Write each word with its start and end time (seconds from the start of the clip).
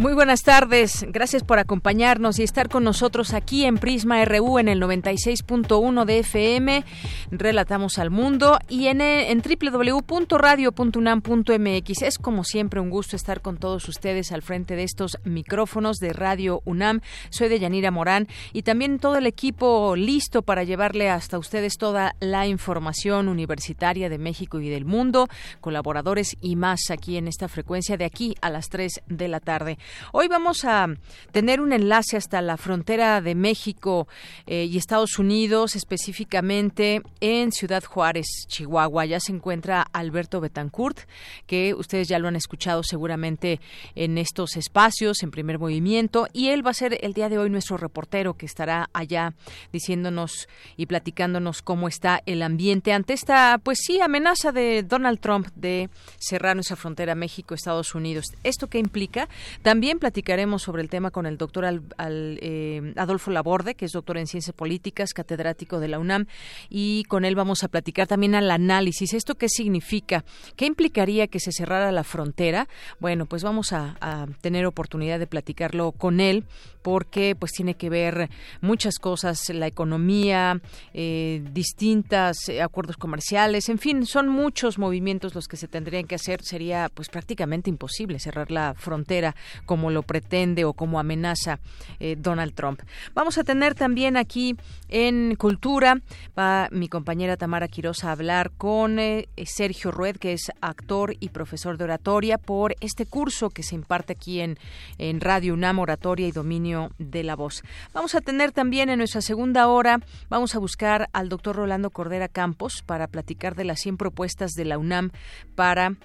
Muy 0.00 0.14
buenas 0.14 0.42
tardes, 0.44 1.04
gracias 1.10 1.44
por 1.44 1.58
acompañarnos 1.58 2.38
y 2.38 2.42
estar 2.42 2.70
con 2.70 2.84
nosotros 2.84 3.34
aquí 3.34 3.66
en 3.66 3.76
Prisma 3.76 4.24
RU 4.24 4.58
en 4.58 4.68
el 4.68 4.80
96.1 4.80 6.06
de 6.06 6.20
FM. 6.20 6.86
Relatamos 7.30 7.98
al 7.98 8.08
mundo 8.08 8.58
y 8.66 8.86
en, 8.86 9.02
en 9.02 9.42
www.radio.unam.mx. 9.42 12.02
Es 12.02 12.16
como 12.16 12.44
siempre 12.44 12.80
un 12.80 12.88
gusto 12.88 13.14
estar 13.14 13.42
con 13.42 13.58
todos 13.58 13.86
ustedes 13.90 14.32
al 14.32 14.40
frente 14.40 14.74
de 14.74 14.84
estos 14.84 15.18
micrófonos 15.24 15.98
de 15.98 16.14
Radio 16.14 16.62
UNAM. 16.64 17.02
Soy 17.28 17.50
de 17.50 17.58
Yanira 17.58 17.90
Morán 17.90 18.26
y 18.54 18.62
también 18.62 19.00
todo 19.00 19.18
el 19.18 19.26
equipo 19.26 19.96
listo 19.96 20.40
para 20.40 20.64
llevarle 20.64 21.10
hasta 21.10 21.38
ustedes 21.38 21.76
toda 21.76 22.16
la 22.20 22.46
información 22.46 23.28
universitaria 23.28 24.08
de 24.08 24.16
México 24.16 24.60
y 24.60 24.70
del 24.70 24.86
mundo, 24.86 25.28
colaboradores 25.60 26.38
y 26.40 26.56
más 26.56 26.90
aquí 26.90 27.18
en 27.18 27.28
esta 27.28 27.48
frecuencia 27.48 27.98
de 27.98 28.06
aquí 28.06 28.34
a 28.40 28.48
las 28.48 28.70
3 28.70 29.02
de 29.06 29.28
la 29.28 29.40
tarde. 29.40 29.76
Hoy 30.12 30.28
vamos 30.28 30.64
a 30.64 30.88
tener 31.32 31.60
un 31.60 31.72
enlace 31.72 32.16
hasta 32.16 32.42
la 32.42 32.56
frontera 32.56 33.20
de 33.20 33.34
México 33.34 34.08
eh, 34.46 34.64
y 34.64 34.76
Estados 34.76 35.18
Unidos, 35.18 35.76
específicamente 35.76 37.02
en 37.20 37.52
Ciudad 37.52 37.84
Juárez, 37.84 38.26
Chihuahua. 38.46 39.06
Ya 39.06 39.20
se 39.20 39.32
encuentra 39.32 39.82
Alberto 39.92 40.40
Betancourt, 40.40 41.00
que 41.46 41.74
ustedes 41.74 42.08
ya 42.08 42.18
lo 42.18 42.28
han 42.28 42.36
escuchado 42.36 42.82
seguramente 42.82 43.60
en 43.94 44.18
estos 44.18 44.56
espacios, 44.56 45.22
en 45.22 45.30
primer 45.30 45.58
movimiento, 45.58 46.28
y 46.32 46.48
él 46.48 46.64
va 46.66 46.70
a 46.70 46.74
ser 46.74 46.98
el 47.02 47.12
día 47.12 47.28
de 47.28 47.38
hoy 47.38 47.50
nuestro 47.50 47.76
reportero 47.76 48.34
que 48.34 48.46
estará 48.46 48.90
allá 48.92 49.34
diciéndonos 49.72 50.48
y 50.76 50.86
platicándonos 50.86 51.62
cómo 51.62 51.88
está 51.88 52.22
el 52.26 52.42
ambiente 52.42 52.92
ante 52.92 53.12
esta, 53.12 53.58
pues 53.62 53.78
sí, 53.82 54.00
amenaza 54.00 54.52
de 54.52 54.82
Donald 54.82 55.20
Trump 55.20 55.48
de 55.54 55.90
cerrar 56.18 56.56
nuestra 56.56 56.76
frontera 56.76 57.14
México-Estados 57.14 57.94
Unidos. 57.94 58.26
¿Esto 58.44 58.68
qué 58.68 58.78
implica? 58.78 59.28
También 59.62 59.79
platicaremos 59.98 60.62
sobre 60.62 60.82
el 60.82 60.88
tema 60.88 61.10
con 61.10 61.26
el 61.26 61.36
doctor 61.36 61.64
eh, 61.98 62.92
Adolfo 62.96 63.30
Laborde, 63.30 63.74
que 63.74 63.86
es 63.86 63.92
doctor 63.92 64.18
en 64.18 64.26
Ciencias 64.26 64.54
Políticas, 64.54 65.12
catedrático 65.12 65.80
de 65.80 65.88
la 65.88 65.98
UNAM, 65.98 66.26
y 66.68 67.04
con 67.04 67.24
él 67.24 67.34
vamos 67.34 67.64
a 67.64 67.68
platicar 67.68 68.06
también 68.06 68.34
al 68.34 68.50
análisis. 68.50 69.14
¿Esto 69.14 69.34
qué 69.36 69.48
significa? 69.48 70.24
¿Qué 70.56 70.66
implicaría 70.66 71.26
que 71.28 71.40
se 71.40 71.52
cerrara 71.52 71.92
la 71.92 72.04
frontera? 72.04 72.68
Bueno, 72.98 73.26
pues 73.26 73.42
vamos 73.42 73.72
a, 73.72 73.96
a 74.00 74.26
tener 74.40 74.66
oportunidad 74.66 75.18
de 75.18 75.26
platicarlo 75.26 75.92
con 75.92 76.20
él 76.20 76.44
porque 76.82 77.36
pues 77.38 77.52
tiene 77.52 77.74
que 77.74 77.90
ver 77.90 78.30
muchas 78.60 78.98
cosas, 78.98 79.48
la 79.50 79.66
economía, 79.66 80.60
eh, 80.94 81.42
distintas 81.52 82.48
eh, 82.48 82.62
acuerdos 82.62 82.96
comerciales, 82.96 83.68
en 83.68 83.78
fin, 83.78 84.06
son 84.06 84.28
muchos 84.28 84.78
movimientos 84.78 85.34
los 85.34 85.48
que 85.48 85.56
se 85.56 85.68
tendrían 85.68 86.06
que 86.06 86.14
hacer. 86.14 86.42
Sería 86.42 86.90
pues 86.92 87.08
prácticamente 87.08 87.70
imposible 87.70 88.18
cerrar 88.18 88.50
la 88.50 88.74
frontera 88.74 89.34
como 89.66 89.90
lo 89.90 90.02
pretende 90.02 90.64
o 90.64 90.72
como 90.72 90.98
amenaza 90.98 91.60
eh, 91.98 92.16
Donald 92.18 92.54
Trump. 92.54 92.80
Vamos 93.14 93.38
a 93.38 93.44
tener 93.44 93.74
también 93.74 94.16
aquí 94.16 94.56
en 94.88 95.34
Cultura, 95.36 96.00
va 96.38 96.68
mi 96.70 96.88
compañera 96.88 97.36
Tamara 97.36 97.68
Quiroz 97.68 98.04
a 98.04 98.12
hablar 98.12 98.50
con 98.52 98.98
Sergio 99.44 99.90
Rued, 99.90 100.16
que 100.16 100.32
es 100.32 100.50
actor 100.60 101.14
y 101.20 101.28
profesor 101.28 101.76
de 101.76 101.84
oratoria, 101.84 102.38
por 102.38 102.74
este 102.80 103.06
curso 103.06 103.50
que 103.50 103.62
se 103.62 103.74
imparte 103.74 104.12
aquí 104.12 104.40
en, 104.40 104.58
en 104.98 105.20
Radio 105.20 105.54
UNAM, 105.54 105.78
Oratoria 105.78 106.26
y 106.26 106.32
Dominio 106.32 106.69
de 106.98 107.22
la 107.24 107.36
voz. 107.36 107.62
Vamos 107.92 108.14
a 108.14 108.20
tener 108.20 108.52
también 108.52 108.90
en 108.90 108.98
nuestra 108.98 109.20
segunda 109.20 109.68
hora, 109.68 110.00
vamos 110.28 110.54
a 110.54 110.58
buscar 110.58 111.08
al 111.12 111.28
doctor 111.28 111.56
Rolando 111.56 111.90
Cordera 111.90 112.28
Campos 112.28 112.82
para 112.82 113.08
platicar 113.08 113.54
de 113.54 113.64
las 113.64 113.80
100 113.80 113.96
propuestas 113.96 114.52
de 114.54 114.64
la 114.64 114.78
UNAM 114.78 115.10
para 115.54 115.96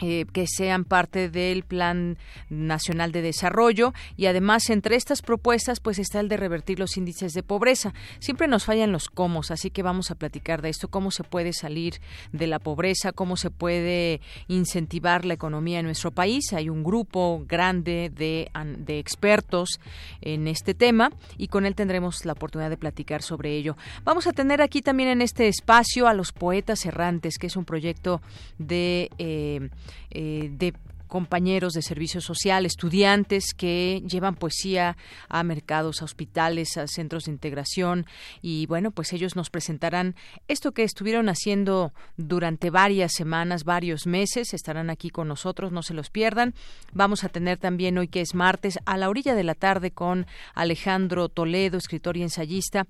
eh, 0.00 0.24
que 0.32 0.46
sean 0.46 0.84
parte 0.84 1.28
del 1.28 1.62
Plan 1.62 2.18
Nacional 2.48 3.12
de 3.12 3.22
Desarrollo 3.22 3.92
y 4.16 4.26
además 4.26 4.68
entre 4.70 4.96
estas 4.96 5.22
propuestas 5.22 5.80
pues 5.80 5.98
está 5.98 6.18
el 6.18 6.28
de 6.28 6.36
revertir 6.36 6.78
los 6.78 6.96
índices 6.96 7.34
de 7.34 7.42
pobreza. 7.42 7.94
Siempre 8.18 8.48
nos 8.48 8.64
fallan 8.64 8.90
los 8.90 9.08
cómo, 9.08 9.42
así 9.48 9.70
que 9.70 9.82
vamos 9.82 10.10
a 10.10 10.14
platicar 10.14 10.62
de 10.62 10.70
esto, 10.70 10.88
cómo 10.88 11.10
se 11.10 11.24
puede 11.24 11.52
salir 11.52 12.00
de 12.32 12.46
la 12.46 12.58
pobreza, 12.58 13.12
cómo 13.12 13.36
se 13.36 13.50
puede 13.50 14.20
incentivar 14.48 15.24
la 15.24 15.34
economía 15.34 15.78
en 15.78 15.86
nuestro 15.86 16.10
país. 16.10 16.52
Hay 16.52 16.68
un 16.68 16.82
grupo 16.82 17.44
grande 17.46 18.10
de, 18.12 18.50
de 18.78 18.98
expertos 18.98 19.80
en 20.20 20.48
este 20.48 20.74
tema 20.74 21.10
y 21.38 21.48
con 21.48 21.66
él 21.66 21.74
tendremos 21.74 22.24
la 22.24 22.32
oportunidad 22.32 22.70
de 22.70 22.76
platicar 22.76 23.22
sobre 23.22 23.56
ello. 23.56 23.76
Vamos 24.04 24.26
a 24.26 24.32
tener 24.32 24.62
aquí 24.62 24.82
también 24.82 25.10
en 25.10 25.22
este 25.22 25.48
espacio 25.48 26.08
a 26.08 26.14
los 26.14 26.32
poetas 26.32 26.84
errantes, 26.86 27.38
que 27.38 27.46
es 27.46 27.56
un 27.56 27.64
proyecto 27.64 28.20
de 28.58 29.10
eh, 29.18 29.70
eh, 30.10 30.48
de 30.50 30.74
compañeros 31.12 31.74
de 31.74 31.82
servicio 31.82 32.22
social, 32.22 32.64
estudiantes 32.64 33.52
que 33.54 34.02
llevan 34.08 34.34
poesía 34.34 34.96
a 35.28 35.42
mercados, 35.42 36.00
a 36.00 36.06
hospitales, 36.06 36.78
a 36.78 36.86
centros 36.86 37.24
de 37.24 37.32
integración 37.32 38.06
y 38.40 38.64
bueno, 38.64 38.92
pues 38.92 39.12
ellos 39.12 39.36
nos 39.36 39.50
presentarán 39.50 40.16
esto 40.48 40.72
que 40.72 40.84
estuvieron 40.84 41.28
haciendo 41.28 41.92
durante 42.16 42.70
varias 42.70 43.12
semanas, 43.12 43.64
varios 43.64 44.06
meses, 44.06 44.54
estarán 44.54 44.88
aquí 44.88 45.10
con 45.10 45.28
nosotros, 45.28 45.70
no 45.70 45.82
se 45.82 45.92
los 45.92 46.08
pierdan. 46.08 46.54
Vamos 46.94 47.24
a 47.24 47.28
tener 47.28 47.58
también 47.58 47.98
hoy 47.98 48.08
que 48.08 48.22
es 48.22 48.34
martes 48.34 48.78
a 48.86 48.96
la 48.96 49.10
orilla 49.10 49.34
de 49.34 49.44
la 49.44 49.54
tarde 49.54 49.90
con 49.90 50.26
Alejandro 50.54 51.28
Toledo, 51.28 51.76
escritor 51.76 52.16
y 52.16 52.22
ensayista, 52.22 52.86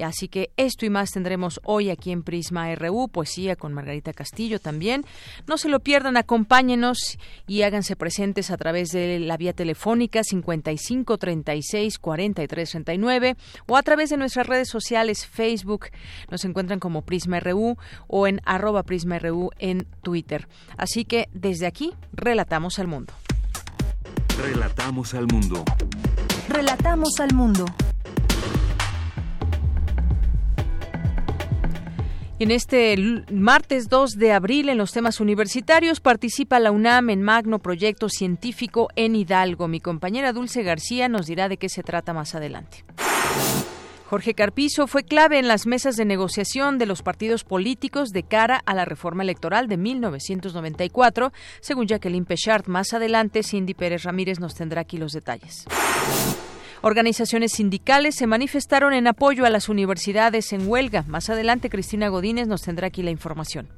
así 0.00 0.28
que 0.28 0.52
esto 0.56 0.86
y 0.86 0.90
más 0.90 1.10
tendremos 1.10 1.60
hoy 1.64 1.90
aquí 1.90 2.12
en 2.12 2.22
Prisma 2.22 2.72
RU, 2.76 3.08
poesía 3.08 3.56
con 3.56 3.72
Margarita 3.72 4.12
Castillo 4.12 4.60
también. 4.60 5.04
No 5.48 5.58
se 5.58 5.68
lo 5.68 5.80
pierdan, 5.80 6.16
acompáñenos 6.16 7.18
y 7.48 7.63
háganse 7.64 7.96
presentes 7.96 8.50
a 8.50 8.56
través 8.56 8.90
de 8.90 9.18
la 9.18 9.36
vía 9.36 9.52
telefónica 9.52 10.22
55 10.22 11.18
36 11.18 11.98
43 11.98 12.70
39 12.70 13.36
o 13.66 13.76
a 13.76 13.82
través 13.82 14.10
de 14.10 14.16
nuestras 14.16 14.46
redes 14.46 14.68
sociales 14.68 15.26
Facebook. 15.26 15.86
Nos 16.30 16.44
encuentran 16.44 16.80
como 16.80 17.02
Prisma 17.02 17.40
RU 17.40 17.76
o 18.06 18.26
en 18.26 18.40
arroba 18.44 18.82
Prisma 18.82 19.18
RU 19.18 19.50
en 19.58 19.86
Twitter. 20.02 20.48
Así 20.76 21.04
que 21.04 21.28
desde 21.32 21.66
aquí 21.66 21.92
relatamos 22.12 22.78
al 22.78 22.86
mundo. 22.86 23.12
Relatamos 24.38 25.14
al 25.14 25.26
mundo. 25.26 25.64
Relatamos 26.48 27.20
al 27.20 27.34
mundo. 27.34 27.66
En 32.40 32.50
este 32.50 32.96
martes 33.32 33.88
2 33.88 34.16
de 34.16 34.32
abril, 34.32 34.68
en 34.68 34.76
los 34.76 34.90
temas 34.90 35.20
universitarios, 35.20 36.00
participa 36.00 36.58
la 36.58 36.72
UNAM 36.72 37.10
en 37.10 37.22
Magno 37.22 37.60
Proyecto 37.60 38.08
Científico 38.08 38.88
en 38.96 39.14
Hidalgo. 39.14 39.68
Mi 39.68 39.78
compañera 39.78 40.32
Dulce 40.32 40.64
García 40.64 41.08
nos 41.08 41.26
dirá 41.26 41.48
de 41.48 41.58
qué 41.58 41.68
se 41.68 41.84
trata 41.84 42.12
más 42.12 42.34
adelante. 42.34 42.84
Jorge 44.06 44.34
Carpizo 44.34 44.88
fue 44.88 45.04
clave 45.04 45.38
en 45.38 45.46
las 45.46 45.66
mesas 45.66 45.94
de 45.94 46.04
negociación 46.04 46.76
de 46.76 46.86
los 46.86 47.02
partidos 47.02 47.44
políticos 47.44 48.10
de 48.10 48.24
cara 48.24 48.60
a 48.66 48.74
la 48.74 48.84
reforma 48.84 49.22
electoral 49.22 49.68
de 49.68 49.76
1994, 49.76 51.32
según 51.60 51.86
Jacqueline 51.86 52.24
Pechard. 52.24 52.66
Más 52.66 52.94
adelante, 52.94 53.44
Cindy 53.44 53.74
Pérez 53.74 54.02
Ramírez 54.02 54.40
nos 54.40 54.56
tendrá 54.56 54.80
aquí 54.80 54.98
los 54.98 55.12
detalles. 55.12 55.66
Organizaciones 56.86 57.52
sindicales 57.52 58.14
se 58.14 58.26
manifestaron 58.26 58.92
en 58.92 59.06
apoyo 59.06 59.46
a 59.46 59.48
las 59.48 59.70
universidades 59.70 60.52
en 60.52 60.68
huelga. 60.68 61.02
Más 61.08 61.30
adelante, 61.30 61.70
Cristina 61.70 62.08
Godínez 62.08 62.46
nos 62.46 62.60
tendrá 62.60 62.88
aquí 62.88 63.02
la 63.02 63.10
información. 63.10 63.68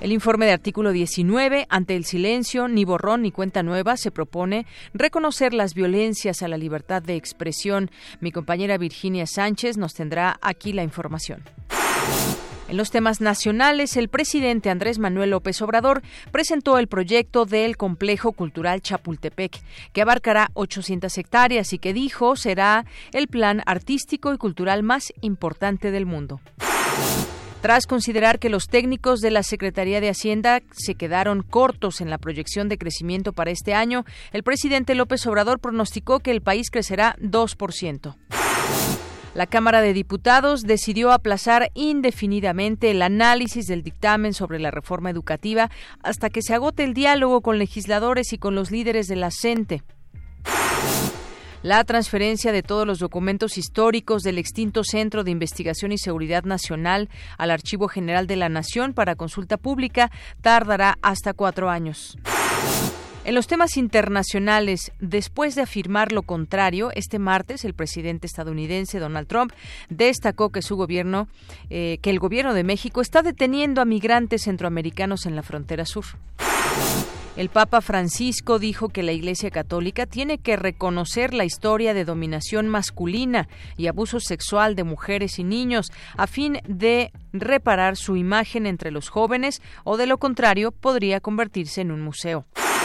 El 0.00 0.12
informe 0.12 0.46
de 0.46 0.52
artículo 0.52 0.92
19, 0.92 1.66
ante 1.68 1.96
el 1.96 2.04
silencio, 2.04 2.68
ni 2.68 2.84
borrón 2.84 3.22
ni 3.22 3.32
cuenta 3.32 3.64
nueva, 3.64 3.96
se 3.96 4.12
propone 4.12 4.66
reconocer 4.94 5.52
las 5.52 5.74
violencias 5.74 6.42
a 6.42 6.48
la 6.48 6.58
libertad 6.58 7.02
de 7.02 7.16
expresión. 7.16 7.90
Mi 8.20 8.30
compañera 8.30 8.78
Virginia 8.78 9.26
Sánchez 9.26 9.76
nos 9.76 9.92
tendrá 9.92 10.38
aquí 10.42 10.72
la 10.72 10.84
información. 10.84 11.42
En 12.70 12.76
los 12.76 12.92
temas 12.92 13.20
nacionales, 13.20 13.96
el 13.96 14.08
presidente 14.08 14.70
Andrés 14.70 15.00
Manuel 15.00 15.30
López 15.30 15.60
Obrador 15.60 16.02
presentó 16.30 16.78
el 16.78 16.86
proyecto 16.86 17.44
del 17.44 17.76
Complejo 17.76 18.30
Cultural 18.30 18.80
Chapultepec, 18.80 19.60
que 19.92 20.02
abarcará 20.02 20.52
800 20.54 21.18
hectáreas 21.18 21.72
y 21.72 21.80
que 21.80 21.92
dijo 21.92 22.36
será 22.36 22.86
el 23.12 23.26
plan 23.26 23.60
artístico 23.66 24.32
y 24.32 24.38
cultural 24.38 24.84
más 24.84 25.12
importante 25.20 25.90
del 25.90 26.06
mundo. 26.06 26.40
Tras 27.60 27.88
considerar 27.88 28.38
que 28.38 28.50
los 28.50 28.68
técnicos 28.68 29.20
de 29.20 29.32
la 29.32 29.42
Secretaría 29.42 30.00
de 30.00 30.10
Hacienda 30.10 30.62
se 30.70 30.94
quedaron 30.94 31.42
cortos 31.42 32.00
en 32.00 32.08
la 32.08 32.18
proyección 32.18 32.68
de 32.68 32.78
crecimiento 32.78 33.32
para 33.32 33.50
este 33.50 33.74
año, 33.74 34.04
el 34.30 34.44
presidente 34.44 34.94
López 34.94 35.26
Obrador 35.26 35.58
pronosticó 35.58 36.20
que 36.20 36.30
el 36.30 36.40
país 36.40 36.70
crecerá 36.70 37.16
2%. 37.18 38.14
La 39.32 39.46
Cámara 39.46 39.80
de 39.80 39.92
Diputados 39.92 40.62
decidió 40.62 41.12
aplazar 41.12 41.70
indefinidamente 41.74 42.90
el 42.90 43.00
análisis 43.00 43.66
del 43.66 43.84
dictamen 43.84 44.34
sobre 44.34 44.58
la 44.58 44.72
reforma 44.72 45.08
educativa 45.08 45.70
hasta 46.02 46.30
que 46.30 46.42
se 46.42 46.54
agote 46.54 46.82
el 46.82 46.94
diálogo 46.94 47.40
con 47.40 47.58
legisladores 47.58 48.32
y 48.32 48.38
con 48.38 48.56
los 48.56 48.72
líderes 48.72 49.06
de 49.06 49.16
la 49.16 49.30
CENTE. 49.30 49.82
La 51.62 51.84
transferencia 51.84 52.52
de 52.52 52.62
todos 52.62 52.86
los 52.86 52.98
documentos 52.98 53.56
históricos 53.56 54.22
del 54.22 54.38
extinto 54.38 54.82
Centro 54.82 55.22
de 55.22 55.30
Investigación 55.30 55.92
y 55.92 55.98
Seguridad 55.98 56.44
Nacional 56.44 57.08
al 57.38 57.50
Archivo 57.50 57.86
General 57.86 58.26
de 58.26 58.36
la 58.36 58.48
Nación 58.48 58.94
para 58.94 59.14
consulta 59.14 59.58
pública 59.58 60.10
tardará 60.40 60.98
hasta 61.02 61.34
cuatro 61.34 61.70
años. 61.70 62.16
En 63.22 63.34
los 63.34 63.46
temas 63.46 63.76
internacionales, 63.76 64.92
después 64.98 65.54
de 65.54 65.62
afirmar 65.62 66.10
lo 66.10 66.22
contrario, 66.22 66.90
este 66.94 67.18
martes 67.18 67.66
el 67.66 67.74
presidente 67.74 68.26
estadounidense 68.26 68.98
Donald 68.98 69.28
Trump 69.28 69.52
destacó 69.90 70.48
que 70.48 70.62
su 70.62 70.76
gobierno, 70.76 71.28
eh, 71.68 71.98
que 72.00 72.08
el 72.08 72.18
gobierno 72.18 72.54
de 72.54 72.64
México 72.64 73.02
está 73.02 73.20
deteniendo 73.20 73.82
a 73.82 73.84
migrantes 73.84 74.44
centroamericanos 74.44 75.26
en 75.26 75.36
la 75.36 75.42
frontera 75.42 75.84
sur. 75.84 76.06
El 77.36 77.50
Papa 77.50 77.82
Francisco 77.82 78.58
dijo 78.58 78.88
que 78.88 79.02
la 79.02 79.12
Iglesia 79.12 79.50
Católica 79.50 80.06
tiene 80.06 80.38
que 80.38 80.56
reconocer 80.56 81.34
la 81.34 81.44
historia 81.44 81.94
de 81.94 82.04
dominación 82.06 82.68
masculina 82.68 83.48
y 83.76 83.86
abuso 83.86 84.18
sexual 84.18 84.74
de 84.74 84.84
mujeres 84.84 85.38
y 85.38 85.44
niños 85.44 85.92
a 86.16 86.26
fin 86.26 86.58
de 86.66 87.12
reparar 87.32 87.96
su 87.96 88.16
imagen 88.16 88.66
entre 88.66 88.90
los 88.90 89.10
jóvenes 89.10 89.62
o 89.84 89.96
de 89.96 90.06
lo 90.06 90.18
contrario 90.18 90.72
podría 90.72 91.20
convertirse 91.20 91.82
en 91.82 91.92
un 91.92 92.00
museo. 92.00 92.46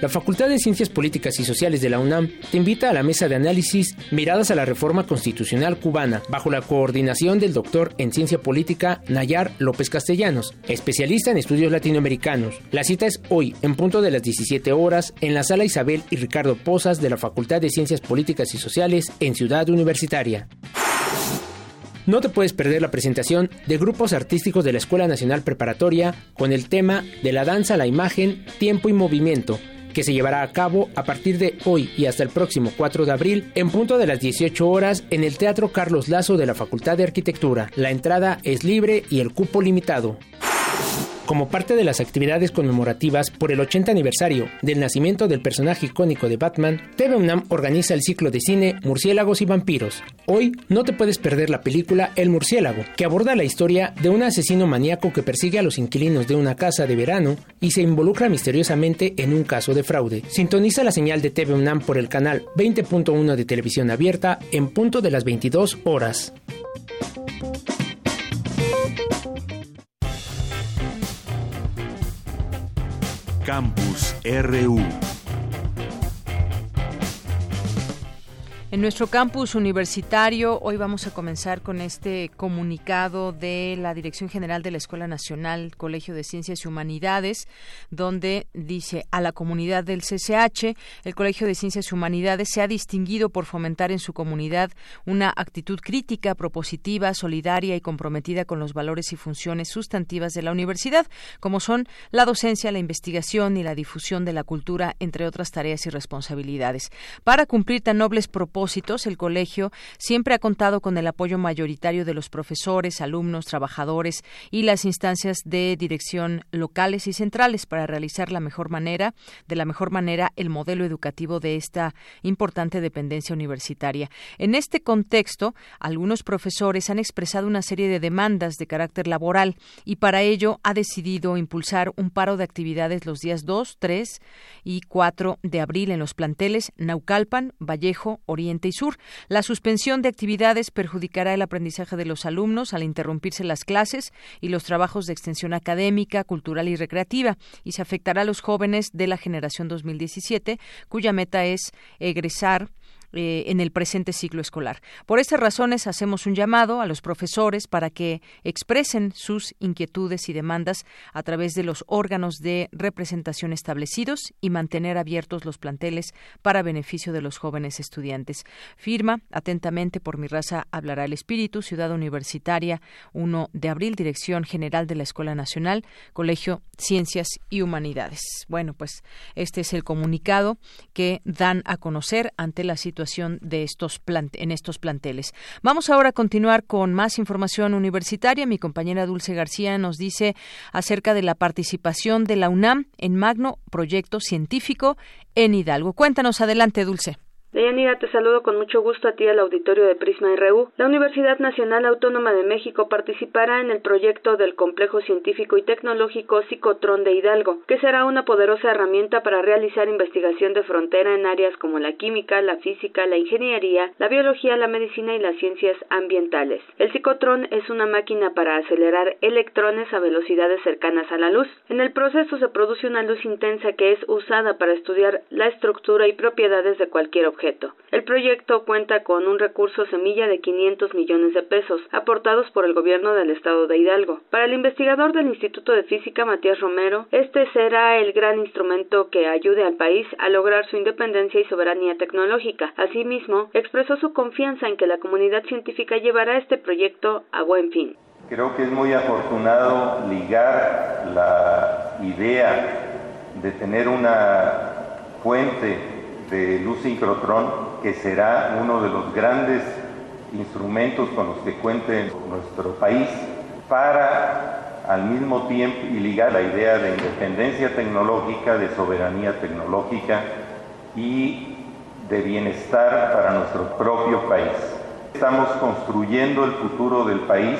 La 0.00 0.08
Facultad 0.08 0.48
de 0.48 0.58
Ciencias 0.58 0.88
Políticas 0.88 1.38
y 1.40 1.44
Sociales 1.44 1.82
de 1.82 1.90
la 1.90 1.98
UNAM 1.98 2.30
te 2.50 2.56
invita 2.56 2.88
a 2.88 2.94
la 2.94 3.02
mesa 3.02 3.28
de 3.28 3.34
análisis 3.34 3.96
Miradas 4.10 4.50
a 4.50 4.54
la 4.54 4.64
Reforma 4.64 5.06
Constitucional 5.06 5.78
Cubana, 5.78 6.22
bajo 6.30 6.50
la 6.50 6.62
coordinación 6.62 7.38
del 7.38 7.52
doctor 7.52 7.92
en 7.98 8.10
Ciencia 8.10 8.40
Política 8.40 9.02
Nayar 9.08 9.52
López 9.58 9.90
Castellanos, 9.90 10.54
especialista 10.66 11.30
en 11.30 11.36
estudios 11.36 11.70
latinoamericanos. 11.70 12.54
La 12.70 12.82
cita 12.82 13.04
es 13.04 13.20
hoy, 13.28 13.54
en 13.60 13.74
punto 13.74 14.00
de 14.00 14.10
las 14.10 14.22
17 14.22 14.72
horas, 14.72 15.12
en 15.20 15.34
la 15.34 15.42
sala 15.42 15.66
Isabel 15.66 16.02
y 16.08 16.16
Ricardo 16.16 16.56
Pozas 16.56 17.02
de 17.02 17.10
la 17.10 17.18
Facultad 17.18 17.60
de 17.60 17.68
Ciencias 17.68 18.00
Políticas 18.00 18.54
y 18.54 18.58
Sociales 18.58 19.12
en 19.20 19.34
Ciudad 19.34 19.68
Universitaria. 19.68 20.48
No 22.06 22.22
te 22.22 22.30
puedes 22.30 22.54
perder 22.54 22.80
la 22.80 22.90
presentación 22.90 23.50
de 23.66 23.76
grupos 23.76 24.14
artísticos 24.14 24.64
de 24.64 24.72
la 24.72 24.78
Escuela 24.78 25.06
Nacional 25.06 25.42
Preparatoria 25.42 26.14
con 26.32 26.52
el 26.52 26.70
tema 26.70 27.04
de 27.22 27.32
la 27.32 27.44
danza 27.44 27.76
la 27.76 27.86
imagen, 27.86 28.46
tiempo 28.58 28.88
y 28.88 28.94
movimiento, 28.94 29.60
que 29.92 30.04
se 30.04 30.12
llevará 30.12 30.42
a 30.42 30.52
cabo 30.52 30.88
a 30.94 31.04
partir 31.04 31.38
de 31.38 31.58
hoy 31.64 31.90
y 31.96 32.06
hasta 32.06 32.22
el 32.22 32.30
próximo 32.30 32.72
4 32.76 33.04
de 33.04 33.12
abril 33.12 33.52
en 33.54 33.70
punto 33.70 33.98
de 33.98 34.06
las 34.06 34.20
18 34.20 34.68
horas 34.68 35.04
en 35.10 35.24
el 35.24 35.38
Teatro 35.38 35.72
Carlos 35.72 36.08
Lazo 36.08 36.36
de 36.36 36.46
la 36.46 36.54
Facultad 36.54 36.96
de 36.96 37.04
Arquitectura. 37.04 37.70
La 37.76 37.90
entrada 37.90 38.38
es 38.42 38.64
libre 38.64 39.04
y 39.10 39.20
el 39.20 39.32
cupo 39.32 39.60
limitado. 39.62 40.18
Como 41.30 41.48
parte 41.48 41.76
de 41.76 41.84
las 41.84 42.00
actividades 42.00 42.50
conmemorativas 42.50 43.30
por 43.30 43.52
el 43.52 43.60
80 43.60 43.92
aniversario 43.92 44.48
del 44.62 44.80
nacimiento 44.80 45.28
del 45.28 45.40
personaje 45.40 45.86
icónico 45.86 46.28
de 46.28 46.36
Batman, 46.36 46.80
TV 46.96 47.14
UNAM 47.14 47.44
organiza 47.50 47.94
el 47.94 48.02
ciclo 48.02 48.32
de 48.32 48.40
cine 48.40 48.74
Murciélagos 48.82 49.40
y 49.40 49.44
Vampiros. 49.44 50.02
Hoy 50.26 50.50
no 50.68 50.82
te 50.82 50.92
puedes 50.92 51.18
perder 51.18 51.48
la 51.48 51.60
película 51.60 52.10
El 52.16 52.30
Murciélago, 52.30 52.82
que 52.96 53.04
aborda 53.04 53.36
la 53.36 53.44
historia 53.44 53.94
de 54.02 54.08
un 54.08 54.24
asesino 54.24 54.66
maníaco 54.66 55.12
que 55.12 55.22
persigue 55.22 55.60
a 55.60 55.62
los 55.62 55.78
inquilinos 55.78 56.26
de 56.26 56.34
una 56.34 56.56
casa 56.56 56.88
de 56.88 56.96
verano 56.96 57.36
y 57.60 57.70
se 57.70 57.82
involucra 57.82 58.28
misteriosamente 58.28 59.14
en 59.16 59.32
un 59.32 59.44
caso 59.44 59.72
de 59.72 59.84
fraude. 59.84 60.24
Sintoniza 60.26 60.82
la 60.82 60.90
señal 60.90 61.22
de 61.22 61.30
TV 61.30 61.54
UNAM 61.54 61.78
por 61.78 61.96
el 61.96 62.08
canal 62.08 62.44
20.1 62.56 63.36
de 63.36 63.44
televisión 63.44 63.92
abierta 63.92 64.40
en 64.50 64.66
punto 64.66 65.00
de 65.00 65.12
las 65.12 65.22
22 65.22 65.78
horas. 65.84 66.32
Campus 73.50 74.14
RU. 74.22 75.19
En 78.72 78.80
nuestro 78.80 79.08
campus 79.08 79.56
universitario, 79.56 80.60
hoy 80.62 80.76
vamos 80.76 81.04
a 81.08 81.10
comenzar 81.10 81.60
con 81.60 81.80
este 81.80 82.30
comunicado 82.36 83.32
de 83.32 83.76
la 83.76 83.94
Dirección 83.94 84.30
General 84.30 84.62
de 84.62 84.70
la 84.70 84.76
Escuela 84.76 85.08
Nacional 85.08 85.74
Colegio 85.76 86.14
de 86.14 86.22
Ciencias 86.22 86.64
y 86.64 86.68
Humanidades, 86.68 87.48
donde 87.90 88.46
dice 88.54 89.06
a 89.10 89.20
la 89.20 89.32
comunidad 89.32 89.82
del 89.82 90.02
CCH, 90.02 90.76
el 91.02 91.16
Colegio 91.16 91.48
de 91.48 91.56
Ciencias 91.56 91.90
y 91.90 91.94
Humanidades 91.96 92.50
se 92.52 92.62
ha 92.62 92.68
distinguido 92.68 93.30
por 93.30 93.44
fomentar 93.44 93.90
en 93.90 93.98
su 93.98 94.12
comunidad 94.12 94.70
una 95.04 95.32
actitud 95.34 95.80
crítica, 95.80 96.36
propositiva, 96.36 97.12
solidaria 97.12 97.74
y 97.74 97.80
comprometida 97.80 98.44
con 98.44 98.60
los 98.60 98.72
valores 98.72 99.12
y 99.12 99.16
funciones 99.16 99.68
sustantivas 99.68 100.32
de 100.32 100.42
la 100.42 100.52
universidad, 100.52 101.08
como 101.40 101.58
son 101.58 101.88
la 102.12 102.24
docencia, 102.24 102.70
la 102.70 102.78
investigación 102.78 103.56
y 103.56 103.64
la 103.64 103.74
difusión 103.74 104.24
de 104.24 104.32
la 104.32 104.44
cultura, 104.44 104.94
entre 105.00 105.26
otras 105.26 105.50
tareas 105.50 105.86
y 105.86 105.90
responsabilidades. 105.90 106.90
Para 107.24 107.46
cumplir 107.46 107.80
tan 107.80 107.98
nobles 107.98 108.28
propósitos, 108.28 108.59
el 109.06 109.16
colegio 109.16 109.72
siempre 109.98 110.34
ha 110.34 110.38
contado 110.38 110.82
con 110.82 110.98
el 110.98 111.06
apoyo 111.06 111.38
mayoritario 111.38 112.04
de 112.04 112.12
los 112.12 112.28
profesores, 112.28 113.00
alumnos, 113.00 113.46
trabajadores 113.46 114.22
y 114.50 114.64
las 114.64 114.84
instancias 114.84 115.38
de 115.46 115.76
dirección 115.78 116.44
locales 116.50 117.06
y 117.06 117.14
centrales 117.14 117.64
para 117.64 117.86
realizar 117.86 118.30
la 118.30 118.38
mejor 118.38 118.68
manera, 118.68 119.14
de 119.48 119.56
la 119.56 119.64
mejor 119.64 119.90
manera, 119.90 120.32
el 120.36 120.50
modelo 120.50 120.84
educativo 120.84 121.40
de 121.40 121.56
esta 121.56 121.94
importante 122.22 122.82
dependencia 122.82 123.34
universitaria. 123.34 124.10
En 124.36 124.54
este 124.54 124.82
contexto, 124.82 125.54
algunos 125.78 126.22
profesores 126.22 126.90
han 126.90 126.98
expresado 126.98 127.46
una 127.46 127.62
serie 127.62 127.88
de 127.88 127.98
demandas 127.98 128.56
de 128.56 128.66
carácter 128.66 129.06
laboral 129.06 129.56
y 129.86 129.96
para 129.96 130.20
ello 130.20 130.60
ha 130.62 130.74
decidido 130.74 131.38
impulsar 131.38 131.92
un 131.96 132.10
paro 132.10 132.36
de 132.36 132.44
actividades 132.44 133.06
los 133.06 133.20
días 133.20 133.46
2, 133.46 133.76
3 133.78 134.20
y 134.64 134.82
4 134.82 135.38
de 135.42 135.60
abril 135.60 135.90
en 135.92 135.98
los 135.98 136.12
planteles 136.12 136.72
Naucalpan, 136.76 137.54
Vallejo, 137.58 138.20
Oriente 138.26 138.49
y 138.50 138.72
Sur. 138.72 138.96
La 139.28 139.42
suspensión 139.42 140.02
de 140.02 140.08
actividades 140.08 140.70
perjudicará 140.70 141.34
el 141.34 141.42
aprendizaje 141.42 141.96
de 141.96 142.04
los 142.04 142.26
alumnos 142.26 142.74
al 142.74 142.82
interrumpirse 142.82 143.44
las 143.44 143.64
clases 143.64 144.12
y 144.40 144.48
los 144.48 144.64
trabajos 144.64 145.06
de 145.06 145.12
extensión 145.12 145.54
académica, 145.54 146.24
cultural 146.24 146.68
y 146.68 146.76
recreativa, 146.76 147.38
y 147.64 147.72
se 147.72 147.82
afectará 147.82 148.22
a 148.22 148.24
los 148.24 148.40
jóvenes 148.40 148.90
de 148.92 149.06
la 149.06 149.16
generación 149.16 149.68
2017, 149.68 150.58
cuya 150.88 151.12
meta 151.12 151.44
es 151.44 151.70
egresar 151.98 152.70
eh, 153.12 153.44
en 153.48 153.58
el 153.58 153.72
presente 153.72 154.12
ciclo 154.12 154.40
escolar. 154.40 154.80
Por 155.04 155.18
estas 155.18 155.40
razones 155.40 155.88
hacemos 155.88 156.26
un 156.26 156.36
llamado 156.36 156.80
a 156.80 156.86
los 156.86 157.00
profesores 157.00 157.66
para 157.66 157.90
que 157.90 158.22
expresen 158.44 159.12
sus 159.16 159.52
inquietudes 159.58 160.28
y 160.28 160.32
demandas 160.32 160.84
a 161.12 161.24
través 161.24 161.54
de 161.54 161.64
los 161.64 161.82
órganos 161.88 162.36
de 162.36 162.68
representación 162.70 163.52
establecidos 163.52 164.32
y 164.40 164.50
mantener 164.50 164.96
abiertos 164.96 165.44
los 165.44 165.58
planteles 165.58 166.14
para 166.40 166.62
beneficio 166.62 167.12
de 167.12 167.20
los 167.20 167.38
jóvenes 167.38 167.80
estudiantes. 167.80 168.44
Firma 168.76 169.22
atentamente 169.32 169.98
por 169.98 170.16
mi 170.16 170.28
raza 170.28 170.68
hablará 170.70 171.04
el 171.04 171.12
espíritu, 171.12 171.62
Ciudad 171.62 171.90
Universitaria, 171.90 172.80
1 173.12 173.50
de 173.52 173.68
abril, 173.68 173.96
Dirección 173.96 174.44
General 174.44 174.86
de 174.86 174.94
la 174.94 175.02
Escuela 175.02 175.34
Nacional, 175.34 175.84
Colegio 176.12 176.62
Ciencias 176.78 177.26
y 177.48 177.62
Humanidades. 177.62 178.20
Bueno, 178.46 178.72
pues 178.74 179.02
este 179.34 179.62
es 179.62 179.72
el 179.72 179.82
comunicado 179.82 180.58
que 180.92 181.22
dan 181.24 181.62
a 181.64 181.76
conocer 181.76 182.32
ante 182.36 182.62
la 182.62 182.76
situación 182.76 182.99
de 183.40 183.62
estos 183.62 184.00
en 184.34 184.50
estos 184.50 184.78
planteles. 184.78 185.32
Vamos 185.62 185.88
ahora 185.90 186.10
a 186.10 186.12
continuar 186.12 186.64
con 186.64 186.92
más 186.92 187.18
información 187.18 187.74
universitaria. 187.74 188.46
Mi 188.46 188.58
compañera 188.58 189.06
Dulce 189.06 189.34
García 189.34 189.78
nos 189.78 189.96
dice 189.96 190.34
acerca 190.72 191.14
de 191.14 191.22
la 191.22 191.34
participación 191.34 192.24
de 192.24 192.36
la 192.36 192.48
UNAM 192.48 192.86
en 192.98 193.16
Magno 193.16 193.58
Proyecto 193.70 194.20
Científico 194.20 194.96
en 195.34 195.54
Hidalgo. 195.54 195.92
Cuéntanos 195.92 196.40
adelante, 196.40 196.84
Dulce. 196.84 197.16
Deyanira, 197.52 197.98
te 197.98 198.06
saludo 198.12 198.44
con 198.44 198.56
mucho 198.56 198.80
gusto 198.80 199.08
a 199.08 199.12
ti 199.12 199.26
al 199.26 199.40
auditorio 199.40 199.84
de 199.84 199.96
Prisma 199.96 200.36
RU. 200.36 200.70
La 200.76 200.86
Universidad 200.86 201.40
Nacional 201.40 201.84
Autónoma 201.84 202.32
de 202.32 202.44
México 202.44 202.88
participará 202.88 203.60
en 203.60 203.72
el 203.72 203.80
proyecto 203.80 204.36
del 204.36 204.54
Complejo 204.54 205.00
Científico 205.00 205.56
y 205.56 205.62
Tecnológico 205.62 206.42
Psicotrón 206.42 207.02
de 207.02 207.10
Hidalgo, 207.10 207.58
que 207.66 207.80
será 207.80 208.04
una 208.04 208.24
poderosa 208.24 208.70
herramienta 208.70 209.24
para 209.24 209.42
realizar 209.42 209.88
investigación 209.88 210.54
de 210.54 210.62
frontera 210.62 211.12
en 211.12 211.26
áreas 211.26 211.56
como 211.56 211.80
la 211.80 211.94
química, 211.94 212.40
la 212.40 212.58
física, 212.58 213.04
la 213.06 213.16
ingeniería, 213.16 213.90
la 213.98 214.06
biología, 214.06 214.56
la 214.56 214.68
medicina 214.68 215.16
y 215.16 215.18
las 215.18 215.34
ciencias 215.38 215.76
ambientales. 215.88 216.62
El 216.78 216.92
psicotrón 216.92 217.48
es 217.50 217.68
una 217.68 217.86
máquina 217.86 218.32
para 218.32 218.58
acelerar 218.58 219.16
electrones 219.22 219.92
a 219.92 219.98
velocidades 219.98 220.62
cercanas 220.62 221.10
a 221.10 221.18
la 221.18 221.32
luz. 221.32 221.48
En 221.68 221.80
el 221.80 221.90
proceso 221.90 222.38
se 222.38 222.48
produce 222.48 222.86
una 222.86 223.02
luz 223.02 223.24
intensa 223.24 223.72
que 223.72 223.90
es 223.90 223.98
usada 224.06 224.56
para 224.56 224.74
estudiar 224.74 225.22
la 225.30 225.48
estructura 225.48 226.06
y 226.06 226.12
propiedades 226.12 226.78
de 226.78 226.88
cualquier 226.88 227.26
objeto 227.26 227.39
el 227.90 228.04
proyecto 228.04 228.64
cuenta 228.64 229.02
con 229.02 229.26
un 229.26 229.38
recurso 229.38 229.86
semilla 229.86 230.28
de 230.28 230.40
500 230.40 230.94
millones 230.94 231.32
de 231.32 231.42
pesos, 231.42 231.80
aportados 231.90 232.50
por 232.50 232.66
el 232.66 232.74
gobierno 232.74 233.14
del 233.14 233.30
estado 233.30 233.66
de 233.66 233.78
Hidalgo. 233.78 234.20
Para 234.30 234.44
el 234.44 234.52
investigador 234.52 235.12
del 235.12 235.28
Instituto 235.28 235.72
de 235.72 235.84
Física, 235.84 236.26
Matías 236.26 236.60
Romero, 236.60 237.06
este 237.12 237.50
será 237.52 237.96
el 237.96 238.12
gran 238.12 238.40
instrumento 238.40 239.08
que 239.08 239.26
ayude 239.26 239.64
al 239.64 239.74
país 239.74 240.06
a 240.18 240.28
lograr 240.28 240.66
su 240.66 240.76
independencia 240.76 241.40
y 241.40 241.44
soberanía 241.44 241.96
tecnológica. 241.96 242.74
Asimismo, 242.76 243.48
expresó 243.54 243.96
su 243.96 244.12
confianza 244.12 244.68
en 244.68 244.76
que 244.76 244.86
la 244.86 244.98
comunidad 244.98 245.44
científica 245.44 245.96
llevará 245.96 246.36
este 246.36 246.58
proyecto 246.58 247.24
a 247.32 247.42
buen 247.42 247.70
fin. 247.70 247.96
Creo 248.28 248.54
que 248.54 248.64
es 248.64 248.70
muy 248.70 248.92
afortunado 248.92 250.06
ligar 250.08 251.10
la 251.14 251.96
idea 252.02 253.32
de 253.42 253.50
tener 253.52 253.88
una 253.88 255.16
fuente 255.22 255.99
de 256.30 256.60
luz 256.60 256.80
sincrotrón, 256.82 257.50
que 257.82 257.94
será 257.94 258.58
uno 258.60 258.80
de 258.80 258.88
los 258.88 259.12
grandes 259.14 259.62
instrumentos 260.32 261.08
con 261.10 261.26
los 261.28 261.38
que 261.38 261.54
cuente 261.54 262.12
nuestro 262.28 262.74
país 262.76 263.08
para 263.68 264.82
al 264.88 265.04
mismo 265.04 265.46
tiempo 265.46 265.86
y 265.86 266.00
ligar 266.00 266.32
la 266.32 266.42
idea 266.42 266.78
de 266.78 266.94
independencia 266.94 267.74
tecnológica, 267.74 268.56
de 268.56 268.74
soberanía 268.74 269.40
tecnológica 269.40 270.20
y 270.96 271.56
de 272.08 272.20
bienestar 272.22 273.12
para 273.12 273.34
nuestro 273.34 273.76
propio 273.76 274.28
país. 274.28 274.50
Estamos 275.14 275.48
construyendo 275.60 276.44
el 276.44 276.52
futuro 276.52 277.04
del 277.04 277.20
país 277.20 277.58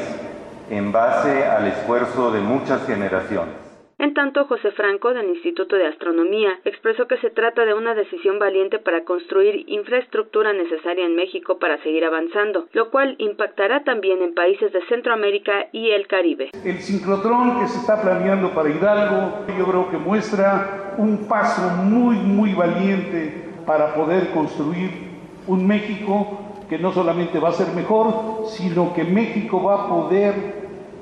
en 0.70 0.90
base 0.90 1.46
al 1.46 1.66
esfuerzo 1.68 2.32
de 2.32 2.40
muchas 2.40 2.84
generaciones. 2.86 3.59
En 4.00 4.14
tanto, 4.14 4.46
José 4.46 4.70
Franco, 4.70 5.12
del 5.12 5.28
Instituto 5.28 5.76
de 5.76 5.86
Astronomía, 5.86 6.58
expresó 6.64 7.06
que 7.06 7.18
se 7.18 7.28
trata 7.28 7.66
de 7.66 7.74
una 7.74 7.94
decisión 7.94 8.38
valiente 8.38 8.78
para 8.78 9.04
construir 9.04 9.68
infraestructura 9.68 10.54
necesaria 10.54 11.04
en 11.04 11.14
México 11.14 11.58
para 11.58 11.76
seguir 11.82 12.06
avanzando, 12.06 12.64
lo 12.72 12.90
cual 12.90 13.14
impactará 13.18 13.84
también 13.84 14.22
en 14.22 14.32
países 14.32 14.72
de 14.72 14.80
Centroamérica 14.86 15.66
y 15.72 15.90
el 15.90 16.06
Caribe. 16.06 16.50
El 16.64 16.78
ciclotrón 16.78 17.60
que 17.60 17.68
se 17.68 17.78
está 17.78 18.00
planeando 18.00 18.54
para 18.54 18.70
Hidalgo, 18.70 19.44
yo 19.58 19.66
creo 19.66 19.90
que 19.90 19.98
muestra 19.98 20.94
un 20.96 21.28
paso 21.28 21.60
muy, 21.84 22.16
muy 22.16 22.54
valiente 22.54 23.50
para 23.66 23.92
poder 23.92 24.30
construir 24.30 24.92
un 25.46 25.66
México 25.66 26.38
que 26.70 26.78
no 26.78 26.90
solamente 26.92 27.38
va 27.38 27.50
a 27.50 27.52
ser 27.52 27.74
mejor, 27.74 28.46
sino 28.46 28.94
que 28.94 29.04
México 29.04 29.62
va 29.62 29.74
a 29.74 29.88
poder 29.88 30.59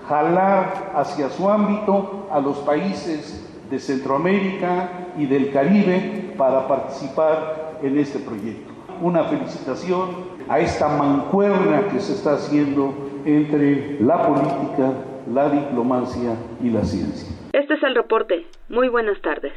jalar 0.09 0.93
hacia 0.95 1.29
su 1.29 1.49
ámbito 1.49 2.29
a 2.31 2.41
los 2.41 2.59
países 2.59 3.45
de 3.71 3.79
Centroamérica 3.79 5.11
y 5.19 5.27
del 5.27 5.53
Caribe 5.53 6.35
para 6.37 6.67
participar 6.67 7.79
en 7.83 7.99
este 7.99 8.19
proyecto. 8.19 8.73
Una 9.03 9.25
felicitación 9.25 10.39
a 10.49 10.59
esta 10.59 10.89
mancuerna 10.89 11.89
que 11.93 12.01
se 12.01 12.15
está 12.15 12.35
haciendo 12.35 12.95
entre 13.25 14.01
la 14.01 14.27
política, 14.27 14.93
la 15.33 15.51
diplomacia 15.51 16.35
y 16.63 16.71
la 16.71 16.83
ciencia. 16.85 17.29
Este 17.53 17.75
es 17.75 17.83
el 17.83 17.95
reporte. 17.95 18.47
Muy 18.69 18.89
buenas 18.89 19.21
tardes. 19.21 19.53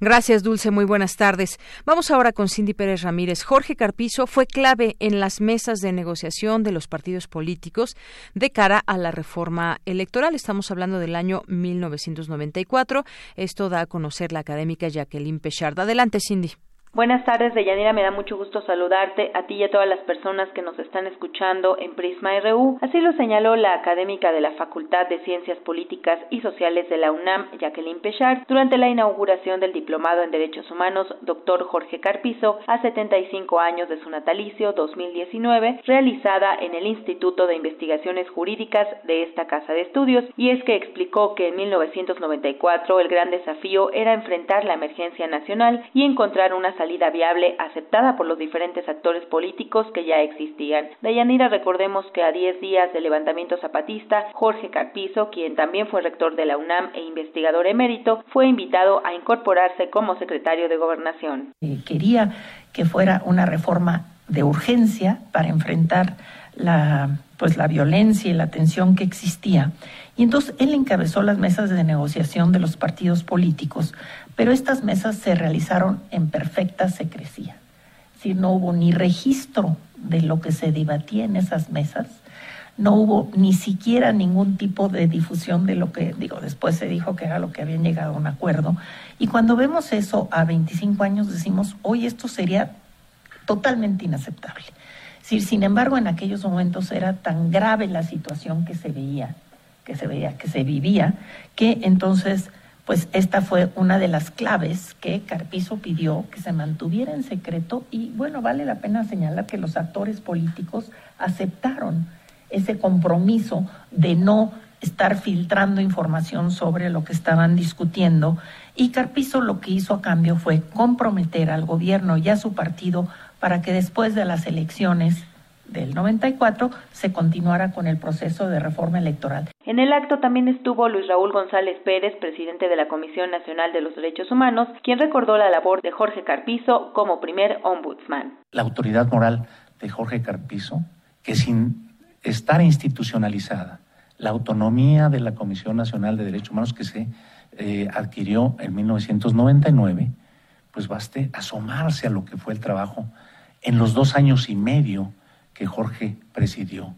Gracias, 0.00 0.44
Dulce. 0.44 0.70
Muy 0.70 0.84
buenas 0.84 1.16
tardes. 1.16 1.58
Vamos 1.84 2.12
ahora 2.12 2.32
con 2.32 2.48
Cindy 2.48 2.72
Pérez 2.72 3.02
Ramírez. 3.02 3.42
Jorge 3.42 3.74
Carpizo 3.74 4.28
fue 4.28 4.46
clave 4.46 4.94
en 5.00 5.18
las 5.18 5.40
mesas 5.40 5.80
de 5.80 5.92
negociación 5.92 6.62
de 6.62 6.70
los 6.70 6.86
partidos 6.86 7.26
políticos 7.26 7.96
de 8.32 8.50
cara 8.50 8.82
a 8.86 8.96
la 8.96 9.10
reforma 9.10 9.80
electoral. 9.86 10.36
Estamos 10.36 10.70
hablando 10.70 11.00
del 11.00 11.16
año 11.16 11.42
1994. 11.48 13.04
Esto 13.34 13.68
da 13.68 13.80
a 13.80 13.86
conocer 13.86 14.30
la 14.30 14.40
académica 14.40 14.86
Jacqueline 14.86 15.40
Pechard. 15.40 15.80
Adelante, 15.80 16.20
Cindy. 16.20 16.52
Buenas 16.98 17.24
tardes, 17.24 17.54
Deyanira. 17.54 17.92
Me 17.92 18.02
da 18.02 18.10
mucho 18.10 18.36
gusto 18.36 18.60
saludarte 18.62 19.30
a 19.32 19.46
ti 19.46 19.54
y 19.54 19.62
a 19.62 19.70
todas 19.70 19.86
las 19.86 20.00
personas 20.00 20.48
que 20.48 20.62
nos 20.62 20.76
están 20.80 21.06
escuchando 21.06 21.76
en 21.78 21.94
Prisma 21.94 22.40
RU. 22.40 22.76
Así 22.80 23.00
lo 23.00 23.12
señaló 23.12 23.54
la 23.54 23.74
académica 23.74 24.32
de 24.32 24.40
la 24.40 24.50
Facultad 24.54 25.06
de 25.06 25.20
Ciencias 25.20 25.58
Políticas 25.58 26.18
y 26.30 26.40
Sociales 26.40 26.88
de 26.88 26.96
la 26.96 27.12
UNAM, 27.12 27.56
Jacqueline 27.56 28.00
Pechard, 28.00 28.48
durante 28.48 28.78
la 28.78 28.88
inauguración 28.88 29.60
del 29.60 29.72
Diplomado 29.72 30.24
en 30.24 30.32
Derechos 30.32 30.68
Humanos, 30.72 31.06
doctor 31.20 31.62
Jorge 31.68 32.00
Carpizo, 32.00 32.58
a 32.66 32.82
75 32.82 33.60
años 33.60 33.88
de 33.88 34.00
su 34.00 34.10
natalicio 34.10 34.72
2019, 34.72 35.82
realizada 35.86 36.56
en 36.56 36.74
el 36.74 36.84
Instituto 36.84 37.46
de 37.46 37.54
Investigaciones 37.54 38.28
Jurídicas 38.30 38.88
de 39.04 39.22
esta 39.22 39.46
casa 39.46 39.72
de 39.72 39.82
estudios. 39.82 40.24
Y 40.36 40.50
es 40.50 40.64
que 40.64 40.74
explicó 40.74 41.36
que 41.36 41.46
en 41.46 41.54
1994 41.58 42.98
el 42.98 43.06
gran 43.06 43.30
desafío 43.30 43.92
era 43.92 44.14
enfrentar 44.14 44.64
la 44.64 44.74
emergencia 44.74 45.28
nacional 45.28 45.84
y 45.94 46.02
encontrar 46.02 46.52
una 46.54 46.76
salida 46.76 46.87
viable 47.10 47.54
aceptada 47.58 48.16
por 48.16 48.26
los 48.26 48.38
diferentes 48.38 48.88
actores 48.88 49.24
políticos 49.26 49.86
que 49.92 50.04
ya 50.04 50.20
existían. 50.20 50.86
Deyanira, 51.02 51.48
recordemos 51.48 52.06
que 52.12 52.22
a 52.22 52.32
10 52.32 52.60
días 52.60 52.92
del 52.92 53.04
levantamiento 53.04 53.56
zapatista, 53.58 54.26
Jorge 54.32 54.70
Carpizo, 54.70 55.30
quien 55.30 55.56
también 55.56 55.86
fue 55.88 56.02
rector 56.02 56.36
de 56.36 56.46
la 56.46 56.56
UNAM 56.56 56.90
e 56.94 57.02
investigador 57.02 57.66
emérito, 57.66 58.24
fue 58.28 58.46
invitado 58.46 59.04
a 59.04 59.14
incorporarse 59.14 59.90
como 59.90 60.18
secretario 60.18 60.68
de 60.68 60.76
Gobernación. 60.76 61.52
Eh, 61.60 61.78
quería 61.86 62.32
que 62.72 62.84
fuera 62.84 63.22
una 63.24 63.46
reforma 63.46 64.06
de 64.28 64.42
urgencia 64.42 65.18
para 65.32 65.48
enfrentar 65.48 66.16
la 66.58 67.20
pues 67.38 67.56
la 67.56 67.68
violencia 67.68 68.28
y 68.28 68.34
la 68.34 68.48
tensión 68.48 68.96
que 68.96 69.04
existía. 69.04 69.70
Y 70.16 70.24
entonces 70.24 70.56
él 70.58 70.74
encabezó 70.74 71.22
las 71.22 71.38
mesas 71.38 71.70
de 71.70 71.84
negociación 71.84 72.50
de 72.50 72.58
los 72.58 72.76
partidos 72.76 73.22
políticos 73.22 73.94
pero 74.38 74.52
estas 74.52 74.84
mesas 74.84 75.16
se 75.16 75.34
realizaron 75.34 76.00
en 76.12 76.30
perfecta 76.30 76.88
secrecía. 76.90 77.56
Si 78.22 78.34
no 78.34 78.52
hubo 78.52 78.72
ni 78.72 78.92
registro 78.92 79.76
de 79.96 80.22
lo 80.22 80.40
que 80.40 80.52
se 80.52 80.70
debatía 80.70 81.24
en 81.24 81.34
esas 81.34 81.70
mesas, 81.70 82.06
no 82.76 82.94
hubo 82.94 83.32
ni 83.34 83.52
siquiera 83.52 84.12
ningún 84.12 84.56
tipo 84.56 84.88
de 84.88 85.08
difusión 85.08 85.66
de 85.66 85.74
lo 85.74 85.90
que, 85.90 86.14
digo, 86.16 86.40
después 86.40 86.76
se 86.76 86.86
dijo 86.86 87.16
que 87.16 87.24
era 87.24 87.40
lo 87.40 87.50
que 87.50 87.62
habían 87.62 87.82
llegado 87.82 88.14
a 88.14 88.16
un 88.16 88.28
acuerdo. 88.28 88.76
Y 89.18 89.26
cuando 89.26 89.56
vemos 89.56 89.92
eso 89.92 90.28
a 90.30 90.44
25 90.44 91.02
años 91.02 91.32
decimos, 91.32 91.74
hoy 91.82 92.06
esto 92.06 92.28
sería 92.28 92.70
totalmente 93.44 94.04
inaceptable. 94.04 94.66
Sin 95.28 95.62
embargo, 95.62 95.98
en 95.98 96.06
aquellos 96.06 96.42
momentos 96.42 96.90
era 96.90 97.12
tan 97.12 97.50
grave 97.50 97.86
la 97.86 98.02
situación 98.02 98.64
que 98.64 98.74
se 98.74 98.88
veía, 98.88 99.36
que 99.84 99.94
se 99.94 100.06
veía, 100.06 100.38
que 100.38 100.48
se 100.48 100.64
vivía, 100.64 101.14
que 101.54 101.80
entonces 101.82 102.50
pues 102.88 103.06
esta 103.12 103.42
fue 103.42 103.70
una 103.76 103.98
de 103.98 104.08
las 104.08 104.30
claves 104.30 104.94
que 104.98 105.20
Carpizo 105.20 105.76
pidió 105.76 106.24
que 106.30 106.40
se 106.40 106.52
mantuviera 106.52 107.12
en 107.12 107.22
secreto 107.22 107.84
y 107.90 108.08
bueno, 108.16 108.40
vale 108.40 108.64
la 108.64 108.76
pena 108.76 109.04
señalar 109.04 109.44
que 109.44 109.58
los 109.58 109.76
actores 109.76 110.22
políticos 110.22 110.90
aceptaron 111.18 112.06
ese 112.48 112.78
compromiso 112.78 113.66
de 113.90 114.14
no 114.14 114.52
estar 114.80 115.20
filtrando 115.20 115.82
información 115.82 116.50
sobre 116.50 116.88
lo 116.88 117.04
que 117.04 117.12
estaban 117.12 117.56
discutiendo 117.56 118.38
y 118.74 118.88
Carpizo 118.88 119.42
lo 119.42 119.60
que 119.60 119.72
hizo 119.72 119.92
a 119.92 120.00
cambio 120.00 120.36
fue 120.36 120.62
comprometer 120.62 121.50
al 121.50 121.66
gobierno 121.66 122.16
y 122.16 122.30
a 122.30 122.38
su 122.38 122.54
partido 122.54 123.06
para 123.40 123.62
que 123.62 123.72
después 123.72 124.14
de 124.14 124.24
las 124.24 124.46
elecciones 124.46 125.24
del 125.68 125.94
94 125.94 126.70
se 126.92 127.12
continuara 127.12 127.72
con 127.72 127.86
el 127.86 127.98
proceso 127.98 128.48
de 128.48 128.58
reforma 128.58 128.98
electoral. 128.98 129.50
En 129.64 129.78
el 129.78 129.92
acto 129.92 130.18
también 130.18 130.48
estuvo 130.48 130.88
Luis 130.88 131.06
Raúl 131.06 131.32
González 131.32 131.78
Pérez, 131.84 132.14
presidente 132.20 132.68
de 132.68 132.76
la 132.76 132.88
Comisión 132.88 133.30
Nacional 133.30 133.72
de 133.72 133.82
los 133.82 133.94
Derechos 133.94 134.30
Humanos, 134.30 134.68
quien 134.82 134.98
recordó 134.98 135.36
la 135.36 135.50
labor 135.50 135.82
de 135.82 135.90
Jorge 135.90 136.24
Carpizo 136.24 136.92
como 136.94 137.20
primer 137.20 137.60
ombudsman. 137.62 138.38
La 138.50 138.62
autoridad 138.62 139.08
moral 139.08 139.46
de 139.78 139.88
Jorge 139.88 140.22
Carpizo, 140.22 140.80
que 141.22 141.34
sin 141.34 141.88
estar 142.22 142.62
institucionalizada, 142.62 143.80
la 144.16 144.30
autonomía 144.30 145.08
de 145.08 145.20
la 145.20 145.34
Comisión 145.34 145.76
Nacional 145.76 146.16
de 146.16 146.24
Derechos 146.24 146.50
Humanos 146.50 146.72
que 146.72 146.84
se 146.84 147.06
eh, 147.52 147.88
adquirió 147.94 148.56
en 148.58 148.74
1999, 148.74 150.10
pues 150.72 150.88
baste 150.88 151.30
asomarse 151.32 152.06
a 152.06 152.10
lo 152.10 152.24
que 152.24 152.36
fue 152.36 152.52
el 152.52 152.60
trabajo 152.60 153.06
en 153.68 153.76
los 153.76 153.92
dos 153.92 154.16
años 154.16 154.48
y 154.48 154.56
medio 154.56 155.12
que 155.52 155.66
Jorge 155.66 156.16
presidió 156.32 156.94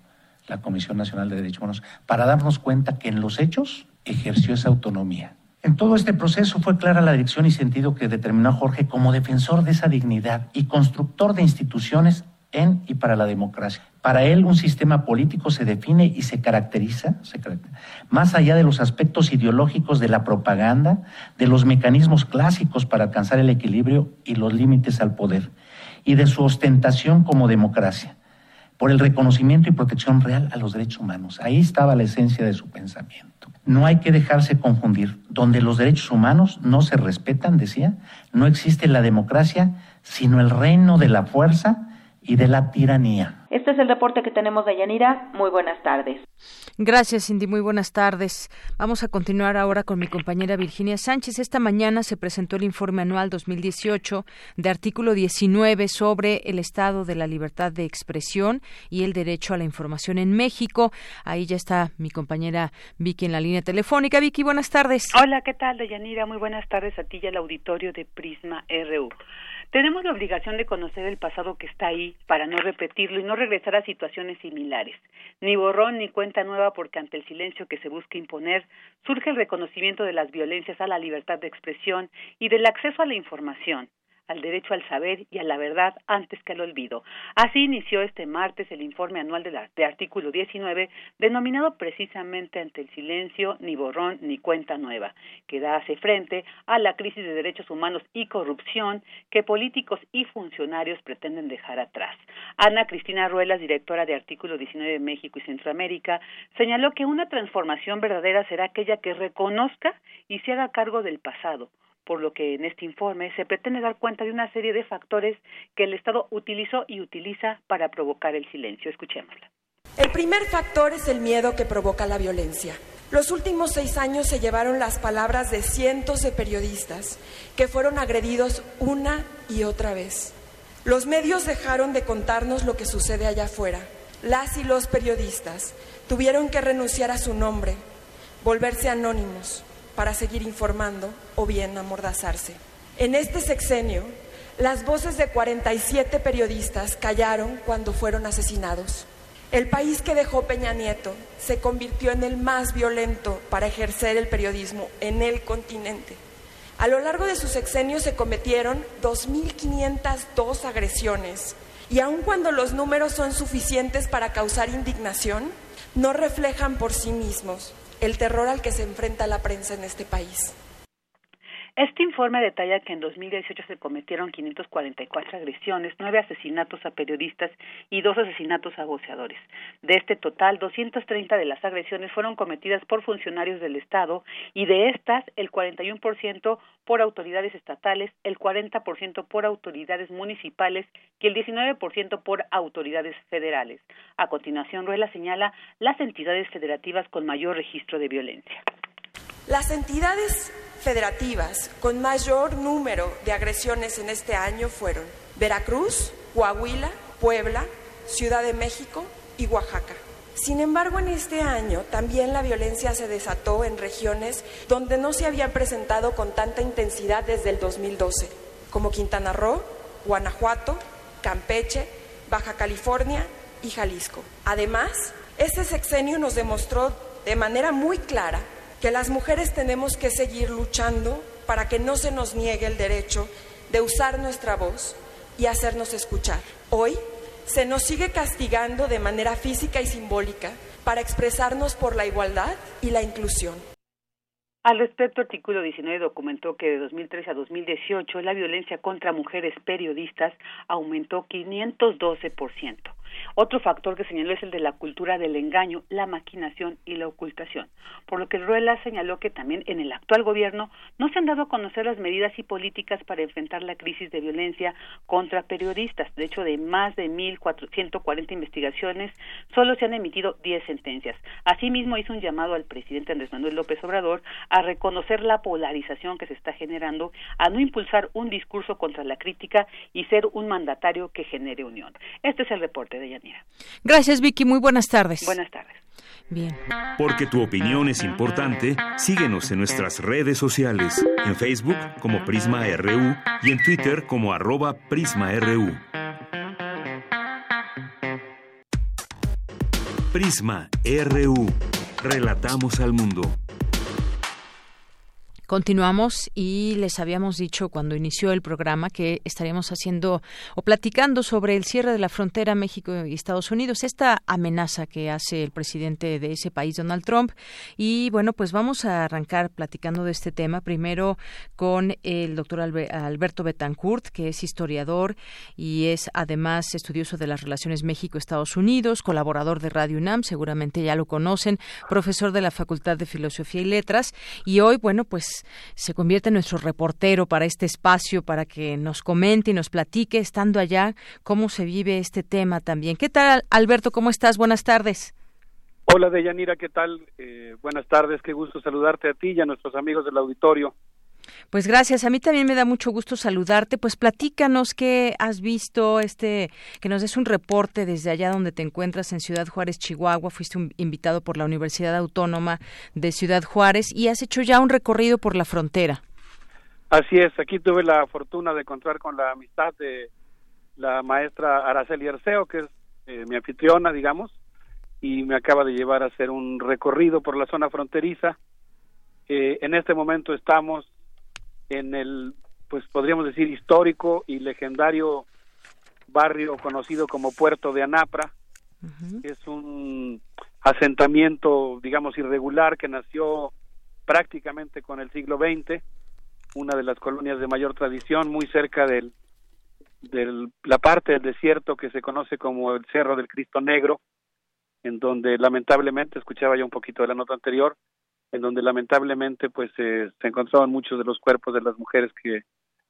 la 0.47 0.61
Comisión 0.61 0.97
Nacional 0.97 1.29
de 1.29 1.35
Derechos 1.35 1.59
Humanos, 1.59 1.83
para 2.07 2.27
darnos 2.27 2.61
cuenta 2.61 2.97
que 2.97 3.09
en 3.09 3.21
los 3.21 3.41
hechos 3.41 3.89
ejerció 4.05 4.55
esa 4.55 4.69
autonomía 4.69 5.35
En 5.63 5.75
todo 5.75 5.97
este 5.97 6.15
proceso 6.15 6.61
fue 6.61 6.79
clara 6.79 7.01
la 7.01 7.11
dirección 7.11 7.45
y 7.45 7.51
sentido 7.51 7.97
que 7.97 8.07
determinó 8.07 8.53
Jorge 8.53 8.87
como 8.87 9.11
defensor 9.11 9.65
de 9.65 9.73
esa 9.73 9.89
dignidad 9.89 10.47
y 10.53 10.67
constructor 10.67 11.35
de 11.35 11.43
instituciones 11.43 12.25
en 12.53 12.83
y 12.87 12.95
para 12.95 13.17
la 13.17 13.27
democracia. 13.27 13.83
Para 14.01 14.23
él 14.23 14.45
un 14.45 14.57
sistema 14.57 15.05
político 15.05 15.51
se 15.51 15.65
define 15.65 16.07
y 16.07 16.23
se 16.23 16.41
caracteriza, 16.41 17.17
más 18.09 18.35
allá 18.35 18.55
de 18.55 18.63
los 18.63 18.81
aspectos 18.81 19.33
ideológicos 19.33 19.99
de 19.99 20.09
la 20.09 20.23
propaganda, 20.23 21.03
de 21.37 21.49
los 21.49 21.65
mecanismos 21.65 22.25
clásicos 22.25 22.87
para 22.87 23.05
alcanzar 23.05 23.41
el 23.41 23.51
equilibrio 23.51 24.13
y 24.25 24.37
los 24.37 24.53
límites 24.53 25.01
al 25.01 25.17
poder, 25.17 25.51
y 26.05 26.15
de 26.15 26.27
su 26.27 26.43
ostentación 26.43 27.25
como 27.25 27.49
democracia, 27.49 28.17
por 28.77 28.91
el 28.91 28.99
reconocimiento 28.99 29.69
y 29.69 29.73
protección 29.73 30.21
real 30.21 30.49
a 30.53 30.57
los 30.57 30.73
derechos 30.73 31.01
humanos. 31.01 31.41
Ahí 31.43 31.59
estaba 31.59 31.95
la 31.95 32.05
esencia 32.05 32.45
de 32.45 32.55
su 32.55 32.69
pensamiento. 32.71 33.51
No 33.67 33.87
hay 33.87 33.97
que 33.97 34.11
dejarse 34.11 34.59
confundir. 34.59 35.21
Donde 35.29 35.61
los 35.61 35.77
derechos 35.77 36.11
humanos 36.11 36.61
no 36.63 36.83
se 36.83 36.97
respetan, 36.97 37.57
decía, 37.57 37.95
no 38.33 38.47
existe 38.47 38.89
la 38.89 39.03
democracia, 39.03 39.75
sino 40.03 40.41
el 40.41 40.51
reino 40.51 40.99
de 40.99 41.09
la 41.09 41.25
fuerza 41.25 41.89
y 42.23 42.37
de 42.37 42.49
la 42.49 42.71
tiranía. 42.71 43.40
Este 43.51 43.73
es 43.73 43.79
el 43.81 43.89
reporte 43.89 44.23
que 44.23 44.31
tenemos 44.31 44.65
de 44.65 44.77
Yanira. 44.77 45.29
Muy 45.35 45.51
buenas 45.51 45.83
tardes. 45.83 46.21
Gracias, 46.79 47.27
Cindy. 47.27 47.49
Muy 47.49 47.61
buenas 47.61 47.93
tardes. 47.93 48.49
Vamos 48.79 49.03
a 49.03 49.09
continuar 49.09 49.57
ahora 49.57 49.83
con 49.83 49.99
mi 49.99 50.07
compañera 50.07 50.55
Virginia 50.55 50.97
Sánchez. 50.97 51.41
Esta 51.41 51.59
mañana 51.59 52.05
se 52.05 52.17
presentó 52.17 52.55
el 52.55 52.63
informe 52.63 53.03
anual 53.03 53.29
2018 53.29 54.25
de 54.57 54.71
artículo 54.71 55.15
19 55.15 55.89
sobre 55.89 56.43
el 56.45 56.61
estado 56.61 57.05
de 57.05 57.17
la 57.17 57.27
libertad 57.27 57.73
de 57.73 57.85
expresión 57.85 58.63
y 58.89 59.03
el 59.03 59.13
derecho 59.13 59.53
a 59.53 59.59
la 59.59 59.65
información 59.65 60.19
en 60.19 60.33
México. 60.33 60.93
Ahí 61.25 61.45
ya 61.45 61.57
está 61.57 61.91
mi 61.99 62.11
compañera 62.11 62.71
Vicky 62.99 63.27
en 63.27 63.33
la 63.33 63.41
línea 63.41 63.63
telefónica. 63.63 64.21
Vicky, 64.21 64.45
buenas 64.45 64.71
tardes. 64.71 65.09
Hola, 65.21 65.43
¿qué 65.43 65.55
tal, 65.55 65.77
Deyanira? 65.77 66.25
Muy 66.25 66.39
buenas 66.39 66.69
tardes 66.69 66.97
a 67.01 67.03
ti 67.03 67.19
y 67.21 67.27
al 67.27 67.37
auditorio 67.37 67.93
de 67.93 68.05
Prisma 68.05 68.65
RU. 68.69 69.09
Tenemos 69.71 70.03
la 70.03 70.11
obligación 70.11 70.57
de 70.57 70.67
conocer 70.67 71.07
el 71.07 71.17
pasado 71.17 71.55
que 71.57 71.67
está 71.67 71.87
ahí 71.87 72.17
para 72.27 72.49
no 72.49 72.57
repetirlo 72.57 73.21
y 73.21 73.23
no 73.23 73.37
regresar 73.37 73.77
a 73.77 73.85
situaciones 73.85 74.37
similares. 74.39 74.97
Ni 75.41 75.55
borrón 75.55 75.99
ni 75.99 76.09
cuenta 76.09 76.43
nueva 76.43 76.73
porque 76.73 76.99
ante 76.99 77.17
el 77.17 77.25
silencio 77.27 77.67
que 77.67 77.79
se 77.79 77.89
busca 77.89 78.19
imponer 78.19 78.65
surge 79.07 79.31
el 79.31 79.37
reconocimiento 79.37 80.03
de 80.03 80.13
las 80.13 80.33
violencias 80.33 80.81
a 80.81 80.89
la 80.89 80.99
libertad 80.99 81.39
de 81.39 81.47
expresión 81.47 82.11
y 82.41 82.49
del 82.49 82.67
acceso 82.67 83.01
a 83.01 83.07
la 83.07 83.15
información 83.15 83.89
al 84.31 84.41
derecho 84.41 84.75
al 84.75 84.87
saber 84.89 85.27
y 85.31 85.39
a 85.39 85.43
la 85.43 85.57
verdad 85.57 85.95
antes 86.07 86.41
que 86.45 86.53
al 86.53 86.61
olvido. 86.61 87.03
Así 87.35 87.65
inició 87.65 88.01
este 88.03 88.27
martes 88.27 88.71
el 88.71 88.81
informe 88.81 89.19
anual 89.19 89.43
de, 89.43 89.51
la, 89.51 89.69
artículo 89.85 90.31
19, 90.31 90.89
denominado 91.19 91.77
precisamente 91.77 92.61
ante 92.61 92.83
el 92.83 92.91
silencio, 92.91 93.57
ni 93.59 93.75
borrón 93.75 94.19
ni 94.23 94.39
cuenta 94.39 94.79
nueva, 94.79 95.15
que 95.49 95.59
da 95.59 95.77
hace 95.77 95.97
frente 95.97 96.45
a 96.67 96.79
la 96.79 96.95
crisis 96.95 97.25
de 97.25 97.35
derechos 97.35 97.69
humanos 97.71 98.03
y 98.13 98.27
corrupción 98.27 99.03
que 99.31 99.43
políticos 99.43 99.99
y 100.13 100.25
funcionarios 100.27 101.03
pretenden 101.03 101.49
dejar 101.49 101.81
atrás. 101.81 102.17
Ana 102.57 102.87
Cristina 102.87 103.29
Ruelas, 103.29 103.61
directora 103.61 104.07
de 104.07 104.15
Artículo 104.15 104.59
19 104.59 104.93
de 104.93 104.99
México 105.01 105.41
y 105.41 105.43
Centroamérica, 105.43 106.21
señaló 106.57 106.93
que 106.93 107.05
una 107.05 107.29
transformación 107.29 108.01
verdadera 108.01 108.45
será 108.49 108.67
aquella 108.67 108.99
que 108.99 109.15
reconozca 109.15 109.95
y 110.29 110.39
se 110.41 110.53
haga 110.53 110.69
cargo 110.69 111.03
del 111.03 111.19
pasado, 111.19 111.71
por 112.05 112.21
lo 112.21 112.33
que 112.33 112.55
en 112.55 112.65
este 112.65 112.85
informe 112.85 113.35
se 113.37 113.45
pretende 113.45 113.81
dar 113.81 113.97
cuenta 113.97 114.25
de 114.25 114.33
una 114.33 114.53
serie 114.53 114.73
de 114.73 114.85
factores 114.85 115.37
que 115.77 115.85
el 115.85 115.95
Estado 115.95 116.27
utilizó 116.31 116.85
y 116.89 117.01
utiliza 117.01 117.61
para 117.67 117.89
provocar 117.89 118.35
el 118.35 118.51
silencio. 118.51 118.91
Escuchémosla. 118.91 119.51
El 119.97 120.11
primer 120.13 120.45
factor 120.45 120.93
es 120.93 121.09
el 121.09 121.21
miedo 121.21 121.55
que 121.57 121.65
provoca 121.65 122.07
la 122.07 122.19
violencia. 122.19 122.75
Los 123.11 123.33
últimos 123.33 123.73
seis 123.73 123.99
años 123.99 124.29
se 124.29 124.39
llevaron 124.39 124.79
las 124.79 124.99
palabras 124.99 125.51
de 125.51 125.63
cientos 125.63 126.23
de 126.23 126.31
periodistas 126.31 127.19
que 127.57 127.67
fueron 127.67 127.99
agredidos 127.99 128.63
una 128.79 129.25
y 129.49 129.65
otra 129.65 129.95
vez. 129.95 130.33
Los 130.85 131.07
medios 131.07 131.45
dejaron 131.45 131.93
de 131.93 132.05
contarnos 132.05 132.65
lo 132.65 132.77
que 132.77 132.87
sucede 132.87 133.27
allá 133.27 133.45
afuera. 133.45 133.81
Las 134.23 134.57
y 134.57 134.65
los 134.65 134.87
periodistas 134.87 135.75
tuvieron 136.09 136.51
que 136.51 136.61
renunciar 136.61 137.11
a 137.11 137.19
su 137.19 137.35
nombre, 137.35 137.75
volverse 138.45 138.89
anónimos, 138.89 139.65
para 140.01 140.15
seguir 140.15 140.41
informando 140.41 141.13
o 141.37 141.45
bien 141.45 141.77
amordazarse. 141.77 142.55
En 142.97 143.15
este 143.15 143.39
sexenio, 143.43 144.03
las 144.57 144.87
voces 144.87 145.19
de 145.19 145.27
47 145.27 146.21
periodistas 146.21 146.97
callaron 146.97 147.61
cuando 147.67 147.93
fueron 147.93 148.25
asesinados. 148.25 149.05
El 149.53 149.69
país 149.69 150.01
que 150.01 150.15
dejó 150.15 150.47
Peña 150.47 150.73
Nieto 150.73 151.15
se 151.39 151.61
convirtió 151.61 152.13
en 152.13 152.25
el 152.25 152.39
más 152.39 152.73
violento 152.73 153.43
para 153.51 153.67
ejercer 153.67 154.17
el 154.17 154.27
periodismo 154.27 154.89
en 155.03 155.21
el 155.21 155.43
continente. 155.43 156.17
A 156.79 156.89
lo 156.89 157.01
largo 157.01 157.27
de 157.27 157.37
su 157.37 157.47
sexenio 157.47 158.01
se 158.01 158.15
cometieron 158.15 158.83
2.502 159.03 160.65
agresiones 160.65 161.57
y 161.91 162.01
aun 162.01 162.23
cuando 162.23 162.53
los 162.53 162.73
números 162.73 163.13
son 163.13 163.35
suficientes 163.35 164.09
para 164.09 164.33
causar 164.33 164.71
indignación, 164.71 165.51
no 165.95 166.15
reflejan 166.15 166.79
por 166.79 166.95
sí 166.95 167.13
mismos 167.13 167.75
el 168.01 168.19
terror 168.19 168.49
al 168.49 168.63
que 168.63 168.73
se 168.73 168.83
enfrenta 168.83 169.27
la 169.27 169.43
prensa 169.43 169.75
en 169.75 169.85
este 169.85 170.05
país. 170.05 170.53
Este 171.81 172.03
informe 172.03 172.43
detalla 172.43 172.81
que 172.81 172.93
en 172.93 173.01
2018 173.01 173.63
se 173.67 173.79
cometieron 173.79 174.31
544 174.31 175.39
agresiones, 175.39 175.95
nueve 175.99 176.19
asesinatos 176.19 176.85
a 176.85 176.91
periodistas 176.91 177.51
y 177.89 178.03
dos 178.03 178.19
asesinatos 178.19 178.79
a 178.79 178.85
voceadores. 178.85 179.39
De 179.81 179.95
este 179.95 180.15
total, 180.15 180.59
230 180.59 181.39
de 181.39 181.47
las 181.47 181.65
agresiones 181.65 182.13
fueron 182.13 182.37
cometidas 182.37 182.85
por 182.85 183.03
funcionarios 183.03 183.63
del 183.63 183.77
Estado 183.77 184.25
y 184.53 184.67
de 184.67 184.91
estas, 184.91 185.25
el 185.37 185.51
41% 185.51 186.59
por 186.85 187.01
autoridades 187.01 187.55
estatales, 187.55 188.11
el 188.25 188.39
40% 188.39 189.27
por 189.27 189.47
autoridades 189.47 190.11
municipales 190.11 190.85
y 191.19 191.29
el 191.29 191.35
19% 191.35 192.23
por 192.23 192.45
autoridades 192.51 193.17
federales. 193.31 193.81
A 194.19 194.27
continuación, 194.27 194.85
Ruela 194.85 195.11
señala 195.13 195.55
las 195.79 195.99
entidades 195.99 196.47
federativas 196.51 197.09
con 197.09 197.25
mayor 197.25 197.57
registro 197.57 197.99
de 197.99 198.09
violencia. 198.09 198.63
Las 199.47 199.71
entidades 199.71 200.51
federativas 200.83 201.71
con 201.81 202.01
mayor 202.01 202.55
número 202.55 203.13
de 203.25 203.33
agresiones 203.33 203.99
en 203.99 204.09
este 204.09 204.35
año 204.35 204.69
fueron 204.69 205.05
Veracruz, 205.37 206.13
Coahuila, 206.35 206.91
Puebla, 207.21 207.67
Ciudad 208.07 208.43
de 208.43 208.55
México 208.55 209.05
y 209.37 209.47
Oaxaca. 209.47 209.95
Sin 210.35 210.61
embargo, 210.61 210.99
en 210.99 211.09
este 211.09 211.43
año 211.43 211.81
también 211.91 212.33
la 212.33 212.43
violencia 212.43 212.95
se 212.95 213.09
desató 213.09 213.65
en 213.65 213.77
regiones 213.77 214.45
donde 214.69 214.97
no 214.97 215.13
se 215.13 215.27
había 215.27 215.53
presentado 215.53 216.15
con 216.15 216.35
tanta 216.35 216.63
intensidad 216.63 217.25
desde 217.25 217.51
el 217.51 217.59
2012, 217.59 218.29
como 218.71 218.91
Quintana 218.91 219.33
Roo, 219.33 219.63
Guanajuato, 220.07 220.79
Campeche, 221.23 221.87
Baja 222.31 222.55
California 222.55 223.27
y 223.63 223.71
Jalisco. 223.71 224.23
Además, 224.45 225.13
este 225.37 225.65
sexenio 225.65 226.19
nos 226.19 226.35
demostró 226.35 226.93
de 227.25 227.37
manera 227.37 227.73
muy 227.73 227.99
clara 227.99 228.41
que 228.81 228.91
las 228.91 229.11
mujeres 229.11 229.55
tenemos 229.55 229.97
que 229.97 230.11
seguir 230.11 230.51
luchando 230.51 231.23
para 231.47 231.69
que 231.69 231.79
no 231.79 231.97
se 231.97 232.13
nos 232.13 232.35
niegue 232.35 232.67
el 232.67 232.79
derecho 232.79 233.29
de 233.73 233.81
usar 233.81 234.19
nuestra 234.19 234.57
voz 234.57 234.97
y 235.39 235.47
hacernos 235.47 235.93
escuchar. 235.93 236.41
Hoy 236.71 236.95
se 237.45 237.67
nos 237.67 237.83
sigue 237.83 238.11
castigando 238.11 238.89
de 238.89 238.99
manera 238.99 239.37
física 239.37 239.81
y 239.81 239.87
simbólica 239.87 240.53
para 240.85 241.01
expresarnos 241.01 241.77
por 241.77 241.95
la 241.95 242.07
igualdad 242.07 242.55
y 242.81 242.91
la 242.91 243.03
inclusión. 243.03 243.55
Al 244.63 244.79
respecto, 244.79 245.23
artículo 245.23 245.63
19 245.63 245.99
documentó 245.99 246.57
que 246.57 246.67
de 246.67 246.79
2013 246.79 247.31
a 247.31 247.35
2018 247.35 248.21
la 248.21 248.35
violencia 248.35 248.79
contra 248.79 249.13
mujeres 249.13 249.55
periodistas 249.65 250.35
aumentó 250.69 251.27
512%. 251.29 252.77
Otro 253.35 253.61
factor 253.61 253.97
que 253.97 254.05
señaló 254.05 254.33
es 254.33 254.43
el 254.43 254.51
de 254.51 254.61
la 254.61 254.73
cultura 254.73 255.19
del 255.19 255.37
engaño, 255.37 255.83
la 255.89 256.07
maquinación 256.07 256.79
y 256.85 256.97
la 256.97 257.09
ocultación, 257.09 257.69
por 258.07 258.21
lo 258.21 258.29
que 258.29 258.39
Ruela 258.39 258.83
señaló 258.83 259.19
que 259.19 259.31
también 259.31 259.63
en 259.67 259.81
el 259.81 259.93
actual 259.93 260.23
gobierno 260.23 260.71
no 260.99 261.09
se 261.09 261.19
han 261.19 261.27
dado 261.27 261.43
a 261.43 261.49
conocer 261.49 261.87
las 261.87 261.99
medidas 261.99 262.39
y 262.39 262.43
políticas 262.43 263.03
para 263.05 263.23
enfrentar 263.23 263.63
la 263.63 263.77
crisis 263.77 264.11
de 264.11 264.21
violencia 264.21 264.75
contra 265.07 265.43
periodistas. 265.43 266.15
De 266.17 266.25
hecho, 266.25 266.45
de 266.45 266.59
más 266.59 266.95
de 266.97 267.09
1.440 267.09 268.33
investigaciones, 268.33 269.13
solo 269.55 269.75
se 269.77 269.85
han 269.85 269.95
emitido 269.95 270.37
10 270.43 270.65
sentencias. 270.65 271.17
Asimismo, 271.45 271.97
hizo 271.97 272.13
un 272.13 272.21
llamado 272.21 272.55
al 272.55 272.65
presidente 272.65 273.13
Andrés 273.13 273.33
Manuel 273.33 273.57
López 273.57 273.83
Obrador 273.83 274.23
a 274.49 274.63
reconocer 274.63 275.23
la 275.23 275.43
polarización 275.43 276.19
que 276.19 276.27
se 276.27 276.35
está 276.35 276.53
generando, 276.53 277.13
a 277.39 277.49
no 277.49 277.61
impulsar 277.61 278.11
un 278.13 278.31
discurso 278.31 278.79
contra 278.79 279.05
la 279.05 279.17
crítica 279.17 279.67
y 279.93 280.05
ser 280.05 280.27
un 280.33 280.49
mandatario 280.49 281.09
que 281.09 281.25
genere 281.25 281.65
unión. 281.65 281.93
Este 282.23 282.43
es 282.43 282.51
el 282.51 282.61
reporte 282.61 282.99
de 283.01 283.11
Yanira. 283.11 283.45
Gracias, 283.83 284.21
Vicky. 284.21 284.45
Muy 284.45 284.61
buenas 284.61 284.89
tardes. 284.89 285.25
Buenas 285.25 285.51
tardes. 285.51 285.77
Bien. 286.29 286.57
Porque 286.97 287.27
tu 287.27 287.43
opinión 287.43 287.89
es 287.89 288.05
importante, 288.05 288.77
síguenos 288.97 289.51
en 289.51 289.59
nuestras 289.59 289.99
redes 289.99 290.39
sociales, 290.39 291.05
en 291.27 291.35
Facebook 291.35 291.77
como 292.01 292.25
Prisma 292.25 292.65
RU 292.77 293.17
y 293.43 293.51
en 293.51 293.61
Twitter 293.65 294.07
como 294.07 294.33
arroba 294.33 294.75
PrismaRU. 294.75 295.77
Prisma 300.13 300.69
RU. 300.85 301.53
Relatamos 302.03 302.79
al 302.79 302.93
mundo. 302.93 303.23
Continuamos 305.51 306.31
y 306.33 306.77
les 306.77 307.01
habíamos 307.01 307.37
dicho 307.37 307.71
cuando 307.71 307.97
inició 307.97 308.31
el 308.31 308.41
programa 308.41 308.89
que 308.89 309.21
estaríamos 309.25 309.73
haciendo 309.73 310.23
o 310.55 310.63
platicando 310.63 311.25
sobre 311.25 311.57
el 311.57 311.65
cierre 311.65 311.91
de 311.91 311.99
la 311.99 312.09
frontera 312.09 312.55
México 312.55 313.05
y 313.05 313.15
Estados 313.15 313.51
Unidos, 313.51 313.83
esta 313.83 314.23
amenaza 314.27 314.87
que 314.87 315.11
hace 315.11 315.43
el 315.43 315.51
presidente 315.51 316.21
de 316.21 316.31
ese 316.31 316.53
país, 316.53 316.77
Donald 316.77 317.05
Trump. 317.05 317.33
Y 317.77 318.11
bueno, 318.11 318.33
pues 318.33 318.53
vamos 318.53 318.85
a 318.85 319.05
arrancar 319.05 319.51
platicando 319.51 320.05
de 320.05 320.13
este 320.13 320.31
tema 320.31 320.61
primero 320.61 321.19
con 321.57 321.97
el 322.05 322.37
doctor 322.37 322.61
Alberto 322.61 323.43
Betancourt, 323.43 324.07
que 324.07 324.29
es 324.29 324.45
historiador 324.45 325.17
y 325.57 325.87
es 325.87 326.11
además 326.15 326.77
estudioso 326.77 327.17
de 327.17 327.27
las 327.27 327.41
relaciones 327.41 327.83
México-Estados 327.83 328.57
Unidos, 328.57 329.03
colaborador 329.03 329.59
de 329.59 329.71
Radio 329.71 329.99
UNAM, 329.99 330.23
seguramente 330.23 330.85
ya 330.85 330.95
lo 330.95 331.07
conocen, 331.07 331.59
profesor 331.89 332.31
de 332.31 332.41
la 332.41 332.53
Facultad 332.53 332.97
de 332.97 333.07
Filosofía 333.07 333.63
y 333.63 333.65
Letras. 333.65 334.15
Y 334.45 334.61
hoy, 334.61 334.77
bueno, 334.77 335.05
pues 335.05 335.40
se 335.75 335.95
convierte 335.95 336.29
en 336.29 336.35
nuestro 336.35 336.59
reportero 336.59 337.27
para 337.27 337.45
este 337.45 337.67
espacio, 337.67 338.23
para 338.23 338.45
que 338.45 338.77
nos 338.77 339.03
comente 339.03 339.51
y 339.51 339.55
nos 339.55 339.71
platique, 339.71 340.19
estando 340.19 340.61
allá, 340.61 340.95
cómo 341.23 341.49
se 341.49 341.65
vive 341.65 341.99
este 341.99 342.23
tema 342.23 342.61
también. 342.61 342.97
¿Qué 342.97 343.09
tal, 343.09 343.43
Alberto? 343.51 343.91
¿Cómo 343.91 344.11
estás? 344.11 344.39
Buenas 344.39 344.65
tardes. 344.65 345.15
Hola, 345.93 346.09
Deyanira, 346.09 346.55
¿qué 346.55 346.69
tal? 346.69 347.01
Eh, 347.19 347.57
buenas 347.63 347.87
tardes, 347.89 348.23
qué 348.23 348.33
gusto 348.33 348.61
saludarte 348.61 349.11
a 349.11 349.15
ti 349.15 349.33
y 349.33 349.41
a 349.41 349.45
nuestros 349.45 349.75
amigos 349.75 350.05
del 350.05 350.17
auditorio. 350.19 350.75
Pues 351.49 351.67
gracias. 351.67 352.05
A 352.05 352.11
mí 352.11 352.21
también 352.21 352.47
me 352.47 352.55
da 352.55 352.65
mucho 352.65 352.91
gusto 352.91 353.17
saludarte. 353.17 353.79
Pues 353.79 353.97
platícanos 353.97 354.75
qué 354.75 355.15
has 355.19 355.41
visto, 355.41 356.01
este, 356.01 356.51
que 356.81 356.89
nos 356.89 357.03
des 357.03 357.17
un 357.17 357.25
reporte 357.25 357.87
desde 357.87 358.11
allá 358.11 358.31
donde 358.31 358.53
te 358.53 358.63
encuentras 358.63 359.13
en 359.13 359.21
Ciudad 359.21 359.47
Juárez, 359.47 359.79
Chihuahua. 359.79 360.31
Fuiste 360.31 360.59
un 360.59 360.73
invitado 360.77 361.21
por 361.23 361.37
la 361.37 361.45
Universidad 361.45 361.97
Autónoma 361.97 362.59
de 362.95 363.13
Ciudad 363.13 363.43
Juárez 363.43 363.93
y 363.95 364.09
has 364.09 364.23
hecho 364.23 364.43
ya 364.43 364.61
un 364.61 364.69
recorrido 364.69 365.19
por 365.19 365.37
la 365.37 365.45
frontera. 365.45 366.03
Así 366.91 367.17
es. 367.17 367.33
Aquí 367.39 367.61
tuve 367.61 367.85
la 367.85 368.07
fortuna 368.09 368.53
de 368.53 368.63
encontrar 368.63 368.99
con 368.99 369.17
la 369.17 369.31
amistad 369.31 369.73
de 369.79 370.11
la 370.77 371.03
maestra 371.03 371.59
Araceli 371.59 372.09
Arceo, 372.09 372.47
que 372.47 372.59
es 372.59 372.67
eh, 373.07 373.25
mi 373.29 373.37
anfitriona, 373.37 373.93
digamos, 373.93 374.33
y 375.01 375.23
me 375.23 375.37
acaba 375.37 375.65
de 375.65 375.73
llevar 375.73 376.03
a 376.03 376.07
hacer 376.07 376.31
un 376.31 376.59
recorrido 376.59 377.21
por 377.21 377.37
la 377.37 377.47
zona 377.47 377.71
fronteriza. 377.71 378.39
Eh, 379.29 379.59
en 379.63 379.75
este 379.75 379.95
momento 379.95 380.35
estamos 380.35 380.91
en 381.71 381.95
el, 381.95 382.35
pues 382.69 382.85
podríamos 382.89 383.25
decir, 383.25 383.49
histórico 383.49 384.25
y 384.27 384.41
legendario 384.41 385.25
barrio 386.09 386.57
conocido 386.57 387.07
como 387.07 387.33
Puerto 387.33 387.73
de 387.73 387.83
Anapra. 387.83 388.33
Es 389.23 389.47
un 389.47 390.21
asentamiento, 390.63 391.81
digamos, 391.83 392.17
irregular 392.19 392.77
que 392.77 392.89
nació 392.89 393.53
prácticamente 394.05 394.83
con 394.83 395.01
el 395.01 395.11
siglo 395.11 395.39
XX, 395.39 395.83
una 396.55 396.77
de 396.77 396.83
las 396.83 396.99
colonias 396.99 397.39
de 397.39 397.47
mayor 397.47 397.75
tradición, 397.75 398.29
muy 398.29 398.47
cerca 398.47 398.87
del, 398.87 399.13
de 400.01 400.49
la 400.65 400.79
parte 400.79 401.13
del 401.13 401.23
desierto 401.23 401.77
que 401.77 401.91
se 401.91 402.01
conoce 402.01 402.39
como 402.39 402.75
el 402.75 402.85
Cerro 402.91 403.17
del 403.17 403.29
Cristo 403.29 403.61
Negro, 403.61 404.01
en 404.83 404.99
donde 404.99 405.37
lamentablemente, 405.39 406.19
escuchaba 406.19 406.57
ya 406.57 406.65
un 406.65 406.71
poquito 406.71 407.03
de 407.03 407.09
la 407.09 407.15
nota 407.15 407.35
anterior, 407.35 407.77
en 408.33 408.41
donde 408.41 408.63
lamentablemente 408.63 409.51
pues 409.51 409.71
se 409.75 410.11
encontraban 410.23 410.71
muchos 410.71 410.99
de 410.99 411.05
los 411.05 411.19
cuerpos 411.19 411.55
de 411.55 411.61
las 411.61 411.79
mujeres 411.79 412.13
que 412.23 412.43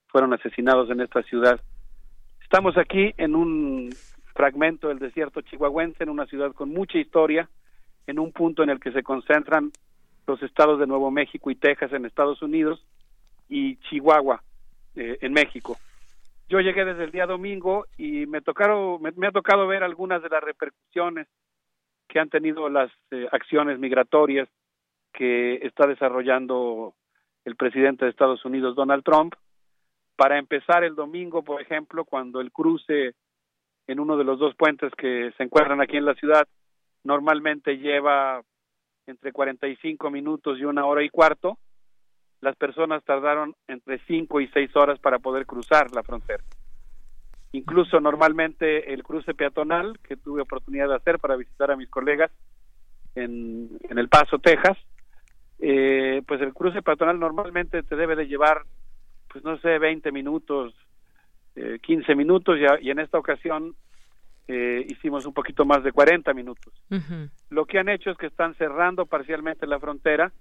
fueron 0.08 0.32
asesinados 0.32 0.90
en 0.90 1.00
esta 1.00 1.22
ciudad. 1.22 1.60
Estamos 2.42 2.76
aquí 2.76 3.14
en 3.16 3.34
un 3.34 3.90
fragmento 4.34 4.88
del 4.88 4.98
desierto 4.98 5.40
chihuahuense, 5.40 6.02
en 6.02 6.10
una 6.10 6.26
ciudad 6.26 6.52
con 6.52 6.70
mucha 6.70 6.98
historia, 6.98 7.48
en 8.06 8.18
un 8.18 8.32
punto 8.32 8.62
en 8.62 8.70
el 8.70 8.80
que 8.80 8.92
se 8.92 9.02
concentran 9.02 9.70
los 10.26 10.42
estados 10.42 10.78
de 10.78 10.86
Nuevo 10.86 11.10
México 11.10 11.50
y 11.50 11.54
Texas 11.54 11.92
en 11.92 12.04
Estados 12.04 12.42
Unidos 12.42 12.84
y 13.48 13.76
Chihuahua 13.76 14.42
eh, 14.96 15.18
en 15.20 15.32
México. 15.32 15.76
Yo 16.48 16.60
llegué 16.60 16.84
desde 16.84 17.04
el 17.04 17.12
día 17.12 17.26
domingo 17.26 17.86
y 17.96 18.26
me 18.26 18.40
tocaron, 18.40 19.00
me, 19.00 19.26
ha 19.26 19.32
tocado 19.32 19.66
ver 19.68 19.84
algunas 19.84 20.22
de 20.22 20.28
las 20.28 20.42
repercusiones 20.42 21.28
que 22.08 22.18
han 22.18 22.28
tenido 22.28 22.68
las 22.68 22.90
eh, 23.12 23.28
acciones 23.30 23.78
migratorias 23.78 24.48
que 25.12 25.54
está 25.66 25.86
desarrollando 25.86 26.94
el 27.44 27.56
presidente 27.56 28.04
de 28.04 28.10
Estados 28.10 28.44
Unidos, 28.44 28.76
Donald 28.76 29.04
Trump, 29.04 29.34
para 30.16 30.38
empezar 30.38 30.84
el 30.84 30.94
domingo, 30.94 31.42
por 31.42 31.62
ejemplo, 31.62 32.04
cuando 32.04 32.40
el 32.40 32.52
cruce 32.52 33.14
en 33.86 34.00
uno 34.00 34.16
de 34.16 34.24
los 34.24 34.38
dos 34.38 34.54
puentes 34.54 34.92
que 34.96 35.32
se 35.36 35.42
encuentran 35.42 35.80
aquí 35.80 35.96
en 35.96 36.04
la 36.04 36.14
ciudad 36.14 36.46
normalmente 37.04 37.78
lleva 37.78 38.42
entre 39.06 39.32
45 39.32 40.10
minutos 40.10 40.58
y 40.58 40.64
una 40.64 40.84
hora 40.86 41.02
y 41.02 41.08
cuarto, 41.08 41.58
las 42.40 42.56
personas 42.56 43.02
tardaron 43.04 43.54
entre 43.66 43.98
5 44.06 44.40
y 44.40 44.48
6 44.48 44.76
horas 44.76 44.98
para 44.98 45.18
poder 45.18 45.46
cruzar 45.46 45.90
la 45.92 46.02
frontera. 46.02 46.42
Incluso 47.52 48.00
normalmente 48.00 48.92
el 48.92 49.02
cruce 49.02 49.34
peatonal 49.34 49.98
que 50.00 50.16
tuve 50.16 50.42
oportunidad 50.42 50.88
de 50.88 50.96
hacer 50.96 51.18
para 51.18 51.36
visitar 51.36 51.70
a 51.70 51.76
mis 51.76 51.90
colegas 51.90 52.30
en, 53.14 53.70
en 53.88 53.98
El 53.98 54.08
Paso, 54.08 54.38
Texas, 54.38 54.78
eh, 55.60 56.22
pues 56.26 56.40
el 56.40 56.54
cruce 56.54 56.82
peatonal 56.82 57.18
normalmente 57.18 57.82
te 57.82 57.96
debe 57.96 58.16
de 58.16 58.26
llevar, 58.26 58.62
pues 59.28 59.44
no 59.44 59.58
sé, 59.58 59.78
20 59.78 60.10
minutos, 60.10 60.74
eh, 61.54 61.78
15 61.82 62.14
minutos 62.14 62.58
y, 62.58 62.86
y, 62.86 62.90
en 62.90 62.98
esta 62.98 63.18
ocasión 63.18 63.74
eh, 64.48 64.84
hicimos 64.88 65.26
un 65.26 65.34
poquito 65.34 65.64
más 65.64 65.84
de 65.84 65.92
40 65.92 66.32
minutos. 66.34 66.72
Lo 67.50 67.66
que 67.66 67.78
han 67.78 67.88
hecho 67.88 68.10
es 68.10 68.16
que 68.16 68.26
están 68.26 68.54
cerrando 68.54 69.06
parcialmente 69.06 69.66
la 69.66 69.78
frontera, 69.78 70.32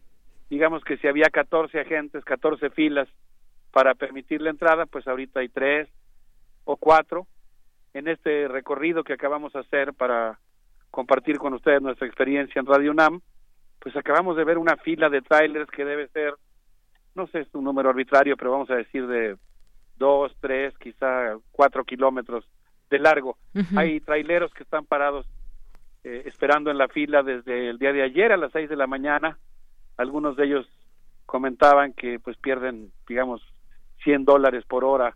digamos 0.49 0.83
que 0.83 0.97
si 0.97 1.07
había 1.07 1.29
14 1.29 1.79
agentes, 1.79 2.23
14 2.23 2.69
filas 2.69 3.07
para 3.71 3.93
permitir 3.95 4.41
la 4.41 4.49
entrada, 4.49 4.85
pues 4.85 5.07
ahorita 5.07 5.41
hay 5.41 5.49
tres 5.49 5.89
o 6.63 6.77
cuatro. 6.77 7.27
En 7.93 8.07
este 8.07 8.47
recorrido 8.47 9.03
que 9.03 9.13
acabamos 9.13 9.53
de 9.53 9.59
hacer 9.59 9.93
para 9.93 10.39
compartir 10.91 11.37
con 11.37 11.53
ustedes 11.53 11.81
nuestra 11.81 12.07
experiencia 12.07 12.59
en 12.59 12.65
Radio 12.65 12.91
UNAM 12.91 13.21
pues 13.79 13.95
acabamos 13.95 14.35
de 14.35 14.43
ver 14.43 14.57
una 14.57 14.77
fila 14.77 15.09
de 15.09 15.21
trailers 15.21 15.69
que 15.71 15.85
debe 15.85 16.07
ser, 16.09 16.33
no 17.15 17.27
sé, 17.27 17.39
es 17.41 17.53
un 17.53 17.63
número 17.63 17.89
arbitrario, 17.89 18.35
pero 18.37 18.51
vamos 18.51 18.69
a 18.69 18.75
decir 18.75 19.07
de 19.07 19.37
dos, 19.97 20.35
tres, 20.39 20.77
quizá 20.77 21.37
cuatro 21.51 21.83
kilómetros 21.83 22.45
de 22.89 22.99
largo. 22.99 23.37
Hay 23.75 23.99
traileros 23.99 24.53
que 24.53 24.63
están 24.63 24.85
parados 24.85 25.27
eh, 26.03 26.23
esperando 26.25 26.71
en 26.71 26.77
la 26.77 26.87
fila 26.87 27.23
desde 27.23 27.69
el 27.69 27.77
día 27.77 27.93
de 27.93 28.03
ayer 28.03 28.31
a 28.31 28.37
las 28.37 28.51
seis 28.51 28.69
de 28.69 28.75
la 28.75 28.87
mañana. 28.87 29.37
Algunos 29.97 30.35
de 30.37 30.45
ellos 30.45 30.67
comentaban 31.25 31.93
que 31.93 32.19
pues 32.19 32.37
pierden, 32.37 32.91
digamos, 33.07 33.41
100 34.03 34.25
dólares 34.25 34.63
por 34.65 34.83
hora 34.83 35.15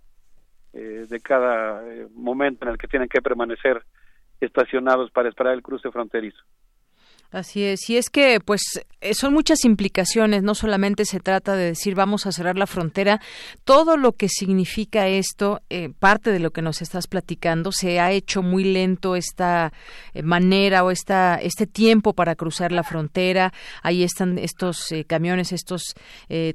eh, 0.73 1.05
de 1.09 1.19
cada 1.21 1.81
eh, 1.87 2.07
momento 2.13 2.65
en 2.65 2.71
el 2.71 2.77
que 2.77 2.87
tienen 2.87 3.09
que 3.09 3.21
permanecer 3.21 3.83
estacionados 4.41 5.09
para 5.11 5.29
esperar 5.29 5.53
el 5.53 5.63
cruce 5.63 5.89
fronterizo. 5.89 6.43
Así 7.33 7.63
es, 7.63 7.89
y 7.89 7.97
es 7.97 8.11
que 8.11 8.39
pues 8.39 8.61
eh, 9.01 9.15
son 9.15 9.33
muchas 9.33 9.65
implicaciones, 9.65 10.43
no 10.43 10.53
solamente 10.53 11.03
se 11.03 11.19
trata 11.19 11.55
de 11.55 11.65
decir 11.65 11.95
vamos 11.95 12.27
a 12.27 12.31
cerrar 12.31 12.59
la 12.59 12.67
frontera, 12.67 13.21
todo 13.63 13.97
lo 13.97 14.11
que 14.11 14.29
significa 14.29 15.07
esto, 15.07 15.59
eh, 15.71 15.89
parte 15.97 16.31
de 16.31 16.37
lo 16.37 16.51
que 16.51 16.61
nos 16.61 16.83
estás 16.83 17.07
platicando, 17.07 17.71
se 17.71 17.99
ha 17.99 18.11
hecho 18.11 18.43
muy 18.43 18.63
lento 18.63 19.15
esta 19.15 19.73
eh, 20.13 20.21
manera 20.21 20.83
o 20.83 20.91
esta, 20.91 21.37
este 21.41 21.65
tiempo 21.65 22.13
para 22.13 22.35
cruzar 22.35 22.71
la 22.71 22.83
frontera, 22.83 23.51
ahí 23.81 24.03
están 24.03 24.37
estos 24.37 24.93
camiones, 25.07 25.53
estos 25.53 25.95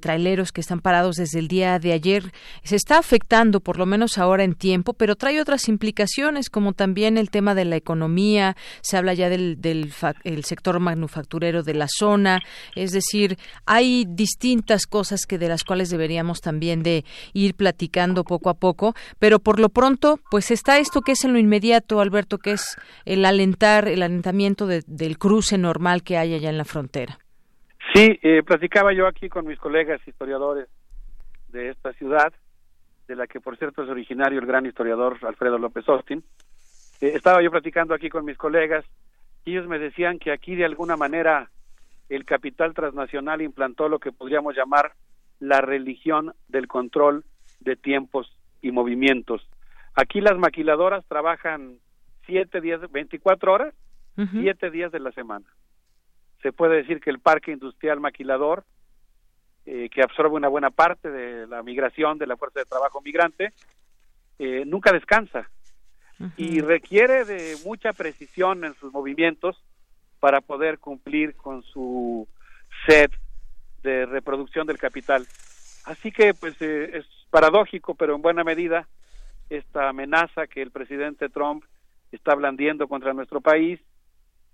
traileros 0.01 0.53
que 0.53 0.61
están 0.61 0.81
parados 0.81 1.17
desde 1.17 1.41
el 1.41 1.49
día 1.49 1.81
de 1.81 1.93
ayer, 1.93 2.33
se 2.62 2.77
está 2.77 2.99
afectando 2.99 3.59
por 3.59 3.79
lo 3.79 3.87
menos 3.87 4.17
ahora 4.17 4.45
en 4.45 4.55
tiempo, 4.55 4.93
pero 4.93 5.17
trae 5.17 5.41
otras 5.41 5.69
implicaciones 5.69 6.51
como 6.51 6.73
también 6.73 7.19
el 7.19 7.31
tema 7.31 7.57
de 7.57 7.64
la 7.64 7.75
economía, 7.75 8.57
se 8.81 8.97
habla 8.97 9.14
ya 9.14 9.29
del, 9.29 9.61
del 9.61 9.93
el 10.23 10.45
sector 10.45 10.67
manufacturero 10.78 11.62
de 11.62 11.74
la 11.74 11.87
zona, 11.88 12.40
es 12.74 12.92
decir, 12.92 13.37
hay 13.66 14.04
distintas 14.07 14.87
cosas 14.87 15.26
que 15.26 15.38
de 15.38 15.48
las 15.48 15.64
cuales 15.64 15.90
deberíamos 15.90 16.40
también 16.40 16.83
de 16.83 17.04
ir 17.33 17.54
platicando 17.54 18.24
poco 18.24 18.50
a 18.50 18.54
poco, 18.54 18.94
pero 19.18 19.38
por 19.38 19.59
lo 19.59 19.70
pronto, 19.70 20.18
pues 20.31 20.50
está 20.50 20.78
esto 20.78 21.00
que 21.00 21.12
es 21.12 21.24
en 21.24 21.33
lo 21.33 21.38
inmediato, 21.38 22.00
Alberto, 22.00 22.38
que 22.38 22.52
es 22.52 22.76
el 23.04 23.24
alentar, 23.24 23.88
el 23.88 24.02
alentamiento 24.02 24.66
del 24.66 25.18
cruce 25.18 25.59
normal 25.59 26.02
que 26.02 26.18
hay 26.18 26.35
allá 26.35 26.50
en 26.50 26.59
la 26.59 26.64
frontera. 26.64 27.18
Sí, 27.94 28.18
eh, 28.22 28.42
platicaba 28.42 28.92
yo 28.92 29.07
aquí 29.07 29.28
con 29.28 29.46
mis 29.46 29.59
colegas 29.59 30.00
historiadores 30.07 30.68
de 31.48 31.70
esta 31.70 31.92
ciudad, 31.94 32.33
de 33.07 33.16
la 33.16 33.26
que 33.26 33.40
por 33.40 33.57
cierto 33.57 33.83
es 33.83 33.88
originario 33.88 34.38
el 34.38 34.46
gran 34.46 34.66
historiador 34.66 35.16
Alfredo 35.22 35.59
López 35.59 35.88
Austin. 35.88 36.22
Eh, 37.00 37.12
estaba 37.14 37.42
yo 37.42 37.50
platicando 37.50 37.94
aquí 37.94 38.11
con 38.11 38.24
mis 38.24 38.37
colegas 38.37 38.85
ellos 39.50 39.66
me 39.66 39.78
decían 39.78 40.18
que 40.18 40.32
aquí 40.32 40.54
de 40.54 40.64
alguna 40.64 40.96
manera 40.96 41.50
el 42.08 42.24
capital 42.24 42.74
transnacional 42.74 43.42
implantó 43.42 43.88
lo 43.88 43.98
que 43.98 44.12
podríamos 44.12 44.56
llamar 44.56 44.92
la 45.40 45.61
religión 45.61 46.34
del 46.48 46.66
control 46.66 47.24
de 47.61 47.76
tiempos 47.76 48.37
y 48.62 48.72
movimientos. 48.72 49.48
Aquí 49.94 50.20
las 50.20 50.38
maquiladoras 50.38 51.04
trabajan 51.06 51.78
siete 52.26 52.61
días, 52.61 52.80
24 52.90 53.52
horas, 53.52 53.74
siete 54.32 54.70
días 54.70 54.90
de 54.90 54.98
la 54.98 55.12
semana. 55.12 55.46
Se 56.42 56.52
puede 56.52 56.76
decir 56.76 57.00
que 57.00 57.11
el 57.11 57.20
parque 57.20 57.52
industrial 57.52 58.00
maquilador 58.00 58.64
eh, 59.66 59.90
que 59.90 60.02
absorbe 60.02 60.34
una 60.34 60.48
buena 60.48 60.70
parte 60.70 61.11
de 61.11 61.46
la 61.46 61.62
migración 61.62 62.16
de 62.16 62.26
la 62.26 62.37
fuerza 62.37 62.61
de 62.61 62.64
trabajo 62.64 63.02
migrante, 63.02 63.52
eh, 64.38 64.64
nunca 64.66 64.92
descansa 64.92 65.50
y 66.37 66.61
requiere 66.61 67.24
de 67.24 67.57
mucha 67.64 67.92
precisión 67.92 68.64
en 68.64 68.74
sus 68.74 68.92
movimientos 68.92 69.57
para 70.20 70.40
poder 70.40 70.78
cumplir 70.78 71.37
con 71.37 71.62
su 71.62 72.26
sed 72.87 73.11
de 73.83 74.07
reproducción 74.07 74.66
del 74.66 74.78
capital. 74.78 75.26
Así 75.85 76.11
que 76.11 76.35
pues 76.35 76.61
es 76.61 77.07
paradójico, 77.31 77.94
pero 77.94 78.14
en 78.14 78.22
buena 78.22 78.44
medida 78.44 78.88
esta 79.48 79.88
amenaza 79.88 80.46
que 80.46 80.61
el 80.61 80.70
presidente 80.70 81.28
Trump 81.28 81.64
está 82.12 82.35
blandiendo 82.35 82.88
contra 82.88 83.14
nuestro 83.14 83.40
país 83.40 83.81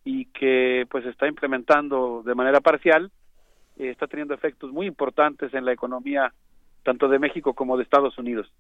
y 0.05 0.27
que 0.27 0.87
pues 0.91 1.07
está 1.07 1.27
implementando 1.27 2.23
de 2.25 2.35
manera 2.35 2.61
parcial, 2.61 3.11
eh, 3.79 3.91
está 3.91 4.07
teniendo 4.07 4.35
efectos 4.35 4.71
muy 4.71 4.87
importantes 4.87 5.53
en 5.55 5.65
la 5.65 5.73
economía 5.73 6.33
tanto 6.83 7.09
de 7.09 7.19
México 7.19 7.55
como 7.55 7.77
de 7.77 7.85
Estados 7.85 8.19
Unidos. 8.19 8.53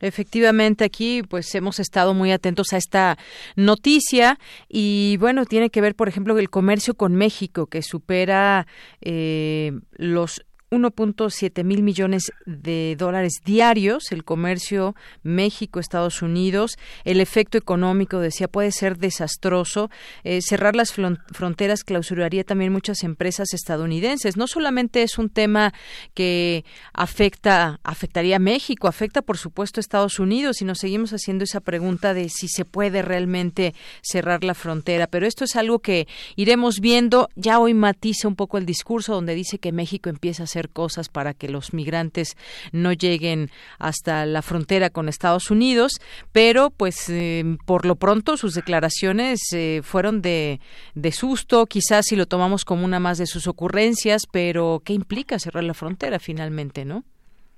Efectivamente, 0.00 0.84
aquí 0.84 1.22
pues 1.22 1.54
hemos 1.54 1.78
estado 1.78 2.12
muy 2.12 2.32
atentos 2.32 2.72
a 2.72 2.76
esta 2.76 3.18
noticia 3.54 4.38
y 4.68 5.16
bueno, 5.18 5.46
tiene 5.46 5.70
que 5.70 5.80
ver, 5.80 5.94
por 5.94 6.08
ejemplo, 6.08 6.36
el 6.38 6.50
comercio 6.50 6.94
con 6.94 7.14
México 7.14 7.66
que 7.66 7.82
supera 7.82 8.66
eh, 9.00 9.72
los 9.92 10.42
1.7 10.72 11.64
mil 11.64 11.82
millones 11.82 12.32
de 12.46 12.96
dólares 12.98 13.42
diarios 13.44 14.10
el 14.10 14.24
comercio 14.24 14.96
México-Estados 15.22 16.22
Unidos. 16.22 16.78
El 17.04 17.20
efecto 17.20 17.58
económico, 17.58 18.18
decía, 18.20 18.48
puede 18.48 18.72
ser 18.72 18.96
desastroso. 18.96 19.90
Eh, 20.24 20.40
cerrar 20.40 20.74
las 20.74 20.92
fronteras 20.92 21.84
clausuraría 21.84 22.42
también 22.42 22.72
muchas 22.72 23.02
empresas 23.02 23.52
estadounidenses. 23.52 24.38
No 24.38 24.46
solamente 24.46 25.02
es 25.02 25.18
un 25.18 25.28
tema 25.28 25.74
que 26.14 26.64
afecta, 26.94 27.78
afectaría 27.84 28.36
a 28.36 28.38
México, 28.38 28.88
afecta 28.88 29.20
por 29.20 29.36
supuesto 29.36 29.78
a 29.78 29.82
Estados 29.82 30.18
Unidos 30.18 30.62
y 30.62 30.64
nos 30.64 30.78
seguimos 30.78 31.12
haciendo 31.12 31.44
esa 31.44 31.60
pregunta 31.60 32.14
de 32.14 32.30
si 32.30 32.48
se 32.48 32.64
puede 32.64 33.02
realmente 33.02 33.74
cerrar 34.00 34.42
la 34.42 34.54
frontera. 34.54 35.06
Pero 35.06 35.26
esto 35.26 35.44
es 35.44 35.54
algo 35.56 35.80
que 35.80 36.08
iremos 36.36 36.80
viendo. 36.80 37.28
Ya 37.36 37.58
hoy 37.58 37.74
matiza 37.74 38.26
un 38.26 38.36
poco 38.36 38.56
el 38.56 38.64
discurso 38.64 39.12
donde 39.12 39.34
dice 39.34 39.58
que 39.58 39.70
México 39.70 40.08
empieza 40.08 40.44
a 40.44 40.46
ser 40.46 40.61
cosas 40.68 41.08
para 41.08 41.34
que 41.34 41.48
los 41.48 41.72
migrantes 41.74 42.36
no 42.72 42.92
lleguen 42.92 43.50
hasta 43.78 44.26
la 44.26 44.42
frontera 44.42 44.90
con 44.90 45.08
Estados 45.08 45.50
Unidos, 45.50 45.92
pero 46.32 46.70
pues 46.70 47.08
eh, 47.08 47.44
por 47.66 47.86
lo 47.86 47.96
pronto 47.96 48.36
sus 48.36 48.54
declaraciones 48.54 49.40
eh, 49.52 49.80
fueron 49.82 50.22
de, 50.22 50.60
de 50.94 51.12
susto, 51.12 51.66
quizás 51.66 52.06
si 52.06 52.16
lo 52.16 52.26
tomamos 52.26 52.64
como 52.64 52.84
una 52.84 53.00
más 53.00 53.18
de 53.18 53.26
sus 53.26 53.46
ocurrencias, 53.46 54.22
pero 54.30 54.82
¿qué 54.84 54.92
implica 54.92 55.38
cerrar 55.38 55.64
la 55.64 55.74
frontera 55.74 56.18
finalmente, 56.18 56.84
no? 56.84 57.04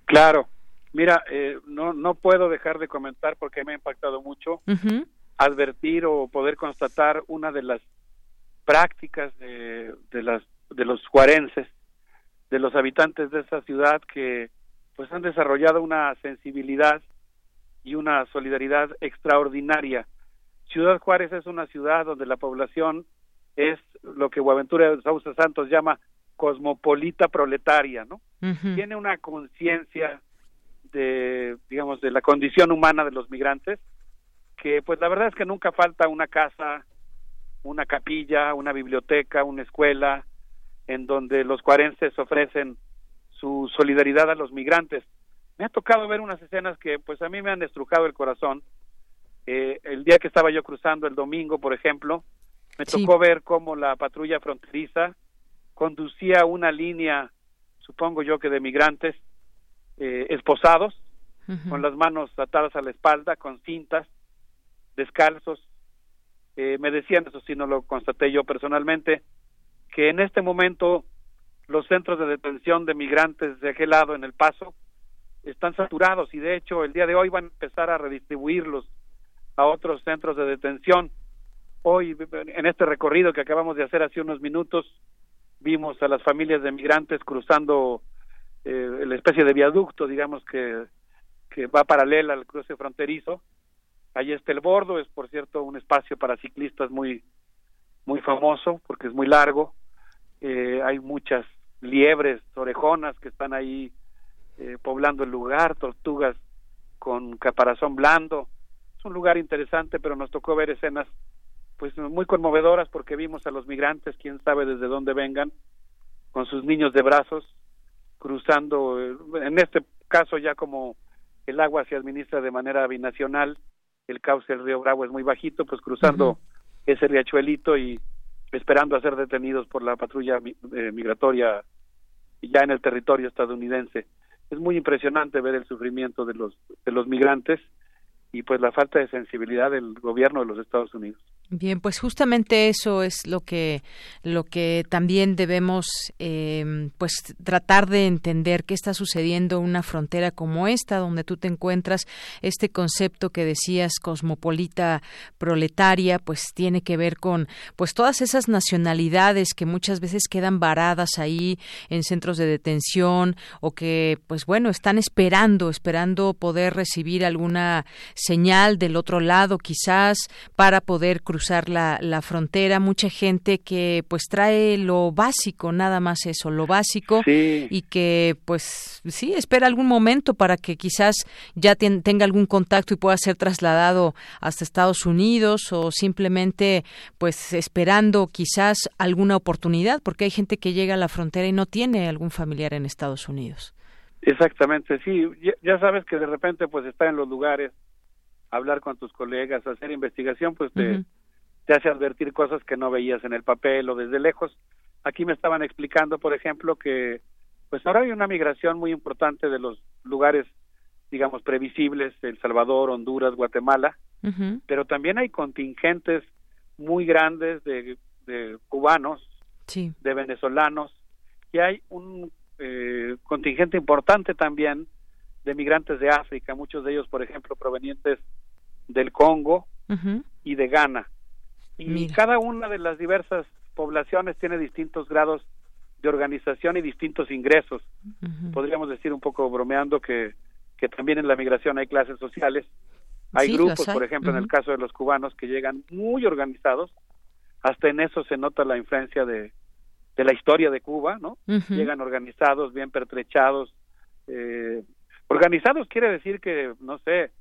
Claro, 0.05 0.49
mira, 0.93 1.25
eh, 1.31 1.59
no, 1.67 1.93
no 1.93 2.15
puedo 2.15 2.49
dejar 2.49 2.79
de 2.79 2.89
comentar 2.89 3.37
porque 3.37 3.65
me 3.65 3.73
ha 3.73 3.77
impactado 3.77 4.23
mucho 4.23 4.63
advertir 5.37 6.07
o 6.07 6.29
poder 6.29 6.57
constatar 6.57 7.23
una 7.27 7.51
de 7.51 7.63
las 7.63 7.81
prácticas 8.65 9.37
de, 9.39 9.95
de, 10.11 10.23
las, 10.23 10.43
de 10.71 10.85
los 10.85 11.05
juarenses 11.09 11.67
de 12.51 12.59
los 12.59 12.75
habitantes 12.75 13.31
de 13.31 13.41
esa 13.41 13.63
ciudad 13.63 14.01
que 14.13 14.51
pues 14.97 15.11
han 15.13 15.23
desarrollado 15.23 15.83
una 15.83 16.15
sensibilidad 16.23 17.03
y 17.83 17.95
una 17.97 18.25
solidaridad 18.27 18.91
extraordinaria. 19.01 20.07
Ciudad 20.69 20.99
Juárez 20.99 21.33
es 21.33 21.47
una 21.47 21.67
ciudad 21.67 22.07
donde 22.07 22.27
la 22.27 22.37
población 22.37 23.05
es 23.57 23.79
lo 24.03 24.31
que 24.31 24.41
Guaventura 24.41 24.91
de 24.91 25.03
Sousa 25.03 25.35
Santos 25.35 25.69
llama 25.69 25.99
cosmopolita 26.37 27.29
proletaria, 27.29 28.05
¿no? 28.05 28.21
Tiene 28.75 28.97
una 28.97 29.17
conciencia 29.19 30.21
de, 30.93 31.57
digamos, 31.71 32.01
de 32.01 32.11
la 32.11 32.21
condición 32.21 32.73
humana 32.73 33.05
de 33.05 33.11
los 33.11 33.31
migrantes, 33.31 33.81
que 34.57 34.83
pues 34.83 35.01
la 35.01 35.09
verdad 35.09 35.29
es 35.29 35.35
que 35.35 35.47
nunca 35.47 35.73
falta 35.73 36.09
una 36.09 36.27
casa, 36.27 36.85
una 37.63 37.87
capilla, 37.87 38.53
una 38.55 38.73
biblioteca, 38.73 39.45
una 39.45 39.63
escuela, 39.63 40.25
en 40.87 41.07
donde 41.07 41.45
los 41.45 41.63
cuarenses 41.63 42.19
ofrecen 42.19 42.77
su 43.31 43.71
solidaridad 43.77 44.31
a 44.31 44.35
los 44.35 44.53
migrantes. 44.53 45.05
Me 45.59 45.65
ha 45.65 45.69
tocado 45.69 46.09
ver 46.09 46.21
unas 46.21 46.41
escenas 46.43 46.79
que 46.79 46.99
pues 46.99 47.21
a 47.23 47.29
mí 47.29 47.43
me 47.43 47.51
han 47.51 47.63
estrujado 47.63 48.07
el 48.07 48.15
corazón. 48.15 48.63
Eh, 49.47 49.81
el 49.85 50.05
día 50.05 50.19
que 50.19 50.29
estaba 50.29 50.51
yo 50.51 50.63
cruzando 50.63 51.07
el 51.07 51.15
domingo, 51.15 51.59
por 51.59 51.75
ejemplo, 51.75 52.25
me 52.79 52.85
tocó 52.87 53.19
ver 53.19 53.43
cómo 53.43 53.77
la 53.77 53.95
patrulla 53.97 54.41
fronteriza 54.41 55.15
conducía 55.75 56.45
una 56.45 56.73
línea, 56.73 57.33
supongo 57.79 58.23
yo 58.23 58.39
que 58.39 58.49
de 58.49 58.61
migrantes 58.61 59.15
eh, 59.99 60.27
esposados, 60.31 61.01
con 61.69 61.83
las 61.83 61.95
manos 61.95 62.31
atadas 62.39 62.75
a 62.75 62.81
la 62.81 62.91
espalda, 62.91 63.37
con 63.37 63.61
cintas, 63.61 64.09
descalzos. 64.97 65.61
Eh, 66.57 66.79
me 66.81 66.91
decían, 66.91 67.27
eso 67.27 67.41
sí 67.41 67.55
no 67.55 67.67
lo 67.67 67.83
constaté 67.83 68.33
yo 68.33 68.45
personalmente, 68.45 69.23
que 69.95 70.11
en 70.11 70.19
este 70.19 70.43
momento 70.43 71.05
los 71.69 71.87
centros 71.87 72.19
de 72.19 72.27
detención 72.27 72.85
de 72.85 72.95
migrantes 72.95 73.61
de 73.61 73.71
aquel 73.71 73.91
lado 73.91 74.15
en 74.15 74.25
El 74.25 74.33
Paso 74.33 74.75
están 75.45 75.75
saturados 75.77 76.35
y 76.35 76.39
de 76.39 76.57
hecho 76.57 76.85
el 76.85 76.93
día 76.93 77.07
de 77.07 77.15
hoy 77.15 77.29
van 77.29 77.45
a 77.45 77.49
empezar 77.49 77.91
a 77.91 77.97
redistribuirlos 77.97 78.91
a 79.57 79.65
otros 79.67 80.03
centros 80.03 80.37
de 80.37 80.47
detención. 80.47 81.13
Hoy 81.83 82.17
en 82.33 82.67
este 82.67 82.85
recorrido 82.85 83.33
que 83.33 83.43
acabamos 83.43 83.77
de 83.77 83.85
hacer 83.85 84.03
hace 84.03 84.21
unos 84.21 84.41
minutos 84.41 84.85
vimos 85.61 86.03
a 86.03 86.09
las 86.09 86.23
familias 86.25 86.63
de 86.63 86.73
migrantes 86.73 87.21
cruzando 87.21 88.03
eh, 88.65 89.05
la 89.07 89.15
especie 89.15 89.45
de 89.45 89.53
viaducto, 89.53 90.09
digamos 90.09 90.45
que 90.45 90.87
que 91.51 91.69
va 91.69 91.85
paralela 91.85 92.33
al 92.33 92.47
cruce 92.47 92.75
fronterizo. 92.75 93.41
Allí 94.13 94.33
está 94.33 94.51
el 94.51 94.59
bordo, 94.59 94.99
es 94.99 95.07
por 95.07 95.29
cierto 95.29 95.63
un 95.63 95.77
espacio 95.77 96.17
para 96.17 96.37
ciclistas 96.39 96.91
muy 96.91 97.23
muy 98.07 98.21
famoso 98.23 98.81
porque 98.89 99.07
es 99.07 99.15
muy 99.15 99.29
largo 99.29 99.73
eh, 100.41 100.81
hay 100.85 100.99
muchas 100.99 101.45
liebres, 101.81 102.41
orejonas 102.55 103.19
que 103.21 103.29
están 103.29 103.53
ahí 103.53 103.93
eh, 104.59 104.79
poblando 104.81 105.25
el 105.25 105.31
lugar, 105.31 105.75
tortugas 105.77 106.37
con 106.99 107.37
caparazón 107.37 107.97
blando. 107.97 108.49
Es 108.99 109.05
un 109.05 109.13
lugar 109.13 109.37
interesante, 109.37 110.01
pero 110.01 110.17
nos 110.17 110.31
tocó 110.31 110.55
ver 110.55 110.71
escenas 110.71 111.07
pues 111.77 111.97
muy 111.99 112.25
conmovedoras 112.25 112.89
porque 112.89 113.17
vimos 113.17 113.47
a 113.47 113.51
los 113.51 113.67
migrantes, 113.67 114.17
quién 114.17 114.41
sabe 114.43 114.65
desde 114.65 114.87
dónde 114.87 115.13
vengan, 115.13 115.53
con 116.31 116.47
sus 116.47 116.65
niños 116.65 116.93
de 116.93 117.03
brazos, 117.03 117.45
cruzando, 118.19 119.01
eh, 119.01 119.17
en 119.43 119.59
este 119.59 119.83
caso 120.09 120.39
ya 120.39 120.55
como 120.55 120.97
el 121.47 121.61
agua 121.61 121.85
se 121.85 121.97
administra 121.97 122.41
de 122.41 122.51
manera 122.51 122.87
binacional, 122.87 123.59
el 124.07 124.21
cauce 124.21 124.53
del 124.53 124.65
río 124.65 124.81
Bravo 124.81 125.05
es 125.05 125.11
muy 125.11 125.23
bajito, 125.23 125.65
pues 125.65 125.81
cruzando 125.81 126.39
ese 126.87 127.09
riachuelito 127.09 127.77
y 127.77 128.01
esperando 128.57 128.97
a 128.97 129.01
ser 129.01 129.17
detenidos 129.17 129.67
por 129.67 129.83
la 129.83 129.97
patrulla 129.97 130.39
eh, 130.39 130.93
migratoria 130.93 131.63
ya 132.43 132.61
en 132.61 132.71
el 132.71 132.81
territorio 132.81 133.29
estadounidense. 133.29 134.07
Es 134.51 134.59
muy 134.59 134.77
impresionante 134.77 135.41
ver 135.41 135.55
el 135.55 135.65
sufrimiento 135.65 136.25
de 136.25 136.35
los 136.35 136.57
de 136.85 136.93
los 136.93 137.07
migrantes 137.07 137.61
y 138.33 138.43
pues 138.43 138.61
la 138.61 138.73
falta 138.73 138.99
de 138.99 139.09
sensibilidad 139.09 139.71
del 139.71 139.95
gobierno 139.95 140.41
de 140.41 140.47
los 140.47 140.59
Estados 140.59 140.93
Unidos. 140.95 141.21
Bien, 141.51 141.79
pues 141.79 141.99
justamente 141.99 142.71
eso 142.71 143.03
es 143.03 143.27
lo 143.27 143.41
que 143.41 143.83
lo 144.23 144.45
que 144.45 144.83
también 144.89 145.37
debemos 145.37 145.87
eh, 146.19 146.89
pues 146.97 147.13
tratar 147.45 147.87
de 147.87 148.07
entender 148.07 148.65
qué 148.65 148.73
está 148.73 148.95
sucediendo 148.95 149.59
en 149.59 149.65
una 149.65 149.83
frontera 149.83 150.31
como 150.31 150.67
esta 150.69 150.97
donde 150.97 151.23
tú 151.23 151.37
te 151.37 151.47
encuentras. 151.47 152.07
Este 152.41 152.71
concepto 152.71 153.29
que 153.29 153.45
decías 153.45 153.99
cosmopolita 154.01 155.03
proletaria 155.37 156.19
pues 156.19 156.45
tiene 156.55 156.81
que 156.81 156.97
ver 156.97 157.19
con 157.19 157.47
pues 157.77 157.93
todas 157.93 158.23
esas 158.23 158.49
nacionalidades 158.49 159.53
que 159.55 159.67
muchas 159.67 160.01
veces 160.01 160.29
quedan 160.31 160.61
varadas 160.61 161.19
ahí 161.19 161.59
en 161.91 162.05
centros 162.05 162.39
de 162.39 162.47
detención 162.47 163.37
o 163.61 163.73
que 163.73 164.19
pues 164.27 164.47
bueno 164.47 164.71
están 164.71 164.97
esperando 164.97 165.69
esperando 165.69 166.33
poder 166.33 166.73
recibir 166.75 167.23
alguna 167.23 167.85
señal 168.15 168.79
del 168.79 168.97
otro 168.97 169.21
lado 169.21 169.59
quizás 169.59 170.17
para 170.57 170.81
poder 170.81 171.23
cruzar 171.23 171.34
la, 171.69 171.99
la 172.01 172.23
frontera, 172.23 172.81
mucha 172.81 173.09
gente 173.09 173.59
que 173.59 174.05
pues 174.09 174.25
trae 174.29 174.79
lo 174.79 175.13
básico, 175.13 175.73
nada 175.73 176.01
más 176.01 176.27
eso, 176.27 176.51
lo 176.51 176.67
básico 176.67 177.23
y 177.27 177.83
que 177.83 178.37
pues 178.45 179.03
sí, 179.07 179.35
espera 179.35 179.67
algún 179.67 179.87
momento 179.87 180.35
para 180.35 180.57
que 180.57 180.77
quizás 180.77 181.17
ya 181.55 181.75
tenga 181.75 182.25
algún 182.25 182.47
contacto 182.47 182.95
y 182.95 182.97
pueda 182.97 183.17
ser 183.17 183.37
trasladado 183.37 184.15
hasta 184.41 184.65
Estados 184.65 185.07
Unidos 185.07 185.73
o 185.73 185.91
simplemente 185.91 186.85
pues 187.19 187.53
esperando 187.53 188.27
quizás 188.29 188.91
alguna 188.99 189.37
oportunidad, 189.37 190.01
porque 190.03 190.25
hay 190.25 190.31
gente 190.31 190.57
que 190.57 190.73
llega 190.73 190.95
a 190.95 190.99
la 190.99 191.09
frontera 191.09 191.47
y 191.47 191.53
no 191.53 191.67
tiene 191.67 192.09
algún 192.09 192.31
familiar 192.31 192.75
en 192.75 192.87
Estados 192.87 193.29
Unidos. 193.29 193.75
Exactamente, 194.23 194.99
sí, 195.05 195.27
ya, 195.63 195.79
sabes 195.79 196.05
que 196.07 196.19
de 196.19 196.27
repente 196.27 196.67
pues 196.67 196.87
está 196.87 197.09
en 197.09 197.17
los 197.17 197.29
lugares 197.29 197.73
hablar 198.51 198.81
con 198.81 198.97
tus 198.97 199.13
colegas, 199.13 199.67
hacer 199.67 199.91
investigación, 199.91 200.55
pues 200.55 200.73
te, 200.73 201.05
te 201.67 201.75
hace 201.75 201.89
advertir 201.89 202.33
cosas 202.33 202.63
que 202.65 202.77
no 202.77 202.91
veías 202.91 203.25
en 203.25 203.33
el 203.33 203.43
papel 203.43 203.89
o 203.89 203.95
desde 203.95 204.19
lejos. 204.21 204.57
Aquí 205.03 205.25
me 205.25 205.33
estaban 205.33 205.63
explicando, 205.63 206.19
por 206.19 206.35
ejemplo, 206.35 206.77
que 206.77 207.21
pues 207.71 207.85
ahora 207.87 208.01
hay 208.01 208.11
una 208.11 208.27
migración 208.27 208.79
muy 208.79 208.93
importante 208.93 209.49
de 209.49 209.59
los 209.59 209.83
lugares, 210.05 210.47
digamos, 211.11 211.43
previsibles, 211.43 212.15
El 212.23 212.39
Salvador, 212.39 212.91
Honduras, 212.91 213.35
Guatemala, 213.35 213.97
pero 214.67 214.87
también 214.87 215.19
hay 215.19 215.29
contingentes 215.29 216.25
muy 216.79 217.05
grandes 217.05 217.63
de, 217.65 217.99
cubanos, 218.69 219.29
de 219.67 220.15
venezolanos, 220.15 220.95
y 221.53 221.59
hay 221.59 221.83
un 221.91 222.33
eh, 222.59 223.17
contingente 223.25 223.77
importante 223.77 224.35
también 224.35 224.87
de 225.45 225.55
migrantes 225.55 226.01
de 226.01 226.09
África, 226.09 226.55
muchos 226.55 226.85
de 226.85 226.93
ellos, 226.93 227.09
por 227.09 227.23
ejemplo, 227.23 227.55
provenientes 227.55 228.19
del 228.89 229.13
Congo 229.13 229.67
y 230.43 230.55
de 230.55 230.69
Ghana. 230.69 231.07
Y 231.79 232.09
cada 232.09 232.39
una 232.39 232.69
de 232.69 232.79
las 232.79 232.99
diversas 232.99 233.47
poblaciones 233.75 234.37
tiene 234.39 234.59
distintos 234.59 235.09
grados 235.09 235.43
de 236.03 236.09
organización 236.09 236.77
y 236.77 236.83
distintos 236.83 237.31
ingresos. 237.31 237.83
Podríamos 238.53 238.89
decir 238.89 239.13
un 239.13 239.21
poco 239.21 239.49
bromeando 239.51 240.01
que, 240.01 240.35
que 240.77 240.89
también 240.89 241.19
en 241.19 241.27
la 241.27 241.37
migración 241.37 241.79
hay 241.79 241.87
clases 241.87 242.19
sociales. 242.19 242.67
Hay 243.33 243.53
grupos, 243.53 243.87
por 243.87 244.05
ejemplo, 244.05 244.31
en 244.31 244.37
el 244.37 244.47
caso 244.47 244.71
de 244.71 244.79
los 244.79 244.93
cubanos, 244.93 245.35
que 245.35 245.49
llegan 245.49 245.83
muy 245.91 246.25
organizados. 246.25 246.93
Hasta 247.63 247.89
en 247.89 248.01
eso 248.01 248.23
se 248.25 248.37
nota 248.37 248.65
la 248.65 248.77
influencia 248.77 249.25
de, 249.25 249.53
de 250.17 250.25
la 250.25 250.33
historia 250.33 250.71
de 250.71 250.81
Cuba, 250.81 251.19
¿no? 251.21 251.39
Llegan 251.69 252.01
organizados, 252.01 252.73
bien 252.73 252.91
pertrechados. 252.91 253.75
Eh, 254.27 254.83
organizados 255.29 255.89
quiere 255.89 256.11
decir 256.11 256.41
que, 256.41 256.75
no 256.81 256.99
sé, 256.99 257.33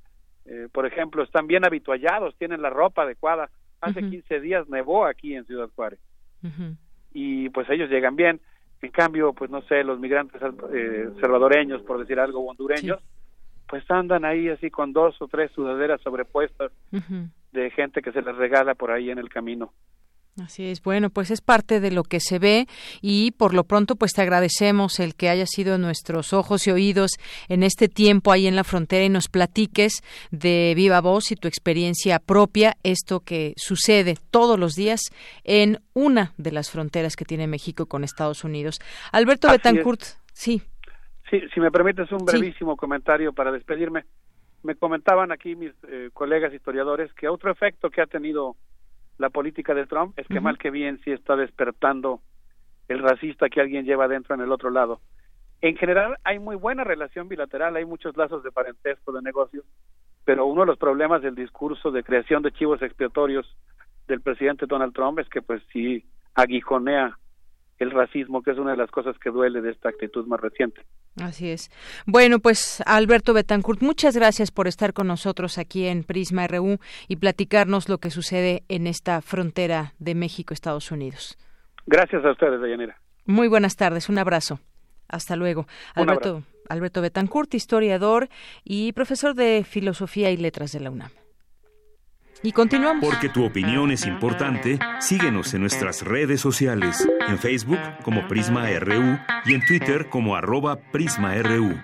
eh, 0.46 0.68
por 0.72 0.86
ejemplo, 0.86 1.22
están 1.22 1.46
bien 1.46 1.64
habituallados, 1.64 2.36
tienen 2.36 2.62
la 2.62 2.70
ropa 2.70 3.02
adecuada. 3.02 3.50
Hace 3.80 4.00
15 4.00 4.40
días 4.40 4.68
nevó 4.68 5.04
aquí 5.04 5.34
en 5.34 5.44
Ciudad 5.44 5.68
Juárez. 5.74 6.00
Y 7.12 7.48
pues 7.50 7.68
ellos 7.70 7.90
llegan 7.90 8.16
bien. 8.16 8.40
En 8.82 8.90
cambio, 8.90 9.32
pues 9.32 9.50
no 9.50 9.62
sé, 9.62 9.82
los 9.82 9.98
migrantes 9.98 10.40
eh, 10.72 11.08
salvadoreños, 11.20 11.82
por 11.82 11.98
decir 11.98 12.20
algo, 12.20 12.46
hondureños, 12.46 13.00
pues 13.68 13.90
andan 13.90 14.24
ahí 14.24 14.48
así 14.48 14.70
con 14.70 14.92
dos 14.92 15.20
o 15.22 15.28
tres 15.28 15.50
sudaderas 15.52 16.00
sobrepuestas 16.02 16.70
de 17.52 17.70
gente 17.70 18.02
que 18.02 18.12
se 18.12 18.20
les 18.20 18.36
regala 18.36 18.74
por 18.74 18.90
ahí 18.90 19.10
en 19.10 19.18
el 19.18 19.28
camino. 19.28 19.72
Así 20.42 20.66
es, 20.66 20.82
bueno, 20.82 21.10
pues 21.10 21.30
es 21.30 21.40
parte 21.40 21.78
de 21.78 21.92
lo 21.92 22.02
que 22.02 22.18
se 22.18 22.40
ve 22.40 22.66
y 23.00 23.30
por 23.30 23.54
lo 23.54 23.62
pronto 23.62 23.94
pues 23.94 24.12
te 24.12 24.22
agradecemos 24.22 24.98
el 24.98 25.14
que 25.14 25.28
hayas 25.28 25.50
sido 25.50 25.78
nuestros 25.78 26.32
ojos 26.32 26.66
y 26.66 26.72
oídos 26.72 27.12
en 27.48 27.62
este 27.62 27.88
tiempo 27.88 28.32
ahí 28.32 28.48
en 28.48 28.56
la 28.56 28.64
frontera 28.64 29.04
y 29.04 29.08
nos 29.08 29.28
platiques 29.28 30.02
de 30.32 30.72
viva 30.74 31.00
voz 31.00 31.30
y 31.30 31.36
tu 31.36 31.46
experiencia 31.46 32.18
propia, 32.18 32.74
esto 32.82 33.20
que 33.20 33.52
sucede 33.56 34.16
todos 34.32 34.58
los 34.58 34.74
días 34.74 35.02
en 35.44 35.78
una 35.92 36.32
de 36.36 36.50
las 36.50 36.68
fronteras 36.68 37.14
que 37.14 37.24
tiene 37.24 37.46
México 37.46 37.86
con 37.86 38.02
Estados 38.02 38.42
Unidos. 38.42 38.80
Alberto 39.12 39.48
Betancourt, 39.48 40.02
sí. 40.32 40.62
Sí, 41.30 41.40
si 41.54 41.60
me 41.60 41.70
permites 41.70 42.10
un 42.10 42.24
brevísimo 42.24 42.76
comentario 42.76 43.32
para 43.32 43.52
despedirme. 43.52 44.04
Me 44.64 44.74
comentaban 44.74 45.30
aquí 45.30 45.54
mis 45.54 45.72
eh, 45.88 46.10
colegas 46.12 46.52
historiadores 46.52 47.12
que 47.14 47.28
otro 47.28 47.52
efecto 47.52 47.88
que 47.88 48.02
ha 48.02 48.06
tenido 48.06 48.56
la 49.18 49.30
política 49.30 49.74
de 49.74 49.86
Trump 49.86 50.18
es 50.18 50.26
que 50.26 50.40
mal 50.40 50.58
que 50.58 50.70
bien 50.70 51.00
sí 51.04 51.12
está 51.12 51.36
despertando 51.36 52.20
el 52.88 52.98
racista 52.98 53.48
que 53.48 53.60
alguien 53.60 53.84
lleva 53.84 54.08
dentro 54.08 54.34
en 54.34 54.40
el 54.40 54.52
otro 54.52 54.70
lado. 54.70 55.00
En 55.60 55.76
general 55.76 56.18
hay 56.24 56.38
muy 56.38 56.56
buena 56.56 56.84
relación 56.84 57.28
bilateral, 57.28 57.76
hay 57.76 57.84
muchos 57.84 58.16
lazos 58.16 58.42
de 58.42 58.52
parentesco, 58.52 59.12
de 59.12 59.22
negocios, 59.22 59.64
pero 60.24 60.46
uno 60.46 60.62
de 60.62 60.66
los 60.66 60.78
problemas 60.78 61.22
del 61.22 61.34
discurso 61.34 61.90
de 61.90 62.02
creación 62.02 62.42
de 62.42 62.52
chivos 62.52 62.82
expiatorios 62.82 63.46
del 64.06 64.20
presidente 64.20 64.66
Donald 64.66 64.92
Trump 64.92 65.18
es 65.18 65.28
que 65.28 65.42
pues 65.42 65.62
sí 65.72 66.04
aguijonea 66.34 67.18
el 67.78 67.90
racismo, 67.90 68.42
que 68.42 68.52
es 68.52 68.58
una 68.58 68.72
de 68.72 68.76
las 68.76 68.90
cosas 68.90 69.16
que 69.18 69.30
duele 69.30 69.60
de 69.60 69.70
esta 69.72 69.88
actitud 69.88 70.26
más 70.26 70.40
reciente. 70.40 70.82
Así 71.20 71.50
es. 71.50 71.70
Bueno, 72.06 72.38
pues 72.38 72.82
Alberto 72.86 73.34
Betancourt, 73.34 73.82
muchas 73.82 74.16
gracias 74.16 74.50
por 74.50 74.66
estar 74.66 74.92
con 74.92 75.06
nosotros 75.06 75.58
aquí 75.58 75.86
en 75.86 76.04
Prisma 76.04 76.46
RU 76.46 76.78
y 77.08 77.16
platicarnos 77.16 77.88
lo 77.88 77.98
que 77.98 78.10
sucede 78.10 78.62
en 78.68 78.86
esta 78.86 79.20
frontera 79.22 79.94
de 79.98 80.14
México-Estados 80.14 80.90
Unidos. 80.90 81.36
Gracias 81.86 82.24
a 82.24 82.30
ustedes, 82.30 82.60
Dayanira. 82.60 82.96
Muy 83.26 83.48
buenas 83.48 83.76
tardes, 83.76 84.08
un 84.08 84.18
abrazo. 84.18 84.60
Hasta 85.08 85.36
luego. 85.36 85.66
Alberto, 85.94 86.42
Alberto 86.68 87.00
Betancourt, 87.02 87.52
historiador 87.54 88.28
y 88.64 88.92
profesor 88.92 89.34
de 89.34 89.64
Filosofía 89.64 90.30
y 90.30 90.36
Letras 90.36 90.72
de 90.72 90.80
la 90.80 90.90
UNAM. 90.90 91.10
Y 92.44 92.52
continuamos. 92.52 93.02
Porque 93.02 93.30
tu 93.30 93.42
opinión 93.42 93.90
es 93.90 94.04
importante, 94.04 94.78
síguenos 95.00 95.54
en 95.54 95.62
nuestras 95.62 96.02
redes 96.02 96.42
sociales, 96.42 97.08
en 97.26 97.38
Facebook 97.38 97.78
como 98.02 98.28
Prisma 98.28 98.68
RU 98.80 99.18
y 99.46 99.54
en 99.54 99.64
Twitter 99.64 100.10
como 100.10 100.36
arroba 100.36 100.76
PrismaRU. 100.92 101.80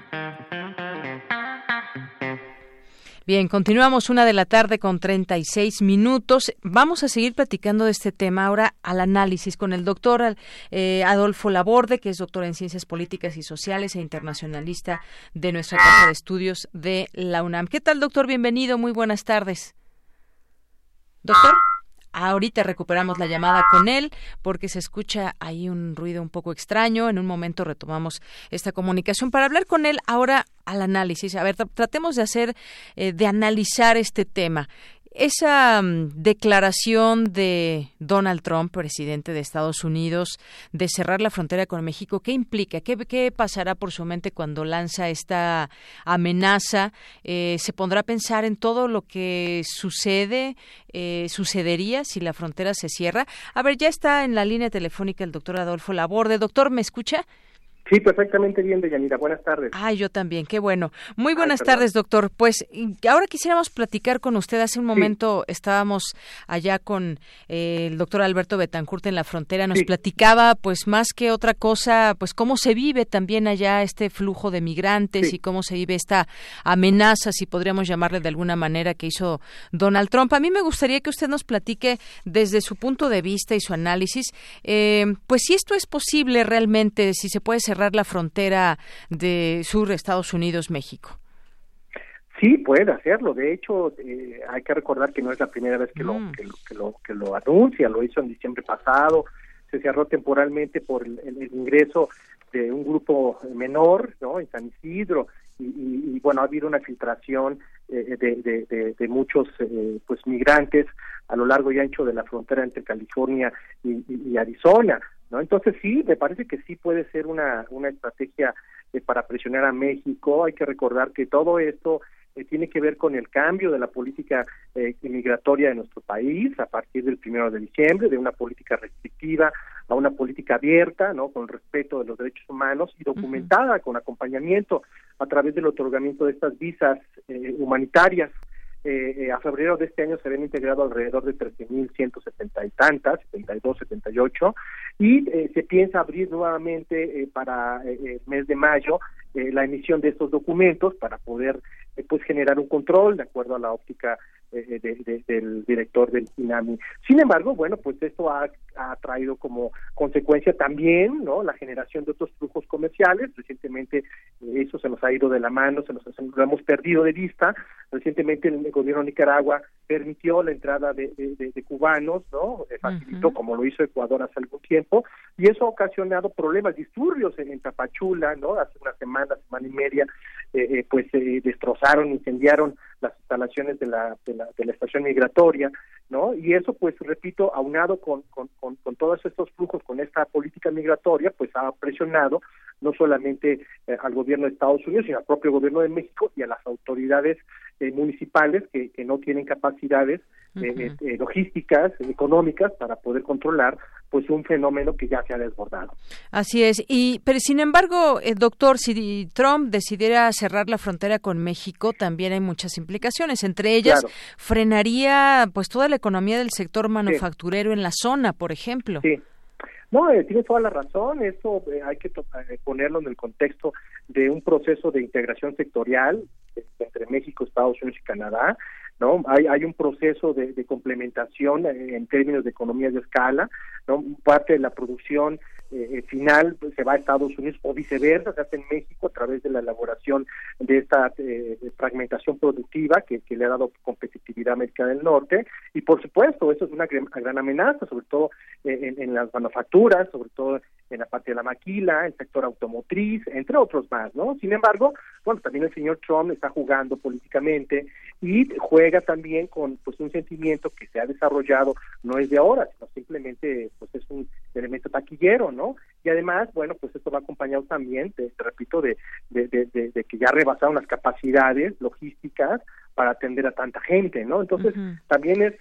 Bien, 3.26 3.48
continuamos 3.48 4.10
una 4.10 4.26
de 4.26 4.34
la 4.34 4.44
tarde 4.44 4.78
con 4.78 4.98
36 4.98 5.80
minutos. 5.80 6.52
Vamos 6.62 7.04
a 7.04 7.08
seguir 7.08 7.32
platicando 7.32 7.86
de 7.86 7.92
este 7.92 8.12
tema 8.12 8.44
ahora 8.44 8.74
al 8.82 9.00
análisis 9.00 9.56
con 9.56 9.72
el 9.72 9.86
doctor 9.86 10.36
eh, 10.70 11.04
Adolfo 11.04 11.48
Laborde, 11.48 12.00
que 12.00 12.10
es 12.10 12.18
doctor 12.18 12.44
en 12.44 12.52
Ciencias 12.52 12.84
Políticas 12.84 13.38
y 13.38 13.42
Sociales 13.42 13.96
e 13.96 14.00
internacionalista 14.00 15.00
de 15.32 15.52
nuestra 15.52 15.78
Casa 15.78 16.06
de 16.06 16.12
Estudios 16.12 16.68
de 16.74 17.08
la 17.14 17.42
UNAM. 17.42 17.66
¿Qué 17.66 17.80
tal, 17.80 17.98
doctor? 17.98 18.26
Bienvenido, 18.26 18.76
muy 18.76 18.92
buenas 18.92 19.24
tardes. 19.24 19.74
Doctor, 21.22 21.54
ahorita 22.12 22.62
recuperamos 22.62 23.18
la 23.18 23.26
llamada 23.26 23.64
con 23.70 23.88
él 23.88 24.10
porque 24.42 24.68
se 24.68 24.78
escucha 24.78 25.36
ahí 25.38 25.68
un 25.68 25.94
ruido 25.96 26.22
un 26.22 26.28
poco 26.28 26.52
extraño. 26.52 27.08
En 27.08 27.18
un 27.18 27.26
momento 27.26 27.64
retomamos 27.64 28.22
esta 28.50 28.72
comunicación 28.72 29.30
para 29.30 29.46
hablar 29.46 29.66
con 29.66 29.86
él 29.86 29.98
ahora 30.06 30.46
al 30.64 30.82
análisis. 30.82 31.34
A 31.36 31.42
ver, 31.42 31.56
tratemos 31.56 32.16
de 32.16 32.22
hacer, 32.22 32.56
eh, 32.96 33.12
de 33.12 33.26
analizar 33.26 33.96
este 33.96 34.24
tema. 34.24 34.68
Esa 35.12 35.82
mm, 35.82 36.10
declaración 36.14 37.32
de 37.32 37.88
Donald 37.98 38.42
Trump, 38.42 38.72
presidente 38.72 39.32
de 39.32 39.40
Estados 39.40 39.82
Unidos, 39.82 40.38
de 40.70 40.88
cerrar 40.88 41.20
la 41.20 41.30
frontera 41.30 41.66
con 41.66 41.84
México, 41.84 42.20
¿qué 42.20 42.30
implica? 42.30 42.80
¿Qué, 42.80 43.32
pasará 43.34 43.74
por 43.74 43.90
su 43.90 44.04
mente 44.04 44.30
cuando 44.30 44.64
lanza 44.64 45.08
esta 45.08 45.68
amenaza? 46.04 46.92
Eh, 47.24 47.56
¿Se 47.58 47.72
pondrá 47.72 48.00
a 48.00 48.04
pensar 48.04 48.44
en 48.44 48.54
todo 48.54 48.86
lo 48.86 49.02
que 49.02 49.62
sucede, 49.66 50.56
eh, 50.92 51.26
sucedería 51.28 52.04
si 52.04 52.20
la 52.20 52.32
frontera 52.32 52.72
se 52.72 52.88
cierra? 52.88 53.26
A 53.52 53.62
ver, 53.64 53.76
ya 53.76 53.88
está 53.88 54.24
en 54.24 54.36
la 54.36 54.44
línea 54.44 54.70
telefónica 54.70 55.24
el 55.24 55.32
doctor 55.32 55.58
Adolfo 55.58 55.92
Laborde. 55.92 56.38
Doctor, 56.38 56.70
¿me 56.70 56.82
escucha? 56.82 57.26
Sí, 57.90 57.98
perfectamente 57.98 58.62
bien, 58.62 58.80
Deyanira. 58.80 59.16
Buenas 59.16 59.42
tardes. 59.42 59.72
Ay, 59.74 59.96
yo 59.96 60.10
también, 60.10 60.46
qué 60.46 60.60
bueno. 60.60 60.92
Muy 61.16 61.34
buenas 61.34 61.58
tardes, 61.60 61.92
doctor. 61.92 62.30
Pues 62.30 62.64
ahora 63.08 63.26
quisiéramos 63.26 63.68
platicar 63.68 64.20
con 64.20 64.36
usted. 64.36 64.60
Hace 64.60 64.78
un 64.78 64.84
momento 64.84 65.44
estábamos 65.48 66.14
allá 66.46 66.78
con 66.78 67.18
eh, 67.48 67.88
el 67.88 67.98
doctor 67.98 68.22
Alberto 68.22 68.56
Betancourt 68.56 69.04
en 69.06 69.16
la 69.16 69.24
frontera. 69.24 69.66
Nos 69.66 69.82
platicaba, 69.82 70.54
pues 70.54 70.86
más 70.86 71.08
que 71.12 71.32
otra 71.32 71.52
cosa, 71.52 72.14
pues 72.16 72.32
cómo 72.32 72.56
se 72.56 72.74
vive 72.74 73.06
también 73.06 73.48
allá 73.48 73.82
este 73.82 74.08
flujo 74.08 74.52
de 74.52 74.60
migrantes 74.60 75.32
y 75.32 75.40
cómo 75.40 75.64
se 75.64 75.74
vive 75.74 75.96
esta 75.96 76.28
amenaza, 76.62 77.32
si 77.32 77.46
podríamos 77.46 77.88
llamarle 77.88 78.20
de 78.20 78.28
alguna 78.28 78.54
manera, 78.54 78.94
que 78.94 79.08
hizo 79.08 79.40
Donald 79.72 80.10
Trump. 80.10 80.32
A 80.32 80.38
mí 80.38 80.52
me 80.52 80.60
gustaría 80.60 81.00
que 81.00 81.10
usted 81.10 81.26
nos 81.26 81.42
platique 81.42 81.98
desde 82.24 82.60
su 82.60 82.76
punto 82.76 83.08
de 83.08 83.20
vista 83.20 83.56
y 83.56 83.60
su 83.60 83.74
análisis, 83.74 84.26
eh, 84.62 85.06
pues 85.26 85.42
si 85.44 85.54
esto 85.54 85.74
es 85.74 85.86
posible 85.86 86.44
realmente, 86.44 87.14
si 87.14 87.28
se 87.28 87.40
puede 87.40 87.58
cerrar 87.58 87.79
la 87.88 88.04
frontera 88.04 88.78
de 89.08 89.62
sur 89.64 89.90
Estados 89.90 90.34
Unidos-México? 90.34 91.20
Sí, 92.40 92.56
puede 92.56 92.90
hacerlo. 92.90 93.34
De 93.34 93.52
hecho, 93.52 93.92
eh, 93.98 94.40
hay 94.48 94.62
que 94.62 94.72
recordar 94.72 95.12
que 95.12 95.20
no 95.20 95.30
es 95.30 95.38
la 95.38 95.48
primera 95.48 95.76
vez 95.76 95.92
que, 95.92 96.02
lo, 96.02 96.14
mm. 96.14 96.32
que, 96.32 96.44
lo, 96.74 96.94
que, 97.04 97.14
lo, 97.14 97.34
anuncia. 97.34 97.88
Lo 97.88 98.02
hizo 98.02 98.20
en 98.20 98.28
diciembre 98.28 98.62
pasado. 98.62 99.26
Se 99.70 99.78
cerró 99.80 100.06
temporalmente 100.06 100.80
por 100.80 101.04
el, 101.06 101.50
ingreso 101.52 102.08
de 102.52 102.72
un 102.72 102.82
grupo 102.84 103.38
menor, 103.54 104.14
¿no? 104.20 104.40
En 104.40 104.48
San 104.48 104.66
Isidro. 104.66 105.28
Y, 105.58 106.18
bueno, 106.20 106.40
ha 106.40 106.44
habido 106.44 106.66
una 106.66 106.80
filtración 106.80 107.58
eh, 107.88 108.16
de, 108.18 108.94
de, 108.98 109.08
muchos 109.08 109.46
eh, 109.58 109.98
pues 110.06 110.26
migrantes 110.26 110.86
a 111.28 111.36
lo 111.36 111.44
largo 111.44 111.70
y 111.70 111.78
ancho 111.78 112.06
de 112.06 112.14
la 112.14 112.24
frontera 112.24 112.64
entre 112.64 112.82
California 112.82 113.52
y 113.84 114.36
Arizona. 114.38 114.98
¿No? 115.30 115.40
Entonces 115.40 115.74
sí, 115.80 116.04
me 116.06 116.16
parece 116.16 116.46
que 116.46 116.58
sí 116.62 116.76
puede 116.76 117.04
ser 117.10 117.26
una, 117.26 117.64
una 117.70 117.88
estrategia 117.88 118.54
eh, 118.92 119.00
para 119.00 119.26
presionar 119.26 119.64
a 119.64 119.72
México. 119.72 120.44
Hay 120.44 120.52
que 120.52 120.66
recordar 120.66 121.12
que 121.12 121.26
todo 121.26 121.58
esto 121.58 122.00
eh, 122.34 122.44
tiene 122.44 122.68
que 122.68 122.80
ver 122.80 122.96
con 122.96 123.14
el 123.14 123.28
cambio 123.28 123.70
de 123.70 123.78
la 123.78 123.86
política 123.86 124.44
eh, 124.74 124.96
migratoria 125.02 125.68
de 125.68 125.76
nuestro 125.76 126.00
país 126.00 126.58
a 126.58 126.66
partir 126.66 127.04
del 127.04 127.18
primero 127.18 127.50
de 127.50 127.60
diciembre, 127.60 128.08
de 128.08 128.18
una 128.18 128.32
política 128.32 128.76
restrictiva 128.76 129.52
a 129.88 129.94
una 129.94 130.10
política 130.10 130.56
abierta, 130.56 131.12
¿no? 131.12 131.28
Con 131.28 131.48
respeto 131.48 132.00
de 132.00 132.06
los 132.06 132.18
derechos 132.18 132.48
humanos 132.48 132.94
y 132.98 133.04
documentada 133.04 133.80
con 133.80 133.96
acompañamiento 133.96 134.82
a 135.18 135.26
través 135.26 135.54
del 135.54 135.66
otorgamiento 135.66 136.26
de 136.26 136.32
estas 136.32 136.56
visas 136.58 136.98
humanitarias 137.58 138.30
eh, 138.84 139.14
eh, 139.18 139.32
a 139.32 139.38
febrero 139.40 139.76
de 139.76 139.86
este 139.86 140.02
año 140.02 140.16
se 140.18 140.28
habían 140.28 140.44
integrado 140.44 140.82
alrededor 140.82 141.24
de 141.24 141.36
13.170 141.36 142.66
y 142.66 142.70
tantas, 142.70 143.20
72, 143.30 143.78
78, 143.78 144.54
y 144.98 145.24
se 145.54 145.62
piensa 145.62 146.00
abrir 146.00 146.30
nuevamente 146.30 147.28
para 147.32 147.82
el 147.84 148.20
mes 148.26 148.46
de 148.46 148.54
mayo 148.54 149.00
la 149.34 149.64
emisión 149.64 150.00
de 150.00 150.08
estos 150.08 150.30
documentos 150.30 150.94
para 150.96 151.18
poder 151.18 151.60
pues 152.08 152.22
generar 152.22 152.58
un 152.58 152.68
control 152.68 153.16
de 153.16 153.24
acuerdo 153.24 153.56
a 153.56 153.58
la 153.58 153.72
óptica 153.72 154.18
eh, 154.52 154.80
del 155.28 155.64
director 155.64 156.10
del 156.10 156.28
INAMI. 156.36 156.76
Sin 157.06 157.20
embargo, 157.20 157.54
bueno, 157.54 157.76
pues 157.76 158.02
esto 158.02 158.32
ha, 158.32 158.50
traído 159.00 159.36
como 159.36 159.72
consecuencia 159.94 160.54
también, 160.54 161.22
¿no? 161.22 161.42
La 161.42 161.52
generación 161.52 162.04
de 162.04 162.12
otros 162.12 162.30
flujos 162.38 162.66
comerciales. 162.66 163.30
Recientemente 163.36 163.98
eh, 163.98 164.64
eso 164.66 164.78
se 164.78 164.88
nos 164.88 165.04
ha 165.04 165.12
ido 165.12 165.28
de 165.28 165.38
la 165.38 165.50
mano, 165.50 165.82
se 165.82 165.92
nos 165.92 166.02
lo 166.18 166.42
hemos 166.42 166.62
perdido 166.62 167.04
de 167.04 167.12
vista. 167.12 167.54
Recientemente 167.92 168.48
el 168.48 168.70
gobierno 168.72 169.02
de 169.02 169.10
Nicaragua 169.10 169.62
permitió 169.86 170.42
la 170.42 170.50
entrada 170.50 170.92
de, 170.94 171.12
cubanos, 171.68 172.24
¿no? 172.32 172.66
Eh, 172.70 172.78
facilitó, 172.80 173.32
como 173.32 173.54
lo 173.54 173.64
hizo 173.64 173.84
Ecuador 173.84 174.22
hace 174.22 174.34
algún 174.36 174.60
tiempo, 174.60 175.04
y 175.36 175.48
eso 175.48 175.64
ha 175.66 175.68
ocasionado 175.68 176.30
problemas, 176.30 176.74
disturbios 176.74 177.38
en, 177.38 177.60
Tapachula, 177.60 178.34
¿no? 178.34 178.54
Hace 178.54 178.78
una 178.80 178.94
semana, 178.94 179.36
semana 179.44 179.68
y 179.68 179.70
media, 179.70 180.06
pues 180.88 181.06
destrozaron, 181.12 181.89
incendiaron 181.98 182.76
las 183.00 183.12
instalaciones 183.18 183.78
de 183.78 183.86
la, 183.86 184.16
de 184.26 184.34
la, 184.34 184.48
de 184.56 184.64
la 184.64 184.72
estación 184.72 185.04
migratoria, 185.04 185.70
¿no? 186.08 186.34
Y 186.34 186.54
eso, 186.54 186.72
pues, 186.74 186.94
repito, 187.00 187.54
aunado 187.54 187.98
con, 187.98 188.22
con, 188.30 188.48
con, 188.58 188.96
todos 188.96 189.24
estos 189.24 189.50
flujos, 189.52 189.82
con 189.82 190.00
esta 190.00 190.24
política 190.26 190.70
migratoria, 190.70 191.32
pues 191.36 191.50
ha 191.54 191.72
presionado 191.72 192.42
no 192.80 192.92
solamente 192.92 193.60
eh, 193.86 193.96
al 194.02 194.14
gobierno 194.14 194.46
de 194.46 194.52
Estados 194.52 194.86
Unidos, 194.86 195.06
sino 195.06 195.18
al 195.18 195.24
propio 195.24 195.52
gobierno 195.52 195.80
de 195.80 195.88
México 195.88 196.30
y 196.36 196.42
a 196.42 196.46
las 196.46 196.66
autoridades 196.66 197.38
eh, 197.78 197.90
municipales 197.92 198.64
que 198.72 199.04
no 199.04 199.18
tienen 199.18 199.44
capacidades 199.44 200.20
eh, 200.56 200.96
eh, 201.00 201.16
logísticas, 201.16 201.92
económicas 202.00 202.72
para 202.78 202.96
poder 202.96 203.22
controlar 203.22 203.78
pues 204.10 204.28
un 204.28 204.42
fenómeno 204.42 204.96
que 204.96 205.06
ya 205.06 205.22
se 205.22 205.34
ha 205.34 205.38
desbordado. 205.38 205.92
Así 206.32 206.64
es. 206.64 206.82
Y 206.88 207.20
pero 207.24 207.38
sin 207.38 207.60
embargo, 207.60 208.20
eh, 208.20 208.34
doctor, 208.36 208.78
si 208.78 209.28
Trump 209.32 209.70
decidiera 209.70 210.30
cerrar 210.32 210.68
la 210.68 210.78
frontera 210.78 211.20
con 211.20 211.38
México, 211.38 211.92
también 211.92 212.32
hay 212.32 212.40
muchas 212.40 212.76
implicaciones. 212.76 213.44
Entre 213.44 213.76
ellas, 213.76 214.04
frenaría 214.36 215.46
pues 215.54 215.68
toda 215.68 215.88
la 215.88 215.96
economía 215.96 216.38
del 216.38 216.50
sector 216.50 216.88
manufacturero 216.88 217.72
en 217.72 217.82
la 217.82 217.90
zona, 217.92 218.32
por 218.32 218.50
ejemplo. 218.50 219.00
Sí. 219.02 219.20
No, 219.92 220.08
eh, 220.10 220.24
tiene 220.24 220.42
toda 220.44 220.60
la 220.60 220.70
razón. 220.70 221.22
Eso 221.22 221.64
hay 221.84 221.96
que 221.96 222.10
ponerlo 222.64 223.00
en 223.00 223.08
el 223.08 223.16
contexto 223.16 223.72
de 224.08 224.30
un 224.30 224.42
proceso 224.42 224.90
de 224.90 225.02
integración 225.02 225.54
sectorial 225.56 226.22
entre 226.78 227.06
México, 227.06 227.44
Estados 227.44 227.80
Unidos 227.82 228.00
y 228.00 228.04
Canadá, 228.04 228.56
¿no? 229.00 229.24
Hay, 229.26 229.46
hay 229.46 229.64
un 229.64 229.72
proceso 229.72 230.34
de, 230.34 230.64
complementación 230.66 231.66
en, 231.66 232.06
términos 232.06 232.44
de 232.44 232.50
economías 232.50 232.92
de 232.92 233.00
escala, 233.00 233.48
¿no? 233.88 234.04
Parte 234.22 234.52
de 234.52 234.58
la 234.58 234.70
producción 234.70 235.40
eh, 235.72 235.88
eh, 235.92 236.02
final 236.02 236.56
se 236.74 236.82
va 236.82 236.94
a 236.94 236.96
Estados 236.96 237.38
Unidos 237.38 237.58
o 237.62 237.72
viceversa, 237.72 238.32
se 238.32 238.40
hace 238.40 238.56
en 238.56 238.64
México 238.70 239.06
a 239.06 239.10
través 239.10 239.42
de 239.42 239.50
la 239.50 239.60
elaboración 239.60 240.26
de 240.58 240.78
esta 240.78 241.12
eh, 241.16 241.58
fragmentación 241.76 242.38
productiva 242.38 243.02
que, 243.02 243.22
le 243.28 243.44
ha 243.44 243.50
dado 243.50 243.70
competitividad 243.82 244.50
a 244.50 244.54
América 244.54 244.84
del 244.84 245.02
Norte 245.02 245.46
y 245.72 245.80
por 245.82 246.02
supuesto 246.02 246.50
eso 246.50 246.64
es 246.64 246.72
una 246.72 246.86
gran, 246.86 247.38
amenaza, 247.38 247.86
sobre 247.86 248.04
todo 248.06 248.30
en, 248.64 249.00
en, 249.00 249.14
las 249.14 249.32
manufacturas, 249.32 250.10
sobre 250.10 250.30
todo 250.30 250.60
en 250.90 250.98
la 250.98 251.06
parte 251.06 251.30
de 251.30 251.36
la 251.36 251.44
maquila, 251.44 252.04
el 252.04 252.16
sector 252.16 252.44
automotriz, 252.44 253.22
entre 253.28 253.56
otros 253.56 253.88
más, 253.92 254.12
¿no? 254.14 254.36
Sin 254.40 254.52
embargo, 254.52 254.92
bueno, 255.24 255.40
también 255.40 255.64
el 255.64 255.74
señor 255.74 256.00
Trump 256.04 256.32
está 256.32 256.48
jugando 256.48 256.96
políticamente 256.96 257.86
y 258.20 258.48
juega 258.58 258.89
también 259.00 259.46
con 259.46 259.76
pues 259.76 260.00
un 260.00 260.10
sentimiento 260.10 260.70
que 260.70 260.86
se 260.88 260.98
ha 260.98 261.06
desarrollado 261.06 261.74
no 262.02 262.18
es 262.18 262.28
de 262.30 262.38
ahora, 262.38 262.68
sino 262.74 262.88
simplemente 262.94 263.70
pues 263.78 263.94
es 263.94 264.02
un 264.10 264.28
elemento 264.54 264.88
taquillero, 264.88 265.52
¿no? 265.52 265.76
Y 266.02 266.08
además, 266.08 266.48
bueno, 266.52 266.74
pues 266.74 266.96
esto 266.96 267.10
va 267.10 267.20
acompañado 267.20 267.62
también, 267.64 268.10
te, 268.12 268.32
repito, 268.38 268.80
de, 268.80 268.96
de, 269.28 269.46
de, 269.48 270.04
que 270.04 270.18
ya 270.18 270.32
rebasaron 270.32 270.74
las 270.74 270.86
capacidades 270.86 271.74
logísticas 271.80 272.60
para 272.94 273.12
atender 273.12 273.46
a 273.46 273.52
tanta 273.52 273.80
gente, 273.80 274.24
¿no? 274.24 274.40
Entonces, 274.40 274.74
también 275.06 275.42
es, 275.42 275.54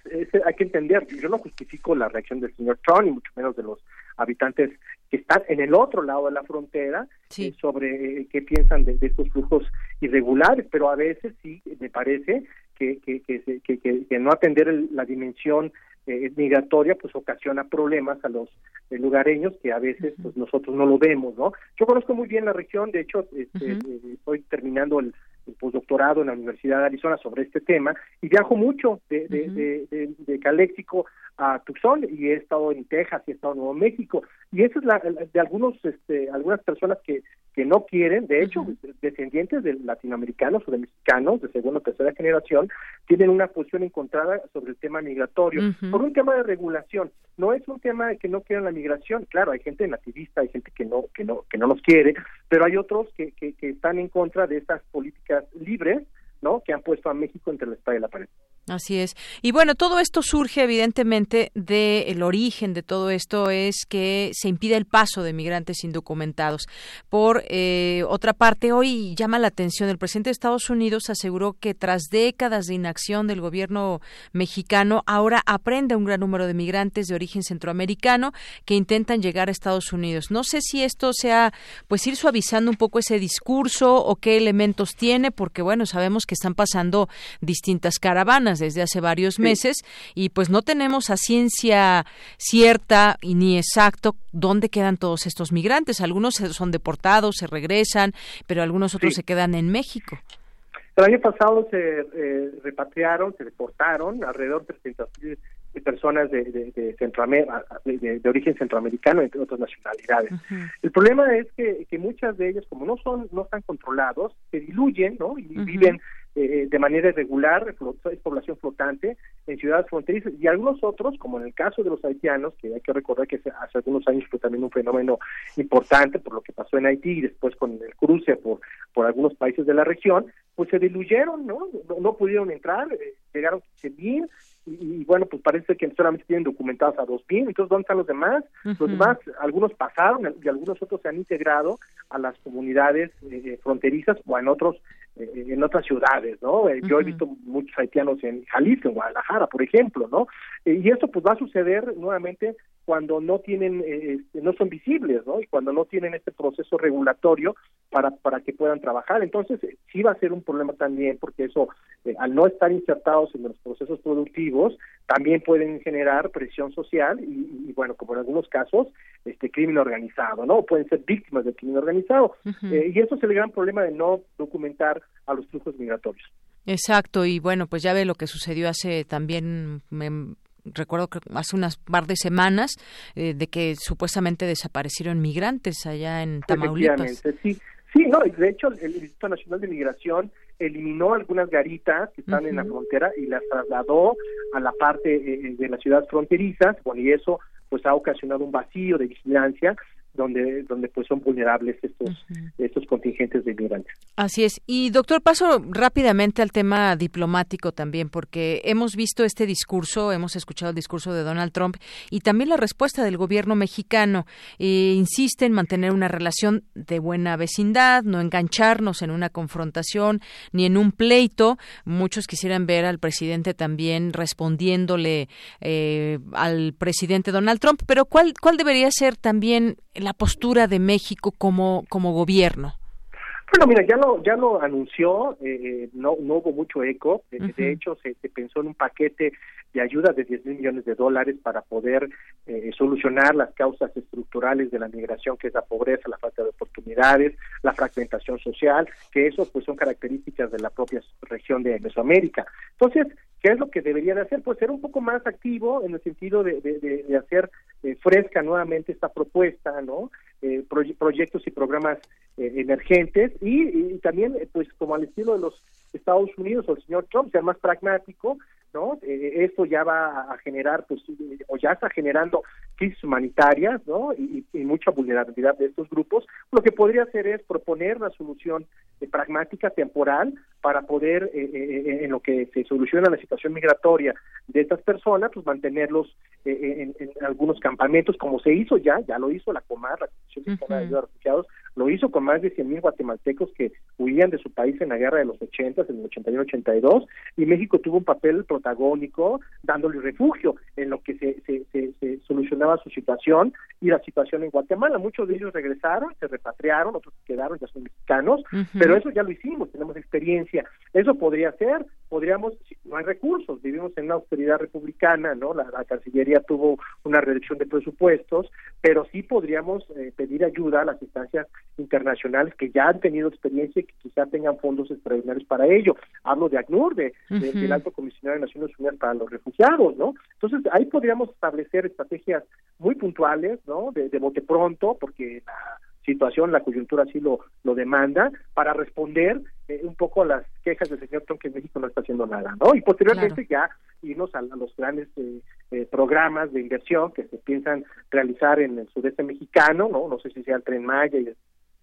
hay 0.44 0.54
que 0.54 0.64
entender, 0.64 1.06
yo 1.06 1.28
no 1.28 1.38
justifico 1.38 1.94
la 1.94 2.08
reacción 2.08 2.40
del 2.40 2.54
señor 2.56 2.78
Trump, 2.84 3.04
ni 3.04 3.12
mucho 3.12 3.30
menos 3.36 3.56
de 3.56 3.62
los 3.62 3.78
habitantes 4.16 4.70
que 5.10 5.16
están 5.16 5.42
en 5.48 5.60
el 5.60 5.74
otro 5.74 6.02
lado 6.02 6.26
de 6.26 6.32
la 6.32 6.44
frontera 6.44 7.06
eh, 7.36 7.52
sobre 7.60 8.20
eh, 8.20 8.28
qué 8.30 8.42
piensan 8.42 8.84
de, 8.84 8.98
estos 9.00 9.28
flujos 9.30 9.64
irregulares, 10.00 10.66
pero 10.70 10.88
a 10.90 10.96
veces 10.96 11.34
sí 11.42 11.62
me 11.80 11.90
parece 11.90 12.44
que, 12.80 13.20
que, 13.22 13.60
que, 13.60 14.06
que 14.06 14.18
no 14.18 14.32
atender 14.32 14.72
la 14.90 15.04
dimensión 15.04 15.72
eh, 16.06 16.32
migratoria 16.34 16.94
pues 16.94 17.14
ocasiona 17.14 17.64
problemas 17.64 18.24
a 18.24 18.30
los 18.30 18.48
lugareños 18.88 19.52
que 19.62 19.70
a 19.70 19.78
veces 19.78 20.14
pues 20.20 20.36
nosotros 20.36 20.74
no 20.74 20.86
lo 20.86 20.98
vemos, 20.98 21.36
¿no? 21.36 21.52
Yo 21.78 21.86
conozco 21.86 22.14
muy 22.14 22.26
bien 22.26 22.46
la 22.46 22.52
región, 22.52 22.90
de 22.90 23.00
hecho 23.00 23.26
este, 23.36 23.78
estoy 24.14 24.40
terminando 24.42 25.00
el, 25.00 25.14
postdoctorado 25.58 26.20
en 26.20 26.28
la 26.28 26.34
Universidad 26.34 26.78
de 26.78 26.86
Arizona 26.86 27.16
sobre 27.16 27.42
este 27.42 27.60
tema 27.60 27.92
y 28.22 28.28
viajo 28.28 28.54
mucho 28.56 29.00
de, 29.08 29.26
de, 29.26 29.48
de, 29.90 30.14
de, 30.16 30.38
Caléxico 30.38 31.06
a 31.38 31.60
Tucson 31.64 32.06
y 32.08 32.28
he 32.28 32.34
estado 32.34 32.70
en 32.70 32.84
Texas 32.84 33.22
y 33.26 33.32
he 33.32 33.34
estado 33.34 33.54
en 33.54 33.58
Nuevo 33.58 33.74
México 33.74 34.22
y 34.52 34.62
eso 34.62 34.80
es 34.80 34.84
la, 34.84 34.98
de 34.98 35.40
algunos 35.40 35.82
este, 35.84 36.28
algunas 36.30 36.62
personas 36.62 36.98
que 37.04 37.22
que 37.54 37.64
no 37.64 37.84
quieren, 37.84 38.26
de 38.26 38.42
hecho, 38.42 38.64
descendientes 39.02 39.64
de 39.64 39.74
latinoamericanos 39.74 40.62
o 40.66 40.70
de 40.70 40.78
mexicanos 40.78 41.40
de 41.40 41.48
segunda 41.48 41.78
o 41.78 41.82
tercera 41.82 42.12
generación 42.12 42.68
tienen 43.08 43.28
una 43.28 43.48
posición 43.48 43.82
encontrada 43.82 44.40
sobre 44.52 44.70
el 44.70 44.76
tema 44.76 45.02
migratorio 45.02 45.74
por 45.90 46.02
un 46.02 46.12
tema 46.12 46.36
de 46.36 46.44
regulación. 46.44 47.10
No 47.36 47.52
es 47.52 47.66
un 47.66 47.80
tema 47.80 48.08
de 48.08 48.18
que 48.18 48.28
no 48.28 48.42
quieran 48.42 48.66
la 48.66 48.70
migración, 48.70 49.26
claro, 49.28 49.50
hay 49.50 49.60
gente 49.60 49.86
nativista, 49.88 50.42
hay 50.42 50.48
gente 50.48 50.70
que 50.74 50.84
no 50.84 51.06
que 51.14 51.24
no 51.24 51.44
que 51.50 51.58
no 51.58 51.66
nos 51.66 51.82
quiere, 51.82 52.14
pero 52.48 52.64
hay 52.64 52.76
otros 52.76 53.08
que, 53.16 53.32
que, 53.32 53.54
que 53.54 53.70
están 53.70 53.98
en 53.98 54.08
contra 54.08 54.46
de 54.46 54.58
estas 54.58 54.82
políticas 54.92 55.44
libres, 55.54 56.02
¿no? 56.42 56.62
Que 56.64 56.72
han 56.72 56.82
puesto 56.82 57.10
a 57.10 57.14
México 57.14 57.50
entre 57.50 57.68
la 57.68 57.74
espada 57.74 57.98
y 57.98 58.00
la 58.00 58.08
pared. 58.08 58.28
Así 58.70 58.98
es. 58.98 59.16
Y 59.42 59.50
bueno, 59.50 59.74
todo 59.74 59.98
esto 59.98 60.22
surge 60.22 60.62
evidentemente 60.62 61.50
del 61.54 62.22
origen 62.22 62.72
de 62.72 62.84
todo 62.84 63.10
esto 63.10 63.50
es 63.50 63.84
que 63.88 64.30
se 64.32 64.46
impide 64.46 64.76
el 64.76 64.84
paso 64.84 65.24
de 65.24 65.32
migrantes 65.32 65.82
indocumentados. 65.82 66.68
Por 67.08 67.42
eh, 67.48 68.04
otra 68.06 68.32
parte, 68.32 68.70
hoy 68.70 69.16
llama 69.16 69.40
la 69.40 69.48
atención, 69.48 69.88
el 69.88 69.98
presidente 69.98 70.28
de 70.28 70.32
Estados 70.32 70.70
Unidos 70.70 71.10
aseguró 71.10 71.54
que 71.54 71.74
tras 71.74 72.04
décadas 72.12 72.66
de 72.66 72.74
inacción 72.74 73.26
del 73.26 73.40
gobierno 73.40 74.00
mexicano, 74.32 75.02
ahora 75.04 75.42
aprende 75.46 75.96
un 75.96 76.04
gran 76.04 76.20
número 76.20 76.46
de 76.46 76.54
migrantes 76.54 77.08
de 77.08 77.16
origen 77.16 77.42
centroamericano 77.42 78.32
que 78.64 78.76
intentan 78.76 79.20
llegar 79.20 79.48
a 79.48 79.52
Estados 79.52 79.92
Unidos. 79.92 80.30
No 80.30 80.44
sé 80.44 80.60
si 80.60 80.84
esto 80.84 81.12
sea, 81.12 81.52
pues 81.88 82.06
ir 82.06 82.14
suavizando 82.14 82.70
un 82.70 82.76
poco 82.76 83.00
ese 83.00 83.18
discurso 83.18 83.96
o 83.96 84.14
qué 84.14 84.36
elementos 84.36 84.94
tiene, 84.94 85.32
porque 85.32 85.60
bueno, 85.60 85.86
sabemos 85.86 86.24
que 86.24 86.34
están 86.34 86.54
pasando 86.54 87.08
distintas 87.40 87.98
caravanas 87.98 88.59
desde 88.60 88.82
hace 88.82 89.00
varios 89.00 89.40
meses 89.40 89.78
y 90.14 90.28
pues 90.28 90.50
no 90.50 90.62
tenemos 90.62 91.10
a 91.10 91.16
ciencia 91.16 92.06
cierta 92.36 93.16
y 93.20 93.34
ni 93.34 93.56
exacto 93.58 94.14
dónde 94.32 94.68
quedan 94.68 94.96
todos 94.96 95.26
estos 95.26 95.52
migrantes. 95.52 96.00
Algunos 96.00 96.34
son 96.34 96.70
deportados, 96.70 97.36
se 97.38 97.46
regresan, 97.46 98.12
pero 98.46 98.62
algunos 98.62 98.94
otros 98.94 99.14
se 99.14 99.24
quedan 99.24 99.54
en 99.54 99.70
México. 99.72 100.18
El 100.96 101.04
año 101.04 101.20
pasado 101.20 101.66
se 101.70 102.00
eh, 102.14 102.50
repatriaron, 102.62 103.34
se 103.36 103.44
deportaron 103.44 104.22
alrededor 104.22 104.66
de 104.66 104.74
300.000 104.74 105.38
personas 105.84 106.30
de, 106.30 106.44
de, 106.44 106.72
de, 106.72 108.18
de, 108.18 108.28
origen 108.28 108.54
centroamericano, 108.56 109.22
entre 109.22 109.40
otras 109.40 109.60
nacionalidades. 109.60 110.32
El 110.82 110.90
problema 110.90 111.36
es 111.36 111.46
que, 111.56 111.86
que 111.88 111.98
muchas 111.98 112.36
de 112.36 112.50
ellas, 112.50 112.64
como 112.68 112.84
no 112.84 112.96
son 112.98 113.28
no 113.32 113.42
están 113.44 113.62
controlados, 113.62 114.32
se 114.50 114.60
diluyen 114.60 115.16
¿no? 115.18 115.38
y 115.38 115.44
viven 115.44 116.00
eh, 116.36 116.66
de 116.70 116.78
manera 116.78 117.08
irregular, 117.08 117.74
es 118.10 118.18
población 118.20 118.56
flotante 118.56 119.16
en 119.46 119.58
ciudades 119.58 119.86
fronterizas 119.88 120.32
y 120.38 120.46
algunos 120.46 120.82
otros, 120.82 121.18
como 121.18 121.40
en 121.40 121.46
el 121.46 121.54
caso 121.54 121.82
de 121.82 121.90
los 121.90 122.04
haitianos, 122.04 122.54
que 122.54 122.72
hay 122.72 122.80
que 122.80 122.92
recordar 122.92 123.26
que 123.26 123.36
hace 123.36 123.78
algunos 123.78 124.06
años 124.06 124.24
fue 124.30 124.38
también 124.38 124.62
un 124.62 124.70
fenómeno 124.70 125.18
importante 125.56 126.20
por 126.20 126.34
lo 126.34 126.40
que 126.40 126.52
pasó 126.52 126.78
en 126.78 126.86
Haití 126.86 127.18
y 127.18 127.20
después 127.22 127.56
con 127.56 127.72
el 127.72 127.94
cruce 127.96 128.36
por, 128.36 128.60
por 128.94 129.06
algunos 129.06 129.34
países 129.34 129.66
de 129.66 129.74
la 129.74 129.82
región, 129.84 130.26
pues 130.54 130.68
se 130.70 130.78
diluyeron, 130.78 131.46
¿no? 131.46 131.68
No, 131.98 132.14
pudieron 132.14 132.50
entrar, 132.50 132.92
eh, 132.92 133.14
llegaron 133.34 133.62
bien 133.96 134.28
y, 134.66 135.04
bueno, 135.04 135.26
pues 135.26 135.42
parece 135.42 135.74
que 135.76 135.90
solamente 135.96 136.26
tienen 136.26 136.44
documentados 136.44 136.98
a 136.98 137.04
dos 137.04 137.26
bien, 137.26 137.48
entonces 137.48 137.70
¿dónde 137.70 137.82
están 137.82 137.96
los 137.96 138.06
demás? 138.06 138.44
Los 138.62 138.90
demás, 138.90 139.18
algunos 139.40 139.72
pasaron 139.72 140.34
y 140.42 140.48
algunos 140.48 140.80
otros 140.80 141.00
se 141.00 141.08
han 141.08 141.16
integrado 141.16 141.78
a 142.10 142.18
las 142.18 142.38
comunidades 142.38 143.10
eh, 143.22 143.58
fronterizas 143.62 144.18
o 144.26 144.38
en 144.38 144.48
otros 144.48 144.76
eh, 144.76 144.80
en 145.20 145.62
otras 145.62 145.84
ciudades, 145.84 146.40
¿no? 146.42 146.68
Eh, 146.68 146.80
yo 146.82 147.00
he 147.00 147.04
visto 147.04 147.26
muchos 147.44 147.76
haitianos 147.78 148.22
en 148.24 148.44
Jalisco, 148.46 148.88
en 148.88 148.94
Guadalajara, 148.94 149.46
por 149.46 149.62
ejemplo, 149.62 150.08
¿no? 150.10 150.26
y 150.64 150.90
esto 150.90 151.08
pues 151.08 151.24
va 151.24 151.32
a 151.32 151.38
suceder 151.38 151.96
nuevamente 151.96 152.56
cuando 152.84 153.20
no 153.20 153.38
tienen, 153.38 153.80
eh, 153.80 154.18
este, 154.20 154.40
no 154.40 154.52
son 154.54 154.68
visibles, 154.68 155.26
¿no? 155.26 155.40
Y 155.40 155.46
cuando 155.46 155.72
no 155.72 155.84
tienen 155.84 156.14
este 156.14 156.32
proceso 156.32 156.76
regulatorio 156.78 157.54
para, 157.90 158.10
para 158.10 158.40
que 158.40 158.52
puedan 158.52 158.80
trabajar. 158.80 159.22
Entonces, 159.22 159.62
eh, 159.64 159.76
sí 159.92 160.02
va 160.02 160.12
a 160.12 160.18
ser 160.18 160.32
un 160.32 160.42
problema 160.42 160.72
también, 160.72 161.18
porque 161.20 161.44
eso, 161.44 161.68
eh, 162.04 162.14
al 162.18 162.34
no 162.34 162.46
estar 162.46 162.72
insertados 162.72 163.34
en 163.34 163.44
los 163.44 163.58
procesos 163.58 164.00
productivos, 164.00 164.76
también 165.06 165.40
pueden 165.40 165.80
generar 165.80 166.30
presión 166.30 166.72
social 166.72 167.20
y, 167.20 167.72
bueno, 167.72 167.94
como 167.94 168.14
en 168.14 168.20
algunos 168.20 168.48
casos, 168.48 168.88
este 169.24 169.50
crimen 169.50 169.78
organizado, 169.78 170.46
¿no? 170.46 170.62
Pueden 170.62 170.88
ser 170.88 171.00
víctimas 171.00 171.44
del 171.44 171.56
crimen 171.56 171.78
organizado. 171.78 172.36
y 172.62 172.98
eso 172.98 173.14
es 173.14 173.22
el 173.22 173.34
gran 173.34 173.50
problema 173.50 173.82
de 173.82 173.92
no 173.92 174.20
documentar 174.38 175.02
a 175.26 175.34
los 175.34 175.46
flujos 175.48 175.76
migratorios. 175.78 176.28
Exacto, 176.66 177.24
y 177.24 177.38
bueno, 177.38 177.66
pues 177.66 177.82
ya 177.82 177.92
ve 177.92 178.04
lo 178.04 178.14
que 178.14 178.26
sucedió 178.26 178.68
hace 178.68 179.04
también, 179.04 179.82
recuerdo 180.74 181.08
que 181.08 181.18
hace 181.34 181.56
unas 181.56 181.76
par 181.76 182.06
de 182.06 182.16
semanas, 182.16 182.72
eh, 183.14 183.34
de 183.34 183.46
que 183.48 183.74
supuestamente 183.76 184.46
desaparecieron 184.46 185.20
migrantes 185.20 185.86
allá 185.86 186.22
en 186.22 186.40
Tamaulipas. 186.42 187.22
Sí, 187.42 187.58
sí, 187.92 188.06
no, 188.06 188.20
de 188.20 188.48
hecho 188.48 188.68
el, 188.68 188.92
Instituto 188.92 189.28
Nacional 189.28 189.60
de 189.60 189.68
Migración 189.68 190.30
eliminó 190.58 191.14
algunas 191.14 191.48
garitas 191.48 192.10
que 192.14 192.20
están 192.20 192.46
en 192.46 192.56
la 192.56 192.64
frontera 192.64 193.10
y 193.16 193.26
las 193.26 193.42
trasladó 193.50 194.16
a 194.52 194.60
la 194.60 194.72
parte 194.72 195.14
eh, 195.14 195.40
eh, 195.46 195.54
de 195.58 195.68
las 195.68 195.80
ciudades 195.80 196.08
fronterizas, 196.08 196.76
bueno, 196.84 197.00
y 197.00 197.12
eso 197.12 197.40
pues 197.68 197.86
ha 197.86 197.94
ocasionado 197.94 198.44
un 198.44 198.52
vacío 198.52 198.98
de 198.98 199.06
vigilancia 199.06 199.76
donde 200.14 200.64
donde 200.64 200.88
pues 200.88 201.06
son 201.06 201.20
vulnerables 201.20 201.76
estos 201.82 202.26
estos 202.58 202.86
contingentes 202.86 203.44
de 203.44 203.54
migrantes. 203.54 203.94
Así 204.16 204.44
es. 204.44 204.60
Y 204.66 204.90
doctor, 204.90 205.22
paso 205.22 205.64
rápidamente 205.70 206.42
al 206.42 206.52
tema 206.52 206.96
diplomático 206.96 207.72
también 207.72 208.08
porque 208.08 208.60
hemos 208.64 208.96
visto 208.96 209.24
este 209.24 209.46
discurso, 209.46 210.12
hemos 210.12 210.36
escuchado 210.36 210.70
el 210.70 210.74
discurso 210.74 211.12
de 211.12 211.22
Donald 211.22 211.52
Trump 211.52 211.76
y 212.10 212.20
también 212.20 212.50
la 212.50 212.56
respuesta 212.56 213.04
del 213.04 213.16
gobierno 213.16 213.54
mexicano. 213.54 214.26
Eh, 214.58 214.94
insiste 214.96 215.46
en 215.46 215.52
mantener 215.52 215.92
una 215.92 216.08
relación 216.08 216.64
de 216.74 216.98
buena 216.98 217.36
vecindad, 217.36 218.02
no 218.02 218.20
engancharnos 218.20 219.02
en 219.02 219.10
una 219.10 219.30
confrontación 219.30 220.20
ni 220.52 220.66
en 220.66 220.76
un 220.76 220.92
pleito. 220.92 221.58
Muchos 221.84 222.26
quisieran 222.26 222.66
ver 222.66 222.84
al 222.84 222.98
presidente 222.98 223.54
también 223.54 224.12
respondiéndole 224.12 225.28
eh, 225.60 226.18
al 226.32 226.74
presidente 226.74 227.32
Donald 227.32 227.60
Trump, 227.60 227.82
pero 227.86 228.04
¿cuál 228.04 228.34
cuál 228.40 228.56
debería 228.56 228.90
ser 228.90 229.16
también 229.16 229.76
la 230.00 230.12
postura 230.12 230.66
de 230.66 230.78
México 230.78 231.32
como, 231.32 231.84
como 231.88 232.12
gobierno? 232.12 232.74
Bueno, 233.52 233.66
mira, 233.66 233.84
ya 233.84 233.96
lo, 233.96 234.22
ya 234.22 234.36
lo 234.36 234.62
anunció, 234.62 235.36
eh, 235.42 235.88
no, 235.92 236.16
no 236.20 236.34
hubo 236.34 236.52
mucho 236.52 236.84
eco, 236.84 237.24
de, 237.32 237.72
hecho 237.72 237.96
se, 237.96 238.14
pensó 238.28 238.60
en 238.60 238.68
un 238.68 238.74
paquete 238.74 239.32
de 239.74 239.80
ayuda 239.80 240.12
de 240.12 240.22
10 240.22 240.46
mil 240.46 240.56
millones 240.58 240.84
de 240.84 240.94
dólares 240.94 241.36
para 241.42 241.62
poder 241.62 242.08
eh, 242.46 242.70
solucionar 242.76 243.34
las 243.34 243.52
causas 243.54 243.96
estructurales 243.96 244.70
de 244.70 244.78
la 244.78 244.88
migración, 244.88 245.36
que 245.36 245.48
es 245.48 245.54
la 245.54 245.62
pobreza, 245.62 246.08
la 246.08 246.18
falta 246.18 246.44
de 246.44 246.50
oportunidades, 246.50 247.34
la 247.62 247.72
fragmentación 247.72 248.38
social, 248.38 248.88
que 249.10 249.26
eso 249.26 249.48
pues 249.52 249.64
son 249.64 249.76
características 249.76 250.52
de 250.52 250.58
la 250.60 250.70
propia 250.70 251.02
región 251.22 251.64
de 251.64 251.80
Mesoamérica. 251.80 252.46
Entonces, 252.72 253.08
¿qué 253.42 253.52
es 253.52 253.58
lo 253.58 253.68
que 253.68 253.82
debería 253.82 254.14
de 254.14 254.22
hacer? 254.22 254.42
Pues 254.42 254.58
ser 254.58 254.70
un 254.70 254.80
poco 254.80 255.00
más 255.00 255.26
activo 255.26 255.84
en 255.84 255.94
el 255.94 256.02
sentido 256.02 256.44
de, 256.44 256.60
de, 256.60 257.16
hacer 257.16 257.50
eh, 257.82 257.96
fresca 257.96 258.42
nuevamente 258.42 258.92
esta 258.92 259.08
propuesta, 259.08 259.80
¿no? 259.82 260.10
Eh, 260.42 260.64
proyectos 260.98 261.46
y 261.46 261.50
programas 261.50 261.98
eh, 262.38 262.50
emergentes 262.56 263.30
y, 263.42 263.98
también, 263.98 264.34
pues 264.52 264.72
como 264.78 264.94
al 264.94 265.04
estilo 265.04 265.34
de 265.34 265.40
los 265.40 265.62
Estados 265.92 266.30
Unidos 266.38 266.66
o 266.66 266.76
el 266.76 266.82
señor 266.82 267.06
Trump, 267.10 267.30
ser 267.30 267.42
más 267.42 267.58
pragmático, 267.58 268.38
¿no? 268.72 268.98
esto 269.02 269.66
ya 269.66 269.84
va 269.84 270.32
a 270.32 270.38
generar, 270.38 270.86
pues, 270.88 271.02
o 271.48 271.58
ya 271.58 271.72
está 271.72 271.90
generando 271.90 272.42
crisis 272.76 273.04
humanitarias, 273.04 273.86
¿no? 273.86 274.14
Y, 274.14 274.46
mucha 274.54 274.92
vulnerabilidad 274.92 275.58
de 275.58 275.66
estos 275.66 275.90
grupos. 275.90 276.24
Lo 276.52 276.62
que 276.62 276.70
podría 276.70 277.02
hacer 277.02 277.26
es 277.26 277.42
proponer 277.42 277.96
una 277.96 278.10
solución 278.10 278.64
pragmática 279.10 279.70
temporal 279.70 280.32
para 280.62 280.82
poder, 280.82 281.28
en 281.34 282.10
lo 282.10 282.20
que 282.20 282.46
se 282.54 282.62
soluciona 282.64 283.10
la 283.10 283.16
situación 283.16 283.52
migratoria 283.52 284.14
de 284.46 284.60
estas 284.60 284.80
personas, 284.82 285.32
pues 285.34 285.44
mantenerlos 285.44 286.16
en, 286.44 286.94
en, 287.00 287.10
algunos 287.26 287.58
campamentos, 287.58 288.16
como 288.16 288.38
se 288.38 288.54
hizo 288.54 288.76
ya, 288.76 289.00
ya 289.00 289.18
lo 289.18 289.32
hizo 289.32 289.52
la 289.52 289.60
Comar, 289.62 290.00
la 290.00 290.08
de 290.34 291.00
Refugiados, 291.00 291.46
lo 291.76 291.88
hizo 291.88 292.10
con 292.10 292.24
más 292.24 292.42
de 292.42 292.54
100.000 292.54 292.80
guatemaltecos 292.80 293.50
que 293.56 293.72
huían 293.98 294.30
de 294.30 294.38
su 294.38 294.50
país 294.50 294.80
en 294.80 294.90
la 294.90 294.96
guerra 294.96 295.18
de 295.18 295.24
los 295.24 295.40
80, 295.40 295.82
en 295.88 296.00
el 296.00 296.10
81-82, 296.10 297.06
y 297.36 297.46
México 297.46 297.78
tuvo 297.78 297.98
un 297.98 298.04
papel 298.04 298.44
protagónico 298.44 299.40
dándole 299.62 300.00
refugio 300.00 300.56
en 300.76 300.90
lo 300.90 301.02
que 301.02 301.16
se, 301.16 301.40
se, 301.42 301.92
se, 302.00 302.18
solucionaba 302.26 302.78
su 302.78 302.90
situación 302.90 303.52
y 303.80 303.88
la 303.88 304.00
situación 304.00 304.42
en 304.42 304.50
Guatemala. 304.50 304.98
Muchos 304.98 305.28
de 305.28 305.36
ellos 305.36 305.52
regresaron, 305.52 306.12
se 306.18 306.26
repatriaron, 306.26 306.96
otros 306.96 307.14
quedaron, 307.24 307.58
ya 307.58 307.66
son 307.68 307.84
mexicanos, 307.84 308.42
pero 308.78 308.96
eso 308.96 309.10
ya 309.10 309.22
lo 309.22 309.30
hicimos, 309.30 309.70
tenemos 309.70 309.96
experiencia. 309.96 310.64
Eso 310.92 311.14
podría 311.14 311.52
ser, 311.52 311.86
podríamos, 312.10 312.54
no 312.84 312.96
hay 312.96 313.04
recursos, 313.04 313.62
vivimos 313.62 313.96
en 313.96 314.06
una 314.06 314.14
austeridad 314.14 314.58
republicana, 314.58 315.34
¿no? 315.36 315.54
La, 315.54 315.70
Cancillería 315.84 316.40
tuvo 316.40 316.78
una 317.04 317.20
reducción 317.20 317.56
de 317.58 317.66
presupuestos, 317.66 318.50
pero 318.80 319.06
sí 319.12 319.22
podríamos 319.22 319.86
eh, 319.96 320.12
pedir 320.14 320.44
ayuda 320.44 320.82
a 320.82 320.84
las 320.84 321.00
instancias 321.00 321.46
internacionales 321.78 322.54
que 322.56 322.70
ya 322.70 322.88
han 322.88 323.00
tenido 323.00 323.28
experiencia 323.28 323.80
y 323.80 323.84
que 323.84 323.94
quizá 324.02 324.26
tengan 324.26 324.58
fondos 324.58 324.90
extraordinarios 324.90 325.46
para 325.46 325.66
ello. 325.66 325.96
Hablo 326.24 326.48
de 326.48 326.58
ACNUR, 326.58 326.96
de, 326.96 327.14
del 327.28 327.72
Alto 327.72 327.92
Comisionado 327.92 328.40
de 328.40 328.46
Naciones 328.46 328.76
Unidas 328.78 328.96
para 328.98 329.14
los 329.14 329.30
Refugiados, 329.30 329.96
¿no? 329.96 330.14
Entonces, 330.34 330.60
ahí 330.72 330.86
podríamos 330.86 331.30
establecer 331.30 331.86
estrategias 331.86 332.42
muy 332.78 332.96
puntuales, 332.96 333.60
¿no? 333.68 333.92
De, 333.92 334.08
de 334.08 334.18
bote 334.18 334.42
pronto, 334.42 334.96
porque 335.00 335.42
la 335.46 335.80
situación, 336.04 336.52
la 336.52 336.60
coyuntura 336.60 337.04
así 337.04 337.20
lo, 337.20 337.40
lo 337.62 337.74
demanda, 337.74 338.30
para 338.54 338.72
responder 338.72 339.40
eh, 339.68 339.80
un 339.82 339.94
poco 339.94 340.22
a 340.22 340.26
las 340.26 340.46
quejas 340.64 340.88
del 340.88 341.00
señor 341.00 341.22
Trump 341.22 341.40
que 341.40 341.50
México 341.50 341.78
no 341.78 341.86
está 341.86 342.00
haciendo 342.00 342.26
nada, 342.26 342.56
¿no? 342.60 342.74
Y 342.74 342.80
posteriormente 342.80 343.46
ya 343.48 343.68
irnos 344.02 344.34
a, 344.34 344.42
los 344.42 344.74
grandes 344.76 345.08
eh, 345.16 345.40
eh, 345.70 345.86
programas 345.90 346.52
de 346.52 346.60
inversión 346.60 347.12
que 347.12 347.24
se 347.24 347.36
piensan 347.38 347.84
realizar 348.10 348.60
en 348.60 348.78
el 348.78 348.88
sudeste 348.88 349.22
mexicano, 349.22 349.88
¿no? 349.90 350.08
No 350.08 350.18
sé 350.18 350.30
si 350.30 350.42
sea 350.42 350.56
el 350.56 350.62
Tren 350.62 350.84
Maya 350.84 351.18
y 351.18 351.34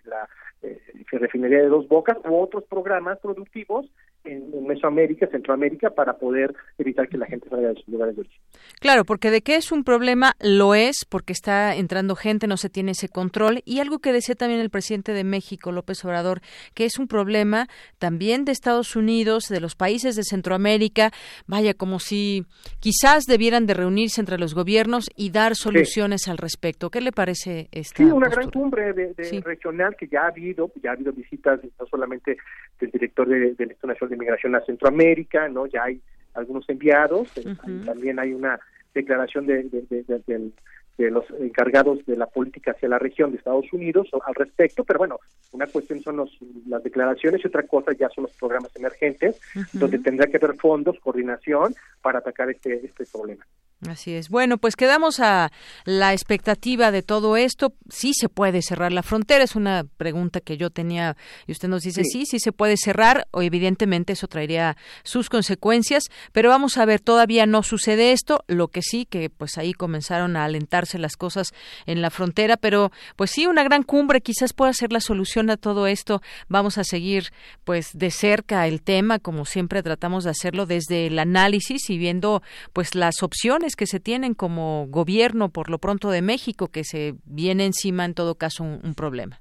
la 0.05 0.28
eh, 0.63 0.82
refinería 1.11 1.59
de 1.59 1.68
dos 1.68 1.88
bocas 1.88 2.18
u 2.26 2.36
otros 2.36 2.63
programas 2.65 3.20
productivos 3.20 3.86
en, 4.24 4.65
Mesoamérica, 4.68 5.28
Centroamérica, 5.28 5.91
para 5.91 6.18
poder 6.18 6.53
evitar 6.78 7.07
que 7.07 7.18
la 7.18 7.26
gente 7.26 7.49
salga 7.49 7.70
de 7.70 7.76
sus 7.76 7.88
lugares 7.88 8.15
de 8.15 8.22
origen. 8.22 8.41
Claro, 8.80 9.05
porque 9.05 9.32
de 9.32 9.41
qué 9.41 9.55
es 9.55 9.72
un 9.72 9.84
problema, 9.84 10.34
lo 10.41 10.76
es, 10.76 11.05
porque 11.09 11.34
está 11.34 11.76
entrando 11.76 12.15
gente, 12.15 12.47
no 12.47 12.57
se 12.57 12.70
tiene 12.70 12.91
ese 12.91 13.09
control. 13.09 13.61
Y 13.65 13.80
algo 13.80 13.99
que 13.99 14.11
decía 14.11 14.36
también 14.36 14.59
el 14.59 14.70
presidente 14.70 15.13
de 15.13 15.24
México, 15.24 15.72
López 15.72 16.03
Obrador, 16.05 16.41
que 16.74 16.86
es 16.86 16.99
un 16.99 17.07
problema 17.07 17.68
también 17.97 18.45
de 18.45 18.51
Estados 18.51 18.95
Unidos, 18.95 19.47
de 19.49 19.61
los 19.61 19.76
países 19.76 20.15
de 20.15 20.24
Centroamérica, 20.24 21.11
vaya, 21.47 21.74
como 21.74 21.99
si 21.99 22.45
quizás 22.80 23.26
debieran 23.26 23.65
de 23.65 23.74
reunirse 23.74 24.22
entre 24.22 24.38
los 24.38 24.53
gobiernos 24.53 25.09
y 25.15 25.32
dar 25.32 25.55
soluciones 25.55 26.28
al 26.28 26.38
respecto. 26.38 26.89
¿Qué 26.89 27.01
le 27.01 27.11
parece 27.11 27.70
esta 27.72 28.03
Sí, 28.03 28.03
una 28.03 28.30
gran 28.30 28.51
cumbre 28.51 28.93
de, 28.93 29.13
regional 29.43 29.95
que 29.95 30.07
ya 30.07 30.24
ha 30.24 30.28
habido, 30.28 30.72
ya 30.84 30.91
ha 30.91 30.93
habido 30.93 31.13
visitas 31.13 31.59
no 31.80 31.86
solamente 31.88 32.38
del 32.80 32.91
director 32.91 33.28
de, 33.28 33.53
del 33.55 33.70
Nacional 33.70 33.97
de 34.10 34.18
Migración 34.18 34.55
a 34.55 34.62
Centroamérica, 34.62 35.47
¿no? 35.47 35.66
Ya 35.66 35.84
hay 35.84 36.01
algunos 36.34 36.68
enviados, 36.70 37.30
eh, 37.38 37.55
también 37.86 38.20
hay 38.20 38.34
una 38.34 38.60
declaración 38.93 39.45
de, 39.45 39.64
de, 39.64 41.12
los 41.12 41.26
encargados 41.39 42.03
de 42.05 42.18
la 42.18 42.26
política 42.26 42.72
hacia 42.72 42.89
la 42.89 42.97
región 42.97 43.32
de 43.32 43.38
Estados 43.38 43.72
Unidos 43.72 44.10
al 44.26 44.34
respecto, 44.34 44.84
pero 44.84 44.99
bueno, 44.99 45.20
una 45.51 45.68
cuestión 45.68 46.01
son 46.01 46.18
los, 46.18 46.38
las 46.68 46.84
declaraciones 46.84 47.41
y 47.43 47.47
otra 47.47 47.64
cosa 47.64 47.93
ya 47.93 48.10
son 48.10 48.24
los 48.24 48.34
programas 48.34 48.76
emergentes, 48.76 49.39
donde 49.74 49.99
tendrá 49.99 50.28
que 50.28 50.38
haber 50.38 50.55
fondos, 50.55 50.99
coordinación 50.99 51.76
para 52.01 52.20
atacar 52.20 52.49
este, 52.49 52.86
este 52.86 53.05
problema. 53.05 53.45
Así 53.86 54.13
es. 54.13 54.30
Bueno, 54.30 54.57
pues 54.57 54.75
quedamos 54.75 55.19
a 55.19 55.51
la 55.86 56.11
expectativa 56.11 56.89
de 56.89 57.03
todo 57.03 57.38
esto. 57.38 57.73
Sí 57.89 58.13
se 58.15 58.28
puede 58.28 58.63
cerrar 58.63 58.91
la 58.91 59.03
frontera, 59.03 59.43
es 59.43 59.55
una 59.55 59.86
pregunta 59.97 60.41
que 60.41 60.57
yo 60.57 60.71
tenía 60.71 61.15
y 61.45 61.51
usted 61.51 61.67
nos 61.67 61.84
dice 61.84 62.03
sí, 62.03 62.25
sí, 62.25 62.39
se 62.39 62.51
puede 62.51 62.75
cerrar, 62.75 63.28
o 63.30 63.43
evidentemente 63.43 64.13
eso 64.13 64.28
traería 64.28 64.78
sus 65.03 65.30
consecuencias, 65.30 66.05
pero 66.32 66.49
vamos 66.49 66.78
a 66.80 66.86
ver, 66.86 67.01
todavía 67.01 67.45
no 67.45 67.61
sucede 67.61 68.13
esto, 68.13 68.43
lo 68.47 68.69
que 68.69 68.82
sí 68.82 69.05
que 69.05 69.30
pues 69.30 69.59
ahí 69.59 69.73
comenzaron 69.73 70.38
a 70.38 70.45
alentarse 70.45 70.97
las 70.97 71.15
cosas 71.15 71.53
en 71.86 72.01
la 72.01 72.09
frontera, 72.09 72.57
pero 72.57 72.91
pues 73.15 73.30
sí, 73.30 73.45
una 73.45 73.63
gran 73.63 73.84
cumbre 73.84 74.21
quizás 74.21 74.53
pueda 74.53 74.73
ser 74.73 74.91
la 74.91 75.01
solución 75.01 75.51
a 75.51 75.57
todo 75.57 75.86
esto. 75.86 76.23
Vamos 76.47 76.80
a 76.80 76.84
seguir 76.84 77.32
pues 77.63 77.91
de 77.93 78.09
cerca 78.09 78.65
el 78.65 78.82
tema, 78.82 79.19
como 79.19 79.45
siempre 79.45 79.84
tratamos 79.84 80.23
de 80.23 80.32
hacerlo 80.32 80.65
desde 80.65 81.05
el 81.05 81.19
análisis 81.19 81.91
y 81.91 81.99
viendo 81.99 82.41
pues 82.73 82.95
las 82.95 83.21
opciones 83.21 83.66
que 83.76 83.86
se 83.86 83.99
tienen 83.99 84.34
como 84.34 84.88
gobierno 84.88 85.49
por 85.49 85.70
lo 85.70 85.80
pronto 85.80 86.09
de 86.09 86.22
México, 86.22 86.68
que 86.68 86.84
se 86.84 87.15
viene 87.26 87.65
encima 87.65 88.05
en 88.05 88.13
todo 88.13 88.36
caso 88.36 88.63
un, 88.63 88.93
problema. 88.95 89.39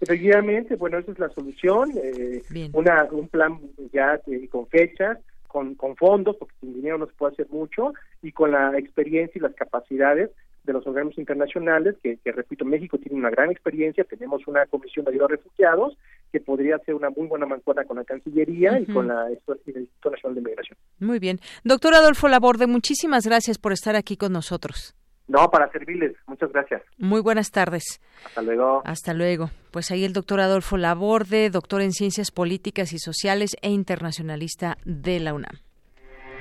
Efectivamente, 0.00 0.76
bueno, 0.76 0.98
esa 0.98 1.12
es 1.12 1.18
la 1.18 1.28
solución, 1.30 1.92
eh, 1.96 2.42
una, 2.72 3.04
un 3.10 3.28
plan 3.28 3.60
ya 3.92 4.20
eh, 4.26 4.48
con 4.48 4.66
fechas, 4.66 5.18
con, 5.46 5.74
con 5.74 5.96
fondos, 5.96 6.36
porque 6.36 6.54
sin 6.60 6.74
dinero 6.74 6.98
no 6.98 7.06
se 7.06 7.12
puede 7.12 7.32
hacer 7.34 7.46
mucho, 7.50 7.92
y 8.20 8.32
con 8.32 8.50
la 8.50 8.76
experiencia 8.78 9.38
y 9.38 9.42
las 9.42 9.54
capacidades 9.54 10.30
de 10.64 10.72
los 10.72 10.86
organismos 10.86 11.18
internacionales, 11.18 11.96
que, 12.02 12.18
repito, 12.24 12.64
México 12.64 12.98
tiene 12.98 13.18
una 13.18 13.30
gran 13.30 13.50
experiencia, 13.50 14.04
tenemos 14.04 14.46
una 14.46 14.66
comisión 14.66 15.04
de 15.04 15.12
ayuda 15.12 15.26
a 15.26 15.28
refugiados 15.28 15.96
que 16.30 16.40
podría 16.40 16.78
ser 16.78 16.94
una 16.94 17.10
muy 17.10 17.26
buena 17.26 17.46
mancuerna 17.46 17.84
con 17.84 17.96
la 17.96 18.04
Cancillería 18.04 18.78
y 18.78 18.86
con 18.86 19.08
la, 19.08 19.26
el 19.28 19.38
Instituto 19.66 20.10
Nacional 20.10 20.34
de 20.36 20.40
Migración. 20.40 20.78
Muy 21.00 21.18
bien. 21.18 21.40
Doctor 21.64 21.94
Adolfo 21.94 22.28
Laborde, 22.28 22.66
muchísimas 22.66 23.26
gracias 23.26 23.58
por 23.58 23.72
estar 23.72 23.96
aquí 23.96 24.16
con 24.16 24.32
nosotros. 24.32 24.94
No, 25.28 25.50
para 25.50 25.70
servirles. 25.70 26.14
Muchas 26.26 26.52
gracias. 26.52 26.82
Muy 26.98 27.20
buenas 27.20 27.50
tardes. 27.50 28.00
Hasta 28.26 28.42
luego. 28.42 28.82
Hasta 28.84 29.14
luego. 29.14 29.50
Pues 29.70 29.90
ahí 29.90 30.04
el 30.04 30.12
doctor 30.12 30.40
Adolfo 30.40 30.76
Laborde, 30.76 31.48
doctor 31.50 31.80
en 31.80 31.92
Ciencias 31.92 32.30
Políticas 32.30 32.92
y 32.92 32.98
Sociales 32.98 33.56
e 33.62 33.70
internacionalista 33.70 34.76
de 34.84 35.20
la 35.20 35.34
UNAM. 35.34 35.71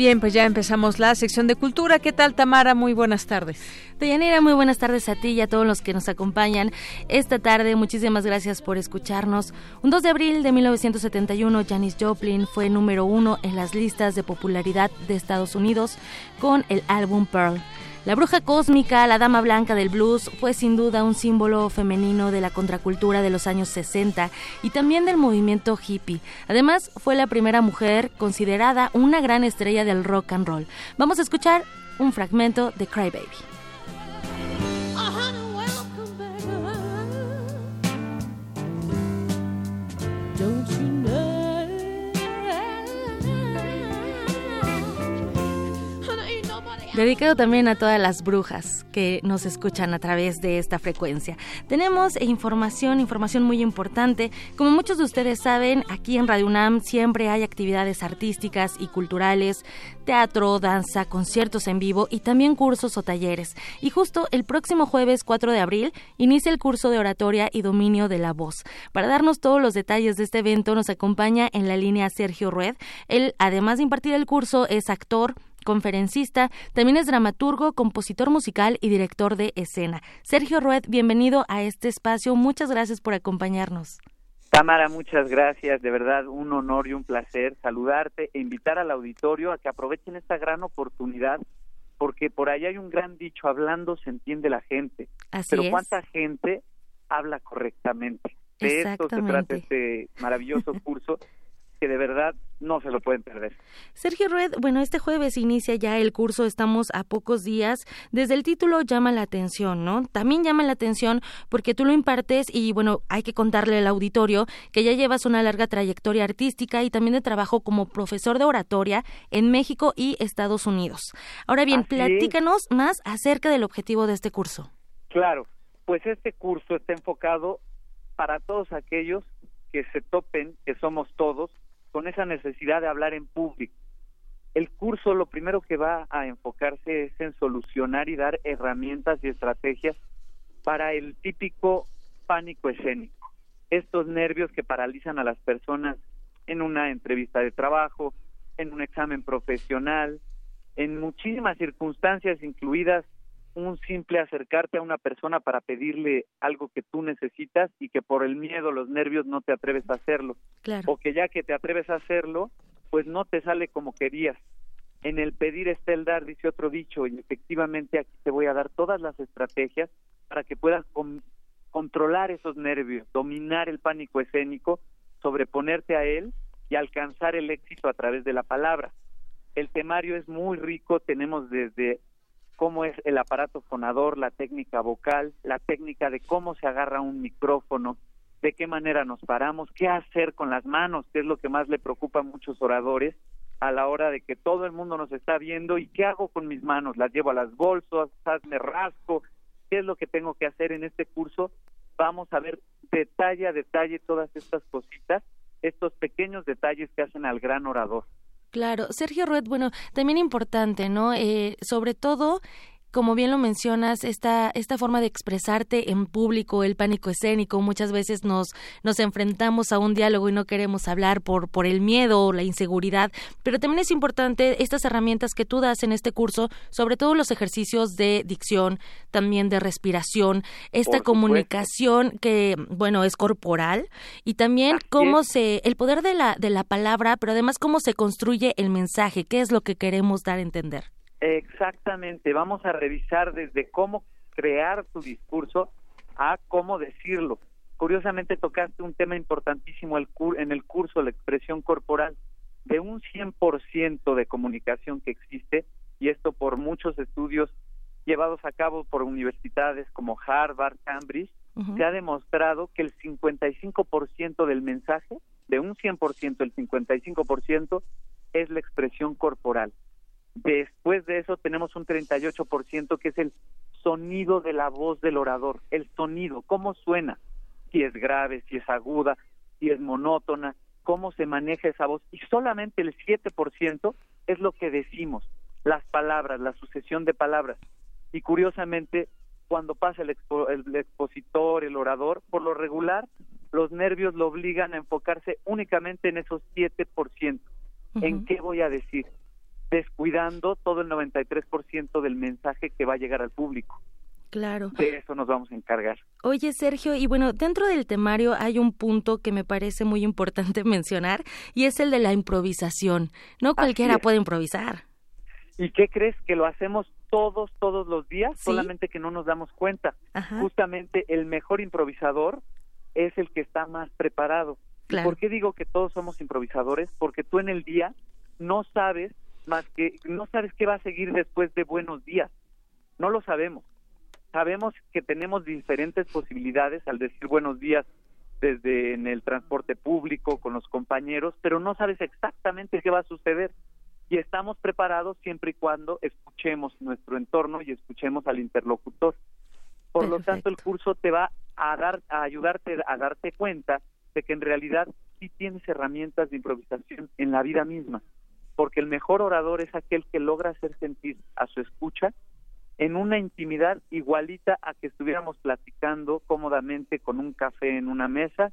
Bien, 0.00 0.18
pues 0.18 0.32
ya 0.32 0.46
empezamos 0.46 0.98
la 0.98 1.14
sección 1.14 1.46
de 1.46 1.56
cultura. 1.56 1.98
¿Qué 1.98 2.10
tal, 2.10 2.32
Tamara? 2.32 2.74
Muy 2.74 2.94
buenas 2.94 3.26
tardes. 3.26 3.60
Deyanira, 3.98 4.40
muy 4.40 4.54
buenas 4.54 4.78
tardes 4.78 5.10
a 5.10 5.14
ti 5.14 5.28
y 5.28 5.42
a 5.42 5.46
todos 5.46 5.66
los 5.66 5.82
que 5.82 5.92
nos 5.92 6.08
acompañan 6.08 6.72
esta 7.08 7.38
tarde. 7.38 7.76
Muchísimas 7.76 8.24
gracias 8.24 8.62
por 8.62 8.78
escucharnos. 8.78 9.52
Un 9.82 9.90
2 9.90 10.02
de 10.02 10.08
abril 10.08 10.42
de 10.42 10.52
1971, 10.52 11.66
Janis 11.68 11.98
Joplin 12.00 12.46
fue 12.46 12.70
número 12.70 13.04
uno 13.04 13.36
en 13.42 13.56
las 13.56 13.74
listas 13.74 14.14
de 14.14 14.22
popularidad 14.22 14.90
de 15.06 15.16
Estados 15.16 15.54
Unidos 15.54 15.98
con 16.40 16.64
el 16.70 16.82
álbum 16.88 17.26
Pearl. 17.26 17.60
La 18.06 18.14
bruja 18.14 18.40
cósmica, 18.40 19.06
la 19.06 19.18
dama 19.18 19.42
blanca 19.42 19.74
del 19.74 19.90
blues, 19.90 20.30
fue 20.40 20.54
sin 20.54 20.74
duda 20.74 21.04
un 21.04 21.14
símbolo 21.14 21.68
femenino 21.68 22.30
de 22.30 22.40
la 22.40 22.48
contracultura 22.48 23.20
de 23.20 23.28
los 23.28 23.46
años 23.46 23.68
60 23.68 24.30
y 24.62 24.70
también 24.70 25.04
del 25.04 25.18
movimiento 25.18 25.78
hippie. 25.78 26.20
Además, 26.48 26.90
fue 26.96 27.14
la 27.14 27.26
primera 27.26 27.60
mujer 27.60 28.10
considerada 28.16 28.90
una 28.94 29.20
gran 29.20 29.44
estrella 29.44 29.84
del 29.84 30.04
rock 30.04 30.32
and 30.32 30.48
roll. 30.48 30.66
Vamos 30.96 31.18
a 31.18 31.22
escuchar 31.22 31.64
un 31.98 32.14
fragmento 32.14 32.72
de 32.76 32.86
Cry 32.86 33.10
Baby. 33.10 33.50
Dedicado 47.00 47.34
también 47.34 47.66
a 47.66 47.76
todas 47.76 47.98
las 47.98 48.22
brujas 48.22 48.84
que 48.92 49.20
nos 49.22 49.46
escuchan 49.46 49.94
a 49.94 49.98
través 49.98 50.42
de 50.42 50.58
esta 50.58 50.78
frecuencia. 50.78 51.38
Tenemos 51.66 52.20
información, 52.20 53.00
información 53.00 53.42
muy 53.42 53.62
importante. 53.62 54.30
Como 54.54 54.70
muchos 54.70 54.98
de 54.98 55.04
ustedes 55.04 55.40
saben, 55.40 55.82
aquí 55.88 56.18
en 56.18 56.28
Radio 56.28 56.46
UNAM 56.46 56.82
siempre 56.82 57.30
hay 57.30 57.42
actividades 57.42 58.02
artísticas 58.02 58.74
y 58.78 58.86
culturales, 58.86 59.64
teatro, 60.04 60.58
danza, 60.58 61.06
conciertos 61.06 61.68
en 61.68 61.78
vivo 61.78 62.06
y 62.10 62.20
también 62.20 62.54
cursos 62.54 62.98
o 62.98 63.02
talleres. 63.02 63.56
Y 63.80 63.88
justo 63.88 64.28
el 64.30 64.44
próximo 64.44 64.84
jueves 64.84 65.24
4 65.24 65.52
de 65.52 65.60
abril 65.60 65.94
inicia 66.18 66.52
el 66.52 66.58
curso 66.58 66.90
de 66.90 66.98
oratoria 66.98 67.48
y 67.50 67.62
dominio 67.62 68.08
de 68.08 68.18
la 68.18 68.34
voz. 68.34 68.56
Para 68.92 69.06
darnos 69.06 69.40
todos 69.40 69.62
los 69.62 69.72
detalles 69.72 70.18
de 70.18 70.24
este 70.24 70.40
evento 70.40 70.74
nos 70.74 70.90
acompaña 70.90 71.48
en 71.50 71.66
la 71.66 71.78
línea 71.78 72.10
Sergio 72.10 72.50
Rued. 72.50 72.74
Él, 73.08 73.34
además 73.38 73.78
de 73.78 73.84
impartir 73.84 74.12
el 74.12 74.26
curso, 74.26 74.68
es 74.68 74.90
actor, 74.90 75.34
conferencista, 75.70 76.50
también 76.74 76.96
es 76.96 77.06
dramaturgo, 77.06 77.74
compositor 77.74 78.28
musical 78.28 78.76
y 78.80 78.88
director 78.88 79.36
de 79.36 79.52
escena. 79.54 80.02
Sergio 80.24 80.58
Rued, 80.58 80.82
bienvenido 80.88 81.44
a 81.46 81.62
este 81.62 81.86
espacio. 81.86 82.34
Muchas 82.34 82.72
gracias 82.72 83.00
por 83.00 83.14
acompañarnos. 83.14 84.00
Tamara, 84.50 84.88
muchas 84.88 85.30
gracias. 85.30 85.80
De 85.80 85.92
verdad, 85.92 86.26
un 86.26 86.52
honor 86.52 86.88
y 86.88 86.92
un 86.92 87.04
placer 87.04 87.56
saludarte 87.62 88.30
e 88.34 88.40
invitar 88.40 88.80
al 88.80 88.90
auditorio 88.90 89.52
a 89.52 89.58
que 89.58 89.68
aprovechen 89.68 90.16
esta 90.16 90.38
gran 90.38 90.64
oportunidad 90.64 91.38
porque 91.98 92.30
por 92.30 92.50
ahí 92.50 92.66
hay 92.66 92.76
un 92.76 92.90
gran 92.90 93.16
dicho, 93.16 93.46
hablando 93.46 93.96
se 93.96 94.10
entiende 94.10 94.50
la 94.50 94.62
gente. 94.62 95.06
pero 95.48 95.62
¿cuánta 95.70 96.02
gente 96.02 96.62
habla 97.08 97.38
correctamente? 97.38 98.36
De 98.58 98.82
esto 98.82 99.08
se 99.08 99.22
trata 99.22 99.54
este 99.54 100.08
maravilloso 100.20 100.72
curso 100.82 101.20
que 101.78 101.86
de 101.86 101.96
verdad 101.96 102.34
no 102.60 102.80
se 102.80 102.90
lo 102.90 103.00
pueden 103.00 103.22
perder. 103.22 103.56
Sergio 103.94 104.28
Rued, 104.28 104.52
bueno, 104.60 104.80
este 104.80 104.98
jueves 104.98 105.36
inicia 105.36 105.74
ya 105.74 105.98
el 105.98 106.12
curso, 106.12 106.44
estamos 106.44 106.88
a 106.92 107.04
pocos 107.04 107.42
días. 107.42 107.84
Desde 108.12 108.34
el 108.34 108.42
título 108.42 108.82
llama 108.82 109.12
la 109.12 109.22
atención, 109.22 109.84
¿no? 109.84 110.06
También 110.06 110.44
llama 110.44 110.62
la 110.62 110.72
atención 110.72 111.20
porque 111.48 111.74
tú 111.74 111.84
lo 111.84 111.92
impartes 111.92 112.46
y 112.52 112.72
bueno, 112.72 113.00
hay 113.08 113.22
que 113.22 113.32
contarle 113.32 113.78
al 113.78 113.86
auditorio 113.86 114.46
que 114.72 114.84
ya 114.84 114.92
llevas 114.92 115.26
una 115.26 115.42
larga 115.42 115.66
trayectoria 115.66 116.24
artística 116.24 116.82
y 116.82 116.90
también 116.90 117.14
de 117.14 117.20
trabajo 117.20 117.60
como 117.60 117.86
profesor 117.86 118.38
de 118.38 118.44
oratoria 118.44 119.04
en 119.30 119.50
México 119.50 119.92
y 119.96 120.16
Estados 120.20 120.66
Unidos. 120.66 121.12
Ahora 121.46 121.64
bien, 121.64 121.84
platícanos 121.84 122.66
más 122.70 123.00
acerca 123.04 123.50
del 123.50 123.64
objetivo 123.64 124.06
de 124.06 124.14
este 124.14 124.30
curso. 124.30 124.70
Claro, 125.08 125.46
pues 125.86 126.04
este 126.06 126.32
curso 126.32 126.76
está 126.76 126.92
enfocado 126.92 127.58
para 128.16 128.38
todos 128.38 128.72
aquellos 128.72 129.24
que 129.72 129.84
se 129.92 130.00
topen, 130.02 130.56
que 130.66 130.74
somos 130.74 131.08
todos, 131.16 131.50
con 131.92 132.08
esa 132.08 132.24
necesidad 132.24 132.80
de 132.80 132.88
hablar 132.88 133.14
en 133.14 133.26
público. 133.26 133.74
El 134.54 134.70
curso 134.70 135.14
lo 135.14 135.26
primero 135.26 135.60
que 135.60 135.76
va 135.76 136.06
a 136.10 136.26
enfocarse 136.26 137.04
es 137.04 137.20
en 137.20 137.34
solucionar 137.34 138.08
y 138.08 138.16
dar 138.16 138.40
herramientas 138.44 139.22
y 139.22 139.28
estrategias 139.28 139.96
para 140.64 140.92
el 140.92 141.14
típico 141.16 141.86
pánico 142.26 142.68
escénico. 142.68 143.32
Estos 143.70 144.06
nervios 144.08 144.50
que 144.50 144.64
paralizan 144.64 145.18
a 145.18 145.24
las 145.24 145.38
personas 145.38 145.96
en 146.46 146.62
una 146.62 146.90
entrevista 146.90 147.40
de 147.40 147.52
trabajo, 147.52 148.12
en 148.56 148.72
un 148.72 148.82
examen 148.82 149.22
profesional, 149.22 150.20
en 150.76 150.98
muchísimas 150.98 151.56
circunstancias, 151.58 152.42
incluidas 152.42 153.04
un 153.54 153.78
simple 153.78 154.20
acercarte 154.20 154.78
a 154.78 154.82
una 154.82 154.98
persona 154.98 155.40
para 155.40 155.60
pedirle 155.60 156.26
algo 156.40 156.68
que 156.68 156.82
tú 156.82 157.02
necesitas 157.02 157.70
y 157.78 157.88
que 157.88 158.02
por 158.02 158.24
el 158.24 158.36
miedo, 158.36 158.70
los 158.70 158.88
nervios 158.88 159.26
no 159.26 159.40
te 159.40 159.52
atreves 159.52 159.88
a 159.90 159.94
hacerlo. 159.94 160.36
O 160.86 160.96
que 160.96 161.12
ya 161.12 161.28
que 161.28 161.42
te 161.42 161.52
atreves 161.52 161.90
a 161.90 161.96
hacerlo, 161.96 162.50
pues 162.90 163.06
no 163.06 163.24
te 163.24 163.40
sale 163.40 163.68
como 163.68 163.92
querías. 163.92 164.36
En 165.02 165.18
el 165.18 165.32
pedir 165.32 165.68
está 165.68 165.92
el 165.92 166.04
dar, 166.04 166.24
dice 166.26 166.48
otro 166.48 166.70
dicho, 166.70 167.06
y 167.06 167.18
efectivamente 167.18 167.98
aquí 167.98 168.12
te 168.22 168.30
voy 168.30 168.46
a 168.46 168.52
dar 168.52 168.68
todas 168.68 169.00
las 169.00 169.18
estrategias 169.18 169.90
para 170.28 170.44
que 170.44 170.56
puedas 170.56 170.84
controlar 171.70 172.30
esos 172.30 172.56
nervios, 172.56 173.06
dominar 173.12 173.68
el 173.68 173.78
pánico 173.78 174.20
escénico, 174.20 174.78
sobreponerte 175.22 175.96
a 175.96 176.04
él 176.04 176.32
y 176.68 176.76
alcanzar 176.76 177.34
el 177.34 177.50
éxito 177.50 177.88
a 177.88 177.94
través 177.94 178.24
de 178.24 178.32
la 178.32 178.42
palabra. 178.42 178.92
El 179.54 179.68
temario 179.70 180.16
es 180.16 180.28
muy 180.28 180.58
rico, 180.58 181.00
tenemos 181.00 181.50
desde 181.50 182.00
cómo 182.60 182.84
es 182.84 182.94
el 183.06 183.16
aparato 183.16 183.62
fonador, 183.62 184.18
la 184.18 184.30
técnica 184.30 184.82
vocal, 184.82 185.32
la 185.42 185.58
técnica 185.58 186.10
de 186.10 186.20
cómo 186.20 186.54
se 186.56 186.66
agarra 186.66 187.00
un 187.00 187.22
micrófono, 187.22 187.96
de 188.42 188.52
qué 188.52 188.66
manera 188.66 189.06
nos 189.06 189.18
paramos, 189.20 189.70
qué 189.72 189.88
hacer 189.88 190.34
con 190.34 190.50
las 190.50 190.66
manos, 190.66 191.06
que 191.10 191.20
es 191.20 191.24
lo 191.24 191.38
que 191.38 191.48
más 191.48 191.70
le 191.70 191.78
preocupa 191.78 192.18
a 192.18 192.22
muchos 192.22 192.60
oradores 192.60 193.16
a 193.60 193.72
la 193.72 193.88
hora 193.88 194.10
de 194.10 194.20
que 194.20 194.36
todo 194.36 194.66
el 194.66 194.72
mundo 194.72 194.98
nos 194.98 195.10
está 195.10 195.38
viendo 195.38 195.78
y 195.78 195.86
qué 195.86 196.04
hago 196.04 196.28
con 196.28 196.48
mis 196.48 196.62
manos, 196.62 196.98
las 196.98 197.10
llevo 197.14 197.30
a 197.30 197.34
las 197.34 197.56
bolsas, 197.56 198.10
me 198.46 198.58
rasco, 198.58 199.22
qué 199.70 199.78
es 199.78 199.84
lo 199.86 199.96
que 199.96 200.06
tengo 200.06 200.34
que 200.34 200.44
hacer 200.44 200.72
en 200.72 200.84
este 200.84 201.06
curso. 201.06 201.50
Vamos 201.96 202.30
a 202.30 202.40
ver 202.40 202.60
detalle 202.92 203.46
a 203.46 203.54
detalle 203.54 204.00
todas 204.00 204.28
estas 204.36 204.62
cositas, 204.64 205.22
estos 205.62 205.94
pequeños 205.94 206.44
detalles 206.44 206.90
que 206.94 207.00
hacen 207.00 207.24
al 207.24 207.40
gran 207.40 207.66
orador. 207.66 208.04
Claro, 208.50 208.88
Sergio 208.90 209.26
Rued, 209.26 209.44
bueno, 209.44 209.70
también 209.92 210.18
importante, 210.18 210.88
¿no? 210.88 211.14
Eh, 211.14 211.56
sobre 211.62 211.94
todo 211.94 212.40
como 212.90 213.14
bien 213.14 213.30
lo 213.30 213.38
mencionas, 213.38 214.04
esta, 214.04 214.50
esta 214.54 214.76
forma 214.78 215.00
de 215.00 215.06
expresarte 215.06 215.90
en 215.90 216.06
público, 216.06 216.64
el 216.64 216.76
pánico 216.76 217.10
escénico, 217.10 217.60
muchas 217.60 217.92
veces 217.92 218.24
nos, 218.24 218.48
nos 218.82 218.98
enfrentamos 218.98 219.72
a 219.72 219.78
un 219.78 219.94
diálogo 219.94 220.28
y 220.28 220.32
no 220.32 220.44
queremos 220.44 220.88
hablar 220.88 221.20
por, 221.20 221.48
por 221.48 221.66
el 221.66 221.80
miedo 221.80 222.26
o 222.26 222.32
la 222.32 222.42
inseguridad, 222.42 223.12
pero 223.42 223.58
también 223.58 223.80
es 223.80 223.90
importante 223.90 224.62
estas 224.62 224.84
herramientas 224.84 225.32
que 225.34 225.44
tú 225.44 225.60
das 225.60 225.82
en 225.82 225.92
este 225.92 226.12
curso, 226.12 226.48
sobre 226.70 226.96
todo 226.96 227.14
los 227.14 227.30
ejercicios 227.30 227.96
de 227.96 228.22
dicción, 228.26 228.78
también 229.10 229.48
de 229.48 229.60
respiración, 229.60 230.42
esta 230.72 231.00
comunicación 231.00 232.18
que, 232.20 232.56
bueno, 232.68 233.04
es 233.04 233.16
corporal 233.16 233.88
y 234.24 234.34
también 234.34 234.78
cómo 234.88 235.22
se, 235.22 235.60
el 235.64 235.76
poder 235.76 236.02
de 236.02 236.14
la, 236.14 236.36
de 236.38 236.50
la 236.50 236.64
palabra, 236.64 237.16
pero 237.16 237.32
además 237.32 237.58
cómo 237.58 237.80
se 237.80 237.94
construye 237.94 238.54
el 238.56 238.70
mensaje, 238.70 239.24
qué 239.24 239.40
es 239.40 239.52
lo 239.52 239.60
que 239.60 239.76
queremos 239.76 240.22
dar 240.22 240.38
a 240.38 240.42
entender. 240.42 240.90
Exactamente, 241.20 242.32
vamos 242.32 242.64
a 242.64 242.72
revisar 242.72 243.34
desde 243.34 243.70
cómo 243.70 244.04
crear 244.30 244.84
tu 244.84 245.00
discurso 245.00 245.70
a 246.16 246.38
cómo 246.48 246.78
decirlo. 246.78 247.38
Curiosamente 247.76 248.36
tocaste 248.36 248.82
un 248.82 248.94
tema 248.94 249.16
importantísimo 249.16 249.96
en 249.98 250.52
el 250.52 250.64
curso, 250.64 251.02
la 251.02 251.10
expresión 251.10 251.62
corporal. 251.62 252.16
De 252.64 252.78
un 252.78 253.00
100% 253.00 254.14
de 254.14 254.26
comunicación 254.26 255.00
que 255.00 255.10
existe, 255.10 255.64
y 255.98 256.08
esto 256.08 256.32
por 256.32 256.56
muchos 256.56 256.98
estudios 256.98 257.50
llevados 258.04 258.40
a 258.44 258.52
cabo 258.52 258.84
por 258.84 259.02
universidades 259.02 259.90
como 259.92 260.18
Harvard, 260.26 260.76
Cambridge, 260.84 261.30
se 261.76 261.84
ha 261.84 261.90
demostrado 261.90 262.70
que 262.74 262.82
el 262.82 262.94
55% 262.96 264.46
del 264.46 264.62
mensaje, 264.62 265.16
de 265.48 265.60
un 265.60 265.74
100%, 265.74 266.36
el 266.40 266.54
55% 266.54 267.82
es 268.32 268.50
la 268.50 268.60
expresión 268.60 269.14
corporal. 269.14 269.72
Después 270.34 271.04
de 271.06 271.18
eso 271.18 271.36
tenemos 271.36 271.74
un 271.76 271.86
38% 271.86 272.98
que 272.98 273.08
es 273.08 273.18
el 273.18 273.32
sonido 273.82 274.40
de 274.40 274.52
la 274.52 274.68
voz 274.68 275.00
del 275.00 275.16
orador, 275.16 275.60
el 275.70 275.88
sonido, 275.96 276.42
cómo 276.42 276.74
suena, 276.74 277.18
si 277.72 277.82
es 277.82 277.92
grave, 277.92 278.42
si 278.48 278.56
es 278.56 278.68
aguda, 278.68 279.16
si 279.58 279.70
es 279.70 279.80
monótona, 279.80 280.54
cómo 280.82 281.12
se 281.12 281.26
maneja 281.26 281.68
esa 281.68 281.86
voz. 281.86 282.02
Y 282.10 282.18
solamente 282.30 282.82
el 282.82 282.96
7% 282.96 283.94
es 284.26 284.38
lo 284.38 284.52
que 284.52 284.70
decimos, 284.70 285.28
las 285.64 285.84
palabras, 285.86 286.40
la 286.40 286.52
sucesión 286.54 287.04
de 287.04 287.14
palabras. 287.14 287.58
Y 288.12 288.22
curiosamente, 288.22 289.08
cuando 289.48 289.74
pasa 289.74 290.02
el, 290.02 290.10
expositor, 290.74 291.64
el 291.64 291.76
orador, 291.76 292.22
por 292.30 292.42
lo 292.42 292.54
regular, 292.54 293.06
los 293.52 293.70
nervios 293.72 294.14
lo 294.14 294.28
obligan 294.28 294.74
a 294.74 294.78
enfocarse 294.78 295.38
únicamente 295.44 296.08
en 296.08 296.18
esos 296.18 296.42
7%. 296.54 297.40
¿En 298.02 298.24
qué 298.24 298.40
voy 298.40 298.60
a 298.60 298.68
decir? 298.68 299.06
Descuidando 299.70 300.56
todo 300.56 300.80
el 300.80 300.88
93% 300.88 302.00
del 302.00 302.16
mensaje 302.16 302.70
que 302.70 302.84
va 302.84 302.94
a 302.94 302.98
llegar 302.98 303.22
al 303.22 303.30
público. 303.30 303.80
Claro. 304.30 304.70
De 304.70 304.96
eso 304.96 305.14
nos 305.14 305.26
vamos 305.26 305.50
a 305.50 305.56
encargar. 305.56 305.98
Oye, 306.22 306.52
Sergio, 306.52 306.94
y 306.94 307.06
bueno, 307.08 307.32
dentro 307.32 307.66
del 307.66 307.86
temario 307.86 308.34
hay 308.38 308.58
un 308.58 308.72
punto 308.72 309.18
que 309.18 309.32
me 309.32 309.44
parece 309.44 309.84
muy 309.84 310.04
importante 310.04 310.62
mencionar 310.64 311.24
y 311.54 311.64
es 311.64 311.80
el 311.80 311.90
de 311.90 311.98
la 311.98 312.12
improvisación. 312.12 313.10
No 313.42 313.54
cualquiera 313.54 313.98
puede 313.98 314.16
improvisar. 314.16 314.84
¿Y 315.58 315.70
qué 315.70 315.88
crees? 315.88 316.16
Que 316.26 316.36
lo 316.36 316.46
hacemos 316.46 316.90
todos, 317.10 317.50
todos 317.58 317.86
los 317.86 318.08
días, 318.08 318.38
solamente 318.40 318.88
que 318.88 319.00
no 319.00 319.10
nos 319.10 319.26
damos 319.26 319.52
cuenta. 319.52 319.94
Justamente 320.40 321.04
el 321.08 321.26
mejor 321.26 321.60
improvisador 321.60 322.40
es 322.94 323.16
el 323.18 323.30
que 323.30 323.40
está 323.40 323.66
más 323.66 323.90
preparado. 323.90 324.56
¿Por 325.04 325.16
qué 325.16 325.28
digo 325.28 325.52
que 325.52 325.66
todos 325.66 325.92
somos 325.92 326.20
improvisadores? 326.20 326.88
Porque 326.98 327.24
tú 327.24 327.40
en 327.40 327.48
el 327.48 327.62
día 327.62 327.94
no 328.38 328.64
sabes 328.72 329.12
más 329.46 329.68
que 329.70 329.98
no 330.04 330.26
sabes 330.26 330.52
qué 330.54 330.66
va 330.66 330.74
a 330.74 330.82
seguir 330.82 331.12
después 331.12 331.54
de 331.54 331.64
buenos 331.64 332.04
días. 332.04 332.30
No 332.98 333.10
lo 333.10 333.22
sabemos. 333.22 333.64
Sabemos 334.32 334.74
que 334.92 335.02
tenemos 335.02 335.44
diferentes 335.44 336.06
posibilidades 336.06 336.86
al 336.86 336.98
decir 336.98 337.26
buenos 337.26 337.58
días 337.58 337.84
desde 338.40 338.94
en 338.94 339.06
el 339.06 339.22
transporte 339.22 339.76
público, 339.76 340.38
con 340.38 340.52
los 340.52 340.66
compañeros, 340.68 341.34
pero 341.42 341.60
no 341.60 341.74
sabes 341.74 342.00
exactamente 342.00 342.80
qué 342.80 342.90
va 342.90 343.00
a 343.00 343.04
suceder. 343.04 343.52
Y 344.08 344.18
estamos 344.18 344.56
preparados 344.58 345.16
siempre 345.22 345.52
y 345.52 345.54
cuando 345.54 345.98
escuchemos 346.02 346.74
nuestro 346.80 347.16
entorno 347.16 347.62
y 347.62 347.72
escuchemos 347.72 348.26
al 348.26 348.38
interlocutor. 348.38 349.14
Por 349.92 350.08
lo 350.08 350.20
tanto, 350.20 350.48
el 350.48 350.56
curso 350.56 350.94
te 350.94 351.10
va 351.10 351.30
a 351.56 351.76
dar 351.76 352.00
a 352.08 352.22
ayudarte 352.22 352.78
a 352.86 352.96
darte 352.96 353.32
cuenta 353.32 353.80
de 354.14 354.22
que 354.22 354.32
en 354.32 354.40
realidad 354.40 354.88
sí 355.18 355.28
tienes 355.28 355.68
herramientas 355.68 356.30
de 356.30 356.36
improvisación 356.36 357.10
en 357.18 357.30
la 357.30 357.42
vida 357.42 357.64
misma 357.64 358.02
porque 358.60 358.80
el 358.80 358.86
mejor 358.86 359.22
orador 359.22 359.62
es 359.62 359.74
aquel 359.74 360.04
que 360.12 360.20
logra 360.20 360.50
hacer 360.50 360.76
sentir 360.80 361.16
a 361.34 361.46
su 361.46 361.62
escucha 361.62 362.12
en 362.76 362.94
una 362.94 363.18
intimidad 363.18 363.78
igualita 363.88 364.58
a 364.60 364.74
que 364.74 364.88
estuviéramos 364.88 365.38
platicando 365.38 366.20
cómodamente 366.26 366.98
con 366.98 367.20
un 367.20 367.32
café 367.32 367.78
en 367.78 367.88
una 367.88 368.06
mesa 368.06 368.52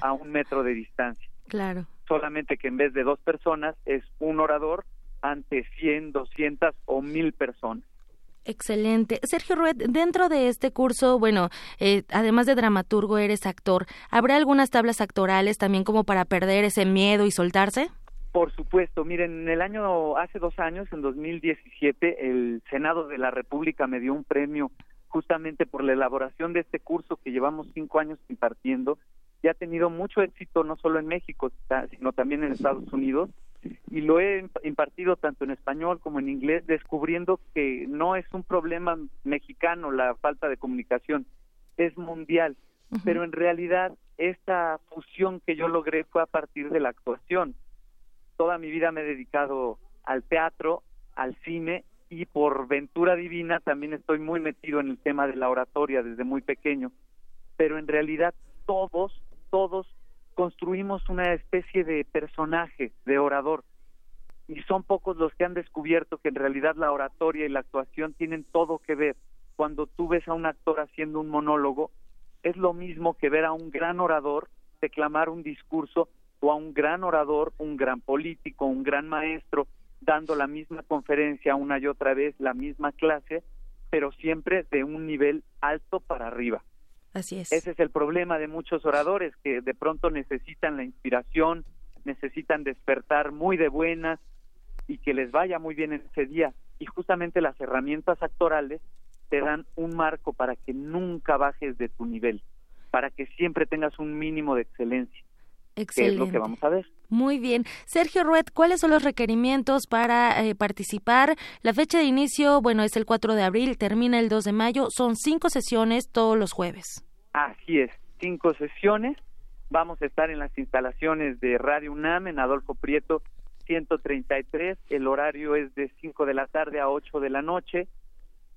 a 0.00 0.12
un 0.12 0.32
metro 0.32 0.64
de 0.64 0.74
distancia. 0.74 1.30
Claro. 1.46 1.86
Solamente 2.08 2.56
que 2.56 2.66
en 2.66 2.76
vez 2.76 2.92
de 2.92 3.04
dos 3.04 3.20
personas 3.20 3.76
es 3.84 4.02
un 4.18 4.40
orador 4.40 4.84
ante 5.22 5.64
100, 5.78 6.10
200 6.10 6.74
o 6.86 7.00
1000 7.00 7.32
personas. 7.34 7.84
Excelente. 8.44 9.20
Sergio 9.22 9.54
Rued, 9.54 9.76
dentro 9.76 10.28
de 10.28 10.48
este 10.48 10.72
curso, 10.72 11.20
bueno, 11.20 11.50
eh, 11.78 12.02
además 12.10 12.46
de 12.46 12.56
dramaturgo, 12.56 13.18
eres 13.18 13.46
actor. 13.46 13.86
¿Habrá 14.10 14.34
algunas 14.34 14.70
tablas 14.70 15.00
actorales 15.00 15.56
también 15.56 15.84
como 15.84 16.02
para 16.02 16.24
perder 16.24 16.64
ese 16.64 16.84
miedo 16.84 17.26
y 17.26 17.30
soltarse? 17.30 17.90
Por 18.36 18.52
supuesto, 18.52 19.02
miren, 19.02 19.44
en 19.44 19.48
el 19.48 19.62
año, 19.62 20.18
hace 20.18 20.38
dos 20.38 20.58
años, 20.58 20.86
en 20.92 21.00
2017, 21.00 22.28
el 22.28 22.62
Senado 22.68 23.08
de 23.08 23.16
la 23.16 23.30
República 23.30 23.86
me 23.86 23.98
dio 23.98 24.12
un 24.12 24.24
premio 24.24 24.70
justamente 25.08 25.64
por 25.64 25.82
la 25.82 25.94
elaboración 25.94 26.52
de 26.52 26.60
este 26.60 26.78
curso 26.78 27.16
que 27.16 27.32
llevamos 27.32 27.66
cinco 27.72 27.98
años 27.98 28.18
impartiendo 28.28 28.98
y 29.42 29.48
ha 29.48 29.54
tenido 29.54 29.88
mucho 29.88 30.20
éxito 30.20 30.64
no 30.64 30.76
solo 30.76 30.98
en 30.98 31.06
México, 31.06 31.50
sino 31.90 32.12
también 32.12 32.44
en 32.44 32.52
Estados 32.52 32.92
Unidos. 32.92 33.30
Y 33.90 34.02
lo 34.02 34.20
he 34.20 34.46
impartido 34.64 35.16
tanto 35.16 35.44
en 35.44 35.52
español 35.52 35.98
como 35.98 36.18
en 36.18 36.28
inglés, 36.28 36.66
descubriendo 36.66 37.40
que 37.54 37.86
no 37.88 38.16
es 38.16 38.26
un 38.34 38.42
problema 38.42 38.98
mexicano 39.24 39.90
la 39.90 40.14
falta 40.14 40.46
de 40.50 40.58
comunicación, 40.58 41.24
es 41.78 41.96
mundial, 41.96 42.54
pero 43.02 43.24
en 43.24 43.32
realidad 43.32 43.94
esta 44.18 44.78
fusión 44.90 45.40
que 45.46 45.56
yo 45.56 45.68
logré 45.68 46.04
fue 46.04 46.20
a 46.20 46.26
partir 46.26 46.68
de 46.68 46.80
la 46.80 46.90
actuación 46.90 47.54
toda 48.36 48.58
mi 48.58 48.70
vida 48.70 48.92
me 48.92 49.02
he 49.02 49.04
dedicado 49.04 49.78
al 50.04 50.22
teatro, 50.22 50.82
al 51.14 51.36
cine 51.44 51.84
y 52.08 52.26
por 52.26 52.68
ventura 52.68 53.16
divina 53.16 53.60
también 53.60 53.92
estoy 53.92 54.18
muy 54.18 54.40
metido 54.40 54.80
en 54.80 54.90
el 54.90 54.98
tema 54.98 55.26
de 55.26 55.36
la 55.36 55.48
oratoria 55.48 56.02
desde 56.02 56.24
muy 56.24 56.40
pequeño. 56.40 56.92
Pero 57.56 57.78
en 57.78 57.88
realidad 57.88 58.34
todos, 58.66 59.22
todos 59.50 59.86
construimos 60.34 61.08
una 61.08 61.32
especie 61.32 61.84
de 61.84 62.04
personaje, 62.04 62.92
de 63.04 63.18
orador. 63.18 63.64
Y 64.48 64.62
son 64.62 64.84
pocos 64.84 65.16
los 65.16 65.34
que 65.34 65.44
han 65.44 65.54
descubierto 65.54 66.18
que 66.18 66.28
en 66.28 66.36
realidad 66.36 66.76
la 66.76 66.92
oratoria 66.92 67.46
y 67.46 67.48
la 67.48 67.60
actuación 67.60 68.14
tienen 68.14 68.44
todo 68.44 68.78
que 68.78 68.94
ver. 68.94 69.16
Cuando 69.56 69.86
tú 69.86 70.06
ves 70.06 70.28
a 70.28 70.34
un 70.34 70.46
actor 70.46 70.78
haciendo 70.78 71.18
un 71.20 71.28
monólogo, 71.28 71.90
es 72.42 72.56
lo 72.56 72.72
mismo 72.72 73.14
que 73.14 73.30
ver 73.30 73.44
a 73.44 73.52
un 73.52 73.70
gran 73.70 73.98
orador 73.98 74.48
declamar 74.80 75.30
un 75.30 75.42
discurso 75.42 76.08
o 76.40 76.52
a 76.52 76.54
un 76.54 76.74
gran 76.74 77.04
orador, 77.04 77.52
un 77.58 77.76
gran 77.76 78.00
político, 78.00 78.66
un 78.66 78.82
gran 78.82 79.08
maestro, 79.08 79.66
dando 80.00 80.34
la 80.34 80.46
misma 80.46 80.82
conferencia 80.82 81.56
una 81.56 81.78
y 81.78 81.86
otra 81.86 82.14
vez, 82.14 82.34
la 82.38 82.54
misma 82.54 82.92
clase, 82.92 83.42
pero 83.90 84.12
siempre 84.12 84.64
de 84.70 84.84
un 84.84 85.06
nivel 85.06 85.42
alto 85.60 86.00
para 86.00 86.26
arriba. 86.26 86.62
Así 87.14 87.38
es. 87.38 87.50
Ese 87.50 87.70
es 87.70 87.80
el 87.80 87.90
problema 87.90 88.38
de 88.38 88.48
muchos 88.48 88.84
oradores 88.84 89.34
que 89.42 89.60
de 89.62 89.74
pronto 89.74 90.10
necesitan 90.10 90.76
la 90.76 90.84
inspiración, 90.84 91.64
necesitan 92.04 92.62
despertar 92.62 93.32
muy 93.32 93.56
de 93.56 93.68
buenas 93.68 94.20
y 94.86 94.98
que 94.98 95.14
les 95.14 95.30
vaya 95.30 95.58
muy 95.58 95.74
bien 95.74 95.92
en 95.92 96.02
ese 96.12 96.26
día. 96.26 96.52
Y 96.78 96.86
justamente 96.86 97.40
las 97.40 97.58
herramientas 97.60 98.22
actorales 98.22 98.82
te 99.28 99.40
dan 99.40 99.66
un 99.74 99.96
marco 99.96 100.32
para 100.32 100.56
que 100.56 100.72
nunca 100.72 101.36
bajes 101.36 101.78
de 101.78 101.88
tu 101.88 102.04
nivel, 102.04 102.42
para 102.90 103.10
que 103.10 103.26
siempre 103.26 103.66
tengas 103.66 103.98
un 103.98 104.18
mínimo 104.18 104.54
de 104.54 104.62
excelencia. 104.62 105.25
Excelente. 105.76 106.14
es 106.14 106.18
lo 106.18 106.30
que 106.30 106.38
vamos 106.38 106.62
a 106.62 106.68
ver. 106.68 106.86
Muy 107.08 107.38
bien. 107.38 107.64
Sergio 107.84 108.24
Ruet, 108.24 108.50
¿cuáles 108.52 108.80
son 108.80 108.90
los 108.90 109.04
requerimientos 109.04 109.86
para 109.86 110.42
eh, 110.44 110.54
participar? 110.54 111.36
La 111.62 111.72
fecha 111.72 111.98
de 111.98 112.04
inicio, 112.04 112.60
bueno, 112.60 112.82
es 112.82 112.96
el 112.96 113.04
4 113.04 113.34
de 113.34 113.42
abril, 113.42 113.78
termina 113.78 114.18
el 114.18 114.28
2 114.28 114.44
de 114.44 114.52
mayo. 114.52 114.86
Son 114.90 115.16
cinco 115.16 115.50
sesiones 115.50 116.10
todos 116.10 116.36
los 116.36 116.52
jueves. 116.52 117.04
Así 117.32 117.80
es, 117.80 117.90
cinco 118.20 118.54
sesiones. 118.54 119.16
Vamos 119.68 120.00
a 120.00 120.06
estar 120.06 120.30
en 120.30 120.38
las 120.38 120.56
instalaciones 120.56 121.38
de 121.40 121.58
Radio 121.58 121.92
UNAM 121.92 122.28
en 122.28 122.38
Adolfo 122.38 122.74
Prieto 122.74 123.22
133. 123.66 124.78
El 124.88 125.06
horario 125.06 125.56
es 125.56 125.74
de 125.74 125.90
5 126.00 126.24
de 126.24 126.34
la 126.34 126.46
tarde 126.46 126.80
a 126.80 126.88
8 126.88 127.20
de 127.20 127.30
la 127.30 127.42
noche. 127.42 127.88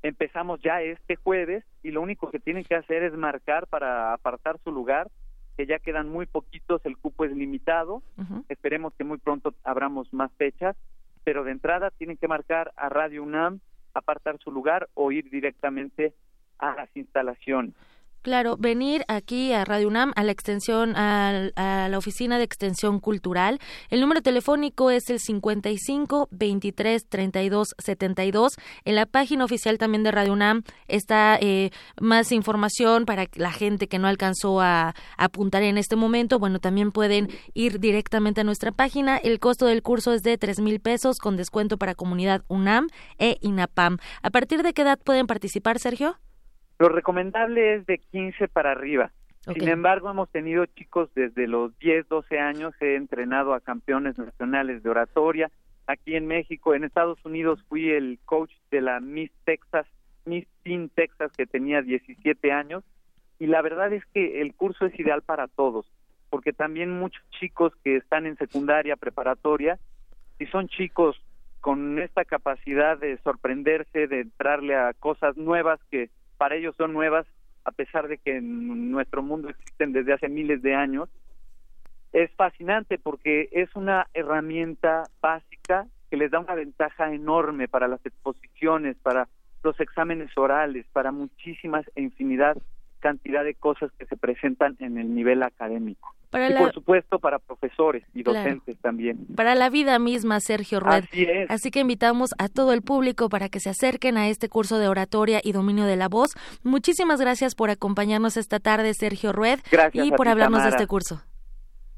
Empezamos 0.01 0.61
ya 0.61 0.81
este 0.81 1.15
jueves 1.15 1.65
y 1.83 1.91
lo 1.91 2.01
único 2.01 2.29
que 2.29 2.39
tienen 2.39 2.63
que 2.63 2.75
hacer 2.75 3.03
es 3.03 3.13
marcar 3.13 3.67
para 3.67 4.13
apartar 4.13 4.59
su 4.63 4.71
lugar 4.71 5.09
que 5.59 5.65
ya 5.65 5.77
quedan 5.77 6.07
muy 6.07 6.25
poquitos, 6.25 6.79
el 6.85 6.95
cupo 6.97 7.25
es 7.25 7.33
limitado, 7.33 8.01
esperemos 8.47 8.93
que 8.93 9.03
muy 9.03 9.17
pronto 9.17 9.53
abramos 9.65 10.13
más 10.13 10.31
fechas, 10.37 10.77
pero 11.25 11.43
de 11.43 11.51
entrada 11.51 11.91
tienen 11.91 12.15
que 12.15 12.29
marcar 12.29 12.71
a 12.77 12.87
Radio 12.87 13.23
UNAM, 13.23 13.59
apartar 13.93 14.37
su 14.39 14.53
lugar 14.53 14.87
o 14.93 15.11
ir 15.11 15.29
directamente 15.29 16.13
a 16.59 16.75
las 16.75 16.95
instalaciones. 16.95 17.73
Claro, 18.21 18.57
venir 18.57 19.05
aquí 19.07 19.53
a 19.53 19.63
Radio 19.63 19.87
UNAM, 19.87 20.11
a 20.17 20.23
la 20.23 20.33
extensión, 20.33 20.93
a, 20.97 21.51
la 21.55 21.97
oficina 21.97 22.37
de 22.37 22.43
extensión 22.43 22.99
cultural. 22.99 23.59
El 23.89 24.01
número 24.01 24.21
telefónico 24.21 24.91
es 24.91 25.09
el 25.09 25.21
55 25.21 26.27
23 26.29 27.07
32 27.07 27.75
72. 27.77 28.55
En 28.83 28.95
la 28.95 29.05
página 29.05 29.45
oficial 29.45 29.77
también 29.77 30.03
de 30.03 30.11
Radio 30.11 30.33
UNAM 30.33 30.63
está 30.89 31.37
eh, 31.39 31.71
más 32.01 32.33
información 32.33 33.05
para 33.05 33.27
la 33.35 33.53
gente 33.53 33.87
que 33.87 33.99
no 33.99 34.09
alcanzó 34.09 34.59
a, 34.59 34.95
apuntar 35.17 35.63
en 35.63 35.77
este 35.77 35.95
momento. 35.95 36.39
Bueno, 36.39 36.59
también 36.59 36.91
pueden 36.91 37.29
ir 37.53 37.79
directamente 37.79 38.41
a 38.41 38.43
nuestra 38.43 38.73
página. 38.73 39.15
El 39.15 39.39
costo 39.39 39.65
del 39.65 39.81
curso 39.81 40.11
es 40.13 40.23
de 40.23 40.37
tres 40.37 40.59
mil 40.59 40.81
pesos 40.81 41.19
con 41.19 41.37
descuento 41.37 41.77
para 41.77 41.95
comunidad 41.95 42.43
UNAM 42.49 42.87
e 43.17 43.37
INAPAM. 43.39 43.97
¿A 44.21 44.29
partir 44.29 44.61
de 44.61 44.73
qué 44.73 44.81
edad 44.81 44.99
pueden 45.01 45.25
participar, 45.25 45.79
Sergio? 45.79 46.17
Lo 46.79 46.87
recomendable 46.87 47.75
es 47.75 47.85
de 47.85 47.97
15 47.97 48.47
para 48.47 48.71
arriba. 48.71 49.11
Sin 49.41 49.67
embargo, 49.67 50.09
hemos 50.09 50.29
tenido 50.29 50.65
chicos 50.65 51.09
desde 51.13 51.45
los 51.45 51.77
10, 51.79 52.07
12 52.07 52.39
años, 52.39 52.73
he 52.79 52.95
entrenado 52.95 53.53
a 53.53 53.59
campeones 53.59 54.17
nacionales 54.17 54.81
de 54.81 54.89
oratoria. 54.89 55.51
Aquí 55.87 56.15
en 56.15 56.27
México, 56.27 56.73
en 56.73 56.85
Estados 56.85 57.23
Unidos, 57.25 57.61
fui 57.67 57.89
el 57.89 58.17
coach 58.23 58.51
de 58.71 58.79
la 58.79 59.01
Miss 59.01 59.31
Texas, 59.43 59.87
Miss 60.23 60.47
Teen 60.63 60.89
Texas, 60.89 61.31
que 61.35 61.45
tenía 61.45 61.81
17 61.81 62.51
años. 62.53 62.85
Y 63.39 63.47
la 63.47 63.61
verdad 63.61 63.91
es 63.91 64.05
que 64.13 64.41
el 64.41 64.53
curso 64.53 64.85
es 64.85 64.97
ideal 64.97 65.21
para 65.21 65.47
todos, 65.47 65.85
porque 66.29 66.53
también 66.53 66.97
muchos 66.97 67.23
chicos 67.31 67.73
que 67.83 67.97
están 67.97 68.25
en 68.25 68.37
secundaria, 68.37 68.95
preparatoria, 68.95 69.79
si 70.37 70.45
son 70.45 70.69
chicos 70.69 71.21
con 71.59 71.99
esta 71.99 72.23
capacidad 72.23 72.97
de 72.97 73.17
sorprenderse, 73.17 74.07
de 74.07 74.21
entrarle 74.21 74.75
a 74.75 74.93
cosas 74.93 75.35
nuevas 75.35 75.79
que 75.91 76.09
para 76.39 76.55
ellos 76.55 76.73
son 76.77 76.93
nuevas, 76.93 77.27
a 77.65 77.71
pesar 77.71 78.07
de 78.07 78.17
que 78.17 78.37
en 78.37 78.91
nuestro 78.91 79.21
mundo 79.21 79.49
existen 79.49 79.91
desde 79.91 80.13
hace 80.13 80.29
miles 80.29 80.61
de 80.61 80.73
años. 80.73 81.09
Es 82.13 82.31
fascinante 82.31 82.97
porque 82.97 83.49
es 83.51 83.75
una 83.75 84.07
herramienta 84.13 85.03
básica 85.21 85.85
que 86.09 86.15
les 86.15 86.31
da 86.31 86.39
una 86.39 86.55
ventaja 86.55 87.13
enorme 87.13 87.67
para 87.67 87.89
las 87.89 88.03
exposiciones, 88.05 88.95
para 89.03 89.27
los 89.63 89.77
exámenes 89.81 90.31
orales, 90.37 90.85
para 90.93 91.11
muchísimas 91.11 91.85
e 91.95 92.01
infinidad 92.01 92.57
cantidad 92.99 93.43
de 93.43 93.55
cosas 93.55 93.91
que 93.97 94.05
se 94.05 94.15
presentan 94.17 94.75
en 94.79 94.97
el 94.97 95.13
nivel 95.13 95.43
académico. 95.43 96.13
y 96.33 96.53
por 96.53 96.73
supuesto 96.73 97.19
para 97.19 97.39
profesores 97.39 98.03
y 98.13 98.23
docentes 98.23 98.77
también. 98.79 99.25
Para 99.35 99.55
la 99.55 99.69
vida 99.69 99.97
misma, 99.99 100.39
Sergio 100.39 100.79
Rued. 100.79 101.05
Así 101.49 101.71
que 101.71 101.79
invitamos 101.79 102.31
a 102.37 102.49
todo 102.49 102.73
el 102.73 102.81
público 102.81 103.29
para 103.29 103.49
que 103.49 103.59
se 103.59 103.69
acerquen 103.69 104.17
a 104.17 104.29
este 104.29 104.49
curso 104.49 104.77
de 104.77 104.87
oratoria 104.87 105.39
y 105.43 105.51
dominio 105.51 105.85
de 105.85 105.95
la 105.95 106.07
voz. 106.07 106.35
Muchísimas 106.63 107.19
gracias 107.19 107.55
por 107.55 107.69
acompañarnos 107.69 108.37
esta 108.37 108.59
tarde, 108.59 108.93
Sergio 108.93 109.31
Rued, 109.31 109.59
y 109.93 110.11
por 110.11 110.27
hablarnos 110.27 110.63
de 110.63 110.69
este 110.69 110.87
curso. 110.87 111.21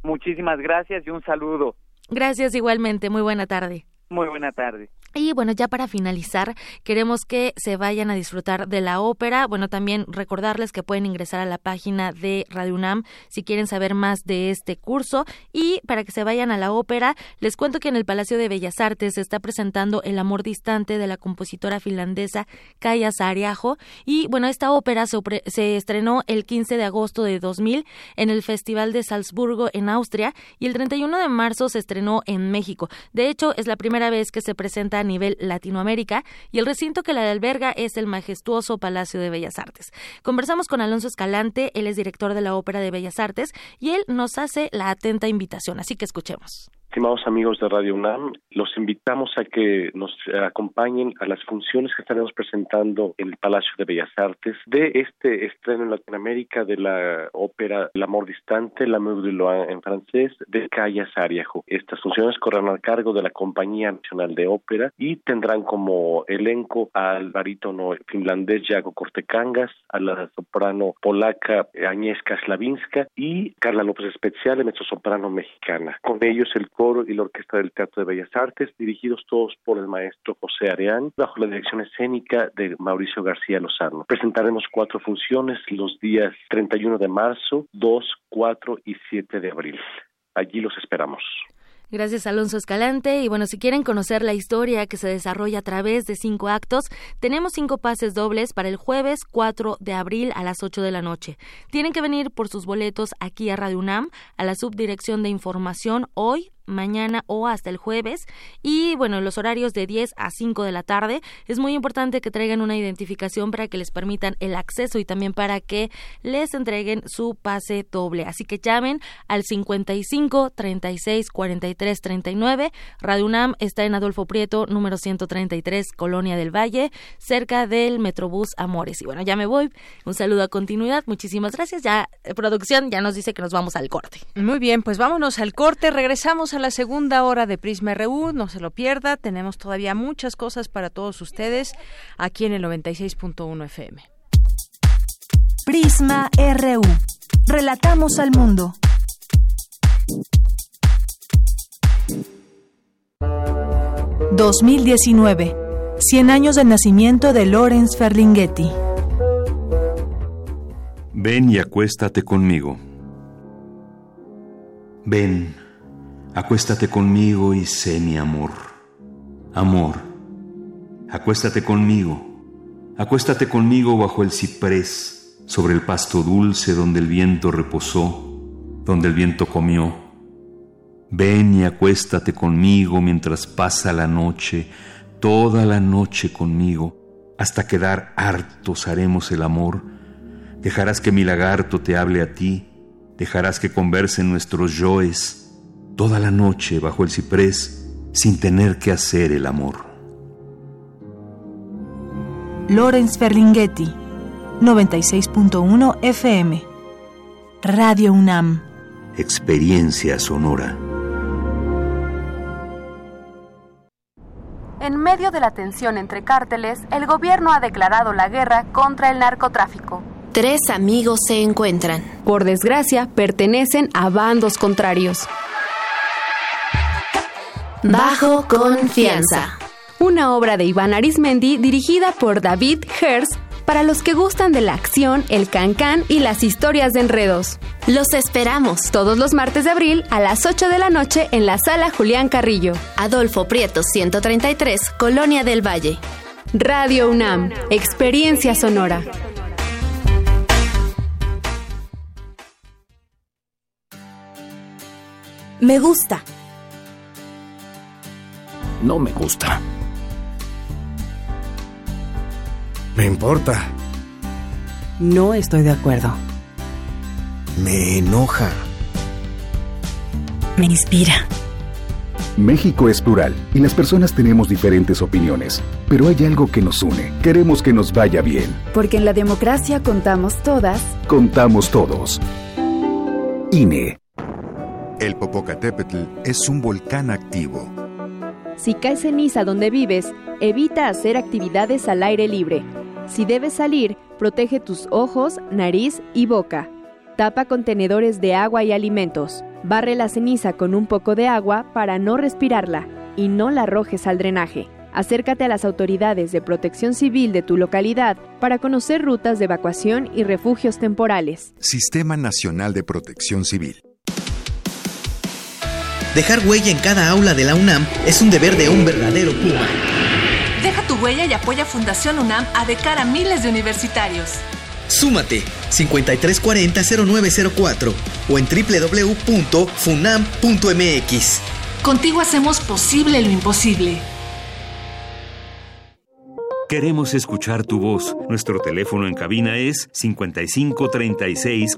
Muchísimas 0.03 0.59
gracias 0.59 1.05
y 1.05 1.09
un 1.09 1.21
saludo. 1.23 1.75
Gracias 2.09 2.55
igualmente. 2.55 3.09
Muy 3.09 3.21
buena 3.21 3.45
tarde. 3.47 3.85
Muy 4.09 4.27
buena 4.27 4.51
tarde. 4.51 4.89
Y 5.13 5.33
bueno, 5.33 5.51
ya 5.51 5.67
para 5.67 5.87
finalizar, 5.87 6.55
queremos 6.83 7.25
que 7.25 7.53
se 7.57 7.77
vayan 7.77 8.09
a 8.11 8.15
disfrutar 8.15 8.67
de 8.67 8.81
la 8.81 9.01
ópera. 9.01 9.47
Bueno, 9.47 9.67
también 9.67 10.05
recordarles 10.07 10.71
que 10.71 10.83
pueden 10.83 11.05
ingresar 11.05 11.39
a 11.39 11.45
la 11.45 11.57
página 11.57 12.11
de 12.11 12.45
Radio 12.49 12.75
UNAM 12.75 13.03
si 13.27 13.43
quieren 13.43 13.67
saber 13.67 13.93
más 13.93 14.23
de 14.23 14.51
este 14.51 14.77
curso. 14.77 15.25
Y 15.51 15.81
para 15.85 16.03
que 16.03 16.11
se 16.11 16.23
vayan 16.23 16.51
a 16.51 16.57
la 16.57 16.71
ópera, 16.71 17.15
les 17.39 17.57
cuento 17.57 17.79
que 17.79 17.89
en 17.89 17.95
el 17.95 18.05
Palacio 18.05 18.37
de 18.37 18.47
Bellas 18.47 18.79
Artes 18.79 19.15
se 19.15 19.21
está 19.21 19.39
presentando 19.39 20.01
El 20.03 20.17
amor 20.19 20.43
distante 20.43 20.97
de 20.97 21.07
la 21.07 21.17
compositora 21.17 21.79
finlandesa 21.79 22.47
Kaya 22.79 23.11
Saariaho. 23.11 23.77
Y 24.05 24.27
bueno, 24.27 24.47
esta 24.47 24.71
ópera 24.71 25.07
se, 25.07 25.19
se 25.45 25.75
estrenó 25.75 26.23
el 26.27 26.45
15 26.45 26.77
de 26.77 26.83
agosto 26.83 27.23
de 27.23 27.39
2000 27.39 27.85
en 28.15 28.29
el 28.29 28.43
Festival 28.43 28.93
de 28.93 29.03
Salzburgo 29.03 29.69
en 29.73 29.89
Austria 29.89 30.33
y 30.59 30.67
el 30.67 30.73
31 30.73 31.17
de 31.17 31.27
marzo 31.27 31.69
se 31.69 31.79
estrenó 31.79 32.21
en 32.25 32.51
México. 32.51 32.89
De 33.13 33.29
hecho, 33.29 33.55
es 33.57 33.67
la 33.67 33.75
primera 33.75 34.09
vez 34.09 34.31
que 34.31 34.41
se 34.41 34.55
presenta 34.55 35.00
a 35.01 35.03
nivel 35.03 35.37
Latinoamérica 35.39 36.23
y 36.51 36.59
el 36.59 36.65
recinto 36.65 37.03
que 37.03 37.13
la 37.13 37.29
alberga 37.29 37.71
es 37.71 37.97
el 37.97 38.07
majestuoso 38.07 38.77
Palacio 38.77 39.19
de 39.19 39.29
Bellas 39.29 39.59
Artes. 39.59 39.91
Conversamos 40.23 40.67
con 40.67 40.81
Alonso 40.81 41.07
Escalante, 41.07 41.71
él 41.73 41.87
es 41.87 41.95
director 41.95 42.33
de 42.33 42.41
la 42.41 42.55
Ópera 42.55 42.79
de 42.79 42.91
Bellas 42.91 43.19
Artes 43.19 43.51
y 43.79 43.91
él 43.91 44.03
nos 44.07 44.37
hace 44.37 44.69
la 44.71 44.89
atenta 44.89 45.27
invitación, 45.27 45.79
así 45.79 45.95
que 45.95 46.05
escuchemos. 46.05 46.71
Estimados 46.91 47.25
amigos 47.25 47.57
de 47.57 47.69
Radio 47.69 47.95
UNAM, 47.95 48.33
los 48.49 48.75
invitamos 48.75 49.31
a 49.37 49.45
que 49.45 49.91
nos 49.93 50.13
acompañen 50.43 51.13
a 51.21 51.25
las 51.25 51.41
funciones 51.45 51.95
que 51.95 52.01
estaremos 52.01 52.33
presentando 52.33 53.15
en 53.17 53.29
el 53.29 53.37
Palacio 53.37 53.71
de 53.77 53.85
Bellas 53.85 54.09
Artes 54.17 54.57
de 54.65 54.91
este 54.95 55.45
estreno 55.45 55.85
en 55.85 55.91
Latinoamérica 55.91 56.65
de 56.65 56.75
la 56.75 57.29
ópera 57.31 57.89
El 57.93 58.03
amor 58.03 58.25
distante, 58.25 58.85
La 58.85 58.99
Meur 58.99 59.21
de 59.21 59.31
Loin 59.31 59.69
en 59.69 59.81
francés, 59.81 60.33
de 60.47 60.67
Kaya 60.67 61.07
Sariajo. 61.15 61.63
Estas 61.65 62.01
funciones 62.01 62.37
correrán 62.39 62.75
a 62.75 62.79
cargo 62.79 63.13
de 63.13 63.23
la 63.23 63.29
Compañía 63.29 63.93
Nacional 63.93 64.35
de 64.35 64.47
Ópera 64.47 64.91
y 64.97 65.15
tendrán 65.15 65.63
como 65.63 66.25
elenco 66.27 66.89
al 66.93 67.29
barítono 67.29 67.91
finlandés 68.07 68.63
Jago 68.67 68.91
Cortecangas, 68.91 69.71
a 69.87 70.01
la 70.01 70.29
soprano 70.35 70.95
polaca 71.01 71.69
Agnieszka 71.87 72.37
Slavinska 72.43 73.07
y 73.15 73.53
Carla 73.61 73.83
López 73.83 74.07
Especial, 74.07 74.65
mezzosoprano 74.65 75.29
mexicana. 75.29 75.97
Con 76.01 76.17
ellos 76.21 76.49
el 76.55 76.69
y 76.81 77.13
la 77.13 77.21
Orquesta 77.21 77.57
del 77.57 77.71
Teatro 77.71 78.01
de 78.03 78.05
Bellas 78.11 78.29
Artes, 78.33 78.69
dirigidos 78.75 79.23
todos 79.29 79.53
por 79.63 79.77
el 79.77 79.87
maestro 79.87 80.35
José 80.41 80.71
Areán, 80.71 81.11
bajo 81.15 81.39
la 81.39 81.45
dirección 81.45 81.79
escénica 81.81 82.49
de 82.55 82.75
Mauricio 82.79 83.21
García 83.21 83.59
Lozano. 83.59 84.03
Presentaremos 84.07 84.63
cuatro 84.71 84.99
funciones 84.99 85.59
los 85.69 85.99
días 85.99 86.33
31 86.49 86.97
de 86.97 87.07
marzo, 87.07 87.67
2, 87.73 88.03
4 88.29 88.79
y 88.83 88.95
7 89.11 89.39
de 89.39 89.51
abril. 89.51 89.79
Allí 90.33 90.59
los 90.59 90.75
esperamos. 90.79 91.21
Gracias, 91.91 92.25
Alonso 92.25 92.57
Escalante. 92.57 93.21
Y 93.21 93.27
bueno, 93.27 93.45
si 93.45 93.59
quieren 93.59 93.83
conocer 93.83 94.23
la 94.23 94.33
historia 94.33 94.87
que 94.87 94.97
se 94.97 95.09
desarrolla 95.09 95.59
a 95.59 95.61
través 95.61 96.05
de 96.05 96.15
cinco 96.15 96.47
actos, 96.47 96.85
tenemos 97.19 97.51
cinco 97.53 97.77
pases 97.77 98.15
dobles 98.15 98.53
para 98.53 98.69
el 98.69 98.77
jueves 98.77 99.25
4 99.29 99.75
de 99.79 99.93
abril 99.93 100.31
a 100.33 100.43
las 100.43 100.63
8 100.63 100.81
de 100.81 100.91
la 100.91 101.01
noche. 101.01 101.37
Tienen 101.69 101.91
que 101.91 102.01
venir 102.01 102.31
por 102.31 102.47
sus 102.47 102.65
boletos 102.65 103.11
aquí 103.19 103.49
a 103.49 103.57
Radio 103.57 103.77
UNAM, 103.77 104.09
a 104.37 104.45
la 104.45 104.55
Subdirección 104.55 105.21
de 105.21 105.29
Información, 105.29 106.07
hoy 106.13 106.51
mañana 106.71 107.23
o 107.27 107.47
hasta 107.47 107.69
el 107.69 107.77
jueves. 107.77 108.25
Y 108.61 108.95
bueno, 108.95 109.21
los 109.21 109.37
horarios 109.37 109.73
de 109.73 109.87
10 109.87 110.13
a 110.17 110.29
5 110.31 110.63
de 110.63 110.71
la 110.71 110.83
tarde. 110.83 111.21
Es 111.47 111.59
muy 111.59 111.73
importante 111.73 112.21
que 112.21 112.31
traigan 112.31 112.61
una 112.61 112.77
identificación 112.77 113.51
para 113.51 113.67
que 113.67 113.77
les 113.77 113.91
permitan 113.91 114.35
el 114.39 114.55
acceso 114.55 114.99
y 114.99 115.05
también 115.05 115.33
para 115.33 115.59
que 115.59 115.91
les 116.23 116.53
entreguen 116.53 117.03
su 117.05 117.35
pase 117.35 117.85
doble. 117.89 118.25
Así 118.25 118.45
que 118.45 118.59
llamen 118.59 118.99
al 119.27 119.43
55 119.43 120.51
36 120.51 121.29
43 121.29 122.01
39. 122.01 122.71
Radio 122.99 123.25
UNAM 123.25 123.55
está 123.59 123.83
en 123.85 123.95
Adolfo 123.95 124.25
Prieto, 124.25 124.65
número 124.67 124.97
133, 124.97 125.91
Colonia 125.93 126.35
del 126.35 126.55
Valle, 126.55 126.91
cerca 127.17 127.67
del 127.67 127.99
Metrobús 127.99 128.49
Amores. 128.57 129.01
Y 129.01 129.05
bueno, 129.05 129.21
ya 129.21 129.35
me 129.35 129.45
voy. 129.45 129.71
Un 130.05 130.13
saludo 130.13 130.43
a 130.43 130.47
continuidad. 130.47 131.03
Muchísimas 131.05 131.53
gracias. 131.53 131.83
Ya, 131.83 132.09
eh, 132.23 132.33
producción 132.33 132.91
ya 132.91 133.01
nos 133.01 133.15
dice 133.15 133.33
que 133.33 133.41
nos 133.41 133.51
vamos 133.51 133.75
al 133.75 133.89
corte. 133.89 134.19
Muy 134.35 134.59
bien, 134.59 134.83
pues 134.83 134.97
vámonos 134.97 135.39
al 135.39 135.53
corte. 135.53 135.91
Regresamos 135.91 136.53
a 136.53 136.59
la 136.61 136.71
segunda 136.71 137.23
hora 137.23 137.45
de 137.45 137.57
Prisma 137.57 137.93
RU, 137.93 138.31
no 138.33 138.47
se 138.47 138.59
lo 138.59 138.71
pierda, 138.71 139.17
tenemos 139.17 139.57
todavía 139.57 139.95
muchas 139.95 140.35
cosas 140.35 140.67
para 140.69 140.89
todos 140.89 141.21
ustedes 141.21 141.73
aquí 142.17 142.45
en 142.45 142.53
el 142.53 142.63
96.1 142.63 143.65
FM. 143.65 144.03
Prisma 145.65 146.29
RU, 146.37 146.81
relatamos 147.47 148.19
al 148.19 148.31
mundo. 148.31 148.73
...2019... 154.33 155.57
...100 155.99 156.31
años 156.31 156.55
del 156.55 156.67
nacimiento 156.67 157.31
de 157.31 157.45
Lorenz 157.45 157.95
Ferlinghetti. 157.95 158.71
Ven 161.13 161.49
y 161.51 161.59
acuéstate 161.59 162.23
conmigo. 162.23 162.79
Ven, 165.05 165.60
Acuéstate 166.33 166.87
conmigo 166.87 167.53
y 167.53 167.65
sé 167.65 167.99
mi 167.99 168.17
amor. 168.17 168.51
Amor, 169.53 169.95
acuéstate 171.09 171.63
conmigo. 171.63 172.25
Acuéstate 172.97 173.49
conmigo 173.49 173.97
bajo 173.97 174.23
el 174.23 174.31
ciprés, 174.31 175.37
sobre 175.45 175.73
el 175.73 175.81
pasto 175.81 176.23
dulce 176.23 176.73
donde 176.73 176.99
el 176.99 177.07
viento 177.07 177.51
reposó, 177.51 178.39
donde 178.85 179.09
el 179.09 179.13
viento 179.13 179.45
comió. 179.45 179.93
Ven 181.09 181.55
y 181.55 181.65
acuéstate 181.65 182.33
conmigo 182.33 183.01
mientras 183.01 183.45
pasa 183.45 183.91
la 183.91 184.07
noche, 184.07 184.67
toda 185.19 185.65
la 185.65 185.79
noche 185.79 186.31
conmigo, 186.31 187.35
hasta 187.37 187.67
quedar 187.67 188.13
hartos 188.15 188.87
haremos 188.87 189.31
el 189.31 189.41
amor. 189.41 189.83
Dejarás 190.61 191.01
que 191.01 191.11
mi 191.11 191.23
lagarto 191.23 191.81
te 191.81 191.97
hable 191.97 192.21
a 192.21 192.33
ti, 192.33 192.67
Dejarás 193.21 193.59
que 193.59 193.71
conversen 193.71 194.31
nuestros 194.31 194.75
yoes 194.77 195.40
toda 195.95 196.19
la 196.19 196.31
noche 196.31 196.79
bajo 196.79 197.03
el 197.03 197.09
ciprés 197.09 197.87
sin 198.13 198.39
tener 198.39 198.79
que 198.79 198.91
hacer 198.91 199.31
el 199.31 199.45
amor. 199.45 199.85
Lorenz 202.67 203.17
Ferlinghetti, 203.17 203.93
96.1 204.61 205.97
FM. 206.01 206.63
Radio 207.63 208.13
UNAM. 208.13 208.61
Experiencia 209.17 210.17
sonora. 210.19 210.77
En 214.79 214.97
medio 214.97 215.29
de 215.29 215.39
la 215.39 215.51
tensión 215.51 215.97
entre 215.97 216.23
cárteles, 216.23 216.79
el 216.91 217.05
gobierno 217.05 217.51
ha 217.53 217.59
declarado 217.59 218.13
la 218.13 218.29
guerra 218.29 218.65
contra 218.71 219.11
el 219.11 219.19
narcotráfico. 219.19 220.01
Tres 220.31 220.61
amigos 220.73 221.19
se 221.27 221.43
encuentran. 221.43 222.01
Por 222.23 222.45
desgracia, 222.45 223.09
pertenecen 223.13 223.89
a 223.93 224.09
bandos 224.09 224.57
contrarios. 224.57 225.27
Bajo 227.83 228.47
confianza. 228.47 229.57
Una 229.97 230.35
obra 230.35 230.55
de 230.55 230.65
Iván 230.65 230.93
Arismendi 230.93 231.57
dirigida 231.57 232.11
por 232.11 232.39
David 232.39 232.85
Herz 233.01 233.29
para 233.65 233.81
los 233.81 234.03
que 234.03 234.13
gustan 234.13 234.51
de 234.51 234.61
la 234.61 234.75
acción, 234.75 235.23
el 235.29 235.49
cancán 235.49 236.03
y 236.07 236.19
las 236.19 236.43
historias 236.43 236.93
de 236.93 236.99
enredos. 236.99 237.57
Los 237.87 238.13
esperamos 238.13 238.91
todos 238.91 239.17
los 239.17 239.33
martes 239.33 239.63
de 239.63 239.71
abril 239.71 240.03
a 240.11 240.19
las 240.19 240.45
8 240.45 240.69
de 240.69 240.77
la 240.77 240.91
noche 240.91 241.27
en 241.31 241.47
la 241.47 241.57
sala 241.57 241.89
Julián 241.89 242.29
Carrillo. 242.29 242.73
Adolfo 242.97 243.47
Prieto 243.47 243.81
133, 243.81 244.91
Colonia 244.99 245.43
del 245.43 245.65
Valle. 245.65 245.97
Radio 246.53 247.09
UNAM, 247.09 247.51
Experiencia 247.71 248.53
Sonora. 248.53 249.01
Me 255.59 255.79
gusta. 255.79 256.23
No 258.83 258.97
me 258.97 259.11
gusta. 259.11 259.59
Me 262.95 263.05
importa. 263.05 263.63
No 264.99 265.33
estoy 265.33 265.61
de 265.61 265.71
acuerdo. 265.71 266.13
Me 267.63 267.97
enoja. 267.99 268.49
Me 270.57 270.65
inspira. 270.65 271.13
México 272.37 272.89
es 272.89 273.01
plural 273.01 273.35
y 273.53 273.59
las 273.59 273.73
personas 273.73 274.13
tenemos 274.13 274.47
diferentes 274.47 275.01
opiniones, 275.01 275.61
pero 275.87 276.07
hay 276.07 276.25
algo 276.25 276.47
que 276.47 276.61
nos 276.61 276.81
une. 276.81 277.13
Queremos 277.21 277.61
que 277.61 277.73
nos 277.73 277.93
vaya 277.93 278.21
bien. 278.21 278.55
Porque 278.73 278.97
en 278.97 279.05
la 279.05 279.13
democracia 279.13 279.83
contamos 279.83 280.41
todas. 280.41 280.81
Contamos 281.07 281.69
todos. 281.69 282.19
INE. 283.51 283.99
El 284.99 285.15
Popocatépetl 285.15 285.97
es 286.23 286.47
un 286.47 286.61
volcán 286.61 287.09
activo. 287.09 287.80
Si 288.61 288.75
cae 288.75 288.95
ceniza 288.95 289.43
donde 289.43 289.71
vives, 289.71 290.13
evita 290.39 290.87
hacer 290.87 291.17
actividades 291.17 291.87
al 291.87 292.03
aire 292.03 292.27
libre. 292.27 292.63
Si 293.07 293.25
debes 293.25 293.53
salir, 293.53 293.97
protege 294.19 294.59
tus 294.59 294.87
ojos, 294.91 295.39
nariz 295.49 296.03
y 296.13 296.27
boca. 296.27 296.69
Tapa 297.17 297.45
contenedores 297.45 298.21
de 298.21 298.35
agua 298.35 298.63
y 298.63 298.71
alimentos. 298.71 299.43
Barre 299.63 299.95
la 299.95 300.09
ceniza 300.09 300.53
con 300.53 300.75
un 300.75 300.85
poco 300.85 301.15
de 301.15 301.27
agua 301.27 301.71
para 301.73 301.97
no 301.97 302.17
respirarla 302.17 302.87
y 303.15 303.29
no 303.29 303.49
la 303.49 303.63
arrojes 303.63 304.05
al 304.05 304.19
drenaje. 304.19 304.67
Acércate 304.93 305.43
a 305.43 305.47
las 305.47 305.65
autoridades 305.65 306.31
de 306.31 306.43
protección 306.43 306.93
civil 306.93 307.31
de 307.31 307.41
tu 307.41 307.57
localidad 307.57 308.15
para 308.39 308.59
conocer 308.59 309.01
rutas 309.01 309.39
de 309.39 309.45
evacuación 309.45 310.07
y 310.13 310.23
refugios 310.23 310.77
temporales. 310.77 311.55
Sistema 311.57 312.15
Nacional 312.15 312.75
de 312.75 312.83
Protección 312.83 313.43
Civil. 313.43 313.81
Dejar 316.15 316.45
huella 316.45 316.71
en 316.71 316.77
cada 316.77 317.09
aula 317.09 317.33
de 317.33 317.43
la 317.45 317.55
UNAM 317.55 317.87
es 318.05 318.21
un 318.21 318.29
deber 318.29 318.57
de 318.57 318.67
un 318.67 318.83
verdadero 318.83 319.31
Puma. 319.31 319.65
Deja 320.61 320.85
tu 320.85 320.95
huella 320.95 321.25
y 321.25 321.31
apoya 321.31 321.63
Fundación 321.65 322.19
UNAM 322.19 322.45
a 322.53 322.65
de 322.65 322.75
cara 322.75 323.03
a 323.03 323.05
miles 323.05 323.43
de 323.43 323.49
universitarios. 323.49 324.31
Súmate 324.89 325.41
5340-0904 325.71 327.93
o 328.29 328.37
en 328.37 328.45
www.funam.mx. 328.45 329.61
Contigo 331.81 332.19
hacemos 332.19 332.59
posible 332.59 333.21
lo 333.21 333.29
imposible. 333.29 333.97
Queremos 336.67 337.13
escuchar 337.13 337.65
tu 337.65 337.79
voz. 337.79 338.17
Nuestro 338.29 338.59
teléfono 338.59 339.07
en 339.07 339.13
cabina 339.13 339.55
es 339.57 339.87
55 339.93 340.89
36 340.89 341.77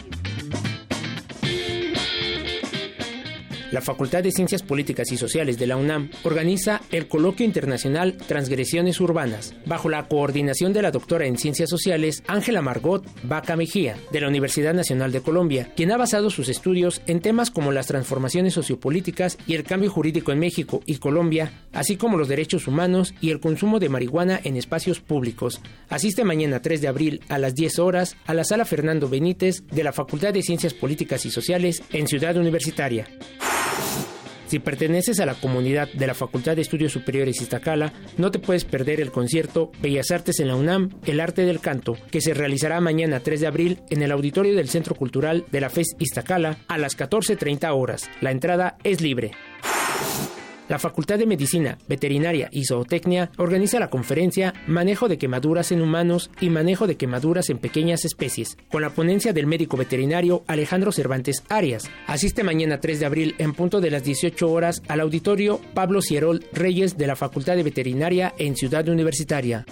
La 3.71 3.79
Facultad 3.79 4.21
de 4.21 4.33
Ciencias 4.33 4.63
Políticas 4.63 5.13
y 5.13 5.17
Sociales 5.17 5.57
de 5.57 5.65
la 5.65 5.77
UNAM 5.77 6.09
organiza 6.23 6.81
el 6.91 7.07
Coloquio 7.07 7.45
Internacional 7.45 8.17
Transgresiones 8.17 8.99
Urbanas, 8.99 9.55
bajo 9.65 9.87
la 9.87 10.09
coordinación 10.09 10.73
de 10.73 10.81
la 10.81 10.91
doctora 10.91 11.25
en 11.25 11.37
Ciencias 11.37 11.69
Sociales 11.69 12.21
Ángela 12.27 12.61
Margot 12.61 13.05
Vaca 13.23 13.55
Mejía, 13.55 13.95
de 14.11 14.19
la 14.19 14.27
Universidad 14.27 14.73
Nacional 14.73 15.13
de 15.13 15.21
Colombia, 15.21 15.71
quien 15.73 15.91
ha 15.93 15.97
basado 15.97 16.29
sus 16.29 16.49
estudios 16.49 17.01
en 17.07 17.21
temas 17.21 17.49
como 17.49 17.71
las 17.71 17.87
transformaciones 17.87 18.53
sociopolíticas 18.53 19.37
y 19.47 19.55
el 19.55 19.63
cambio 19.63 19.89
jurídico 19.89 20.33
en 20.33 20.39
México 20.39 20.81
y 20.85 20.97
Colombia, 20.97 21.53
así 21.71 21.95
como 21.95 22.17
los 22.17 22.27
derechos 22.27 22.67
humanos 22.67 23.13
y 23.21 23.29
el 23.29 23.39
consumo 23.39 23.79
de 23.79 23.87
marihuana 23.87 24.37
en 24.43 24.57
espacios 24.57 24.99
públicos. 24.99 25.61
Asiste 25.87 26.25
mañana 26.25 26.61
3 26.61 26.81
de 26.81 26.87
abril 26.89 27.21
a 27.29 27.37
las 27.37 27.55
10 27.55 27.79
horas 27.79 28.17
a 28.25 28.33
la 28.33 28.43
sala 28.43 28.65
Fernando 28.65 29.07
Benítez 29.07 29.63
de 29.67 29.85
la 29.85 29.93
Facultad 29.93 30.33
de 30.33 30.43
Ciencias 30.43 30.73
Políticas 30.73 31.25
y 31.25 31.31
Sociales 31.31 31.81
en 31.93 32.07
Ciudad 32.07 32.35
Universitaria. 32.35 33.07
Si 34.51 34.59
perteneces 34.59 35.21
a 35.21 35.25
la 35.25 35.35
comunidad 35.35 35.87
de 35.93 36.05
la 36.05 36.13
Facultad 36.13 36.57
de 36.57 36.61
Estudios 36.61 36.91
Superiores 36.91 37.39
Iztacala, 37.39 37.93
no 38.17 38.31
te 38.31 38.39
puedes 38.39 38.65
perder 38.65 38.99
el 38.99 39.09
concierto 39.09 39.71
Bellas 39.81 40.11
Artes 40.11 40.41
en 40.41 40.49
la 40.49 40.57
UNAM, 40.57 40.89
El 41.05 41.21
Arte 41.21 41.45
del 41.45 41.61
Canto, 41.61 41.95
que 42.11 42.19
se 42.19 42.33
realizará 42.33 42.81
mañana 42.81 43.21
3 43.21 43.39
de 43.39 43.47
abril 43.47 43.79
en 43.89 44.01
el 44.01 44.11
auditorio 44.11 44.53
del 44.53 44.67
Centro 44.67 44.93
Cultural 44.93 45.45
de 45.51 45.61
la 45.61 45.69
FES 45.69 45.95
Iztacala 45.99 46.57
a 46.67 46.77
las 46.77 46.97
14.30 46.97 47.73
horas. 47.73 48.09
La 48.19 48.31
entrada 48.31 48.75
es 48.83 48.99
libre. 48.99 49.31
La 50.71 50.79
Facultad 50.79 51.19
de 51.19 51.25
Medicina, 51.25 51.77
Veterinaria 51.89 52.47
y 52.49 52.63
Zootecnia 52.63 53.29
organiza 53.35 53.77
la 53.77 53.89
conferencia 53.89 54.53
Manejo 54.67 55.09
de 55.09 55.17
quemaduras 55.17 55.73
en 55.73 55.81
humanos 55.81 56.31
y 56.39 56.49
manejo 56.49 56.87
de 56.87 56.95
quemaduras 56.95 57.49
en 57.49 57.57
pequeñas 57.57 58.05
especies, 58.05 58.57
con 58.69 58.81
la 58.81 58.91
ponencia 58.91 59.33
del 59.33 59.47
médico 59.47 59.75
veterinario 59.75 60.45
Alejandro 60.47 60.93
Cervantes 60.93 61.43
Arias. 61.49 61.91
Asiste 62.07 62.45
mañana 62.45 62.79
3 62.79 63.01
de 63.01 63.05
abril 63.05 63.35
en 63.37 63.51
punto 63.51 63.81
de 63.81 63.91
las 63.91 64.05
18 64.05 64.49
horas 64.49 64.81
al 64.87 65.01
auditorio 65.01 65.59
Pablo 65.73 66.01
Cierol 66.01 66.45
Reyes 66.53 66.97
de 66.97 67.07
la 67.07 67.17
Facultad 67.17 67.57
de 67.57 67.63
Veterinaria 67.63 68.33
en 68.37 68.55
Ciudad 68.55 68.87
Universitaria. 68.87 69.65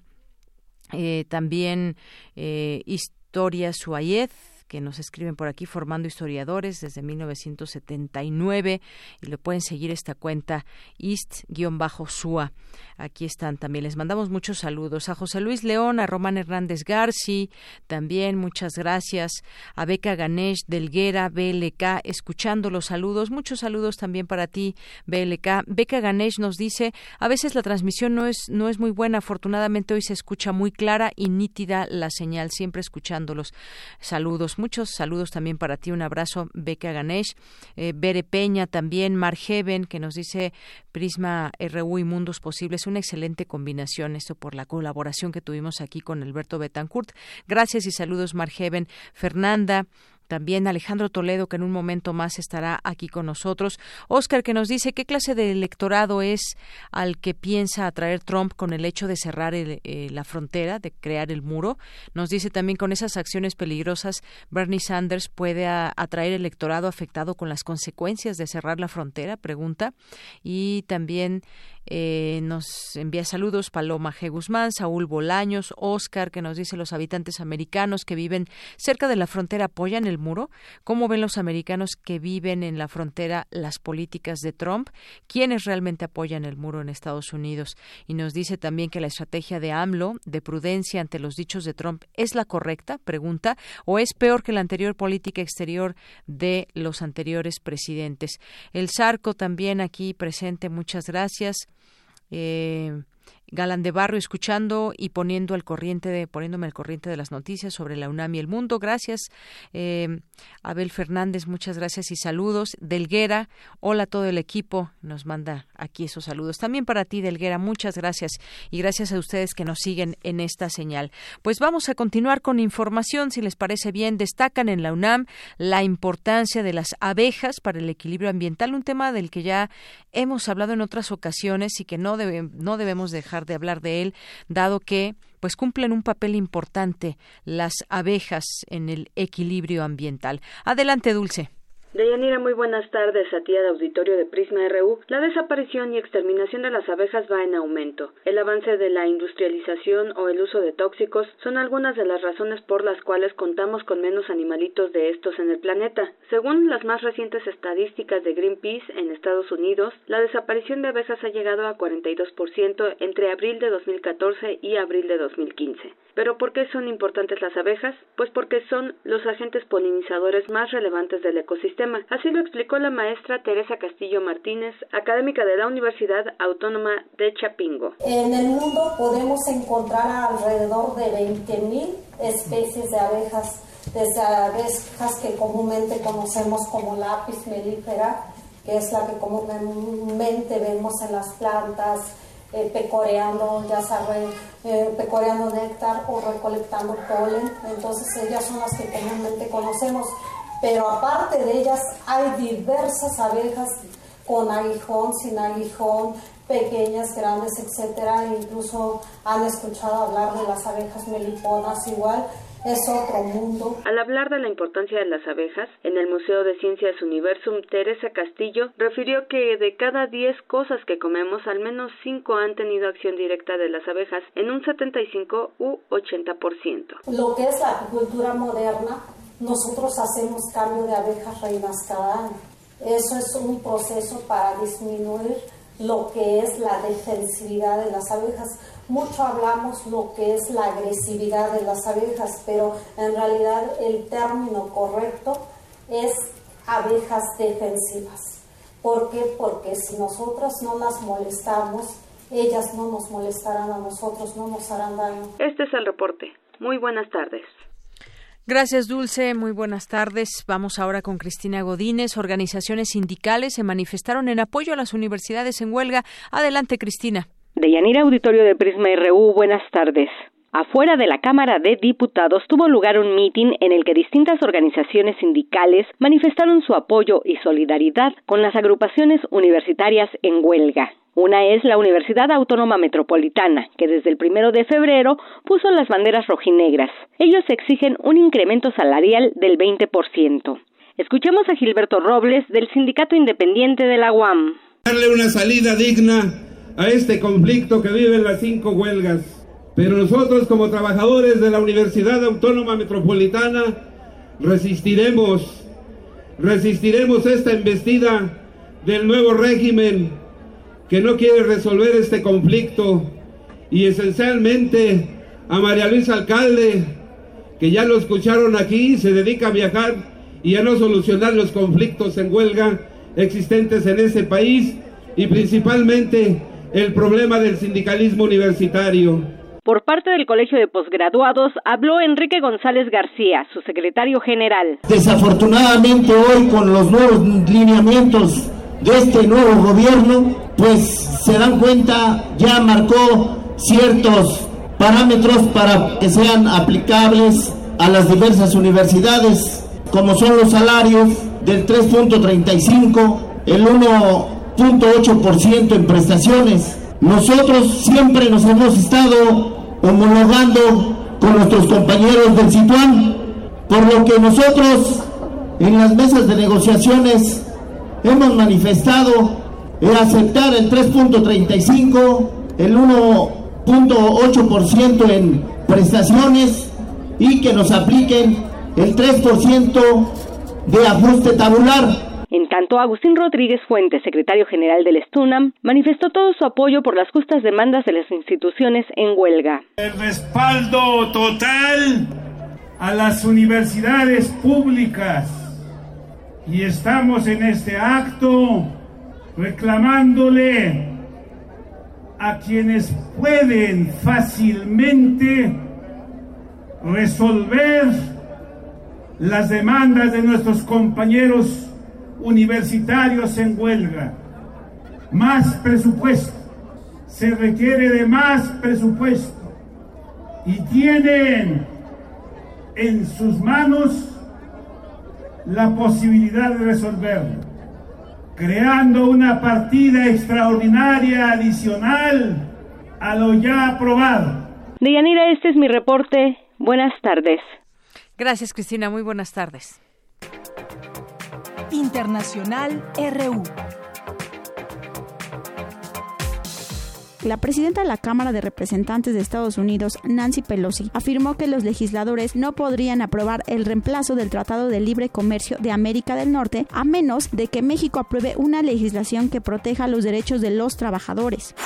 eh, 0.92 1.24
también 1.28 1.96
eh, 2.36 2.82
Historia 2.86 3.72
Suayez, 3.72 4.30
que 4.66 4.80
nos 4.80 4.98
escriben 4.98 5.36
por 5.36 5.48
aquí 5.48 5.66
formando 5.66 6.08
historiadores 6.08 6.80
desde 6.80 7.02
1979 7.02 8.80
y 9.22 9.26
lo 9.26 9.38
pueden 9.38 9.60
seguir 9.60 9.90
esta 9.90 10.14
cuenta 10.14 10.64
East-SUA. 10.98 12.52
Aquí 12.98 13.24
están 13.24 13.58
también. 13.58 13.84
Les 13.84 13.96
mandamos 13.96 14.30
muchos 14.30 14.58
saludos 14.58 15.08
a 15.08 15.14
José 15.14 15.40
Luis 15.40 15.64
León, 15.64 16.00
a 16.00 16.06
Román 16.06 16.38
Hernández 16.38 16.82
Garci, 16.84 17.50
también 17.86 18.36
muchas 18.36 18.74
gracias 18.74 19.42
a 19.74 19.84
Beca 19.84 20.14
Ganesh 20.14 20.64
Delguera, 20.66 21.28
BLK, 21.28 22.00
escuchando 22.04 22.70
los 22.70 22.86
saludos. 22.86 23.30
Muchos 23.30 23.60
saludos 23.60 23.96
también 23.96 24.26
para 24.26 24.46
ti, 24.46 24.74
BLK. 25.06 25.64
Beca 25.66 26.00
Ganesh 26.00 26.38
nos 26.38 26.56
dice, 26.56 26.92
a 27.18 27.28
veces 27.28 27.54
la 27.54 27.62
transmisión 27.62 28.14
no 28.14 28.26
es, 28.26 28.46
no 28.48 28.68
es 28.68 28.78
muy 28.78 28.90
buena, 28.90 29.18
afortunadamente 29.18 29.94
hoy 29.94 30.02
se 30.02 30.12
escucha 30.12 30.52
muy 30.52 30.72
clara 30.72 31.12
y 31.14 31.28
nítida 31.28 31.86
la 31.88 32.10
señal, 32.10 32.50
siempre 32.50 32.80
escuchándolos. 32.80 33.52
Saludos 34.00 34.55
Muchos 34.56 34.90
saludos 34.90 35.30
también 35.30 35.58
para 35.58 35.76
ti. 35.76 35.90
Un 35.90 36.02
abrazo, 36.02 36.48
Beca 36.54 36.92
Ganesh. 36.92 37.34
Eh, 37.76 37.92
Bere 37.94 38.22
Peña 38.22 38.66
también. 38.66 39.14
Margeven, 39.14 39.84
que 39.84 40.00
nos 40.00 40.14
dice 40.14 40.52
Prisma 40.92 41.52
RU 41.58 41.98
y 41.98 42.04
Mundos 42.04 42.40
Posibles. 42.40 42.86
Una 42.86 42.98
excelente 42.98 43.46
combinación. 43.46 44.16
Esto 44.16 44.34
por 44.34 44.54
la 44.54 44.66
colaboración 44.66 45.32
que 45.32 45.40
tuvimos 45.40 45.80
aquí 45.80 46.00
con 46.00 46.22
Alberto 46.22 46.58
Betancourt. 46.58 47.12
Gracias 47.46 47.86
y 47.86 47.90
saludos, 47.90 48.34
Margeven. 48.34 48.88
Fernanda. 49.12 49.86
También 50.26 50.66
Alejandro 50.66 51.08
Toledo, 51.08 51.46
que 51.46 51.56
en 51.56 51.62
un 51.62 51.72
momento 51.72 52.12
más 52.12 52.38
estará 52.38 52.80
aquí 52.84 53.08
con 53.08 53.26
nosotros. 53.26 53.78
Oscar, 54.08 54.42
que 54.42 54.54
nos 54.54 54.68
dice 54.68 54.92
qué 54.92 55.04
clase 55.04 55.34
de 55.34 55.52
electorado 55.52 56.22
es 56.22 56.56
al 56.90 57.18
que 57.18 57.34
piensa 57.34 57.86
atraer 57.86 58.20
Trump 58.20 58.52
con 58.54 58.72
el 58.72 58.84
hecho 58.84 59.06
de 59.06 59.16
cerrar 59.16 59.54
eh, 59.54 59.80
la 60.10 60.24
frontera, 60.24 60.78
de 60.78 60.92
crear 60.92 61.30
el 61.30 61.42
muro. 61.42 61.78
Nos 62.14 62.30
dice 62.30 62.50
también 62.50 62.76
con 62.76 62.92
esas 62.92 63.16
acciones 63.16 63.54
peligrosas, 63.54 64.22
Bernie 64.50 64.80
Sanders 64.80 65.28
puede 65.28 65.66
atraer 65.66 66.32
electorado 66.32 66.88
afectado 66.88 67.34
con 67.34 67.48
las 67.48 67.62
consecuencias 67.62 68.36
de 68.36 68.46
cerrar 68.46 68.80
la 68.80 68.88
frontera, 68.88 69.36
pregunta. 69.36 69.94
Y 70.42 70.84
también 70.86 71.42
eh, 71.86 72.40
nos 72.42 72.96
envía 72.96 73.24
saludos 73.24 73.70
Paloma 73.70 74.12
G. 74.12 74.30
Guzmán, 74.30 74.72
Saúl 74.72 75.06
Bolaños, 75.06 75.72
Oscar, 75.76 76.30
que 76.30 76.42
nos 76.42 76.56
dice 76.56 76.76
los 76.76 76.92
habitantes 76.92 77.40
americanos 77.40 78.04
que 78.04 78.14
viven 78.14 78.46
cerca 78.76 79.08
de 79.08 79.16
la 79.16 79.26
frontera 79.26 79.66
apoyan 79.66 80.06
el 80.06 80.18
muro. 80.18 80.50
¿Cómo 80.84 81.08
ven 81.08 81.20
los 81.20 81.38
americanos 81.38 81.90
que 81.96 82.18
viven 82.18 82.62
en 82.62 82.78
la 82.78 82.88
frontera 82.88 83.46
las 83.50 83.78
políticas 83.78 84.40
de 84.40 84.52
Trump? 84.52 84.90
¿Quiénes 85.26 85.64
realmente 85.64 86.04
apoyan 86.04 86.44
el 86.44 86.56
muro 86.56 86.80
en 86.80 86.88
Estados 86.88 87.32
Unidos? 87.32 87.76
Y 88.06 88.14
nos 88.14 88.32
dice 88.32 88.58
también 88.58 88.90
que 88.90 89.00
la 89.00 89.06
estrategia 89.06 89.60
de 89.60 89.72
AMLO 89.72 90.14
de 90.24 90.40
prudencia 90.40 91.00
ante 91.00 91.18
los 91.18 91.34
dichos 91.34 91.64
de 91.64 91.74
Trump 91.74 92.04
es 92.14 92.34
la 92.34 92.44
correcta, 92.44 92.98
pregunta, 92.98 93.56
o 93.84 93.98
es 93.98 94.12
peor 94.12 94.42
que 94.42 94.52
la 94.52 94.60
anterior 94.60 94.94
política 94.96 95.40
exterior 95.40 95.94
de 96.26 96.68
los 96.74 97.02
anteriores 97.02 97.60
presidentes. 97.60 98.38
El 98.72 98.88
Zarco 98.88 99.34
también 99.34 99.80
aquí 99.80 100.14
presente, 100.14 100.68
muchas 100.68 101.06
gracias. 101.06 101.68
Eh, 102.30 103.02
Galán 103.50 103.82
de 103.82 103.92
Barrio 103.92 104.18
escuchando 104.18 104.92
y 104.96 105.10
poniendo 105.10 105.54
al 105.54 105.64
corriente 105.64 106.08
de, 106.08 106.26
poniéndome 106.26 106.66
al 106.66 106.74
corriente 106.74 107.08
de 107.10 107.16
las 107.16 107.30
noticias 107.30 107.74
sobre 107.74 107.96
la 107.96 108.08
UNAM 108.08 108.34
y 108.34 108.38
el 108.38 108.48
mundo. 108.48 108.78
Gracias, 108.78 109.28
eh, 109.72 110.20
Abel 110.62 110.90
Fernández, 110.90 111.46
muchas 111.46 111.78
gracias 111.78 112.10
y 112.10 112.16
saludos. 112.16 112.76
Delguera, 112.80 113.48
hola 113.80 114.04
a 114.04 114.06
todo 114.06 114.24
el 114.24 114.38
equipo, 114.38 114.90
nos 115.00 115.26
manda 115.26 115.66
aquí 115.74 116.04
esos 116.04 116.24
saludos. 116.24 116.58
También 116.58 116.84
para 116.84 117.04
ti, 117.04 117.20
Delguera, 117.20 117.58
muchas 117.58 117.96
gracias 117.96 118.32
y 118.70 118.78
gracias 118.78 119.12
a 119.12 119.18
ustedes 119.18 119.54
que 119.54 119.64
nos 119.64 119.78
siguen 119.78 120.16
en 120.22 120.40
esta 120.40 120.68
señal. 120.68 121.12
Pues 121.42 121.58
vamos 121.60 121.88
a 121.88 121.94
continuar 121.94 122.42
con 122.42 122.58
información, 122.58 123.30
si 123.30 123.42
les 123.42 123.54
parece 123.54 123.92
bien. 123.92 124.16
Destacan 124.16 124.68
en 124.68 124.82
la 124.82 124.92
UNAM 124.92 125.26
la 125.58 125.82
importancia 125.82 126.62
de 126.62 126.72
las 126.72 126.96
abejas 127.00 127.60
para 127.60 127.78
el 127.78 127.88
equilibrio 127.88 128.30
ambiental, 128.30 128.74
un 128.74 128.82
tema 128.82 129.12
del 129.12 129.30
que 129.30 129.42
ya 129.42 129.70
hemos 130.12 130.48
hablado 130.48 130.72
en 130.72 130.80
otras 130.80 131.12
ocasiones 131.12 131.78
y 131.80 131.84
que 131.84 131.98
no, 131.98 132.16
no 132.16 132.76
debemos 132.76 133.10
dejar 133.10 133.35
de 133.44 133.54
hablar 133.54 133.80
de 133.80 134.02
él, 134.02 134.14
dado 134.48 134.80
que 134.80 135.14
pues 135.40 135.56
cumplen 135.56 135.92
un 135.92 136.02
papel 136.02 136.34
importante 136.34 137.18
las 137.44 137.74
abejas 137.88 138.44
en 138.68 138.88
el 138.88 139.10
equilibrio 139.16 139.84
ambiental. 139.84 140.40
Adelante, 140.64 141.12
Dulce. 141.12 141.50
Deyanira, 141.96 142.38
muy 142.38 142.52
buenas 142.52 142.90
tardes 142.90 143.32
a 143.32 143.40
ti 143.40 143.56
al 143.56 143.68
auditorio 143.68 144.18
de 144.18 144.26
Prisma 144.26 144.68
RU. 144.68 145.00
La 145.08 145.18
desaparición 145.18 145.94
y 145.94 145.98
exterminación 145.98 146.60
de 146.60 146.68
las 146.68 146.86
abejas 146.90 147.24
va 147.32 147.42
en 147.42 147.54
aumento. 147.54 148.12
El 148.26 148.36
avance 148.36 148.76
de 148.76 148.90
la 148.90 149.06
industrialización 149.06 150.12
o 150.14 150.28
el 150.28 150.42
uso 150.42 150.60
de 150.60 150.74
tóxicos 150.74 151.26
son 151.42 151.56
algunas 151.56 151.96
de 151.96 152.04
las 152.04 152.20
razones 152.20 152.60
por 152.60 152.84
las 152.84 153.00
cuales 153.00 153.32
contamos 153.32 153.82
con 153.84 154.02
menos 154.02 154.28
animalitos 154.28 154.92
de 154.92 155.08
estos 155.08 155.38
en 155.38 155.50
el 155.50 155.58
planeta. 155.58 156.12
Según 156.28 156.68
las 156.68 156.84
más 156.84 157.00
recientes 157.00 157.46
estadísticas 157.46 158.22
de 158.24 158.34
Greenpeace 158.34 158.92
en 158.92 159.10
Estados 159.10 159.50
Unidos, 159.50 159.94
la 160.06 160.20
desaparición 160.20 160.82
de 160.82 160.88
abejas 160.88 161.24
ha 161.24 161.30
llegado 161.30 161.66
a 161.66 161.78
42% 161.78 162.96
entre 163.00 163.32
abril 163.32 163.58
de 163.58 163.70
2014 163.70 164.58
y 164.60 164.76
abril 164.76 165.08
de 165.08 165.16
2015. 165.16 165.94
¿Pero 166.14 166.36
por 166.36 166.52
qué 166.52 166.66
son 166.68 166.88
importantes 166.88 167.40
las 167.40 167.56
abejas? 167.56 167.94
Pues 168.16 168.30
porque 168.30 168.62
son 168.68 168.94
los 169.04 169.24
agentes 169.26 169.64
polinizadores 169.64 170.48
más 170.50 170.70
relevantes 170.70 171.22
del 171.22 171.38
ecosistema. 171.38 171.85
Así 172.10 172.30
lo 172.30 172.40
explicó 172.40 172.78
la 172.78 172.90
maestra 172.90 173.42
Teresa 173.44 173.76
Castillo 173.76 174.20
Martínez, 174.20 174.74
académica 174.92 175.44
de 175.44 175.56
la 175.56 175.68
Universidad 175.68 176.24
Autónoma 176.40 176.90
de 177.16 177.32
Chapingo. 177.34 177.92
En 178.00 178.34
el 178.34 178.46
mundo 178.46 178.94
podemos 178.98 179.38
encontrar 179.48 180.32
alrededor 180.32 180.96
de 180.96 181.04
20.000 181.04 181.94
especies 182.22 182.90
de 182.90 182.98
abejas, 182.98 183.62
desde 183.94 184.20
abejas 184.20 185.16
que 185.22 185.36
comúnmente 185.36 186.00
conocemos 186.02 186.66
como 186.72 186.96
lápiz 186.96 187.46
melífera, 187.46 188.32
que 188.64 188.78
es 188.78 188.90
la 188.90 189.06
que 189.06 189.18
comúnmente 189.18 190.58
vemos 190.58 190.92
en 191.02 191.12
las 191.12 191.28
plantas, 191.34 192.16
eh, 192.52 192.70
pecoreando, 192.72 193.64
ya 193.68 193.80
saben, 193.82 194.30
eh, 194.64 194.92
pecoreando 194.96 195.50
néctar 195.50 196.04
o 196.08 196.20
recolectando 196.20 196.96
polen. 197.08 197.52
Entonces 197.68 198.24
ellas 198.24 198.44
son 198.44 198.58
las 198.58 198.76
que 198.76 198.90
comúnmente 198.90 199.48
conocemos. 199.48 200.06
Pero 200.60 200.88
aparte 200.88 201.44
de 201.44 201.60
ellas 201.60 201.80
hay 202.06 202.30
diversas 202.38 203.18
abejas 203.18 203.68
con 204.26 204.50
aguijón, 204.50 205.12
sin 205.14 205.38
aguijón, 205.38 206.14
pequeñas, 206.48 207.14
grandes, 207.14 207.52
etcétera. 207.58 208.26
Incluso 208.26 209.00
han 209.24 209.44
escuchado 209.44 210.04
hablar 210.04 210.34
de 210.34 210.42
las 210.44 210.66
abejas 210.66 211.06
meliponas 211.08 211.86
igual 211.86 212.26
es 212.66 212.88
otro 212.88 213.22
mundo. 213.22 213.76
Al 213.84 213.98
hablar 213.98 214.28
de 214.28 214.40
la 214.40 214.48
importancia 214.48 214.98
de 214.98 215.06
las 215.06 215.26
abejas, 215.26 215.68
en 215.84 215.96
el 215.96 216.08
Museo 216.08 216.42
de 216.42 216.58
Ciencias 216.58 217.00
Universum, 217.00 217.62
Teresa 217.70 218.10
Castillo 218.10 218.70
refirió 218.76 219.28
que 219.28 219.56
de 219.56 219.76
cada 219.76 220.08
10 220.08 220.42
cosas 220.42 220.80
que 220.84 220.98
comemos, 220.98 221.46
al 221.46 221.60
menos 221.60 221.92
5 222.02 222.34
han 222.34 222.56
tenido 222.56 222.88
acción 222.88 223.16
directa 223.16 223.56
de 223.56 223.68
las 223.68 223.86
abejas 223.86 224.22
en 224.34 224.50
un 224.50 224.64
75 224.64 225.52
u 225.58 225.78
80%. 225.90 226.96
Lo 227.16 227.36
que 227.36 227.44
es 227.44 227.60
la 227.60 227.70
apicultura 227.70 228.34
moderna, 228.34 228.98
nosotros 229.40 229.98
hacemos 229.98 230.42
cambio 230.52 230.84
de 230.84 230.94
abejas 230.94 231.40
reinas 231.40 231.76
cada 231.88 232.24
año. 232.24 232.36
Eso 232.80 233.16
es 233.16 233.34
un 233.34 233.60
proceso 233.60 234.20
para 234.20 234.58
disminuir 234.60 235.38
lo 235.78 236.10
que 236.12 236.40
es 236.40 236.58
la 236.58 236.80
defensividad 236.82 237.84
de 237.84 237.90
las 237.90 238.10
abejas 238.10 238.58
mucho 238.88 239.20
hablamos 239.22 239.84
lo 239.86 240.12
que 240.14 240.34
es 240.34 240.48
la 240.50 240.66
agresividad 240.66 241.52
de 241.52 241.62
las 241.62 241.86
abejas, 241.86 242.42
pero 242.46 242.76
en 242.96 243.14
realidad 243.14 243.64
el 243.80 244.08
término 244.08 244.68
correcto 244.68 245.36
es 245.90 246.14
abejas 246.66 247.24
defensivas. 247.36 248.44
¿Por 248.82 249.10
qué? 249.10 249.34
Porque 249.36 249.74
si 249.74 249.98
nosotras 249.98 250.52
no 250.62 250.78
las 250.78 251.02
molestamos, 251.02 251.98
ellas 252.30 252.74
no 252.74 252.92
nos 252.92 253.10
molestarán 253.10 253.72
a 253.72 253.78
nosotros, 253.78 254.36
no 254.36 254.46
nos 254.46 254.70
harán 254.70 254.96
daño. 254.96 255.22
Este 255.40 255.64
es 255.64 255.74
el 255.74 255.84
reporte. 255.84 256.32
Muy 256.60 256.78
buenas 256.78 257.10
tardes. 257.10 257.42
Gracias, 258.48 258.86
Dulce. 258.86 259.34
Muy 259.34 259.50
buenas 259.50 259.88
tardes. 259.88 260.44
Vamos 260.46 260.78
ahora 260.78 261.02
con 261.02 261.18
Cristina 261.18 261.62
Godínez. 261.62 262.16
Organizaciones 262.16 262.90
sindicales 262.90 263.54
se 263.54 263.64
manifestaron 263.64 264.28
en 264.28 264.38
apoyo 264.38 264.72
a 264.72 264.76
las 264.76 264.94
universidades 264.94 265.60
en 265.60 265.72
huelga. 265.72 266.04
Adelante, 266.30 266.78
Cristina. 266.78 267.26
De 267.56 267.72
Yanira 267.72 268.02
Auditorio 268.02 268.44
de 268.44 268.54
Prisma 268.54 268.88
RU, 268.94 269.32
buenas 269.34 269.62
tardes. 269.72 270.08
Afuera 270.52 270.96
de 270.96 271.08
la 271.08 271.20
Cámara 271.20 271.58
de 271.58 271.74
Diputados 271.74 272.44
tuvo 272.48 272.68
lugar 272.68 273.00
un 273.00 273.16
mitin 273.16 273.56
en 273.58 273.72
el 273.72 273.82
que 273.82 273.94
distintas 273.94 274.40
organizaciones 274.40 275.16
sindicales 275.18 275.84
manifestaron 275.98 276.62
su 276.62 276.74
apoyo 276.74 277.22
y 277.24 277.38
solidaridad 277.38 278.12
con 278.26 278.42
las 278.42 278.54
agrupaciones 278.54 279.20
universitarias 279.30 280.08
en 280.22 280.38
huelga. 280.40 280.92
Una 281.16 281.46
es 281.46 281.64
la 281.64 281.78
Universidad 281.78 282.30
Autónoma 282.30 282.76
Metropolitana, 282.76 283.70
que 283.78 283.88
desde 283.88 284.10
el 284.10 284.18
primero 284.18 284.52
de 284.52 284.66
febrero 284.66 285.16
puso 285.46 285.70
las 285.70 285.88
banderas 285.88 286.26
rojinegras. 286.26 286.90
Ellos 287.18 287.42
exigen 287.48 287.96
un 288.04 288.18
incremento 288.18 288.70
salarial 288.76 289.32
del 289.34 289.56
20%. 289.56 290.60
Escuchemos 290.98 291.48
a 291.48 291.56
Gilberto 291.56 292.00
Robles 292.00 292.46
del 292.48 292.68
Sindicato 292.68 293.16
Independiente 293.16 293.84
de 293.84 293.96
la 293.96 294.12
UAM. 294.12 294.56
Darle 294.84 295.08
una 295.08 295.30
salida 295.30 295.74
digna 295.74 296.34
a 296.76 296.88
este 296.88 297.18
conflicto 297.18 297.80
que 297.80 297.88
viven 297.88 298.22
las 298.22 298.40
cinco 298.40 298.72
huelgas. 298.72 299.22
Pero 299.74 299.96
nosotros 299.96 300.46
como 300.46 300.68
trabajadores 300.68 301.40
de 301.40 301.50
la 301.50 301.60
Universidad 301.60 302.22
Autónoma 302.26 302.76
Metropolitana 302.76 303.62
resistiremos, 304.38 305.66
resistiremos 306.38 307.24
esta 307.24 307.52
embestida 307.52 308.38
del 308.84 309.08
nuevo 309.08 309.32
régimen 309.32 310.25
que 310.88 311.00
no 311.00 311.16
quiere 311.16 311.42
resolver 311.42 311.90
este 311.96 312.22
conflicto 312.22 313.02
y 313.70 313.86
esencialmente 313.86 315.06
a 315.48 315.58
María 315.58 315.88
Luisa 315.88 316.14
Alcalde, 316.14 316.84
que 317.58 317.70
ya 317.70 317.84
lo 317.84 317.98
escucharon 317.98 318.56
aquí, 318.56 318.96
se 318.96 319.12
dedica 319.12 319.48
a 319.48 319.50
viajar 319.50 319.94
y 320.42 320.56
a 320.56 320.62
no 320.62 320.76
solucionar 320.76 321.34
los 321.34 321.50
conflictos 321.50 322.16
en 322.18 322.32
huelga 322.32 322.80
existentes 323.16 323.86
en 323.86 323.98
ese 323.98 324.24
país 324.24 324.76
y 325.16 325.26
principalmente 325.26 326.40
el 326.72 326.92
problema 326.92 327.38
del 327.40 327.56
sindicalismo 327.56 328.24
universitario. 328.24 329.22
Por 329.64 329.82
parte 329.82 330.10
del 330.10 330.26
Colegio 330.26 330.58
de 330.58 330.68
Posgraduados 330.68 331.52
habló 331.64 332.00
Enrique 332.00 332.40
González 332.40 332.88
García, 332.88 333.46
su 333.52 333.62
secretario 333.62 334.20
general. 334.20 334.78
Desafortunadamente 334.88 336.12
hoy 336.12 336.46
con 336.48 336.72
los 336.72 336.88
nuevos 336.88 337.26
lineamientos 337.48 338.52
de 338.86 338.98
este 338.98 339.26
nuevo 339.26 339.60
gobierno, 339.62 340.36
pues 340.56 341.08
se 341.24 341.32
dan 341.38 341.58
cuenta, 341.58 342.24
ya 342.38 342.60
marcó 342.60 343.36
ciertos 343.56 344.46
parámetros 344.78 345.38
para 345.52 345.98
que 345.98 346.08
sean 346.08 346.46
aplicables 346.46 347.52
a 347.78 347.88
las 347.88 348.08
diversas 348.08 348.54
universidades, 348.54 349.64
como 349.90 350.14
son 350.14 350.36
los 350.36 350.52
salarios 350.52 351.08
del 351.44 351.66
3.35, 351.66 353.16
el 353.46 353.66
1 353.66 354.26
ciento 355.38 355.74
en 355.74 355.86
prestaciones. 355.86 356.76
Nosotros 357.00 357.82
siempre 357.84 358.30
nos 358.30 358.44
hemos 358.44 358.78
estado 358.78 359.78
homologando 359.82 360.96
con 361.20 361.36
nuestros 361.36 361.66
compañeros 361.66 362.36
del 362.36 362.52
Situán, 362.52 363.16
por 363.68 363.92
lo 363.92 364.04
que 364.04 364.18
nosotros 364.20 365.02
en 365.58 365.76
las 365.76 365.94
mesas 365.94 366.28
de 366.28 366.36
negociaciones 366.36 367.42
hemos 368.10 368.34
manifestado 368.34 369.46
el 369.80 369.96
aceptar 369.96 370.54
el 370.54 370.70
3.35, 370.70 372.28
el 372.58 372.76
1.8% 372.76 375.10
en 375.10 375.42
prestaciones 375.66 376.70
y 377.18 377.40
que 377.40 377.52
nos 377.52 377.72
apliquen 377.72 378.36
el 378.76 378.94
3% 378.94 380.06
de 380.66 380.86
ajuste 380.86 381.32
tabular. 381.36 382.06
En 382.30 382.48
tanto, 382.48 382.78
Agustín 382.78 383.16
Rodríguez 383.16 383.60
Fuentes, 383.68 384.02
secretario 384.02 384.46
general 384.46 384.84
del 384.84 384.96
Estunam, 384.96 385.52
manifestó 385.62 386.10
todo 386.10 386.32
su 386.34 386.44
apoyo 386.44 386.82
por 386.82 386.96
las 386.96 387.08
justas 387.10 387.42
demandas 387.42 387.84
de 387.84 387.92
las 387.92 388.10
instituciones 388.10 388.84
en 388.96 389.14
huelga. 389.16 389.62
El 389.76 389.92
respaldo 389.92 391.12
total 391.12 392.08
a 392.78 392.94
las 392.94 393.24
universidades 393.24 394.28
públicas 394.42 395.45
y 396.48 396.62
estamos 396.62 397.26
en 397.26 397.42
este 397.42 397.76
acto 397.76 398.66
reclamándole 399.36 400.96
a 402.18 402.38
quienes 402.38 402.94
pueden 403.18 403.88
fácilmente 404.02 405.54
resolver 406.84 407.86
las 409.18 409.48
demandas 409.48 410.12
de 410.12 410.22
nuestros 410.22 410.62
compañeros 410.62 411.68
universitarios 412.20 413.36
en 413.38 413.58
huelga. 413.58 414.12
Más 415.10 415.54
presupuesto. 415.56 416.32
Se 417.08 417.30
requiere 417.30 417.88
de 417.90 418.06
más 418.06 418.48
presupuesto. 418.60 419.32
Y 420.44 420.60
tienen 420.62 421.66
en 422.76 423.06
sus 423.06 423.40
manos 423.40 424.15
la 425.46 425.74
posibilidad 425.74 426.50
de 426.50 426.64
resolverlo, 426.64 427.40
creando 428.34 429.08
una 429.08 429.40
partida 429.40 430.06
extraordinaria 430.06 431.32
adicional 431.32 432.52
a 433.00 433.14
lo 433.14 433.34
ya 433.34 433.68
aprobado. 433.68 434.46
Deyanira, 434.80 435.32
este 435.32 435.50
es 435.50 435.56
mi 435.56 435.68
reporte. 435.68 436.36
Buenas 436.58 436.92
tardes. 437.02 437.40
Gracias, 438.18 438.52
Cristina. 438.52 438.90
Muy 438.90 439.02
buenas 439.02 439.32
tardes. 439.32 439.80
Internacional 441.70 442.82
RU. 442.96 443.42
La 447.26 447.38
presidenta 447.38 447.80
de 447.80 447.88
la 447.88 447.96
Cámara 447.96 448.30
de 448.30 448.40
Representantes 448.40 449.12
de 449.12 449.18
Estados 449.18 449.58
Unidos, 449.58 449.98
Nancy 450.04 450.42
Pelosi, 450.42 450.92
afirmó 450.94 451.36
que 451.36 451.48
los 451.48 451.64
legisladores 451.64 452.36
no 452.36 452.52
podrían 452.52 453.02
aprobar 453.02 453.42
el 453.48 453.64
reemplazo 453.64 454.14
del 454.14 454.30
Tratado 454.30 454.68
de 454.68 454.78
Libre 454.78 455.08
Comercio 455.08 455.56
de 455.58 455.72
América 455.72 456.14
del 456.14 456.30
Norte 456.30 456.68
a 456.70 456.84
menos 456.84 457.30
de 457.32 457.48
que 457.48 457.62
México 457.62 457.98
apruebe 457.98 458.34
una 458.36 458.62
legislación 458.62 459.28
que 459.28 459.40
proteja 459.40 459.88
los 459.88 460.04
derechos 460.04 460.40
de 460.40 460.52
los 460.52 460.76
trabajadores. 460.76 461.56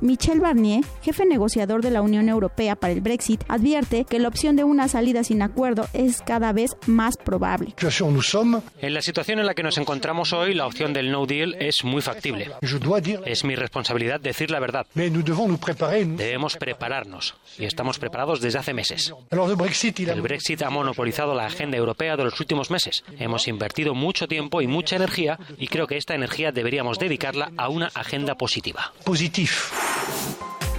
Michel 0.00 0.40
Barnier, 0.40 0.84
jefe 1.02 1.24
negociador 1.24 1.82
de 1.82 1.90
la 1.90 2.02
Unión 2.02 2.28
Europea 2.28 2.76
para 2.76 2.92
el 2.92 3.00
Brexit, 3.00 3.42
advierte 3.48 4.04
que 4.04 4.18
la 4.18 4.28
opción 4.28 4.56
de 4.56 4.64
una 4.64 4.88
salida 4.88 5.24
sin 5.24 5.42
acuerdo 5.42 5.88
es 5.92 6.20
cada 6.22 6.52
vez 6.52 6.76
más 6.86 7.16
probable. 7.16 7.74
En 8.80 8.94
la 8.94 9.02
situación 9.02 9.38
en 9.38 9.46
la 9.46 9.54
que 9.54 9.62
nos 9.62 9.78
encontramos 9.78 10.32
hoy, 10.32 10.54
la 10.54 10.66
opción 10.66 10.92
del 10.92 11.10
no 11.10 11.26
deal 11.26 11.56
es 11.58 11.84
muy 11.84 12.02
factible. 12.02 12.50
Es 13.24 13.44
mi 13.44 13.56
responsabilidad 13.56 14.20
decir 14.20 14.50
la 14.50 14.60
verdad. 14.60 14.86
Debemos 14.94 16.56
prepararnos 16.56 17.34
y 17.58 17.64
estamos 17.64 17.98
preparados 17.98 18.40
desde 18.40 18.58
hace 18.58 18.74
meses. 18.74 19.12
El 19.30 20.22
Brexit 20.22 20.62
ha 20.62 20.70
monopolizado 20.70 21.34
la 21.34 21.46
agenda 21.46 21.76
europea 21.76 22.16
de 22.16 22.24
los 22.24 22.38
últimos 22.40 22.70
meses. 22.70 23.04
Hemos 23.18 23.48
invertido 23.48 23.94
mucho 23.94 24.28
tiempo 24.28 24.60
y 24.60 24.66
mucha 24.66 24.96
energía 24.96 25.38
y 25.58 25.68
creo 25.68 25.86
que 25.86 25.96
esta 25.96 26.14
energía 26.14 26.52
deberíamos 26.52 26.98
dedicarla 26.98 27.52
a 27.56 27.68
una 27.68 27.90
agenda 27.94 28.34
positiva. 28.34 28.92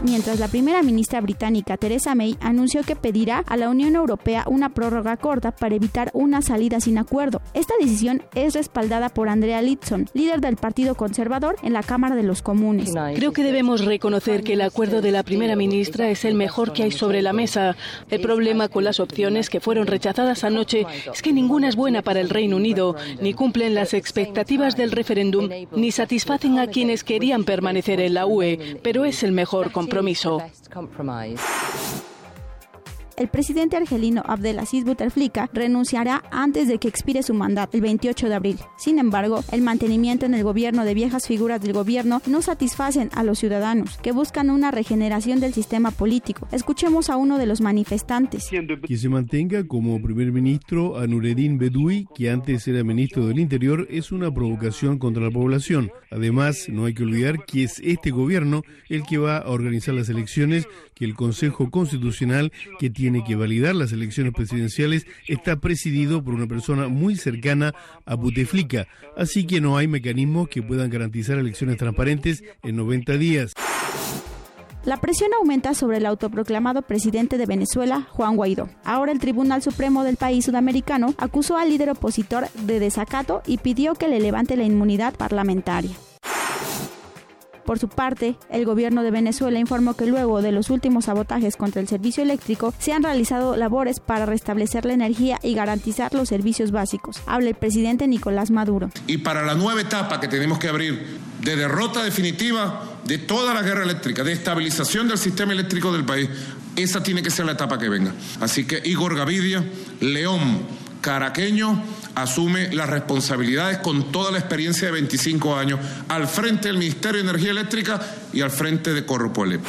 Mientras 0.03 0.39
la 0.39 0.47
primera 0.47 0.83
ministra 0.83 1.21
británica 1.21 1.75
Theresa 1.75 2.13
May 2.13 2.37
anunció 2.39 2.83
que 2.83 2.95
pedirá 2.95 3.39
a 3.47 3.57
la 3.57 3.67
Unión 3.67 3.95
Europea 3.95 4.43
una 4.47 4.69
prórroga 4.69 5.17
corta 5.17 5.51
para 5.51 5.73
evitar 5.73 6.11
una 6.13 6.43
salida 6.43 6.79
sin 6.79 6.99
acuerdo. 6.99 7.41
Esta 7.55 7.73
decisión 7.79 8.21
es 8.35 8.53
respaldada 8.53 9.09
por 9.09 9.27
Andrea 9.27 9.59
Litson, 9.63 10.07
líder 10.13 10.39
del 10.39 10.55
Partido 10.55 10.93
Conservador 10.93 11.55
en 11.63 11.73
la 11.73 11.81
Cámara 11.81 12.15
de 12.15 12.21
los 12.21 12.43
Comunes. 12.43 12.93
Creo 13.15 13.33
que 13.33 13.41
debemos 13.41 13.85
reconocer 13.85 14.43
que 14.43 14.53
el 14.53 14.61
acuerdo 14.61 15.01
de 15.01 15.11
la 15.11 15.23
primera 15.23 15.55
ministra 15.55 16.09
es 16.11 16.25
el 16.25 16.35
mejor 16.35 16.73
que 16.73 16.83
hay 16.83 16.91
sobre 16.91 17.23
la 17.23 17.33
mesa. 17.33 17.75
El 18.09 18.21
problema 18.21 18.69
con 18.69 18.83
las 18.83 18.99
opciones 18.99 19.49
que 19.49 19.59
fueron 19.59 19.87
rechazadas 19.87 20.43
anoche 20.43 20.85
es 21.11 21.21
que 21.23 21.33
ninguna 21.33 21.69
es 21.69 21.75
buena 21.75 22.03
para 22.03 22.21
el 22.21 22.29
Reino 22.29 22.57
Unido, 22.57 22.95
ni 23.19 23.33
cumplen 23.33 23.73
las 23.73 23.95
expectativas 23.95 24.77
del 24.77 24.91
referéndum, 24.91 25.49
ni 25.75 25.91
satisfacen 25.91 26.59
a 26.59 26.67
quienes 26.67 27.03
querían 27.03 27.45
permanecer 27.45 27.99
en 27.99 28.13
la 28.13 28.27
UE, 28.27 28.77
pero 28.83 29.03
es 29.03 29.23
el 29.23 29.31
mejor 29.31 29.71
compromiso 29.71 29.86
compromiso. 29.87 30.37
El 33.17 33.29
presidente 33.29 33.75
argelino 33.75 34.21
Abdelaziz 34.27 34.85
Bouteflika 34.85 35.49
renunciará 35.51 36.21
antes 36.29 36.67
de 36.67 36.77
que 36.77 36.87
expire 36.87 37.23
su 37.23 37.33
mandato, 37.33 37.75
el 37.75 37.81
28 37.81 38.29
de 38.29 38.35
abril. 38.35 38.59
Sin 38.77 38.99
embargo, 38.99 39.43
el 39.51 39.63
mantenimiento 39.63 40.27
en 40.27 40.35
el 40.35 40.43
gobierno 40.43 40.85
de 40.85 40.93
viejas 40.93 41.25
figuras 41.25 41.59
del 41.59 41.73
gobierno 41.73 42.21
no 42.27 42.43
satisfacen 42.43 43.09
a 43.15 43.23
los 43.23 43.39
ciudadanos, 43.39 43.97
que 44.03 44.11
buscan 44.11 44.51
una 44.51 44.69
regeneración 44.69 45.39
del 45.39 45.55
sistema 45.55 45.89
político. 45.89 46.47
Escuchemos 46.51 47.09
a 47.09 47.17
uno 47.17 47.39
de 47.39 47.47
los 47.47 47.59
manifestantes. 47.59 48.51
Que 48.87 48.97
se 48.97 49.09
mantenga 49.09 49.65
como 49.65 49.99
primer 49.99 50.31
ministro 50.31 50.99
a 50.99 51.07
Nureddin 51.07 51.57
Bedoui, 51.57 52.05
que 52.13 52.29
antes 52.29 52.67
era 52.67 52.83
ministro 52.83 53.25
del 53.25 53.39
Interior, 53.39 53.87
es 53.89 54.11
una 54.11 54.31
provocación 54.31 54.99
contra 54.99 55.23
la 55.23 55.31
población. 55.31 55.89
Además, 56.11 56.67
no 56.69 56.85
hay 56.85 56.93
que 56.93 57.01
olvidar 57.01 57.45
que 57.45 57.63
es 57.63 57.79
este 57.83 58.11
gobierno 58.11 58.61
el 58.89 59.01
que 59.01 59.17
va 59.17 59.37
a 59.39 59.49
organizar 59.49 59.95
las 59.95 60.09
elecciones, 60.09 60.67
que 60.93 61.05
el 61.05 61.15
Consejo 61.15 61.71
Constitucional, 61.71 62.51
que 62.77 62.91
tiene 62.91 63.06
tiene 63.07 63.23
que 63.23 63.37
validar 63.37 63.73
las 63.73 63.93
elecciones 63.93 64.33
presidenciales 64.33 65.07
está 65.29 65.55
presidido 65.61 66.21
por 66.21 66.33
una 66.33 66.45
persona 66.45 66.89
muy 66.89 67.15
cercana 67.15 67.73
a 68.05 68.15
Buteflika, 68.15 68.85
así 69.15 69.47
que 69.47 69.61
no 69.61 69.77
hay 69.77 69.87
mecanismos 69.87 70.49
que 70.49 70.61
puedan 70.61 70.89
garantizar 70.89 71.39
elecciones 71.39 71.77
transparentes 71.77 72.43
en 72.63 72.75
90 72.75 73.13
días. 73.13 73.53
La 74.83 74.97
presión 74.97 75.31
aumenta 75.39 75.73
sobre 75.73 75.97
el 75.97 76.05
autoproclamado 76.05 76.81
presidente 76.81 77.37
de 77.37 77.45
Venezuela, 77.45 78.05
Juan 78.11 78.35
Guaidó. 78.35 78.69
Ahora 78.83 79.13
el 79.13 79.19
Tribunal 79.19 79.61
Supremo 79.61 80.03
del 80.03 80.17
país 80.17 80.43
sudamericano 80.43 81.15
acusó 81.17 81.57
al 81.57 81.69
líder 81.69 81.91
opositor 81.91 82.49
de 82.65 82.81
desacato 82.81 83.41
y 83.47 83.59
pidió 83.59 83.93
que 83.95 84.09
le 84.09 84.19
levante 84.19 84.57
la 84.57 84.65
inmunidad 84.65 85.15
parlamentaria. 85.15 85.91
Por 87.67 87.79
su 87.79 87.89
parte, 87.89 88.37
el 88.49 88.63
gobierno 88.63 89.03
de 89.03 89.11
Venezuela 89.11 89.59
informó 89.59 89.93
que 89.93 90.05
luego 90.05 90.41
de 90.41 90.53
los 90.53 90.69
últimos 90.69 91.03
sabotajes 91.03 91.57
contra 91.57 91.81
el 91.81 91.89
servicio 91.89 92.23
eléctrico, 92.23 92.73
se 92.79 92.93
han 92.93 93.03
realizado 93.03 93.57
labores 93.57 93.99
para 93.99 94.25
restablecer 94.25 94.85
la 94.85 94.93
energía 94.93 95.37
y 95.43 95.53
garantizar 95.53 96.13
los 96.13 96.29
servicios 96.29 96.71
básicos. 96.71 97.21
Habla 97.25 97.49
el 97.49 97.55
presidente 97.55 98.07
Nicolás 98.07 98.51
Maduro. 98.51 98.89
Y 99.05 99.17
para 99.17 99.45
la 99.45 99.53
nueva 99.53 99.81
etapa 99.81 100.21
que 100.21 100.29
tenemos 100.29 100.59
que 100.59 100.69
abrir 100.69 101.19
de 101.41 101.57
derrota 101.57 102.05
definitiva 102.05 102.83
de 103.03 103.17
toda 103.17 103.53
la 103.53 103.61
guerra 103.63 103.83
eléctrica, 103.83 104.23
de 104.23 104.31
estabilización 104.31 105.09
del 105.09 105.17
sistema 105.17 105.51
eléctrico 105.51 105.91
del 105.91 106.05
país, 106.05 106.29
esa 106.77 107.03
tiene 107.03 107.21
que 107.21 107.31
ser 107.31 107.47
la 107.47 107.51
etapa 107.51 107.77
que 107.77 107.89
venga. 107.89 108.13
Así 108.39 108.63
que 108.63 108.81
Igor 108.85 109.13
Gavidia, 109.13 109.61
León, 109.99 110.61
Caraqueño, 111.01 111.81
asume 112.15 112.73
las 112.73 112.89
responsabilidades 112.89 113.77
con 113.79 114.11
toda 114.11 114.31
la 114.31 114.39
experiencia 114.39 114.87
de 114.87 114.93
25 114.93 115.55
años 115.55 115.79
al 116.09 116.27
frente 116.27 116.67
del 116.67 116.77
Ministerio 116.77 117.23
de 117.23 117.29
Energía 117.29 117.51
Eléctrica 117.51 117.99
y 118.33 118.41
al 118.41 118.51
frente 118.51 118.93
de 118.93 119.05
Corropuele. 119.05 119.59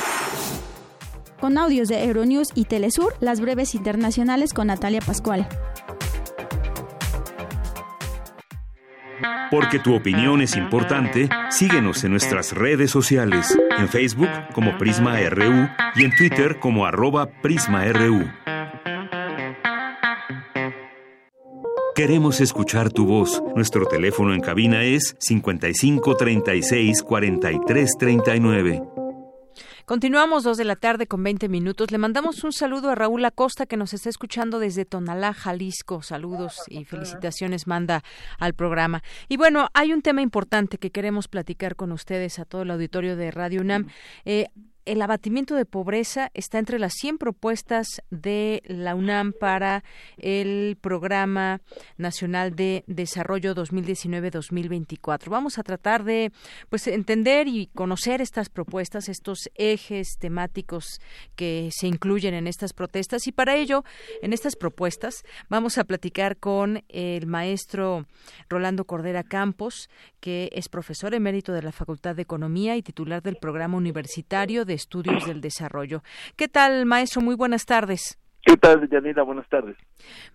Con 1.40 1.56
audios 1.56 1.88
de 1.88 2.02
Euronews 2.04 2.48
y 2.54 2.64
Telesur, 2.64 3.14
las 3.20 3.40
breves 3.40 3.74
internacionales 3.74 4.52
con 4.52 4.66
Natalia 4.66 5.00
Pascual. 5.00 5.48
Porque 9.50 9.78
tu 9.78 9.94
opinión 9.94 10.42
es 10.42 10.56
importante, 10.56 11.28
síguenos 11.50 12.04
en 12.04 12.10
nuestras 12.10 12.52
redes 12.52 12.90
sociales, 12.90 13.56
en 13.78 13.88
Facebook 13.88 14.28
como 14.52 14.76
Prisma 14.76 15.18
RU 15.30 15.68
y 15.94 16.04
en 16.04 16.14
Twitter 16.14 16.58
como 16.58 16.84
arroba 16.84 17.30
PrismaRU. 17.40 18.28
Queremos 21.98 22.40
escuchar 22.40 22.92
tu 22.92 23.06
voz. 23.06 23.42
Nuestro 23.56 23.84
teléfono 23.84 24.32
en 24.32 24.40
cabina 24.40 24.84
es 24.84 25.16
55 25.18 26.16
36 26.16 27.02
43 27.02 27.90
39. 27.98 28.82
Continuamos 29.84 30.44
dos 30.44 30.56
de 30.58 30.64
la 30.64 30.76
tarde 30.76 31.08
con 31.08 31.24
20 31.24 31.48
minutos. 31.48 31.90
Le 31.90 31.98
mandamos 31.98 32.44
un 32.44 32.52
saludo 32.52 32.90
a 32.90 32.94
Raúl 32.94 33.24
Acosta 33.24 33.66
que 33.66 33.76
nos 33.76 33.94
está 33.94 34.10
escuchando 34.10 34.60
desde 34.60 34.84
Tonalá, 34.84 35.34
Jalisco. 35.34 36.00
Saludos 36.02 36.60
y 36.68 36.84
felicitaciones 36.84 37.66
manda 37.66 38.04
al 38.38 38.54
programa. 38.54 39.02
Y 39.28 39.36
bueno, 39.36 39.68
hay 39.74 39.92
un 39.92 40.00
tema 40.00 40.22
importante 40.22 40.78
que 40.78 40.92
queremos 40.92 41.26
platicar 41.26 41.74
con 41.74 41.90
ustedes 41.90 42.38
a 42.38 42.44
todo 42.44 42.62
el 42.62 42.70
auditorio 42.70 43.16
de 43.16 43.32
Radio 43.32 43.60
UNAM. 43.60 43.88
Eh, 44.24 44.46
el 44.88 45.02
abatimiento 45.02 45.54
de 45.54 45.66
pobreza 45.66 46.30
está 46.32 46.58
entre 46.58 46.78
las 46.78 46.94
100 46.94 47.18
propuestas 47.18 48.00
de 48.10 48.62
la 48.64 48.94
UNAM 48.94 49.34
para 49.38 49.84
el 50.16 50.78
Programa 50.80 51.60
Nacional 51.98 52.56
de 52.56 52.84
Desarrollo 52.86 53.54
2019-2024. 53.54 55.28
Vamos 55.28 55.58
a 55.58 55.62
tratar 55.62 56.04
de 56.04 56.32
pues 56.70 56.86
entender 56.86 57.48
y 57.48 57.66
conocer 57.74 58.22
estas 58.22 58.48
propuestas, 58.48 59.10
estos 59.10 59.50
ejes 59.56 60.16
temáticos 60.18 61.00
que 61.36 61.68
se 61.70 61.86
incluyen 61.86 62.32
en 62.32 62.46
estas 62.46 62.72
protestas 62.72 63.26
y 63.26 63.32
para 63.32 63.56
ello, 63.56 63.84
en 64.22 64.32
estas 64.32 64.56
propuestas, 64.56 65.22
vamos 65.50 65.76
a 65.76 65.84
platicar 65.84 66.38
con 66.38 66.82
el 66.88 67.26
maestro 67.26 68.06
Rolando 68.48 68.86
Cordera 68.86 69.22
Campos, 69.22 69.90
que 70.20 70.48
es 70.54 70.70
profesor 70.70 71.12
emérito 71.12 71.52
de 71.52 71.60
la 71.60 71.72
Facultad 71.72 72.16
de 72.16 72.22
Economía 72.22 72.76
y 72.76 72.82
titular 72.82 73.22
del 73.22 73.36
Programa 73.36 73.76
Universitario 73.76 74.64
de 74.64 74.77
Estudios 74.78 75.26
del 75.26 75.40
Desarrollo. 75.40 76.02
¿Qué 76.36 76.48
tal, 76.48 76.86
maestro? 76.86 77.20
Muy 77.20 77.34
buenas 77.34 77.66
tardes. 77.66 78.18
¿Qué 78.48 78.56
tal, 78.56 78.88
Yanira? 78.88 79.24
Buenas 79.24 79.46
tardes. 79.48 79.76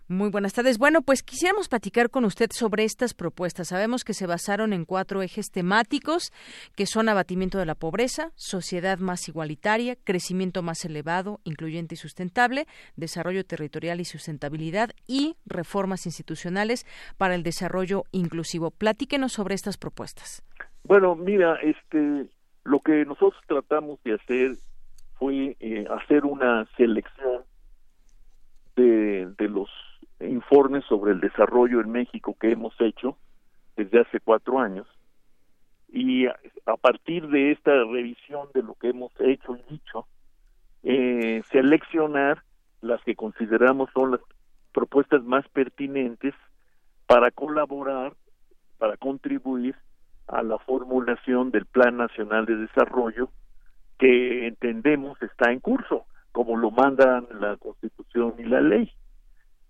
Muy 0.07 0.29
buenas 0.29 0.53
tardes. 0.53 0.77
Bueno, 0.77 1.01
pues 1.01 1.23
quisiéramos 1.23 1.67
platicar 1.67 2.11
con 2.11 2.25
usted 2.25 2.49
sobre 2.51 2.83
estas 2.83 3.13
propuestas. 3.13 3.69
Sabemos 3.69 4.03
que 4.03 4.13
se 4.13 4.27
basaron 4.27 4.71
en 4.73 4.85
cuatro 4.85 5.23
ejes 5.23 5.49
temáticos, 5.49 6.31
que 6.75 6.85
son 6.85 7.09
abatimiento 7.09 7.57
de 7.57 7.65
la 7.65 7.73
pobreza, 7.73 8.31
sociedad 8.35 8.99
más 8.99 9.27
igualitaria, 9.29 9.95
crecimiento 10.03 10.61
más 10.61 10.85
elevado, 10.85 11.39
incluyente 11.43 11.95
y 11.95 11.97
sustentable, 11.97 12.67
desarrollo 12.97 13.45
territorial 13.45 13.99
y 13.99 14.05
sustentabilidad 14.05 14.91
y 15.07 15.35
reformas 15.45 16.05
institucionales 16.05 16.85
para 17.17 17.33
el 17.33 17.41
desarrollo 17.41 18.03
inclusivo. 18.11 18.69
Platíquenos 18.69 19.31
sobre 19.31 19.55
estas 19.55 19.77
propuestas. 19.77 20.43
Bueno, 20.83 21.15
mira, 21.15 21.55
este, 21.63 22.27
lo 22.63 22.79
que 22.79 23.05
nosotros 23.05 23.41
tratamos 23.47 24.01
de 24.03 24.13
hacer 24.13 24.57
fue 25.15 25.55
eh, 25.59 25.85
hacer 25.89 26.25
una 26.25 26.65
selección 26.77 27.43
de, 28.75 29.27
de 29.37 29.49
los 29.49 29.69
informes 30.19 30.83
sobre 30.85 31.11
el 31.11 31.19
desarrollo 31.19 31.81
en 31.81 31.91
México 31.91 32.35
que 32.39 32.51
hemos 32.51 32.73
hecho 32.79 33.17
desde 33.75 34.01
hace 34.01 34.19
cuatro 34.19 34.59
años. 34.59 34.87
Y 35.89 36.25
a, 36.25 36.35
partir 36.81 37.27
de 37.27 37.51
esta 37.51 37.71
revisión 37.71 38.47
de 38.53 38.63
lo 38.63 38.73
que 38.75 38.89
hemos 38.89 39.11
hecho 39.19 39.55
y 39.55 39.73
dicho 39.73 40.07
eh, 40.81 41.43
seleccionar 41.51 42.43
las 42.81 43.01
que 43.03 43.15
consideramos 43.15 43.89
son 43.93 44.11
las 44.11 44.21
propuestas 44.73 45.23
más 45.23 45.47
pertinentes 45.49 46.33
para 47.05 47.29
colaborar 47.31 48.13
para 48.79 48.97
contribuir 48.97 49.75
a 50.27 50.43
la 50.43 50.57
formulación 50.59 51.51
del 51.51 51.65
Plan 51.65 51.97
Nacional 51.97 52.45
de 52.45 52.55
Desarrollo 52.57 53.29
que 53.97 54.47
entendemos 54.47 55.21
está 55.21 55.51
en 55.51 55.59
curso 55.59 56.05
como 56.31 56.57
lo 56.57 56.71
mandan 56.71 57.27
la 57.39 57.57
Constitución 57.57 58.33
y 58.39 58.43
la 58.43 58.59
ley. 58.59 58.91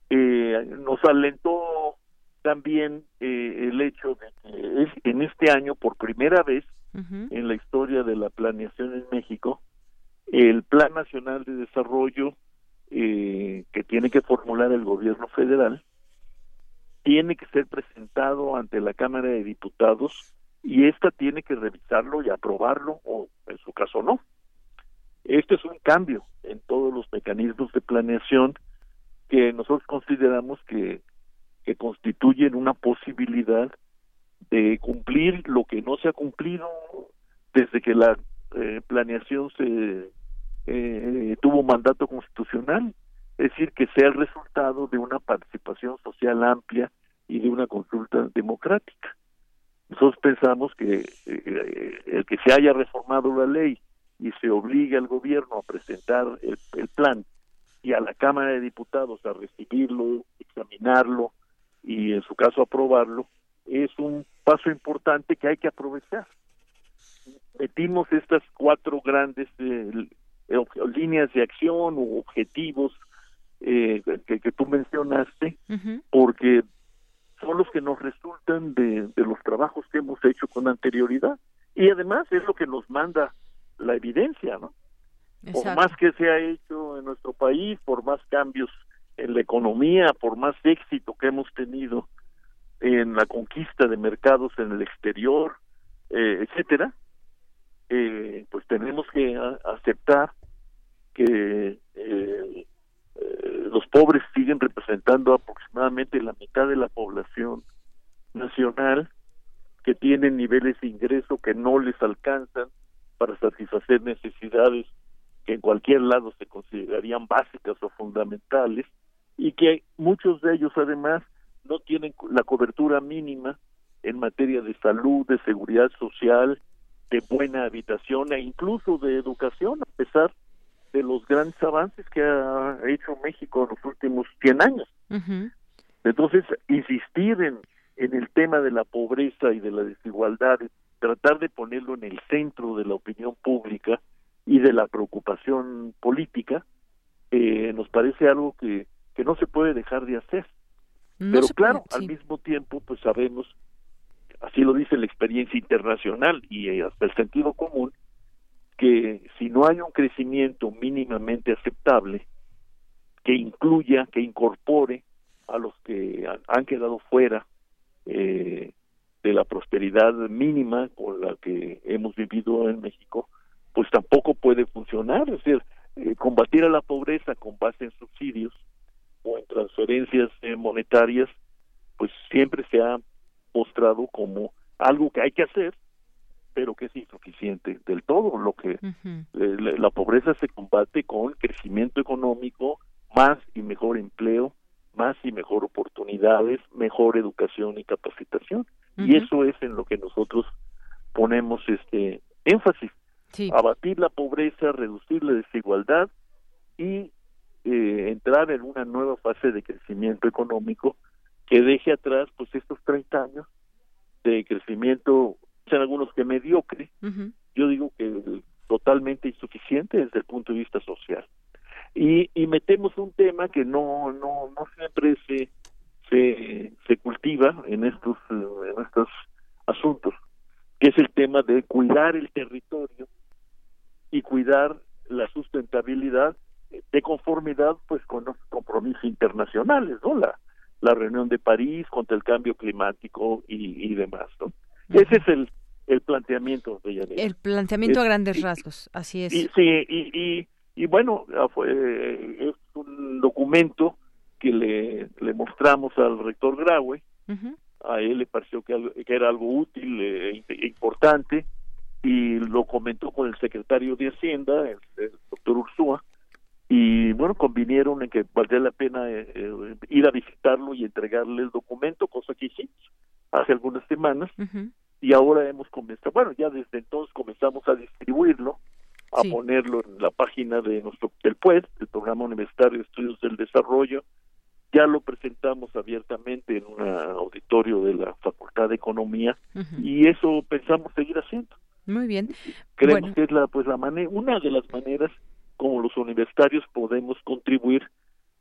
Eh, 0.09 0.65
nos 0.79 1.03
alentó 1.03 1.95
también 2.41 3.03
eh, 3.19 3.69
el 3.69 3.81
hecho 3.81 4.15
de 4.15 4.91
que 5.03 5.09
en 5.09 5.21
este 5.21 5.51
año, 5.51 5.75
por 5.75 5.97
primera 5.97 6.41
vez 6.43 6.65
en 6.93 7.47
la 7.47 7.55
historia 7.55 8.03
de 8.03 8.15
la 8.15 8.29
planeación 8.29 8.93
en 8.93 9.05
México, 9.11 9.61
el 10.31 10.61
Plan 10.63 10.93
Nacional 10.93 11.43
de 11.43 11.53
Desarrollo 11.53 12.35
eh, 12.91 13.65
que 13.73 13.83
tiene 13.83 14.11
que 14.11 14.21
formular 14.21 14.71
el 14.71 14.83
gobierno 14.83 15.27
federal 15.29 15.83
tiene 17.03 17.35
que 17.35 17.45
ser 17.47 17.65
presentado 17.67 18.55
ante 18.55 18.79
la 18.79 18.93
Cámara 18.93 19.29
de 19.29 19.43
Diputados 19.43 20.33
y 20.63 20.87
esta 20.87 21.11
tiene 21.11 21.43
que 21.43 21.55
revisarlo 21.55 22.23
y 22.23 22.29
aprobarlo 22.29 23.01
o 23.03 23.27
en 23.47 23.57
su 23.59 23.73
caso 23.73 24.01
no. 24.01 24.21
Este 25.25 25.55
es 25.55 25.65
un 25.65 25.77
cambio 25.83 26.23
en 26.43 26.59
todos 26.61 26.93
los 26.93 27.05
mecanismos 27.11 27.71
de 27.73 27.81
planeación 27.81 28.53
que 29.29 29.51
nosotros 29.53 29.83
consideramos 29.85 30.59
que, 30.67 31.01
que 31.65 31.75
constituyen 31.75 32.55
una 32.55 32.73
posibilidad 32.73 33.71
de 34.49 34.79
cumplir 34.79 35.47
lo 35.47 35.65
que 35.65 35.81
no 35.81 35.97
se 35.97 36.09
ha 36.09 36.13
cumplido 36.13 36.67
desde 37.53 37.81
que 37.81 37.93
la 37.93 38.17
eh, 38.55 38.81
planeación 38.87 39.49
se 39.57 40.11
eh, 40.65 41.37
tuvo 41.41 41.63
mandato 41.63 42.07
constitucional, 42.07 42.93
es 43.37 43.49
decir, 43.49 43.71
que 43.71 43.87
sea 43.95 44.07
el 44.07 44.13
resultado 44.13 44.87
de 44.87 44.97
una 44.97 45.19
participación 45.19 45.97
social 46.03 46.43
amplia 46.43 46.91
y 47.27 47.39
de 47.39 47.49
una 47.49 47.67
consulta 47.67 48.29
democrática. 48.33 49.15
Nosotros 49.93 50.15
pensamos 50.21 50.73
que 50.75 51.05
eh, 51.27 51.99
el 52.07 52.25
que 52.25 52.37
se 52.37 52.51
haya 52.51 52.73
reformado 52.73 53.35
la 53.35 53.45
ley 53.45 53.77
y 54.19 54.31
se 54.41 54.49
obligue 54.49 54.97
al 54.97 55.05
gobierno 55.05 55.57
a 55.57 55.61
presentar 55.61 56.25
el, 56.41 56.57
el 56.77 56.87
plan 56.87 57.23
y 57.83 57.93
a 57.93 57.99
la 57.99 58.15
Cámara 58.15 58.53
de 58.53 58.61
Diputados 58.61 59.23
a 59.23 59.33
recibirlo, 59.33 60.25
examinarlo 60.39 61.31
y 61.83 62.13
en 62.13 62.23
su 62.23 62.33
caso 62.33 62.63
aprobarlo, 62.63 63.27
es 63.67 63.91
un 63.99 64.25
paso 64.43 64.71
importante 64.71 65.35
que 65.35 65.49
hay 65.49 65.57
que 65.57 65.67
aprovechar. 65.67 66.25
Metimos 67.59 68.11
estas 68.11 68.41
cuatro 68.55 68.99
grandes 69.05 69.47
eh, 69.59 69.91
líneas 70.95 71.31
de 71.33 71.43
acción 71.43 71.95
o 71.97 72.17
objetivos 72.17 72.93
eh, 73.61 74.01
que, 74.25 74.39
que, 74.39 74.51
tú 74.51 74.65
mencionaste, 74.65 75.57
porque 76.09 76.63
son 77.39 77.57
los 77.57 77.69
que 77.71 77.81
nos 77.81 77.99
resultan 78.01 78.73
de, 78.73 79.07
de 79.15 79.23
los 79.23 79.39
trabajos 79.43 79.85
que 79.91 79.99
hemos 79.99 80.23
hecho 80.23 80.47
con 80.47 80.67
anterioridad. 80.67 81.39
Y 81.75 81.89
además 81.89 82.27
es 82.31 82.43
lo 82.45 82.53
que 82.53 82.67
nos 82.67 82.89
manda 82.89 83.33
la 83.77 83.95
evidencia, 83.95 84.57
¿no? 84.57 84.73
Por 85.51 85.65
más 85.75 85.95
que 85.97 86.11
se 86.13 86.29
ha 86.29 86.39
hecho 86.39 86.97
en 86.97 87.05
nuestro 87.05 87.33
país, 87.33 87.77
por 87.83 88.03
más 88.03 88.21
cambios 88.29 88.69
en 89.17 89.33
la 89.33 89.41
economía, 89.41 90.13
por 90.19 90.37
más 90.37 90.55
éxito 90.63 91.15
que 91.19 91.27
hemos 91.27 91.51
tenido 91.53 92.07
en 92.79 93.13
la 93.15 93.25
conquista 93.25 93.87
de 93.87 93.97
mercados 93.97 94.53
en 94.57 94.71
el 94.71 94.81
exterior, 94.81 95.55
eh, 96.09 96.45
etcétera, 96.47 96.93
eh, 97.89 98.45
pues 98.49 98.65
tenemos 98.67 99.05
que 99.13 99.37
aceptar 99.65 100.31
que 101.13 101.79
eh, 101.95 102.67
los 103.73 103.87
pobres 103.87 104.21
siguen 104.35 104.59
representando 104.59 105.33
aproximadamente 105.33 106.21
la 106.21 106.35
mitad 106.39 106.67
de 106.67 106.75
la 106.75 106.89
población 106.89 107.63
nacional, 108.33 109.09
que 109.83 109.95
tienen 109.95 110.37
niveles 110.37 110.79
de 110.79 110.87
ingreso 110.87 111.39
que 111.39 111.55
no 111.55 111.79
les 111.79 111.99
alcanzan 112.01 112.67
para 113.17 113.37
satisfacer 113.39 114.01
necesidades 114.01 114.85
que 115.45 115.55
en 115.55 115.61
cualquier 115.61 116.01
lado 116.01 116.33
se 116.37 116.45
considerarían 116.45 117.27
básicas 117.27 117.75
o 117.81 117.89
fundamentales 117.89 118.85
y 119.37 119.51
que 119.53 119.83
muchos 119.97 120.39
de 120.41 120.55
ellos 120.55 120.71
además 120.75 121.23
no 121.65 121.79
tienen 121.79 122.13
la 122.29 122.43
cobertura 122.43 123.01
mínima 123.01 123.59
en 124.03 124.19
materia 124.19 124.61
de 124.61 124.73
salud, 124.75 125.25
de 125.27 125.39
seguridad 125.39 125.89
social, 125.99 126.61
de 127.09 127.21
buena 127.29 127.65
habitación 127.65 128.31
e 128.33 128.39
incluso 128.39 128.97
de 128.99 129.17
educación, 129.17 129.81
a 129.81 129.97
pesar 129.97 130.31
de 130.93 131.03
los 131.03 131.25
grandes 131.27 131.61
avances 131.61 132.07
que 132.09 132.21
ha 132.21 132.77
hecho 132.87 133.17
México 133.23 133.63
en 133.63 133.69
los 133.75 133.85
últimos 133.85 134.27
100 134.41 134.61
años. 134.61 134.87
Entonces, 136.03 136.45
insistir 136.69 137.41
en, 137.41 137.59
en 137.97 138.13
el 138.15 138.29
tema 138.29 138.59
de 138.61 138.71
la 138.71 138.83
pobreza 138.83 139.51
y 139.51 139.59
de 139.59 139.71
la 139.71 139.83
desigualdad, 139.83 140.59
tratar 140.99 141.39
de 141.39 141.49
ponerlo 141.49 141.95
en 141.95 142.05
el 142.05 142.19
centro 142.29 142.75
de 142.75 142.85
la 142.85 142.93
opinión 142.93 143.35
pública 143.43 143.99
y 144.45 144.59
de 144.59 144.71
la 144.71 144.87
preocupación 144.87 145.93
política, 145.99 146.65
eh, 147.31 147.73
nos 147.73 147.89
parece 147.89 148.27
algo 148.27 148.55
que, 148.59 148.87
que 149.15 149.23
no 149.23 149.35
se 149.35 149.47
puede 149.47 149.73
dejar 149.73 150.05
de 150.05 150.17
hacer. 150.17 150.45
Pero 151.17 151.47
claro, 151.55 151.83
al 151.91 152.05
mismo 152.07 152.37
tiempo, 152.37 152.81
pues 152.81 152.99
sabemos, 152.99 153.47
así 154.41 154.61
lo 154.61 154.73
dice 154.73 154.97
la 154.97 155.05
experiencia 155.05 155.57
internacional 155.57 156.41
y 156.49 156.81
hasta 156.81 157.05
el 157.05 157.13
sentido 157.15 157.53
común, 157.53 157.93
que 158.83 159.21
si 159.39 159.49
no 159.49 159.65
hay 159.65 159.79
un 159.79 159.91
crecimiento 159.91 160.69
mínimamente 160.69 161.53
aceptable, 161.53 162.27
que 163.23 163.33
incluya, 163.33 164.09
que 164.11 164.19
incorpore 164.19 165.03
a 165.47 165.57
los 165.57 165.73
que 165.85 166.27
han, 166.49 166.65
quedado 166.65 166.99
fuera 167.09 167.47
eh, 168.05 168.73
de 169.23 169.33
la 169.33 169.45
prosperidad 169.45 170.11
mínima 170.27 170.89
con 170.95 171.21
la 171.21 171.37
que 171.41 171.79
hemos 171.85 172.13
vivido 172.15 172.69
en 172.69 172.81
México, 172.81 173.29
pues 173.73 173.89
tampoco 173.89 174.33
puede 174.33 174.65
funcionar. 174.65 175.29
Es 175.29 175.41
decir, 175.41 175.63
eh, 175.95 176.15
combatir 176.17 176.65
a 176.65 176.69
la 176.69 176.81
pobreza 176.81 177.35
con 177.35 177.57
base 177.57 177.85
en 177.85 177.91
subsidios 177.91 178.53
o 179.23 179.37
en 179.37 179.45
transferencias 179.45 180.29
eh, 180.41 180.57
monetarias, 180.57 181.29
pues 181.97 182.11
siempre 182.29 182.65
se 182.69 182.81
ha 182.81 182.97
mostrado 183.53 184.07
como 184.07 184.51
algo 184.77 185.09
que 185.09 185.21
hay 185.21 185.31
que 185.31 185.43
hacer, 185.43 185.73
pero 186.53 186.75
que 186.75 186.85
es 186.85 186.95
insuficiente 186.95 187.79
del 187.85 188.03
todo. 188.03 188.37
Lo 188.37 188.53
que 188.53 188.79
eh, 188.81 189.21
la, 189.33 189.89
pobreza 189.89 190.33
se 190.35 190.47
combate 190.47 191.03
con 191.03 191.33
crecimiento 191.33 192.01
económico, 192.01 192.79
más 193.15 193.37
y 193.53 193.61
mejor 193.61 193.97
empleo, 193.97 194.53
más 194.95 195.15
y 195.23 195.31
mejor 195.31 195.63
oportunidades, 195.63 196.59
mejor 196.75 197.17
educación 197.17 197.77
y 197.77 197.83
capacitación. 197.83 198.65
Y 198.97 199.15
eso 199.15 199.43
es 199.43 199.55
en 199.61 199.75
lo 199.75 199.85
que 199.85 199.97
nosotros 199.97 200.45
ponemos 201.13 201.61
este 201.67 202.21
énfasis. 202.45 202.91
Abatir 203.51 203.97
la 203.99 204.09
pobreza, 204.09 204.71
reducir 204.71 205.23
la 205.23 205.33
desigualdad 205.33 206.09
y 206.77 207.11
eh, 207.65 208.09
entrar 208.11 208.51
en 208.51 208.61
una 208.61 208.85
nueva 208.85 209.17
fase 209.17 209.51
de 209.51 209.63
crecimiento 209.63 210.27
económico 210.27 210.95
que 211.47 211.61
deje 211.61 211.93
atrás 211.93 212.29
pues 212.37 212.53
estos 212.53 212.77
30 212.83 213.23
años 213.23 213.47
de 214.23 214.45
crecimiento, 214.45 215.37
en 215.67 215.81
algunos 215.81 216.13
que 216.13 216.25
mediocre, 216.25 216.89
yo 217.55 217.67
digo 217.67 217.91
que 217.97 218.41
totalmente 218.67 219.27
insuficiente 219.29 219.97
desde 219.97 220.19
el 220.19 220.25
punto 220.25 220.53
de 220.53 220.59
vista 220.59 220.79
social. 220.81 221.25
Y, 221.95 222.29
y 222.33 222.47
metemos 222.47 222.97
un 222.97 223.11
tema 223.13 223.47
que 223.49 223.63
no, 223.65 224.11
no, 224.11 224.51
no 224.57 224.65
siempre 224.75 225.15
se, 225.27 225.49
se, 226.09 226.73
se 226.87 226.97
cultiva 226.97 227.63
en 227.67 227.85
estos, 227.85 228.17
en 228.29 228.83
estos 228.83 229.07
asuntos, 229.67 230.13
que 230.79 230.89
es 230.89 230.97
el 230.97 231.09
tema 231.11 231.43
de 231.43 231.63
cuidar 231.63 232.15
el 232.15 232.31
territorio 232.31 233.07
y 234.11 234.21
cuidar 234.21 234.77
la 235.07 235.27
sustentabilidad 235.29 236.35
de 236.91 237.01
conformidad 237.01 237.75
pues 237.87 238.03
con 238.05 238.25
los 238.25 238.37
compromisos 238.49 239.03
internacionales, 239.03 239.97
¿no? 240.03 240.15
La, 240.15 240.39
la 240.81 240.95
reunión 240.95 241.29
de 241.29 241.39
París 241.39 241.87
contra 241.89 242.17
el 242.17 242.23
cambio 242.23 242.55
climático 242.55 243.43
y, 243.47 243.91
y 243.91 243.95
demás, 243.95 244.27
¿no? 244.39 244.51
Ese 244.89 245.17
es 245.17 245.27
el, 245.27 245.49
el 245.87 246.01
planteamiento 246.01 246.81
de 246.83 247.07
El 247.17 247.35
planteamiento 247.35 248.01
a 248.01 248.03
grandes 248.03 248.41
rasgos, 248.41 248.89
así 248.93 249.23
es. 249.23 249.33
Y, 249.33 249.49
sí, 249.55 249.85
y, 249.87 250.11
y, 250.13 250.47
y 250.75 250.85
bueno, 250.85 251.25
ah, 251.35 251.47
fue, 251.53 251.69
es 252.49 252.55
un 252.73 253.21
documento 253.21 253.97
que 254.39 254.51
le, 254.51 255.09
le 255.19 255.33
mostramos 255.33 255.97
al 255.97 256.19
rector 256.19 256.57
Graue, 256.57 257.01
a 257.85 257.99
él 257.99 258.19
le 258.19 258.25
pareció 258.25 258.61
que, 258.61 258.91
que 259.05 259.15
era 259.15 259.29
algo 259.29 259.57
útil 259.57 260.01
e 260.01 260.43
importante, 260.65 261.45
y 262.01 262.39
lo 262.39 262.65
comentó 262.65 263.11
con 263.11 263.27
el 263.27 263.37
secretario 263.39 263.95
de 263.95 264.09
Hacienda, 264.09 264.69
el, 264.69 265.11
doctor 265.29 265.57
Ursúa, 265.57 266.03
y 266.67 267.13
bueno, 267.13 267.35
convinieron 267.35 268.01
en 268.03 268.09
que 268.09 268.25
valdría 268.33 268.59
la 268.59 268.71
pena 268.71 269.09
eh, 269.09 269.31
eh, 269.33 269.75
ir 269.89 270.07
a 270.07 270.11
visitarlo 270.11 270.73
y 270.73 270.83
entregarle 270.85 271.43
el 271.43 271.49
documento, 271.49 272.07
cosa 272.07 272.33
que 272.33 272.47
hicimos 272.47 272.73
hace 273.33 273.51
algunas 273.51 273.85
semanas, 273.87 274.31
y 275.01 275.13
ahora 275.13 275.49
hemos 275.49 275.67
comenzado, 275.69 276.11
bueno, 276.11 276.31
ya 276.33 276.49
desde 276.49 276.77
entonces 276.77 277.13
comenzamos 277.13 277.67
a 277.67 277.75
distribuirlo, 277.75 278.59
a 279.11 279.23
ponerlo 279.29 279.83
en 279.85 280.01
la 280.01 280.09
página 280.09 280.61
de 280.61 280.81
nuestro 280.81 281.11
del 281.23 281.35
PUED, 281.35 281.65
el 281.79 281.87
Programa 281.87 282.25
Universitario 282.25 282.79
de 282.79 282.85
Estudios 282.85 283.19
del 283.21 283.35
Desarrollo, 283.35 284.03
ya 284.71 284.87
lo 284.87 285.01
presentamos 285.01 285.75
abiertamente 285.75 286.57
en 286.57 286.65
un 286.65 286.81
auditorio 286.81 287.83
de 287.83 287.93
la 287.93 288.15
Facultad 288.15 288.69
de 288.69 288.75
Economía 288.75 289.37
y 289.77 290.07
eso 290.07 290.43
pensamos 290.49 290.91
seguir 290.95 291.17
haciendo. 291.17 291.55
Muy 291.85 292.07
bien. 292.07 292.29
Creemos 292.75 293.13
que 293.13 293.23
es 293.23 293.31
la, 293.31 293.47
pues, 293.47 293.67
la 293.67 293.77
manera, 293.77 294.09
una 294.09 294.39
de 294.39 294.49
las 294.49 294.63
maneras 294.71 295.11
como 295.57 295.81
los 295.81 295.95
universitarios 295.97 296.63
podemos 296.73 297.17
contribuir 297.23 297.83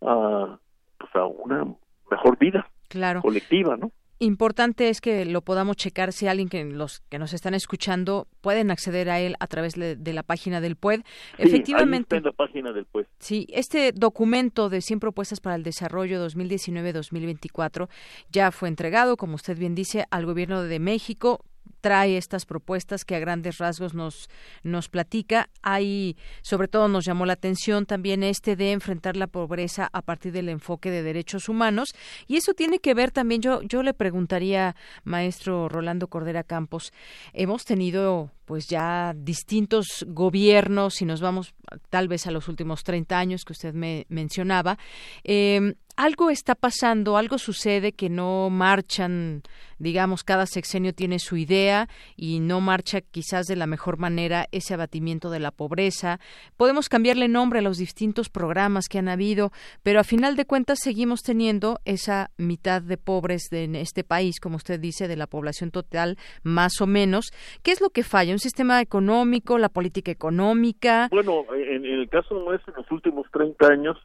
a, 0.01 0.59
pues, 0.99 1.15
a 1.15 1.27
una 1.27 1.67
mejor 2.11 2.39
vida 2.39 2.67
claro. 2.89 3.21
colectiva, 3.21 3.77
¿no? 3.77 3.91
Importante 4.23 4.89
es 4.89 5.01
que 5.01 5.25
lo 5.25 5.43
podamos 5.43 5.77
checar 5.77 6.13
si 6.13 6.29
alguien 6.29 6.49
que 6.49 6.65
los 6.65 7.01
que 7.09 7.19
nos 7.19 7.33
están 7.33 7.55
escuchando 7.55 8.29
pueden 8.41 8.71
acceder 8.71 9.11
a 9.11 9.19
él 9.19 9.35
a 9.41 9.49
través 9.49 9.75
de, 9.75 10.13
la 10.13 10.23
página 10.23 10.61
del 10.61 10.77
PUED. 10.77 11.01
Efectivamente. 11.39 12.21
la 12.21 12.31
página 12.31 12.73
del 12.73 12.85
PUED. 12.85 13.07
Sí, 13.19 13.49
este 13.51 13.91
documento 13.91 14.69
de 14.69 14.81
100 14.81 15.01
propuestas 15.01 15.41
para 15.41 15.57
el 15.57 15.65
desarrollo 15.65 16.25
2019-2024 16.25 17.89
ya 18.31 18.53
fue 18.53 18.69
entregado, 18.69 19.17
como 19.17 19.35
usted 19.35 19.59
bien 19.59 19.75
dice, 19.75 20.07
al 20.13 20.25
gobierno 20.25 20.63
de 20.63 20.79
México 20.79 21.45
trae 21.83 22.17
estas 22.17 22.47
propuestas 22.47 23.05
que 23.05 23.17
a 23.17 23.19
grandes 23.19 23.59
rasgos 23.59 23.93
nos 23.93 24.31
nos 24.63 24.89
platica. 24.89 25.51
Hay, 25.61 26.17
sobre 26.41 26.69
todo, 26.69 26.89
nos 26.89 27.05
llamó 27.05 27.27
la 27.27 27.35
atención 27.35 27.85
también 27.85 28.23
este 28.23 28.57
de 28.57 28.73
enfrentar 28.73 29.17
la 29.17 29.27
pobreza 29.27 29.91
a 29.93 30.01
partir 30.01 30.33
del 30.33 30.49
enfoque 30.49 30.91
de 30.91 31.03
derechos 31.03 31.51
humanos 31.51 31.95
y 32.27 32.37
eso 32.37 32.55
tiene 32.55 32.79
que 32.79 32.95
ver 32.95 33.11
también. 33.11 33.43
Yo 33.43 33.61
yo 33.63 33.83
le 33.83 33.93
preguntaría, 33.93 34.75
maestro 35.05 35.69
Rolando 35.69 36.07
Cordera 36.09 36.45
Campos, 36.45 36.93
hemos 37.35 37.65
tenido 37.65 38.31
pues 38.45 38.67
ya 38.67 39.15
distintos 39.17 40.05
gobiernos, 40.09 40.95
si 40.95 41.05
nos 41.05 41.21
vamos 41.21 41.55
tal 41.91 42.09
vez 42.09 42.27
a 42.27 42.31
los 42.31 42.49
últimos 42.49 42.85
30 42.85 43.19
años 43.19 43.45
que 43.45 43.53
usted 43.53 43.73
me 43.73 44.05
mencionaba, 44.09 44.79
eh, 45.25 45.75
algo 45.97 46.31
está 46.31 46.55
pasando, 46.55 47.17
algo 47.17 47.39
sucede 47.39 47.93
que 47.93 48.09
no 48.09 48.51
marchan, 48.51 49.43
digamos, 49.79 50.25
cada 50.25 50.47
sexenio 50.47 50.95
tiene 50.95 51.19
su 51.19 51.37
idea 51.37 51.72
y 52.17 52.41
no 52.41 52.61
marcha 52.61 53.01
quizás 53.01 53.47
de 53.47 53.57
la 53.57 53.67
mejor 53.67 53.99
manera 53.99 54.47
ese 54.53 54.75
abatimiento 54.75 55.31
de 55.31 55.41
la 55.41 55.51
pobreza. 55.51 56.19
Podemos 56.57 56.89
cambiarle 56.89 57.29
nombre 57.29 57.61
a 57.61 57.63
los 57.63 57.79
distintos 57.79 58.29
programas 58.29 58.89
que 58.89 58.99
han 58.99 59.09
habido, 59.09 59.51
pero 59.83 60.01
a 60.01 60.05
final 60.05 60.37
de 60.37 60.45
cuentas 60.45 60.79
seguimos 60.81 61.23
teniendo 61.23 61.79
esa 61.85 62.31
mitad 62.37 62.83
de 62.83 62.97
pobres 62.97 63.53
en 63.53 63.77
este 63.77 64.05
país, 64.05 64.41
como 64.41 64.57
usted 64.57 64.81
dice, 64.81 65.09
de 65.09 65.17
la 65.17 65.27
población 65.27 65.71
total, 65.71 66.17
más 66.43 66.81
o 66.81 66.87
menos. 66.87 67.33
¿Qué 67.63 67.73
es 67.73 67.81
lo 67.81 67.91
que 67.91 68.03
falla? 68.03 68.33
¿Un 68.33 68.39
sistema 68.39 68.81
económico, 68.81 69.59
la 69.59 69.69
política 69.69 70.11
económica? 70.11 71.09
Bueno, 71.11 71.45
en, 71.55 71.85
el 71.85 72.09
caso 72.09 72.35
nuestro, 72.39 72.73
en 72.73 72.83
los 72.83 72.91
últimos 72.91 73.27
30 73.33 73.67
años, 73.67 73.99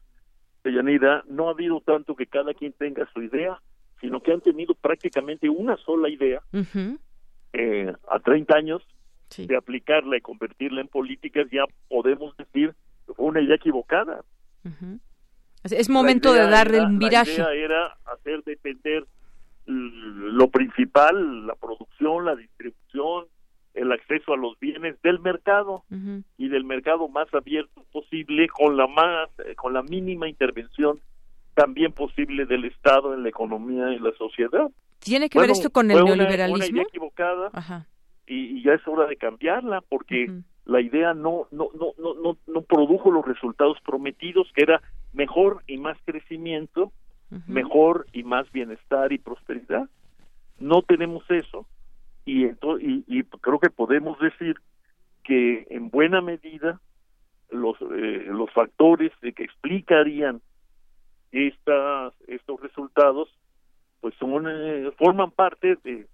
Yanira, 0.63 1.23
no 1.29 1.47
ha 1.47 1.51
habido 1.51 1.81
tanto 1.81 2.15
que 2.15 2.27
cada 2.27 2.53
quien 2.53 2.73
tenga 2.73 3.09
su 3.13 3.21
idea, 3.21 3.61
sino 4.01 4.21
que 4.21 4.33
han 4.33 4.41
tenido 4.41 4.75
prácticamente 4.75 5.49
una 5.49 5.77
sola 5.77 6.09
idea 6.09 6.41
eh, 7.53 7.93
a 8.09 8.19
30 8.19 8.55
años 8.55 8.81
de 9.37 9.55
aplicarla 9.55 10.17
y 10.17 10.21
convertirla 10.21 10.81
en 10.81 10.87
políticas, 10.87 11.47
ya 11.51 11.63
podemos 11.89 12.35
decir 12.37 12.73
que 13.05 13.13
fue 13.13 13.25
una 13.25 13.41
idea 13.41 13.55
equivocada. 13.55 14.23
Es 15.63 15.89
momento 15.89 16.33
de 16.33 16.49
darle 16.49 16.81
un 16.81 16.97
viraje. 16.97 17.37
La 17.37 17.53
idea 17.53 17.65
era 17.65 17.97
hacer 18.05 18.43
depender 18.43 19.05
lo 19.65 20.49
principal, 20.49 21.45
la 21.45 21.55
producción, 21.55 22.25
la 22.25 22.35
distribución, 22.35 23.25
el 23.73 23.91
acceso 23.91 24.33
a 24.33 24.37
los 24.37 24.57
bienes 24.59 24.99
del 25.01 25.19
mercado 25.19 25.83
y 26.37 26.47
del 26.47 26.63
mercado 26.63 27.07
más 27.09 27.31
abierto 27.33 27.85
posible 27.91 28.47
con 28.47 28.77
la 28.77 28.87
más 28.87 29.29
eh, 29.45 29.55
con 29.55 29.73
la 29.73 29.83
mínima 29.83 30.27
intervención 30.27 30.99
también 31.53 31.91
posible 31.91 32.45
del 32.45 32.65
Estado 32.65 33.13
en 33.13 33.23
la 33.23 33.29
economía 33.29 33.91
y 33.91 33.99
la 33.99 34.11
sociedad. 34.17 34.69
¿Tiene 34.99 35.29
que 35.29 35.39
ver 35.39 35.51
esto 35.51 35.69
con 35.69 35.89
el 35.91 36.03
neoliberalismo? 36.03 36.55
Una, 36.55 36.65
idea 36.65 36.83
equivocada 36.83 37.85
Y, 38.25 38.63
ya 38.63 38.73
es 38.73 38.87
hora 38.87 39.07
de 39.07 39.15
cambiarla 39.15 39.81
porque 39.81 40.27
la 40.65 40.81
idea 40.81 41.13
no 41.13 41.47
no, 41.51 41.69
no 41.73 41.93
no 41.97 42.13
no 42.15 42.37
no 42.45 42.61
produjo 42.63 43.11
los 43.11 43.25
resultados 43.25 43.77
prometidos 43.85 44.51
que 44.53 44.63
era 44.63 44.81
mejor 45.13 45.63
y 45.67 45.77
más 45.77 45.97
crecimiento, 46.05 46.91
mejor 47.47 48.07
y 48.11 48.23
más 48.23 48.51
bienestar 48.51 49.13
y 49.13 49.17
prosperidad. 49.17 49.89
No 50.59 50.81
tenemos 50.81 51.23
eso 51.29 51.67
y, 52.25 52.45
y, 52.45 53.23
creo 53.23 53.59
que 53.59 53.69
podemos 53.69 54.19
decir 54.19 54.57
que 55.23 55.65
en 55.69 55.89
buena 55.89 56.21
medida 56.21 56.81
los 57.49 57.77
eh, 57.81 58.25
los 58.27 58.51
factores 58.51 59.13
que 59.21 59.43
explicarían 59.43 60.41
estas 61.31 62.13
estos 62.27 62.59
resultados 62.61 63.29
pues 64.01 64.13
son 64.19 64.45
eh, 64.47 64.91
forman 64.97 65.31
parte 65.31 65.77
de 65.83 66.07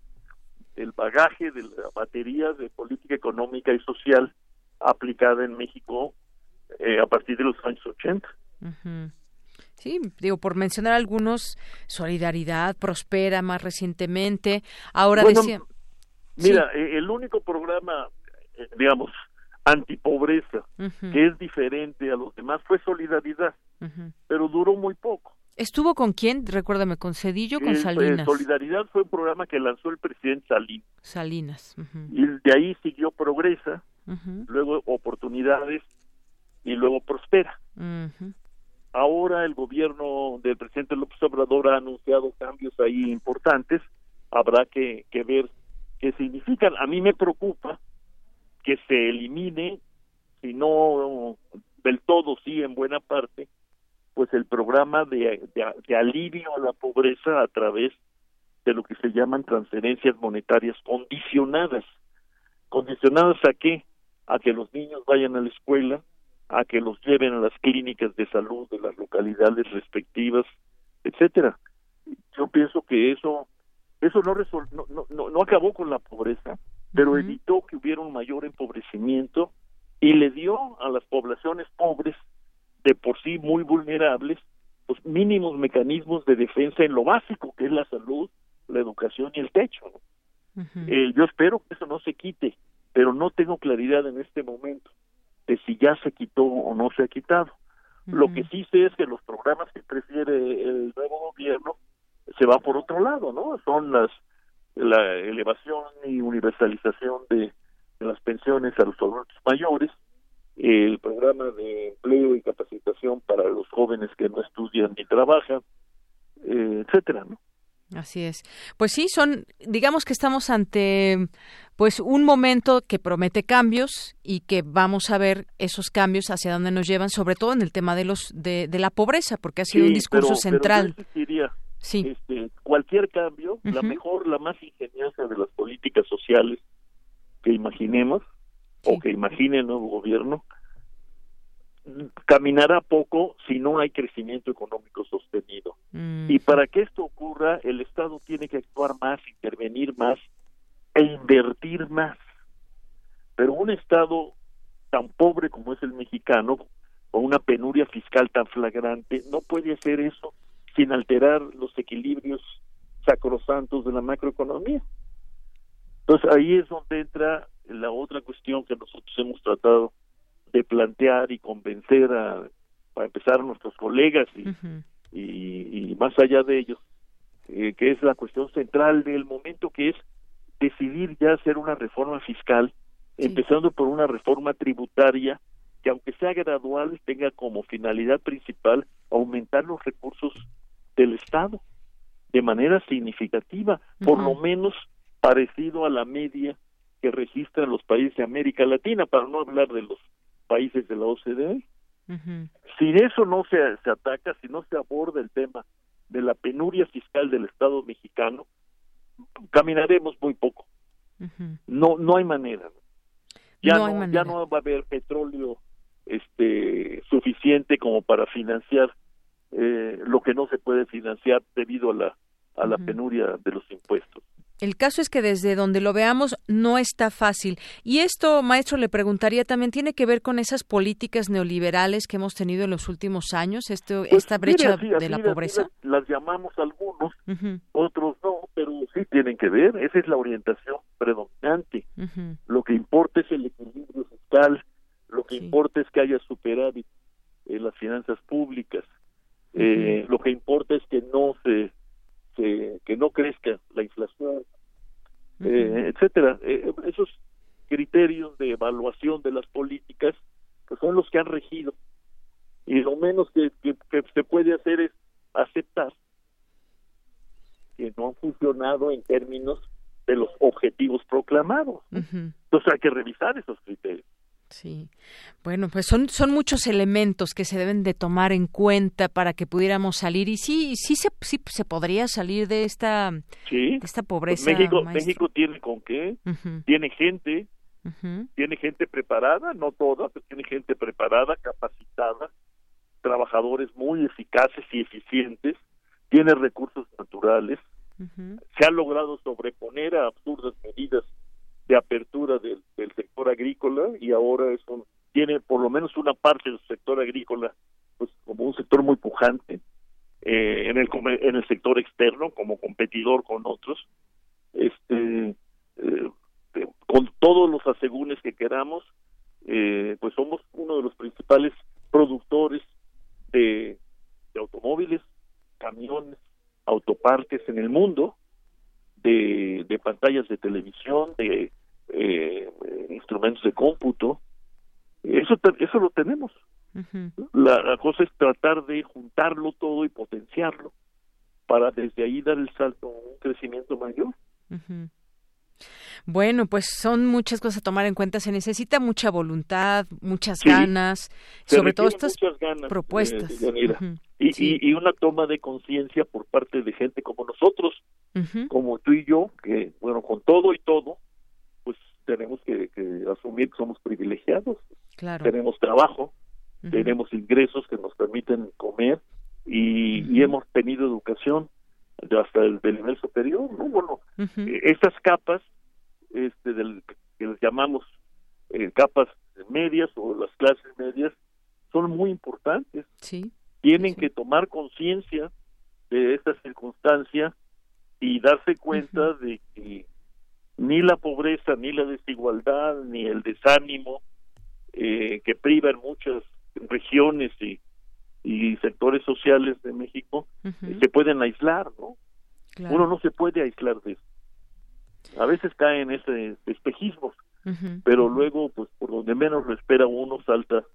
del 0.76 0.92
bagaje 0.92 1.52
de 1.52 1.62
la 1.64 1.90
batería 1.94 2.52
de 2.54 2.70
política 2.70 3.16
económica 3.16 3.72
y 3.72 3.80
social 3.80 4.34
aplicada 4.80 5.46
en 5.46 5.56
México 5.56 6.14
eh, 6.80 7.00
a 7.00 7.06
partir 7.06 7.38
de 7.38 7.44
los 7.44 7.56
años 7.64 7.86
80. 7.86 8.28
Sí, 9.76 10.00
digo, 10.20 10.38
por 10.38 10.56
mencionar 10.56 10.94
algunos, 10.94 11.58
Solidaridad, 11.88 12.76
Prospera 12.76 13.42
más 13.42 13.62
recientemente, 13.62 14.64
ahora 14.94 15.24
decía... 15.24 15.60
Mira, 16.36 16.72
e, 16.74 16.98
el 16.98 17.10
único 17.10 17.42
programa, 17.42 18.08
eh, 18.58 18.68
digamos, 18.78 19.12
antipobreza, 19.66 20.66
que 20.78 21.28
es 21.28 21.38
diferente 21.38 22.12
a 22.12 22.16
los 22.16 22.34
demás, 22.36 22.62
fue 22.66 22.80
Solidaridad, 22.80 23.54
pero 24.28 24.48
duró 24.48 24.76
muy 24.76 24.94
poco. 24.96 25.36
¿Estuvo 25.56 25.94
con 25.94 26.14
quién? 26.14 26.46
Recuérdame, 26.48 26.98
¿con 26.98 27.14
Cedillo 27.14 27.60
con 27.60 27.76
Salinas? 27.76 28.26
Solidaridad 28.26 28.86
fue 28.92 29.04
un 29.04 29.10
programa 29.10 29.46
que 29.46 29.60
lanzó 29.60 29.90
el 29.90 30.00
presidente 30.00 30.48
Salinas. 30.48 30.88
Salinas. 31.02 31.76
Y 32.12 32.26
de 32.26 32.54
ahí 32.56 32.76
siguió 32.82 33.12
Progresa, 33.12 33.84
luego 34.48 34.82
Oportunidades 34.86 35.84
y 36.64 36.74
luego 36.74 37.02
Prospera. 37.02 37.60
Ahora 38.94 39.46
el 39.46 39.54
gobierno 39.54 40.40
del 40.44 40.58
presidente 40.58 40.96
López 40.96 41.22
Obrador 41.22 41.70
ha 41.70 41.78
anunciado 41.78 42.32
cambios 42.40 42.80
ahí 42.80 43.12
importantes. 43.12 43.82
Habrá 44.32 44.66
que, 44.66 45.06
que 45.12 45.24
ver 45.24 45.50
que 46.00 46.12
significan, 46.14 46.74
a 46.78 46.88
mí 46.88 47.00
me 47.00 47.14
preocupa 47.14 47.80
que 48.64 48.78
se 48.88 49.10
elimine, 49.10 49.80
si 50.42 50.54
no 50.54 51.38
del 51.84 52.00
todo, 52.02 52.38
sí, 52.44 52.62
en 52.62 52.76
buena 52.76 53.00
parte, 53.00 53.48
pues 54.14 54.34
el 54.34 54.46
programa 54.46 55.06
de, 55.06 55.48
de, 55.88 55.96
alivio 55.96 56.56
a 56.56 56.60
la 56.60 56.74
pobreza 56.74 57.42
a 57.42 57.48
través 57.48 57.92
de 58.66 58.74
lo 58.74 58.84
que 58.84 58.96
se 58.96 59.10
llaman 59.10 59.44
transferencias 59.44 60.16
monetarias 60.18 60.78
condicionadas. 60.84 61.84
¿Condicionadas 62.70 63.38
a 63.48 63.54
qué? 63.54 63.84
A 64.28 64.40
que 64.40 64.54
los 64.54 64.74
niños 64.74 65.04
vayan 65.06 65.36
a 65.36 65.42
la 65.42 65.50
escuela, 65.50 66.02
a 66.50 66.64
que 66.64 66.80
los 66.80 67.00
lleven 67.02 67.34
a 67.34 67.40
las 67.40 67.54
clínicas 67.62 68.16
de 68.16 68.28
salud 68.28 68.68
de 68.70 68.80
las 68.80 68.98
localidades 68.98 69.70
respectivas, 69.72 70.46
etcétera. 71.04 71.58
Yo 72.38 72.48
pienso 72.48 72.82
que 72.84 73.12
eso 73.12 73.48
eso 74.04 74.22
no, 74.22 74.36
no, 74.90 75.06
no, 75.10 75.30
no, 75.30 75.42
acabó 75.42 75.74
con 75.74 75.90
la 75.90 76.00
pobreza, 76.00 76.60
pero 76.94 77.18
evitó 77.18 77.62
que 77.62 77.78
hubiera 77.78 78.02
un 78.02 78.12
mayor 78.12 78.44
empobrecimiento 78.44 79.52
y 80.02 80.14
le 80.14 80.30
dio 80.30 80.82
a 80.82 80.90
las 80.90 81.04
poblaciones 81.06 81.68
pobres, 81.78 82.16
de 82.84 82.96
por 82.96 83.20
sí 83.22 83.40
muy 83.40 83.64
vulnerables, 83.64 84.38
los 84.88 85.00
pues, 85.00 85.06
mínimos 85.06 85.58
mecanismos 85.58 86.26
de 86.26 86.36
defensa 86.36 86.84
en 86.84 86.94
lo 86.94 87.04
básico, 87.04 87.54
que 87.58 87.66
es 87.66 87.72
la 87.72 87.86
salud, 87.86 88.30
la 88.68 88.80
educación 88.80 89.32
y 89.34 89.40
el 89.40 89.52
techo. 89.52 89.86
Eh, 90.88 91.14
yo 91.16 91.24
espero 91.24 91.60
que 91.60 91.74
eso 91.74 91.88
no 91.88 92.00
se 92.00 92.14
quite, 92.14 92.56
pero 92.92 93.14
no 93.14 93.32
tengo 93.32 93.58
claridad 93.58 94.06
en 94.06 94.20
este 94.22 94.44
momento 94.44 94.92
de 95.48 95.58
si 95.66 95.78
ya 95.78 95.96
se 96.04 96.12
quitó 96.12 96.44
o 96.44 96.76
no 96.76 96.90
se 96.96 97.04
ha 97.04 97.08
quitado. 97.08 97.52
Lo 98.06 98.32
que 98.34 98.44
sí 98.46 98.66
sé 98.70 98.86
es 98.86 98.96
que 98.96 99.06
los 99.06 99.22
programas 99.22 99.72
que 99.72 99.82
prefiere 99.82 100.34
el 100.34 100.94
nuevo 100.96 101.32
gobierno 101.32 101.76
se 102.38 102.46
va 102.46 102.60
por 102.60 102.76
otro 102.76 103.00
lado, 103.00 103.32
¿no? 103.32 103.58
Son 103.64 103.92
las 103.92 104.12
la 104.76 105.16
elevación 105.16 105.84
y 106.04 106.20
universalización 106.20 107.22
de, 107.30 107.54
las 108.00 108.20
pensiones 108.22 108.78
a 108.80 108.84
los 108.84 108.96
adultos 108.98 109.38
mayores, 109.46 109.90
el 110.56 111.00
programa 111.00 111.46
de 111.52 111.90
empleo 111.90 112.36
y 112.36 112.42
capacitación 112.42 113.22
para 113.22 113.48
los 113.50 113.68
jóvenes 113.70 114.10
que 114.18 114.30
no 114.30 114.42
estudian 114.42 114.94
ni 114.98 115.06
trabajan, 115.06 115.62
eh, 116.46 116.84
etcétera, 116.88 117.26
¿no? 117.28 117.40
Así 117.96 118.24
es. 118.24 118.44
Pues 118.78 118.92
sí, 118.92 119.08
son, 119.08 119.46
digamos 119.60 120.04
que 120.06 120.14
estamos 120.14 120.50
ante, 120.50 121.28
pues 121.76 122.00
un 122.00 122.24
momento 122.24 122.82
que 122.82 122.98
promete 122.98 123.44
cambios 123.44 124.16
y 124.24 124.42
que 124.42 124.64
vamos 124.66 125.12
a 125.12 125.18
ver 125.18 125.46
esos 125.60 125.90
cambios 125.92 126.26
hacia 126.30 126.54
dónde 126.54 126.72
nos 126.72 126.88
llevan, 126.88 127.10
sobre 127.10 127.36
todo 127.36 127.54
en 127.54 127.62
el 127.62 127.72
tema 127.72 127.96
de 127.96 128.06
los 128.06 128.32
de, 128.34 128.68
de 128.68 128.80
la 128.80 128.90
pobreza, 128.90 129.38
porque 129.38 129.62
ha 129.62 129.66
sido 129.66 129.86
un 129.86 129.94
discurso 129.94 130.36
central. 130.36 130.96
Sí. 131.78 132.08
Este, 132.08 132.50
cualquier 132.64 133.10
cambio, 133.10 133.60
la 133.64 133.82
mejor, 133.82 134.26
la 134.28 134.40
más 134.40 134.56
ingeniosa 134.64 135.28
de 135.28 135.38
las 135.38 135.50
políticas 135.50 136.08
sociales 136.08 136.60
que 137.44 137.52
imaginemos 137.52 138.24
o 138.86 139.00
que 139.00 139.10
imagine 139.10 139.60
el 139.60 139.68
nuevo 139.68 139.88
gobierno, 139.88 140.44
caminará 142.26 142.82
poco 142.82 143.36
si 143.48 143.60
no 143.60 143.80
hay 143.80 143.90
crecimiento 143.90 144.52
económico 144.52 145.04
sostenido. 145.06 145.76
Y 145.92 146.40
para 146.40 146.68
que 146.68 146.82
esto 146.82 147.04
ocurra, 147.04 147.60
el 147.64 147.82
Estado 147.82 148.20
tiene 148.26 148.48
que 148.48 148.58
actuar 148.58 148.92
más, 149.00 149.20
intervenir 149.28 149.98
más 149.98 150.18
e 150.96 151.02
invertir 151.02 151.90
más. 151.90 152.18
Pero 153.36 153.54
un 153.54 153.70
Estado 153.70 154.34
tan 154.90 155.10
pobre 155.10 155.50
como 155.50 155.74
es 155.74 155.84
el 155.84 155.94
mexicano, 155.94 156.58
con 157.12 157.26
una 157.26 157.40
penuria 157.40 157.86
fiscal 157.86 158.30
tan 158.32 158.48
flagrante, 158.48 159.22
no 159.30 159.42
puede 159.42 159.74
hacer 159.74 160.00
eso 160.00 160.34
sin 160.76 160.92
alterar 160.92 161.42
los 161.42 161.78
equilibrios 161.78 162.42
sacrosantos 163.06 163.86
de 163.86 163.92
la 163.92 164.02
macroeconomía. 164.02 164.82
Entonces 166.02 166.32
ahí 166.32 166.56
es 166.56 166.68
donde 166.70 167.02
entra 167.02 167.48
la 167.68 167.92
otra 167.92 168.22
cuestión 168.22 168.64
que 168.64 168.76
nosotros 168.76 169.14
hemos 169.18 169.42
tratado 169.42 169.94
de 170.52 170.64
plantear 170.64 171.32
y 171.32 171.40
convencer 171.40 172.12
a, 172.12 172.48
para 172.94 173.08
empezar 173.08 173.40
a 173.40 173.44
nuestros 173.44 173.76
colegas 173.76 174.28
y, 174.36 174.48
y, 175.12 175.96
más 176.00 176.18
allá 176.20 176.44
de 176.44 176.60
ellos, 176.60 176.80
eh, 177.48 177.74
que 177.74 177.92
es 177.92 178.02
la 178.04 178.16
cuestión 178.16 178.50
central 178.52 179.04
del 179.04 179.26
momento, 179.26 179.70
que 179.70 179.90
es 179.90 179.96
decidir 180.60 181.18
ya 181.20 181.34
hacer 181.34 181.58
una 181.58 181.76
reforma 181.76 182.20
fiscal, 182.22 182.74
empezando 183.18 183.72
por 183.72 183.88
una 183.88 184.08
reforma 184.08 184.54
tributaria 184.54 185.40
que 185.84 185.90
aunque 185.90 186.14
sea 186.14 186.34
gradual 186.34 187.00
tenga 187.06 187.30
como 187.32 187.64
finalidad 187.64 188.20
principal 188.22 188.88
aumentar 189.12 189.66
los 189.66 189.84
recursos 189.84 190.34
del 190.96 191.14
Estado 191.14 191.62
de 192.32 192.42
manera 192.42 192.82
significativa, 192.88 193.80
por 194.04 194.20
lo 194.20 194.34
menos 194.36 194.74
parecido 195.20 195.86
a 195.86 195.90
la 195.90 196.06
media 196.06 196.58
que 197.04 197.12
registran 197.12 197.70
los 197.70 197.84
países 197.84 198.16
de 198.16 198.24
América 198.24 198.66
Latina, 198.66 199.06
para 199.06 199.28
no 199.28 199.42
hablar 199.42 199.68
de 199.68 199.82
los 199.82 200.00
países 200.48 200.88
de 200.88 200.96
la 200.96 201.04
OCDE. 201.04 201.62
Si 202.80 202.90
eso 202.92 203.26
no 203.26 203.44
se, 203.50 203.58
se 203.84 203.90
ataca, 203.90 204.34
si 204.40 204.48
no 204.48 204.64
se 204.70 204.78
aborda 204.78 205.20
el 205.20 205.30
tema 205.30 205.66
de 206.08 206.22
la 206.22 206.34
penuria 206.34 206.86
fiscal 206.86 207.30
del 207.30 207.44
Estado 207.44 207.84
mexicano, 207.84 208.48
caminaremos 209.50 210.16
muy 210.22 210.34
poco. 210.34 210.66
No 211.68 211.98
no 211.98 212.16
hay 212.16 212.24
manera. 212.24 212.70
Ya 213.62 213.76
no, 213.76 214.10
ya 214.10 214.24
no 214.24 214.48
va 214.48 214.60
a 214.60 214.62
haber 214.62 214.86
petróleo 214.86 215.58
este 216.06 217.04
suficiente 217.10 217.78
como 217.78 218.02
para 218.02 218.28
financiar 218.28 218.96
eh, 219.52 220.00
lo 220.08 220.22
que 220.22 220.34
no 220.34 220.48
se 220.48 220.58
puede 220.58 220.86
financiar 220.86 221.44
debido 221.54 221.92
a 221.92 221.96
la 221.96 222.18
a 222.56 222.66
la 222.66 222.78
penuria 222.78 223.38
de 223.44 223.52
los 223.52 223.70
impuestos. 223.70 224.24
El 224.64 224.78
caso 224.78 225.02
es 225.02 225.10
que 225.10 225.22
desde 225.22 225.56
donde 225.56 225.82
lo 225.82 225.92
veamos 225.92 226.38
no 226.48 226.78
está 226.78 227.12
fácil. 227.12 227.58
Y 227.84 228.00
esto, 228.00 228.42
maestro, 228.44 228.78
le 228.78 228.88
preguntaría 228.88 229.44
también, 229.44 229.72
¿tiene 229.72 229.92
que 229.92 230.06
ver 230.06 230.22
con 230.22 230.40
esas 230.40 230.64
políticas 230.64 231.30
neoliberales 231.30 232.08
que 232.08 232.16
hemos 232.16 232.34
tenido 232.34 232.64
en 232.64 232.70
los 232.70 232.88
últimos 232.88 233.34
años, 233.34 233.70
esto, 233.70 234.06
pues 234.10 234.14
esta 234.14 234.38
brecha 234.38 234.78
de 234.78 235.10
la 235.10 235.20
pobreza? 235.20 235.68
Las, 235.82 236.08
llamamos 236.08 236.54
algunos, 236.58 237.12
otros 237.74 238.16
no, 238.24 238.48
pero 238.54 238.72
sí 238.94 239.02
tienen 239.12 239.36
que 239.36 239.50
ver. 239.50 239.76
Esa 239.76 240.00
es 240.00 240.08
la 240.08 240.16
orientación 240.16 240.78
predominante. 240.98 241.86
Lo 242.48 242.64
que 242.64 242.72
importa 242.72 243.20
es 243.20 243.30
el 243.34 243.48
equilibrio 243.48 244.06
fiscal, 244.06 244.64
lo 245.10 245.26
que 245.26 245.36
importa 245.36 245.82
es 245.82 245.90
que 245.90 246.00
haya 246.00 246.20
superávit 246.20 246.88
en 247.48 247.66
las 247.66 247.76
finanzas 247.76 248.18
públicas. 248.28 248.86
Eh, 249.56 250.06
lo 250.08 250.20
que 250.20 250.30
importa 250.30 250.74
es 250.76 250.84
que 250.90 251.04
no 251.14 251.34
se 251.44 251.74
que 252.36 252.98
no 252.98 253.12
crezca 253.12 253.60
la 253.76 253.84
inflación, 253.84 254.44
eh, 255.44 255.92
etcétera. 255.94 256.40
Eh, 256.42 256.72
esos 256.86 257.10
criterios 257.68 258.38
de 258.38 258.52
evaluación 258.52 259.22
de 259.22 259.32
las 259.32 259.46
políticas 259.48 260.16
que 260.68 260.76
son 260.78 260.96
los 260.96 261.10
que 261.10 261.20
han 261.20 261.26
regido 261.26 261.74
y 262.66 262.82
lo 262.82 262.96
menos 262.96 263.30
que, 263.32 263.52
se 264.14 264.24
puede 264.24 264.54
hacer 264.54 264.80
es 264.80 264.92
aceptar 265.34 265.94
que 267.78 267.94
no 267.98 268.10
han 268.10 268.16
funcionado 268.16 268.92
en 268.92 269.02
términos 269.04 269.60
de 270.08 270.16
los 270.16 270.30
objetivos 270.40 271.04
proclamados. 271.06 271.82
Entonces 271.92 272.72
hay 272.72 272.80
que 272.80 272.90
revisar 272.90 273.38
esos 273.38 273.60
criterios. 273.62 274.06
Sí. 274.54 274.88
Bueno, 275.44 275.68
pues 275.68 275.88
son, 275.88 276.10
son 276.10 276.30
muchos 276.30 276.68
elementos 276.68 277.34
que 277.34 277.44
se 277.44 277.58
deben 277.58 277.82
de 277.82 277.96
tomar 277.96 278.32
en 278.32 278.46
cuenta 278.46 279.10
para 279.10 279.34
que 279.34 279.48
pudiéramos 279.48 279.98
salir. 279.98 280.30
Y 280.30 280.38
sí, 280.38 280.76
sí 280.76 280.96
se, 280.96 281.10
sí 281.22 281.42
se 281.48 281.66
podría 281.66 282.08
salir 282.08 282.48
de 282.48 282.64
esta, 282.64 283.12
esta 283.50 284.04
pues 284.04 284.08
pobreza. 284.08 284.52
México, 284.52 284.84
México 284.84 285.30
tiene 285.30 285.60
con 285.60 285.82
qué, 285.82 286.18
tiene 286.66 286.92
gente, 286.92 287.48
tiene 288.36 288.56
gente 288.58 288.86
preparada, 288.86 289.56
no 289.56 289.72
toda, 289.72 290.10
pero 290.10 290.24
tiene 290.28 290.44
gente 290.44 290.76
preparada, 290.76 291.36
capacitada, 291.38 292.30
trabajadores 293.02 293.76
muy 293.76 294.06
eficaces 294.06 294.66
y 294.72 294.82
eficientes, 294.82 295.58
tiene 296.10 296.36
recursos 296.36 296.88
naturales, 297.00 297.58
se 297.98 298.66
ha 298.66 298.70
logrado 298.70 299.18
sobreponer 299.24 299.96
a 299.96 300.08
absurdas 300.08 300.54
medidas 300.64 301.04
de 301.68 301.76
apertura 301.76 302.40
del, 302.40 302.62
sector 302.96 303.30
agrícola 303.30 303.90
y 304.00 304.12
ahora 304.12 304.52
es 304.54 304.62
tiene 305.12 305.40
por 305.40 305.62
lo 305.62 305.70
menos 305.70 305.96
una 305.96 306.14
parte 306.14 306.50
del 306.50 306.60
sector 306.68 307.00
agrícola 307.00 307.54
pues 307.98 308.10
como 308.26 308.44
un 308.44 308.54
sector 308.56 308.84
muy 308.84 308.96
pujante 308.96 309.60
eh, 310.22 310.70
en 310.70 310.78
el 310.78 310.90
en 311.22 311.36
el 311.36 311.48
sector 311.48 311.80
externo 311.80 312.32
como 312.32 312.58
competidor 312.58 313.24
con 313.24 313.44
otros 313.46 313.88
este 314.54 315.36
eh, 315.78 316.10
con 316.88 317.10
todos 317.20 317.50
los 317.50 317.66
asegúnes 317.66 318.20
que 318.22 318.34
queramos 318.34 318.84
eh, 319.46 319.98
pues 320.00 320.14
somos 320.16 320.42
uno 320.54 320.78
de 320.78 320.84
los 320.84 320.96
principales 320.96 321.54
productores 321.92 322.62
de, 323.32 323.78
de 324.34 324.40
automóviles 324.40 325.02
camiones 325.60 326.18
autoparques 326.66 327.42
en 327.48 327.58
el 327.58 327.70
mundo 327.70 328.16
de, 329.04 329.80
pantallas 329.84 330.28
de 330.28 330.38
televisión, 330.38 331.12
de 331.18 331.52
eh, 331.90 332.50
instrumentos 332.90 333.44
de 333.44 333.52
cómputo. 333.52 334.20
Eso, 335.04 335.36
eso 335.60 335.80
lo 335.80 335.90
tenemos. 335.90 336.32
la, 337.34 337.78
cosa 337.78 338.04
es 338.04 338.10
tratar 338.18 338.66
de 338.66 338.84
juntarlo 338.84 339.52
todo 339.54 339.86
y 339.86 339.90
potenciarlo 339.90 340.72
para 341.46 341.72
desde 341.72 342.04
ahí 342.04 342.22
dar 342.22 342.38
el 342.38 342.50
salto 342.54 342.88
a 342.88 342.90
un 342.90 343.18
crecimiento 343.20 343.78
mayor. 343.78 344.14
Bueno, 346.06 346.48
pues 346.48 346.66
son 346.70 347.06
muchas 347.06 347.40
cosas 347.40 347.60
a 347.60 347.62
tomar 347.62 347.86
en 347.86 347.94
cuenta. 347.94 348.20
Se 348.20 348.32
necesita 348.32 348.80
mucha 348.80 349.10
voluntad, 349.10 349.86
muchas 350.02 350.40
ganas, 350.44 351.10
sobre 351.46 351.74
todo 351.74 351.88
estas 351.88 352.16
propuestas. 352.68 353.42
y, 354.20 354.70
y, 354.70 354.74
una 354.74 354.92
toma 354.94 355.28
de 355.28 355.40
conciencia 355.40 356.06
por 356.06 356.26
parte 356.26 356.62
de 356.62 356.74
gente 356.74 357.02
como 357.02 357.26
nosotros, 357.26 357.74
como 358.48 358.78
tú 358.80 358.94
y 358.94 359.06
yo, 359.06 359.32
que, 359.42 359.74
bueno, 359.82 360.02
con 360.02 360.22
todo 360.22 360.54
y 360.54 360.60
todo, 360.60 360.98
pues 361.64 361.78
tenemos 362.06 362.40
que, 362.42 362.70
asumir 363.12 363.50
que 363.50 363.58
somos 363.58 363.80
privilegiados. 363.80 364.58
Tenemos 364.98 365.58
trabajo, 365.60 366.14
tenemos 366.62 367.12
ingresos 367.14 367.66
que 367.68 367.78
nos 367.78 367.96
permiten 367.96 368.52
comer 368.58 369.02
y, 369.46 370.22
hemos 370.22 370.48
tenido 370.50 370.86
educación 370.86 371.50
hasta 371.98 372.42
el 372.42 372.60
del 372.60 372.76
nivel 372.76 372.98
superior, 373.00 373.50
¿no? 373.58 373.70
Bueno, 373.70 374.00
eh, 374.18 374.60
estas 374.64 374.94
capas 375.02 375.42
este 376.14 376.54
del 376.54 376.84
que 377.18 377.26
les 377.26 377.40
llamamos 377.42 377.84
eh, 378.50 378.72
capas 378.72 379.08
medias 379.50 379.90
o 379.96 380.14
las 380.16 380.30
clases 380.38 380.66
medias 380.78 381.12
son 381.72 381.92
muy 381.92 382.12
importantes. 382.12 382.86
Sí. 382.98 383.32
Tienen 383.62 383.96
que 383.96 384.10
tomar 384.10 384.48
conciencia 384.48 385.32
de 385.90 386.16
esta 386.16 386.34
circunstancia 386.42 387.36
y 388.04 388.20
darse 388.20 388.58
cuenta 388.58 389.14
de 389.14 389.40
que 389.56 389.86
ni 390.58 390.82
la 390.82 390.98
pobreza, 390.98 391.56
ni 391.56 391.72
la 391.72 391.86
desigualdad, 391.86 392.84
ni 392.84 393.06
el 393.06 393.22
desánimo 393.22 394.02
eh, 394.74 395.22
que 395.24 395.36
priva 395.36 395.70
en 395.70 395.78
muchas 395.78 396.22
regiones 396.68 397.32
y, 397.40 397.62
y 398.24 398.58
sectores 398.58 399.04
sociales 399.06 399.56
de 399.64 399.72
México 399.72 400.28
se 400.42 400.90
pueden 400.90 401.22
aislar, 401.22 401.72
¿no? 401.80 401.96
Uno 402.70 402.88
no 402.88 403.00
se 403.00 403.10
puede 403.10 403.42
aislar 403.42 403.82
de 403.84 403.94
eso. 403.94 405.22
A 405.22 405.26
veces 405.26 405.54
cae 405.56 405.80
en 405.80 405.92
ese 405.92 406.36
espejismo, 406.46 407.14
pero 407.86 408.10
luego, 408.10 408.50
pues 408.50 408.68
por 408.80 408.92
donde 408.92 409.16
menos 409.16 409.46
lo 409.48 409.54
espera 409.54 409.88
uno, 409.88 410.22
salta 410.26 410.66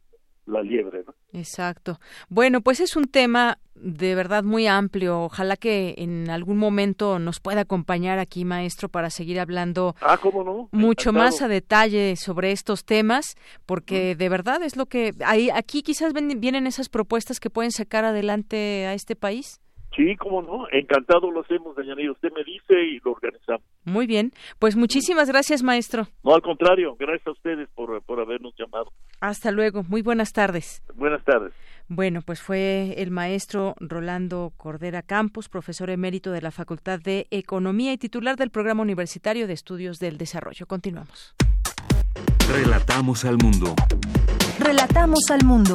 la 0.49 0.63
liebre. 0.63 1.05
¿no? 1.07 1.15
Exacto. 1.33 2.01
Bueno, 2.29 2.61
pues 2.61 2.81
es 2.81 2.97
un 2.97 3.05
tema 3.05 3.59
de 3.75 4.15
verdad 4.15 4.43
muy 4.43 4.67
amplio. 4.67 5.23
Ojalá 5.23 5.57
que 5.57 5.95
en 5.99 6.31
algún 6.31 6.59
momento 6.59 7.19
nos 7.19 7.41
pueda 7.41 7.63
acompañar 7.63 8.19
aquí, 8.19 8.45
maestro, 8.45 8.89
para 8.89 9.11
seguir 9.11 9.41
hablando 9.41 9.95
ah, 10.01 10.19
no? 10.23 10.69
mucho 10.73 11.13
más 11.13 11.43
a 11.43 11.49
detalle 11.49 12.17
sobre 12.17 12.53
estos 12.53 12.85
temas, 12.85 13.37
porque 13.67 14.15
de 14.17 14.29
verdad 14.29 14.63
es 14.63 14.77
lo 14.77 14.87
que 14.87 15.15
hay 15.25 15.51
aquí 15.51 15.83
quizás 15.83 16.13
vienen 16.13 16.67
esas 16.67 16.89
propuestas 16.89 17.41
que 17.41 17.51
pueden 17.51 17.73
sacar 17.73 18.05
adelante 18.05 18.87
a 18.87 18.95
este 18.95 19.17
país. 19.17 19.61
Sí, 19.99 20.15
cómo 20.15 20.43
no, 20.43 20.69
encantado 20.71 21.29
lo 21.29 21.41
hacemos, 21.41 21.75
Dayanira. 21.75 22.13
Usted 22.13 22.29
me 22.33 22.45
dice 22.45 22.81
y 22.81 23.01
lo 23.05 23.13
organizamos. 23.13 23.63
Muy 23.85 24.07
bien, 24.07 24.31
pues 24.61 24.77
muchísimas 24.77 25.29
gracias, 25.29 25.65
maestro. 25.65 26.07
No, 26.23 26.37
al 26.37 26.41
contrario, 26.41 26.95
gracias 26.97 27.27
a 27.27 27.33
ustedes 27.33 27.69
por, 27.75 28.01
por 28.03 28.21
habernos 28.21 28.55
llamado. 28.57 28.93
Hasta 29.21 29.51
luego, 29.51 29.83
muy 29.89 30.03
buenas 30.03 30.33
tardes. 30.33 30.85
Buenas 30.95 31.25
tardes. 31.25 31.53
Bueno, 31.89 32.21
pues 32.25 32.41
fue 32.41 32.95
el 32.99 33.11
maestro 33.11 33.75
Rolando 33.81 34.53
Cordera 34.57 35.03
Campos, 35.03 35.49
profesor 35.49 35.91
emérito 35.91 36.31
de 36.31 36.43
la 36.43 36.53
Facultad 36.53 37.01
de 37.01 37.27
Economía 37.33 37.93
y 37.93 37.99
titular 37.99 38.37
del 38.37 38.51
Programa 38.51 38.83
Universitario 38.83 39.49
de 39.49 39.55
Estudios 39.55 39.99
del 39.99 40.17
Desarrollo. 40.17 40.67
Continuamos. 40.67 41.35
Relatamos 42.49 43.25
al 43.25 43.39
mundo. 43.43 43.75
Relatamos 44.61 45.29
al 45.33 45.45
mundo. 45.45 45.75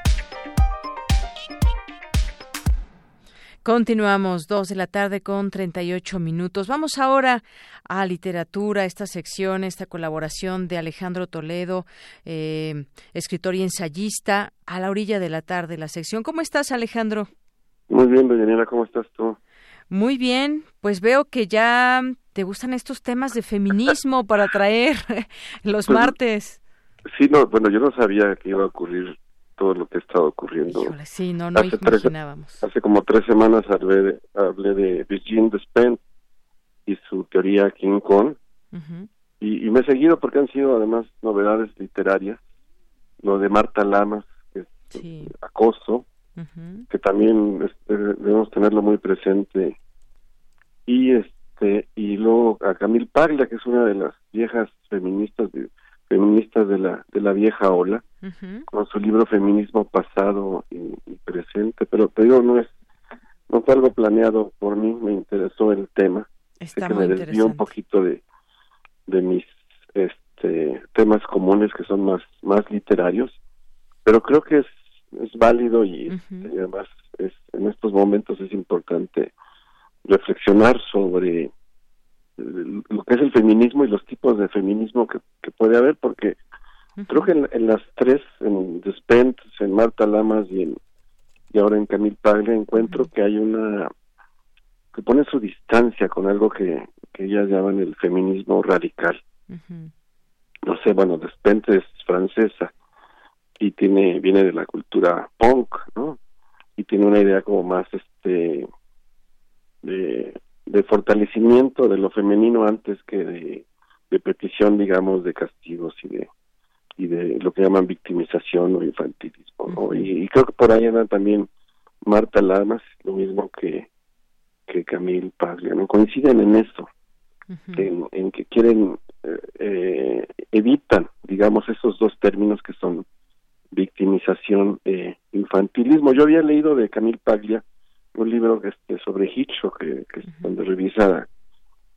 Continuamos, 3.63 4.47
dos 4.47 4.69
de 4.69 4.75
la 4.75 4.87
tarde 4.87 5.21
con 5.21 5.51
38 5.51 6.17
minutos. 6.17 6.67
Vamos 6.67 6.97
ahora 6.97 7.43
a 7.87 8.07
literatura, 8.07 8.85
esta 8.85 9.05
sección, 9.05 9.63
esta 9.63 9.85
colaboración 9.85 10.67
de 10.67 10.79
Alejandro 10.79 11.27
Toledo, 11.27 11.85
eh, 12.25 12.85
escritor 13.13 13.53
y 13.53 13.61
ensayista, 13.61 14.51
a 14.65 14.79
la 14.79 14.89
orilla 14.89 15.19
de 15.19 15.29
la 15.29 15.43
tarde, 15.43 15.77
la 15.77 15.89
sección. 15.89 16.23
¿Cómo 16.23 16.41
estás, 16.41 16.71
Alejandro? 16.71 17.27
Muy 17.87 18.07
bien, 18.07 18.27
Daniela, 18.27 18.65
¿cómo 18.65 18.83
estás 18.83 19.05
tú? 19.15 19.37
Muy 19.89 20.17
bien, 20.17 20.63
pues 20.79 20.99
veo 20.99 21.25
que 21.25 21.45
ya 21.45 22.01
te 22.33 22.41
gustan 22.41 22.73
estos 22.73 23.03
temas 23.03 23.35
de 23.35 23.43
feminismo 23.43 24.25
para 24.25 24.47
traer 24.47 24.95
los 25.63 25.85
pues, 25.85 25.99
martes. 25.99 26.61
Sí, 27.15 27.27
no, 27.29 27.45
bueno, 27.45 27.69
yo 27.69 27.79
no 27.79 27.91
sabía 27.91 28.35
que 28.41 28.49
iba 28.49 28.63
a 28.63 28.67
ocurrir 28.67 29.19
todo 29.61 29.75
lo 29.75 29.85
que 29.85 29.99
ha 29.99 30.01
estado 30.01 30.25
ocurriendo. 30.25 30.81
sí, 31.05 31.33
no, 31.33 31.51
no 31.51 31.59
hace 31.59 31.77
imaginábamos. 31.79 32.63
hace 32.63 32.81
como 32.81 33.03
tres 33.03 33.23
semanas 33.27 33.63
hablé 33.69 34.01
de, 34.01 34.19
hablé 34.33 34.73
de 34.73 35.03
Virgin 35.03 35.51
Despentes 35.51 36.03
y 36.87 36.97
su 37.07 37.25
teoría 37.25 37.69
King 37.69 37.99
Kong. 37.99 38.33
y, 39.39 39.69
me 39.69 39.81
he 39.81 39.85
seguido 39.85 40.19
porque 40.19 40.39
han 40.39 40.47
sido 40.47 40.77
además 40.77 41.05
novedades 41.21 41.69
literarias. 41.77 42.39
Lo 43.21 43.37
de 43.37 43.49
Marta 43.49 43.83
Lamas, 43.83 44.25
que 44.51 44.61
es 44.61 45.27
acoso, 45.41 46.07
que 46.89 46.97
también 46.97 47.61
este, 47.61 47.95
debemos 47.95 48.49
tenerlo 48.49 48.81
muy 48.81 48.97
presente. 48.97 49.79
Y 50.87 51.11
este 51.11 51.87
y 51.93 52.17
luego 52.17 52.57
a 52.61 52.73
Camille 52.73 53.05
Paglia, 53.05 53.45
que 53.45 53.57
es 53.57 53.65
una 53.67 53.85
de 53.85 53.93
las 53.93 54.15
viejas 54.33 54.71
feministas 54.89 55.51
de, 55.51 55.69
feministas 56.11 56.67
de 56.67 56.77
la 56.77 57.05
de 57.13 57.21
la 57.21 57.31
vieja 57.31 57.71
ola 57.71 58.03
con 58.65 58.85
su 58.87 58.99
libro 58.99 59.25
feminismo 59.25 59.85
pasado 59.85 60.65
y, 60.69 60.91
presente. 61.23 61.85
Pero 61.85 62.09
te 62.09 62.23
digo 62.23 62.41
no 62.41 62.59
es 62.59 62.67
no 63.47 63.61
fue 63.61 63.75
algo 63.75 63.93
planeado 63.93 64.51
por 64.59 64.75
mí 64.75 64.93
me 64.93 65.13
interesó 65.13 65.71
el 65.71 65.87
tema. 65.93 66.27
Está 66.59 66.89
que 66.89 66.93
me 66.93 67.07
desvió 67.07 67.45
un 67.45 67.55
poquito 67.55 68.03
de 68.03 68.21
de 69.07 69.21
mis 69.21 69.45
este 69.93 70.81
temas 70.93 71.23
comunes 71.23 71.71
que 71.77 71.85
son 71.85 72.03
más 72.03 72.21
más 72.41 72.69
literarios 72.69 73.31
pero 74.03 74.21
creo 74.21 74.41
que 74.41 74.59
es 74.59 74.65
es 75.23 75.31
válido 75.33 75.83
y, 75.83 76.07
este, 76.07 76.59
además 76.59 76.87
es, 77.17 77.33
en 77.53 77.67
estos 77.67 77.91
momentos 77.91 78.39
es 78.39 78.51
importante 78.53 79.33
reflexionar 80.05 80.79
sobre 80.91 81.51
lo 82.37 83.03
que 83.03 83.13
es 83.15 83.21
el 83.21 83.31
feminismo 83.31 83.85
y 83.85 83.89
los 83.89 84.05
tipos 84.05 84.37
de 84.37 84.47
feminismo 84.49 85.07
que, 85.07 85.19
puede 85.51 85.77
haber, 85.77 85.95
porque 85.95 86.37
creo 87.07 87.23
que 87.23 87.31
en, 87.31 87.67
las 87.67 87.81
tres, 87.95 88.21
en 88.39 88.81
Despentes, 88.81 89.51
en 89.59 89.73
Marta 89.73 90.05
Lamas 90.07 90.47
y, 90.49 90.63
en, 90.63 90.75
y 91.53 91.59
ahora 91.59 91.77
en 91.77 91.85
Camille 91.85 92.17
Paglia, 92.21 92.53
encuentro 92.53 93.05
que 93.05 93.21
hay 93.21 93.37
una 93.37 93.89
que 94.93 95.01
pone 95.01 95.23
su 95.25 95.39
distancia 95.39 96.09
con 96.09 96.27
algo 96.27 96.49
que, 96.49 96.85
que 97.13 97.25
ellas 97.25 97.47
llaman 97.47 97.79
el 97.79 97.95
feminismo 97.95 98.61
radical. 98.61 99.21
No 100.65 100.77
sé, 100.83 100.93
bueno, 100.93 101.17
Despentes 101.17 101.77
es 101.77 102.05
francesa 102.05 102.73
y 103.59 103.71
tiene 103.71 104.19
viene 104.19 104.43
de 104.43 104.53
la 104.53 104.65
cultura 104.65 105.29
punk, 105.37 105.75
¿no? 105.95 106.17
Y 106.75 106.83
tiene 106.83 107.05
una 107.05 107.19
idea 107.19 107.41
como 107.41 107.63
más 107.63 107.87
este 107.93 108.67
de 109.81 110.33
de 110.71 110.83
fortalecimiento 110.83 111.89
de 111.89 111.97
lo 111.97 112.09
femenino 112.09 112.65
antes 112.65 112.97
que 113.03 113.17
de, 113.17 113.65
petición, 114.19 114.77
digamos, 114.77 115.23
de 115.23 115.33
castigos 115.33 115.93
y 116.03 116.07
de 116.07 116.29
y 116.97 117.07
de 117.07 117.39
lo 117.39 117.51
que 117.51 117.63
llaman 117.63 117.87
victimización 117.87 118.75
o 118.75 118.83
infantilismo, 118.83 119.93
y, 119.93 120.27
creo 120.27 120.45
que 120.45 120.51
por 120.51 120.71
ahí 120.71 120.85
anda 120.85 121.05
también 121.05 121.47
Marta 122.05 122.41
Lamas, 122.41 122.81
lo 123.03 123.13
mismo 123.13 123.49
que 123.49 123.89
que 124.67 124.83
Camille 124.83 125.31
Paglia, 125.37 125.73
¿no? 125.73 125.87
Coinciden 125.87 126.39
en 126.39 126.55
eso, 126.55 126.87
en, 127.75 128.31
que 128.31 128.45
quieren, 128.45 128.97
eh, 129.23 129.39
eh, 129.59 130.27
evitan, 130.51 131.09
digamos, 131.23 131.67
esos 131.67 131.99
dos 131.99 132.17
términos 132.19 132.61
que 132.61 132.73
son 132.73 133.05
victimización 133.71 134.79
e 134.85 135.17
infantilismo. 135.33 136.13
Yo 136.13 136.23
había 136.23 136.41
leído 136.41 136.75
de 136.75 136.89
Camille 136.89 137.19
Paglia 137.21 137.63
un 138.15 138.29
libro 138.29 138.61
este, 138.63 138.97
sobre 139.03 139.31
Hitchcock, 139.33 139.79
que, 139.79 140.05
que 140.11 140.23
donde 140.39 140.63
revisa 140.63 141.27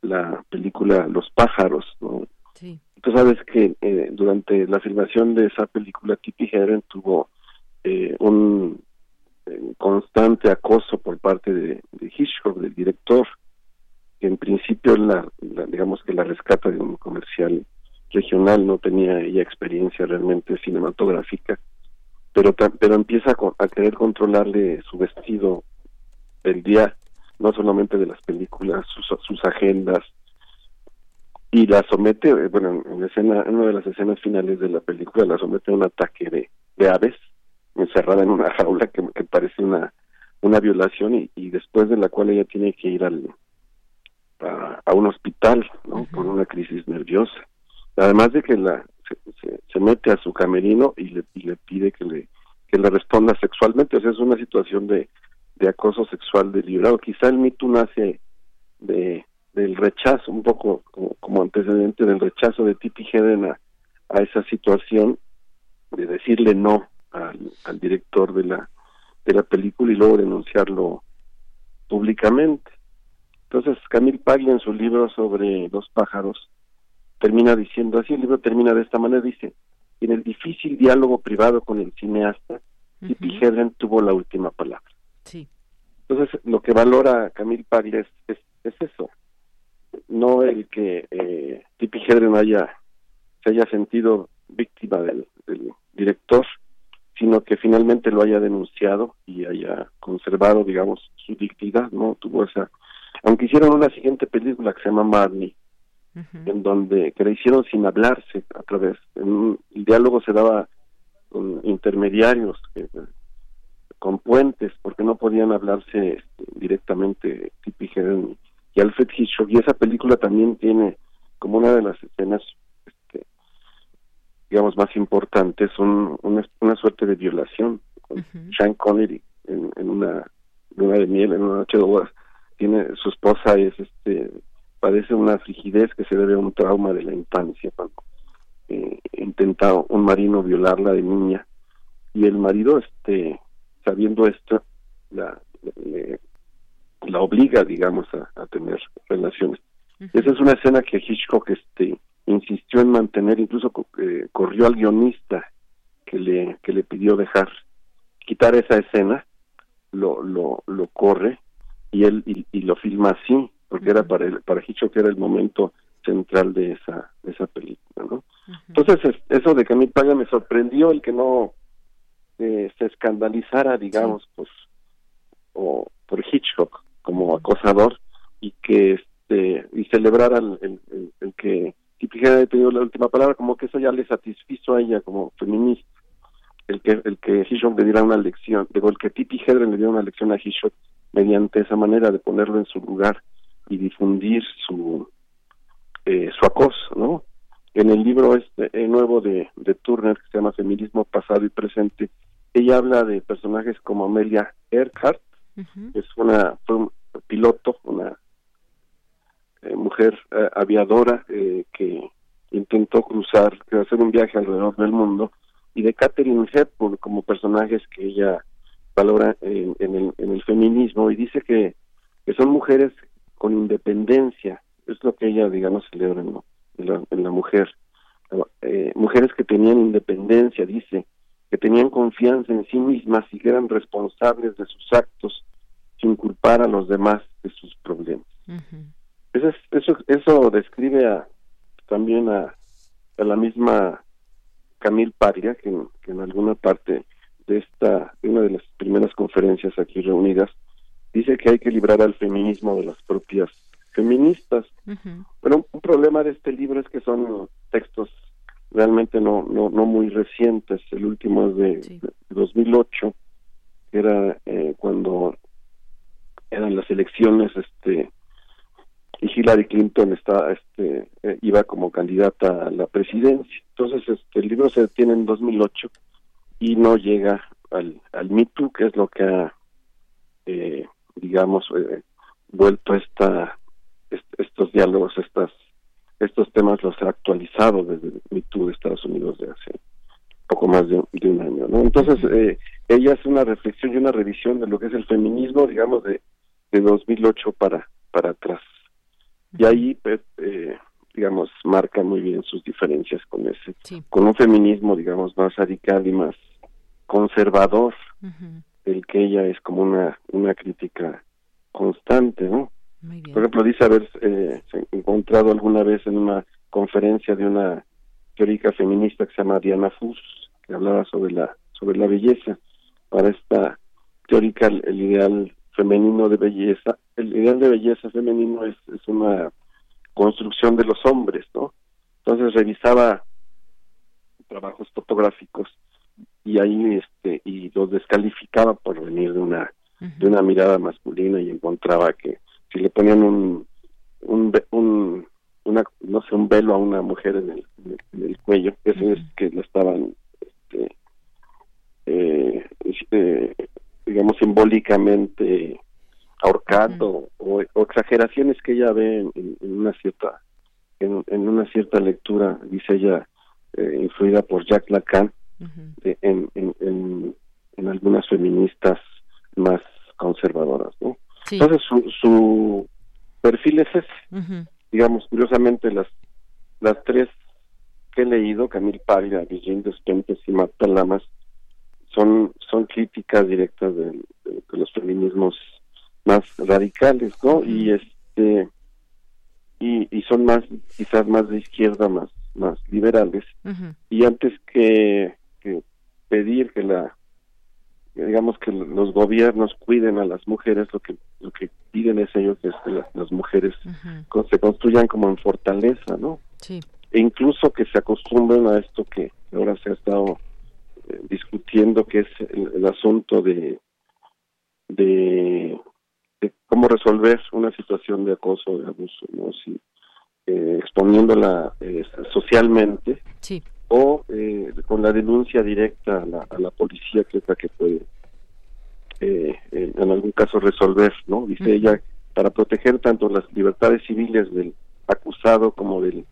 la 0.01 0.43
película 0.49 1.07
Los 1.07 1.29
pájaros, 1.31 1.85
¿no? 1.99 2.23
Sí. 2.53 2.79
Tú 3.01 3.11
sabes 3.11 3.37
que 3.45 3.75
eh, 3.81 4.09
durante 4.11 4.65
la 4.67 4.79
filmación 4.79 5.35
de 5.35 5.47
esa 5.47 5.67
película, 5.67 6.15
Tippi 6.15 6.49
Hedren 6.51 6.83
tuvo 6.87 7.29
eh, 7.83 8.15
un 8.19 8.81
eh, 9.45 9.73
constante 9.77 10.49
acoso 10.49 10.97
por 10.97 11.19
parte 11.19 11.53
de, 11.53 11.81
Hitchcock, 12.01 12.57
del 12.57 12.73
director, 12.73 13.27
que 14.19 14.27
en 14.27 14.37
principio 14.37 14.95
la, 14.95 15.27
digamos 15.39 16.01
que 16.03 16.13
la 16.13 16.23
rescata 16.23 16.71
de 16.71 16.79
un 16.79 16.95
comercial 16.95 17.65
regional, 18.11 18.65
no 18.65 18.77
tenía 18.77 19.19
ella 19.19 19.41
experiencia 19.41 20.05
realmente 20.05 20.57
cinematográfica, 20.59 21.59
pero 22.33 22.53
pero 22.53 22.95
empieza 22.95 23.31
a, 23.31 23.63
a 23.63 23.67
querer 23.67 23.93
controlarle 23.93 24.81
su 24.89 24.97
vestido 24.97 25.63
el 26.47 26.63
día, 26.63 26.95
no 27.39 27.51
solamente 27.53 27.97
de 27.97 28.05
las 28.05 28.21
películas, 28.21 28.85
sus, 28.87 29.05
sus 29.25 29.43
agendas, 29.45 30.03
y 31.51 31.67
la 31.67 31.85
somete, 31.89 32.29
eh, 32.29 32.47
bueno, 32.49 32.83
en, 32.85 33.03
escena, 33.03 33.43
en 33.47 33.55
una 33.55 33.67
de 33.67 33.73
las 33.73 33.87
escenas 33.87 34.19
finales 34.19 34.59
de 34.59 34.67
la 34.67 34.81
película 34.81 35.25
la 35.25 35.37
somete 35.37 35.71
a 35.71 35.75
un 35.75 35.83
ataque 35.83 36.29
de, 36.29 36.49
de 36.75 36.89
aves, 36.89 37.15
encerrada 37.75 38.23
en 38.23 38.29
una 38.29 38.51
jaula 38.51 38.87
que, 38.87 39.01
parece 39.23 39.63
una, 39.63 39.93
una 40.41 40.59
violación 40.59 41.15
y, 41.15 41.31
y, 41.35 41.51
después 41.51 41.87
de 41.87 41.97
la 41.97 42.09
cual 42.09 42.29
ella 42.29 42.43
tiene 42.43 42.73
que 42.73 42.89
ir 42.89 43.03
al, 43.03 43.29
a, 44.39 44.93
un 44.93 45.07
hospital, 45.07 45.65
¿no? 45.85 46.05
Por 46.11 46.25
una 46.25 46.45
crisis 46.45 46.87
nerviosa. 46.87 47.47
Además 47.95 48.33
de 48.33 48.43
que 48.43 48.57
la 48.57 48.85
se, 49.07 49.59
se, 49.71 49.79
mete 49.79 50.11
a 50.11 50.17
su 50.17 50.33
camerino 50.33 50.93
y 50.97 51.09
le, 51.09 51.23
y 51.35 51.43
le 51.43 51.55
pide 51.55 51.91
que 51.91 52.03
le 52.03 52.27
que 52.67 52.79
le 52.79 52.89
responda 52.89 53.37
sexualmente, 53.39 53.95
o 53.95 54.01
sea, 54.01 54.11
es 54.11 54.17
una 54.17 54.35
situación 54.35 54.87
de, 54.87 55.07
de 55.55 55.69
acoso 55.69 56.05
sexual 56.05 56.51
deliberado. 56.51 56.97
Quizá 56.97 57.27
el 57.27 57.37
mito 57.37 57.67
nace 57.67 58.19
de 58.79 59.25
del 59.55 59.75
rechazo, 59.75 60.31
un 60.31 60.43
poco 60.43 60.83
como, 61.19 61.41
antecedente 61.41 62.05
del 62.05 62.19
rechazo 62.19 62.65
de 62.65 62.75
Titi 62.75 63.07
Heden 63.11 63.45
a, 63.45 63.57
esa 64.21 64.43
situación 64.43 65.17
de 65.91 66.05
decirle 66.05 66.53
no 66.53 66.87
al, 67.11 67.79
director 67.79 68.33
de 68.33 68.43
la 68.43 68.69
de 69.25 69.33
la 69.33 69.43
película 69.43 69.91
y 69.91 69.95
luego 69.95 70.17
denunciarlo 70.17 71.03
públicamente. 71.87 72.69
Entonces 73.43 73.77
Camille 73.89 74.19
Paglia 74.19 74.51
en 74.51 74.59
su 74.59 74.73
libro 74.73 75.09
sobre 75.09 75.69
los 75.69 75.89
pájaros 75.89 76.49
termina 77.19 77.55
diciendo 77.55 77.97
así, 77.97 78.13
el 78.13 78.21
libro 78.21 78.39
termina 78.39 78.73
de 78.73 78.81
esta 78.81 78.99
manera, 78.99 79.21
dice, 79.21 79.53
en 80.01 80.11
el 80.11 80.21
difícil 80.21 80.77
diálogo 80.77 81.19
privado 81.19 81.61
con 81.61 81.79
el 81.79 81.91
cineasta, 81.93 82.61
uh 83.01 83.07
Hedren 83.41 83.71
tuvo 83.77 84.01
la 84.01 84.13
última 84.13 84.51
palabra. 84.51 84.94
Sí. 85.25 85.47
Entonces, 86.07 86.39
lo 86.43 86.61
que 86.61 86.71
valora 86.71 87.31
Camille 87.31 87.65
Paglia 87.67 88.05
es, 88.27 88.37
es, 88.63 88.73
eso, 88.79 89.09
no 90.07 90.43
el 90.43 90.67
que 90.67 91.07
eh, 91.09 91.63
Tipi 91.77 92.01
Hedren 92.07 92.35
haya, 92.35 92.77
se 93.43 93.49
haya 93.51 93.65
sentido 93.65 94.29
víctima 94.47 94.97
del, 94.97 95.27
director, 95.93 96.45
sino 97.17 97.41
que 97.41 97.57
finalmente 97.57 98.11
lo 98.11 98.21
haya 98.21 98.39
denunciado 98.39 99.15
y 99.25 99.45
haya 99.45 99.89
conservado, 99.99 100.63
digamos, 100.63 100.99
su 101.15 101.35
dignidad, 101.35 101.89
¿no? 101.91 102.17
Tuvo 102.19 102.43
esa... 102.43 102.69
Aunque 103.23 103.45
hicieron 103.45 103.73
una 103.73 103.89
siguiente 103.89 104.27
película 104.27 104.73
que 104.73 104.81
se 104.81 104.89
llama 104.89 105.03
Marnie, 105.03 105.55
en 106.45 106.63
donde 106.63 107.11
que 107.11 107.23
la 107.23 107.31
hicieron 107.31 107.63
sin 107.65 107.85
hablarse 107.85 108.43
a 108.53 108.63
través, 108.63 108.97
en 109.15 109.57
el 109.73 109.85
diálogo 109.85 110.21
se 110.21 110.31
daba 110.31 110.67
con 111.29 111.61
intermediarios, 111.63 112.57
que, 112.73 112.87
con 113.99 114.19
puentes, 114.19 114.71
porque 114.81 115.03
no 115.03 115.15
podían 115.15 115.51
hablarse 115.51 116.17
este, 116.17 116.43
directamente 116.55 117.51
Tippi 117.63 117.89
Hedren 117.95 118.37
y 118.73 118.81
Alfred 118.81 119.07
Hitchcock. 119.15 119.49
Y 119.49 119.57
esa 119.57 119.73
película 119.73 120.17
también 120.17 120.57
tiene 120.57 120.97
como 121.39 121.57
una 121.57 121.73
de 121.73 121.81
las 121.81 122.01
escenas, 122.03 122.41
este, 122.85 123.25
digamos, 124.49 124.77
más 124.77 124.95
importantes, 124.95 125.71
un, 125.79 126.17
una, 126.23 126.75
suerte 126.75 127.05
de 127.05 127.15
violación. 127.15 127.81
Con 128.01 128.23
Sean 128.55 128.75
Connery 128.75 129.21
en, 129.47 129.89
una 129.89 130.25
luna 130.75 130.95
de 130.95 131.07
miel, 131.07 131.33
en 131.33 131.41
una 131.41 131.57
noche 131.57 131.77
de 131.77 131.83
bodas, 131.83 132.09
tiene 132.57 132.87
su 132.95 133.09
esposa 133.09 133.55
es 133.55 133.73
este 133.79 134.31
padece 134.79 135.13
una 135.13 135.39
frigidez 135.39 135.93
que 135.95 136.05
se 136.05 136.15
debe 136.15 136.35
a 136.35 136.37
un 136.37 136.53
trauma 136.53 136.93
de 136.93 137.03
la 137.03 137.13
infancia 137.13 137.71
cuando 137.75 137.95
eh, 138.69 138.99
intentado 139.13 139.85
un 139.89 140.05
marino 140.05 140.43
violarla 140.43 140.93
de 140.93 141.01
niña 141.01 141.47
y 142.13 142.25
el 142.25 142.37
marido 142.37 142.77
este 142.77 143.39
sabiendo 143.85 144.27
esto 144.27 144.63
la 145.11 145.39
la 147.07 147.19
obliga 147.19 147.63
digamos 147.63 148.07
a, 148.13 148.45
tener 148.47 148.79
relaciones. 149.07 149.59
Esa 150.13 150.31
es 150.31 150.39
una 150.39 150.53
escena 150.53 150.81
que 150.81 150.97
Hitchcock 150.97 151.49
este 151.49 151.97
insistió 152.25 152.81
en 152.81 152.89
mantener 152.89 153.39
incluso 153.39 153.71
eh, 153.97 154.27
corrió 154.31 154.65
al 154.65 154.75
guionista 154.75 155.45
que 156.05 156.19
le 156.19 156.57
que 156.63 156.73
le 156.73 156.83
pidió 156.83 157.15
dejar 157.15 157.49
quitar 158.19 158.55
esa 158.55 158.77
escena 158.77 159.25
lo 159.91 160.21
lo 160.23 160.63
lo 160.65 160.87
corre 160.87 161.39
y 161.91 162.03
él 162.03 162.23
y, 162.25 162.61
lo 162.61 162.75
filma 162.75 163.11
así 163.11 163.49
porque 163.69 163.91
era 163.91 164.03
para 164.03 164.25
el, 164.25 164.41
para 164.41 164.63
Hitchcock 164.65 164.95
era 164.97 165.07
el 165.07 165.17
momento 165.17 165.73
central 166.03 166.53
de 166.53 166.73
esa 166.73 167.11
de 167.23 167.31
esa 167.31 167.45
película 167.47 168.07
no 168.09 168.23
entonces 168.69 169.15
eso 169.29 169.53
de 169.53 169.63
que 169.63 169.73
a 169.73 169.77
mí 169.77 169.87
Paga 169.87 170.15
me 170.15 170.25
sorprendió 170.25 170.91
el 170.91 171.01
que 171.01 171.11
no 171.11 171.53
eh, 172.39 172.71
se 172.77 172.85
escandalizara 172.85 173.77
digamos 173.77 174.27
pues 174.35 174.49
o 175.53 175.87
por 176.05 176.23
Hitchcock 176.31 176.83
como 177.01 177.35
acosador 177.35 177.99
y 178.41 178.51
que 178.61 178.93
este 178.93 179.67
y 179.73 179.85
celebrara 179.85 180.37
el, 180.37 180.79
el, 181.21 181.33
que 181.35 181.73
Tippi 181.99 182.19
haya 182.19 182.45
tenido 182.45 182.71
la 182.71 182.81
última 182.81 183.09
palabra 183.09 183.35
como 183.35 183.55
que 183.55 183.67
eso 183.67 183.79
ya 183.79 183.91
le 183.91 184.05
satisfizo 184.05 184.75
a 184.75 184.81
ella 184.81 185.01
como 185.01 185.31
feminista. 185.37 185.87
El 186.67 186.81
que 186.81 187.01
el 187.03 187.17
que 187.19 187.45
Hitchcock 187.49 187.77
le 187.77 187.85
diera 187.85 188.03
una 188.03 188.17
lección 188.17 188.67
digo 188.73 188.89
el 188.89 188.97
que 188.97 189.09
Tippi 189.09 189.39
Hedren 189.45 189.71
le 189.71 189.77
diera 189.77 189.91
una 189.91 190.01
lección 190.01 190.31
a 190.31 190.35
Hitchcock 190.35 190.73
mediante 191.13 191.61
esa 191.61 191.75
manera 191.75 192.11
de 192.11 192.19
ponerlo 192.19 192.57
en 192.57 192.65
su 192.65 192.79
lugar 192.79 193.21
y 193.69 193.77
difundir 193.77 194.43
su 194.65 195.07
eh, 196.05 196.29
su 196.37 196.45
acoso 196.45 196.95
no 196.95 197.23
en 197.75 197.89
el 197.89 198.03
libro 198.03 198.35
este 198.35 198.69
eh, 198.73 198.87
nuevo 198.87 199.21
de, 199.21 199.49
de 199.55 199.75
Turner 199.75 200.17
que 200.17 200.31
se 200.31 200.37
llama 200.37 200.53
Feminismo 200.53 201.03
pasado 201.03 201.45
y 201.45 201.49
presente 201.49 202.09
ella 202.59 202.77
habla 202.77 203.03
de 203.03 203.21
personajes 203.21 203.79
como 203.81 204.05
Amelia 204.05 204.53
Earhart 204.71 205.21
es 205.93 206.05
una 206.17 206.57
fue 206.65 206.87
piloto 207.27 207.77
una 207.83 208.17
eh, 209.61 209.75
mujer 209.75 210.17
aviadora 210.53 211.25
que 211.27 212.09
intentó 212.51 213.01
cruzar 213.03 213.57
hacer 213.71 213.99
un 213.99 214.11
viaje 214.11 214.37
alrededor 214.37 214.75
del 214.75 214.91
mundo 214.91 215.31
y 215.75 215.83
de 215.83 215.93
Catherine 215.93 216.47
Hepburn 216.51 216.97
como 216.97 217.21
personajes 217.21 217.83
que 217.89 218.05
ella 218.05 218.43
valora 218.95 219.35
en, 219.41 219.75
el, 219.79 220.13
en 220.17 220.31
el, 220.31 220.41
feminismo 220.43 221.11
y 221.11 221.17
dice 221.17 221.41
que, 221.41 221.75
que, 222.25 222.33
son 222.33 222.49
mujeres 222.49 222.93
con 223.37 223.51
independencia, 223.51 224.63
es 224.87 225.03
lo 225.03 225.13
que 225.15 225.27
ella, 225.27 225.49
digamos, 225.49 225.83
celebra 225.91 226.21
en, 226.21 226.33
la, 226.77 227.03
en 227.09 227.23
la, 227.23 227.29
mujer. 227.29 227.69
Eh, 228.61 228.93
mujeres 228.95 229.33
que 229.33 229.43
tenían 229.43 229.79
independencia, 229.79 230.65
dice, 230.65 231.05
que 231.49 231.57
tenían 231.57 231.89
confianza 231.89 232.51
en 232.51 232.65
sí 232.65 232.77
mismas 232.77 233.25
y 233.31 233.39
que 233.39 233.49
eran 233.49 233.69
responsables 233.69 234.57
de 234.57 234.65
sus 234.65 234.93
actos 234.93 235.45
sin 235.99 236.15
culpar 236.15 236.61
a 236.61 236.67
los 236.67 236.87
demás 236.87 237.21
de 237.43 237.49
sus 237.51 237.75
problemas. 237.83 238.25
eso, 239.33 239.49
eso, 239.71 239.97
eso 240.07 240.49
describe 240.49 241.05
a, 241.05 241.27
también 241.87 242.29
a, 242.29 242.55
a 243.17 243.23
la 243.23 243.35
misma 243.35 244.01
Camille 244.79 245.13
Paria, 245.17 245.55
que, 245.55 245.69
en 245.69 246.19
alguna 246.19 246.55
parte 246.55 247.05
de 247.47 247.57
esta, 247.57 248.13
de 248.21 248.29
una 248.29 248.41
de 248.41 248.51
las 248.51 248.63
primeras 248.77 249.13
conferencias 249.13 249.77
aquí 249.79 250.01
reunidas, 250.01 250.49
dice 251.13 251.37
que 251.37 251.49
hay 251.49 251.59
que 251.59 251.71
librar 251.71 252.01
al 252.01 252.13
feminismo 252.15 252.75
de 252.75 252.85
las 252.85 253.01
propias 253.03 253.49
feministas. 253.93 254.65
Pero 255.41 255.65
un, 255.71 255.81
problema 255.81 256.23
de 256.23 256.31
este 256.31 256.51
libro 256.51 256.79
es 256.79 256.87
que 256.89 256.99
son 257.01 257.49
textos 257.71 258.09
realmente 258.71 259.21
no, 259.21 259.43
no, 259.49 259.69
no 259.69 259.85
muy 259.85 260.09
recientes. 260.09 260.81
El 260.91 261.05
último 261.05 261.49
es 261.49 261.55
de, 261.55 261.99
2008, 262.29 263.13
que 263.91 263.99
era 263.99 264.37
eh, 264.45 264.75
cuando 264.77 265.35
eran 266.49 266.75
las 266.75 266.89
elecciones 266.89 267.51
este 267.55 268.11
y 269.21 269.39
Hillary 269.39 269.65
Clinton 269.65 270.13
está 270.13 270.51
este 270.51 271.07
eh, 271.23 271.37
iba 271.41 271.63
como 271.63 271.91
candidata 271.91 272.67
a 272.67 272.71
la 272.71 272.87
presidencia 272.87 273.63
entonces 273.69 274.07
este 274.07 274.39
el 274.39 274.47
libro 274.47 274.69
se 274.69 274.81
detiene 274.81 275.13
en 275.13 275.25
2008 275.25 275.89
y 276.59 276.75
no 276.75 276.97
llega 276.97 277.43
al 277.71 278.01
al 278.11 278.29
Me 278.29 278.45
Too 278.45 278.71
que 278.71 278.87
es 278.87 278.95
lo 278.95 279.07
que 279.07 279.23
ha 279.23 279.53
eh, 280.45 280.85
digamos 281.15 281.65
eh, 281.77 282.01
vuelto 282.49 282.95
esta 282.95 283.57
estos 284.37 284.71
diálogos 284.71 285.17
estas 285.17 285.51
estos 286.19 286.51
temas 286.53 286.81
los 286.83 286.95
ha 287.01 287.09
actualizado 287.09 287.83
desde 287.83 288.07
el 288.07 288.21
Me 288.29 288.41
Too 288.41 288.67
de 288.67 288.73
Estados 288.73 289.03
Unidos 289.05 289.37
de 289.37 289.47
hace 289.47 289.79
poco 290.47 290.67
más 290.67 290.87
de, 290.87 290.95
un 290.95 291.41
año 291.41 291.67
no 291.67 291.79
entonces 291.79 292.19
eh, 292.31 292.59
ella 292.87 293.13
hace 293.13 293.27
una 293.27 293.43
reflexión 293.43 293.93
y 293.93 293.97
una 293.97 294.11
revisión 294.11 294.59
de 294.59 294.67
lo 294.67 294.77
que 294.77 294.87
es 294.87 294.93
el 294.93 295.05
feminismo 295.05 295.65
digamos 295.67 296.03
de 296.03 296.21
de 296.71 296.81
2008 296.81 297.51
para 297.53 297.87
para 298.11 298.31
atrás. 298.31 298.61
Y 299.57 299.65
ahí 299.65 299.95
pues, 299.95 300.21
eh, 300.37 300.77
digamos 301.13 301.49
marca 301.63 302.03
muy 302.03 302.21
bien 302.21 302.43
sus 302.43 302.63
diferencias 302.63 303.21
con 303.27 303.47
ese 303.47 303.75
con 304.09 304.27
un 304.27 304.35
feminismo 304.35 304.95
digamos 304.95 305.35
más 305.37 305.55
radical 305.55 306.05
y 306.05 306.11
más 306.11 306.35
conservador 307.05 307.93
el 308.83 309.05
que 309.05 309.23
ella 309.23 309.45
es 309.45 309.59
como 309.61 309.83
una 309.83 310.19
una 310.31 310.53
crítica 310.53 311.23
constante 311.71 312.49
no 312.49 312.71
por 313.33 313.41
ejemplo 313.41 313.63
dice 313.63 313.83
haber 313.85 314.09
eh, 314.21 314.61
encontrado 314.91 315.51
alguna 315.51 315.83
vez 315.83 316.05
en 316.07 316.17
una 316.17 316.45
conferencia 316.69 317.35
de 317.35 317.45
una 317.45 317.85
teórica 318.35 318.71
feminista 318.71 319.25
que 319.25 319.33
se 319.33 319.41
llama 319.41 319.59
Diana 319.59 319.89
Fuss 319.91 320.19
que 320.65 320.73
hablaba 320.73 321.05
sobre 321.05 321.33
la 321.33 321.55
sobre 321.73 321.97
la 321.97 322.07
belleza 322.07 322.57
para 323.09 323.29
esta 323.29 323.79
teórica 324.27 324.67
el 324.67 325.01
ideal 325.01 325.53
femenino 325.75 326.29
de 326.29 326.37
belleza. 326.37 326.97
El 327.15 327.35
ideal 327.35 327.59
de 327.59 327.69
belleza 327.69 328.09
femenino 328.09 328.65
es, 328.65 328.75
es 328.93 329.07
una 329.07 329.51
construcción 330.13 330.75
de 330.75 330.85
los 330.85 330.97
hombres, 331.05 331.45
¿no? 331.53 331.73
Entonces 332.23 332.53
revisaba 332.53 333.23
trabajos 334.47 334.89
fotográficos 334.93 335.67
y 336.43 336.59
ahí 336.59 336.95
este 336.95 337.41
y 337.43 337.71
los 337.71 337.89
descalificaba 337.91 338.73
por 338.73 339.03
venir 339.03 339.33
de 339.33 339.39
una 339.39 339.71
de 339.99 340.27
una 340.27 340.41
mirada 340.41 340.77
masculina 340.77 341.41
y 341.41 341.49
encontraba 341.49 342.13
que 342.13 342.37
si 342.75 342.81
le 342.81 342.89
ponían 342.89 343.23
un 343.23 343.65
un, 344.21 344.51
un 344.71 345.27
una 345.63 345.83
no 346.01 346.21
sé 346.23 346.35
un 346.35 346.49
velo 346.49 346.73
a 346.73 346.77
una 346.77 347.01
mujer 347.01 347.37
en 347.37 347.51
el, 347.51 347.65
en 348.13 348.23
el 348.23 348.37
cuello 348.39 348.73
eso 348.83 349.11
es 349.13 349.19
que 349.37 349.49
lo 349.49 349.61
estaban 349.61 350.13
este, 350.41 350.95
eh, 352.05 352.65
eh, 353.11 353.55
digamos, 354.05 354.37
simbólicamente 354.37 355.79
ahorcando 356.41 357.29
o, 357.37 357.61
exageraciones 357.61 358.61
que 358.61 358.73
ella 358.73 358.91
ve 358.91 359.19
en, 359.21 359.57
una 359.61 359.93
cierta 359.93 360.41
en, 360.99 361.23
una 361.47 361.65
cierta 361.71 361.99
lectura 361.99 362.59
dice 362.65 362.95
ella 362.95 363.27
eh, 363.77 363.99
influida 364.01 364.41
por 364.41 364.65
Jacques 364.65 364.91
Lacan 364.91 365.31
en, 366.03 366.49
en, 366.53 367.35
en, 367.77 367.87
algunas 367.87 368.27
feministas 368.27 368.99
más 369.55 369.81
conservadoras 370.17 370.93
¿no? 370.99 371.17
Entonces 371.51 371.81
su, 371.87 372.11
su 372.21 372.89
perfil 373.41 373.79
es 373.81 373.87
ese. 373.93 374.65
Digamos 374.91 375.25
curiosamente 375.29 375.91
las 375.91 376.07
las 376.79 377.03
tres 377.03 377.29
que 378.13 378.21
he 378.23 378.25
leído 378.25 378.69
Camille 378.69 379.01
Paglia, 379.05 379.45
Virginia 379.49 379.83
Despentes 379.83 380.39
y 380.47 380.51
Marta 380.51 380.87
Lamas 380.87 381.23
son 382.13 382.53
son 382.69 382.85
críticas 382.85 383.47
directas 383.47 383.95
de, 383.95 384.19
los 384.71 384.91
feminismos 384.93 385.55
más 386.25 386.43
radicales 386.57 387.33
no 387.43 387.63
y 387.63 387.91
este 387.91 388.69
y, 389.79 390.07
y, 390.17 390.21
son 390.23 390.45
más 390.45 390.63
quizás 390.95 391.27
más 391.27 391.47
de 391.49 391.57
izquierda 391.57 392.07
más 392.07 392.29
más 392.55 392.79
liberales. 392.89 393.43
Y 394.09 394.23
antes 394.25 394.53
que, 394.71 395.35
que, 395.59 395.81
pedir 396.29 396.71
que 396.71 396.83
la 396.83 397.15
digamos 398.15 398.57
que 398.59 398.71
los 398.71 399.13
gobiernos 399.13 399.75
cuiden 399.79 400.17
a 400.17 400.25
las 400.25 400.47
mujeres 400.47 400.87
lo 400.93 400.99
que 400.99 401.15
lo 401.41 401.51
que 401.51 401.69
piden 401.91 402.19
es 402.19 402.29
ellos 402.35 402.57
que, 402.61 402.69
las, 403.13 403.31
mujeres 403.31 403.73
se 404.49 404.59
construyan 404.59 405.07
como 405.07 405.29
en 405.29 405.37
fortaleza 405.37 406.17
no 406.17 406.39
sí. 406.61 406.79
e 407.11 407.19
incluso 407.19 407.71
que 407.71 407.85
se 407.85 407.97
acostumbren 407.97 408.67
a 408.67 408.79
esto 408.79 409.03
que 409.03 409.31
ahora 409.51 409.75
se 409.83 409.89
ha 409.89 409.93
estado 409.93 410.37
discutiendo 411.29 412.05
que 412.05 412.19
es 412.19 412.27
el, 412.49 412.85
asunto 412.85 413.41
de, 413.41 413.79
de, 414.87 415.79
cómo 416.67 416.87
resolver 416.87 417.39
una 417.51 417.71
situación 417.75 418.25
de 418.25 418.33
acoso, 418.33 418.77
de 418.77 418.87
abuso, 418.87 419.25
¿no? 419.31 419.51
Si, 419.53 419.79
eh, 420.47 420.79
exponiéndola 420.79 421.73
eh, 421.79 422.03
socialmente 422.31 423.21
o 423.87 424.23
eh, 424.29 424.73
con 424.85 425.01
la 425.01 425.13
denuncia 425.13 425.61
directa 425.63 426.23
a 426.23 426.25
la, 426.25 426.47
a 426.49 426.59
la 426.59 426.71
policía, 426.71 427.23
que 427.23 427.37
es 427.37 427.43
la 427.47 427.55
que 427.55 427.69
puede 427.69 428.01
eh, 429.21 429.55
en 429.71 430.11
algún 430.11 430.31
caso 430.31 430.59
resolver, 430.59 431.13
¿no? 431.27 431.45
Dice 431.47 431.73
ella, 431.73 432.01
para 432.33 432.49
proteger 432.49 432.99
tanto 432.99 433.29
las 433.29 433.43
libertades 433.53 434.01
civiles 434.05 434.53
del 434.53 434.73
acusado 435.07 435.71
como 435.71 436.01
del 436.01 436.25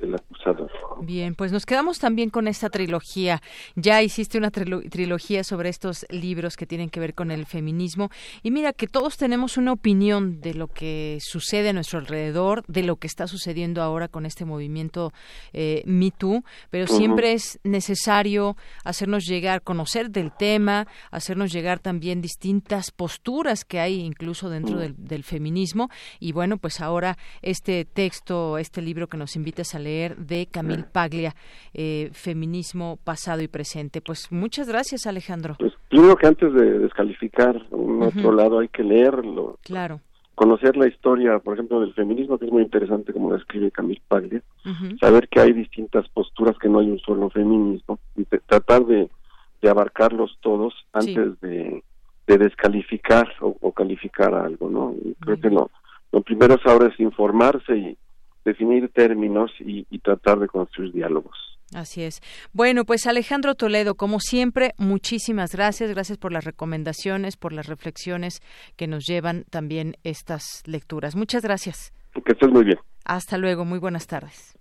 del 0.00 0.14
acusador. 0.14 0.70
Bien, 1.02 1.34
pues 1.34 1.52
nos 1.52 1.66
quedamos 1.66 1.98
también 1.98 2.30
con 2.30 2.48
esta 2.48 2.68
trilogía. 2.70 3.40
Ya 3.74 4.02
hiciste 4.02 4.38
una 4.38 4.50
trilogía 4.50 5.44
sobre 5.44 5.68
estos 5.68 6.06
libros 6.10 6.56
que 6.56 6.66
tienen 6.66 6.90
que 6.90 7.00
ver 7.00 7.14
con 7.14 7.30
el 7.30 7.46
feminismo. 7.46 8.10
Y 8.42 8.50
mira 8.50 8.72
que 8.72 8.86
todos 8.86 9.16
tenemos 9.16 9.56
una 9.56 9.72
opinión 9.72 10.40
de 10.40 10.54
lo 10.54 10.68
que 10.68 11.18
sucede 11.20 11.70
a 11.70 11.72
nuestro 11.72 11.98
alrededor, 11.98 12.64
de 12.66 12.82
lo 12.82 12.96
que 12.96 13.06
está 13.06 13.26
sucediendo 13.26 13.82
ahora 13.82 14.08
con 14.08 14.26
este 14.26 14.44
movimiento 14.44 15.12
eh, 15.52 15.82
Me 15.86 16.10
Too, 16.10 16.44
pero 16.70 16.86
siempre 16.86 17.32
es 17.32 17.58
necesario 17.64 18.56
hacernos 18.84 19.24
llegar, 19.24 19.62
conocer 19.62 20.10
del 20.10 20.32
tema, 20.32 20.86
hacernos 21.10 21.52
llegar 21.52 21.78
también 21.78 22.20
distintas 22.20 22.90
posturas 22.90 23.64
que 23.64 23.80
hay 23.80 24.00
incluso 24.00 24.50
dentro 24.50 24.78
del, 24.78 24.94
del 24.96 25.24
feminismo. 25.24 25.90
Y 26.18 26.32
bueno, 26.32 26.58
pues 26.58 26.80
ahora 26.80 27.16
este 27.42 27.84
texto, 27.84 28.58
este 28.58 28.82
libro 28.82 29.08
que 29.08 29.16
nos 29.16 29.36
invitas 29.36 29.74
a 29.74 29.78
leer 29.78 29.89
de 30.16 30.46
Camil 30.50 30.84
Paglia, 30.84 31.34
eh, 31.74 32.10
Feminismo 32.12 32.98
pasado 33.02 33.42
y 33.42 33.48
presente. 33.48 34.00
Pues 34.00 34.30
muchas 34.30 34.68
gracias, 34.68 35.06
Alejandro. 35.06 35.56
Pues 35.58 35.72
primero 35.88 36.16
que 36.16 36.26
antes 36.26 36.52
de 36.52 36.78
descalificar 36.78 37.60
un 37.70 38.02
otro 38.02 38.32
lado 38.32 38.60
hay 38.60 38.68
que 38.68 38.82
leerlo. 38.82 39.58
Claro. 39.62 40.00
Conocer 40.34 40.76
la 40.76 40.88
historia, 40.88 41.38
por 41.38 41.54
ejemplo, 41.54 41.80
del 41.80 41.92
feminismo, 41.92 42.38
que 42.38 42.46
es 42.46 42.52
muy 42.52 42.62
interesante, 42.62 43.12
como 43.12 43.30
lo 43.30 43.36
escribe 43.36 43.70
Camil 43.70 44.00
Paglia. 44.08 44.42
Saber 44.98 45.28
que 45.28 45.40
hay 45.40 45.52
distintas 45.52 46.08
posturas, 46.08 46.56
que 46.58 46.68
no 46.68 46.78
hay 46.78 46.90
un 46.90 46.98
solo 47.00 47.28
feminismo. 47.28 47.98
Y 48.16 48.24
tratar 48.24 48.86
de, 48.86 49.10
abarcarlos 49.68 50.38
todos 50.40 50.74
antes 50.92 51.38
de, 51.40 51.82
descalificar 52.26 53.28
o, 53.40 53.72
calificar 53.72 54.32
algo, 54.34 54.70
¿no? 54.70 54.94
creo 55.20 55.40
que 55.40 55.50
lo, 55.50 55.68
lo 56.12 56.22
primero 56.22 56.54
es 56.54 56.60
ahora 56.64 56.88
es 56.88 56.98
informarse 57.00 57.76
y 57.76 57.96
definir 58.44 58.88
términos 58.92 59.50
y, 59.60 59.84
tratar 59.98 60.38
de 60.38 60.48
construir 60.48 60.92
diálogos. 60.92 61.36
Así 61.74 62.02
es. 62.02 62.20
Bueno, 62.52 62.84
pues 62.84 63.06
Alejandro 63.06 63.54
Toledo, 63.54 63.94
como 63.94 64.18
siempre, 64.18 64.72
muchísimas 64.76 65.52
gracias. 65.54 65.90
Gracias 65.90 66.18
por 66.18 66.32
las 66.32 66.44
recomendaciones, 66.44 67.36
por 67.36 67.52
las 67.52 67.66
reflexiones 67.66 68.40
que 68.76 68.88
nos 68.88 69.04
llevan 69.06 69.44
también 69.50 69.94
estas 70.02 70.62
lecturas. 70.66 71.14
Muchas 71.14 71.42
gracias. 71.42 71.92
Que 72.24 72.32
estés 72.32 72.50
muy 72.50 72.64
bien. 72.64 72.78
Hasta 73.04 73.38
luego. 73.38 73.64
Muy 73.64 73.78
buenas 73.78 74.06
tardes. 74.08 74.56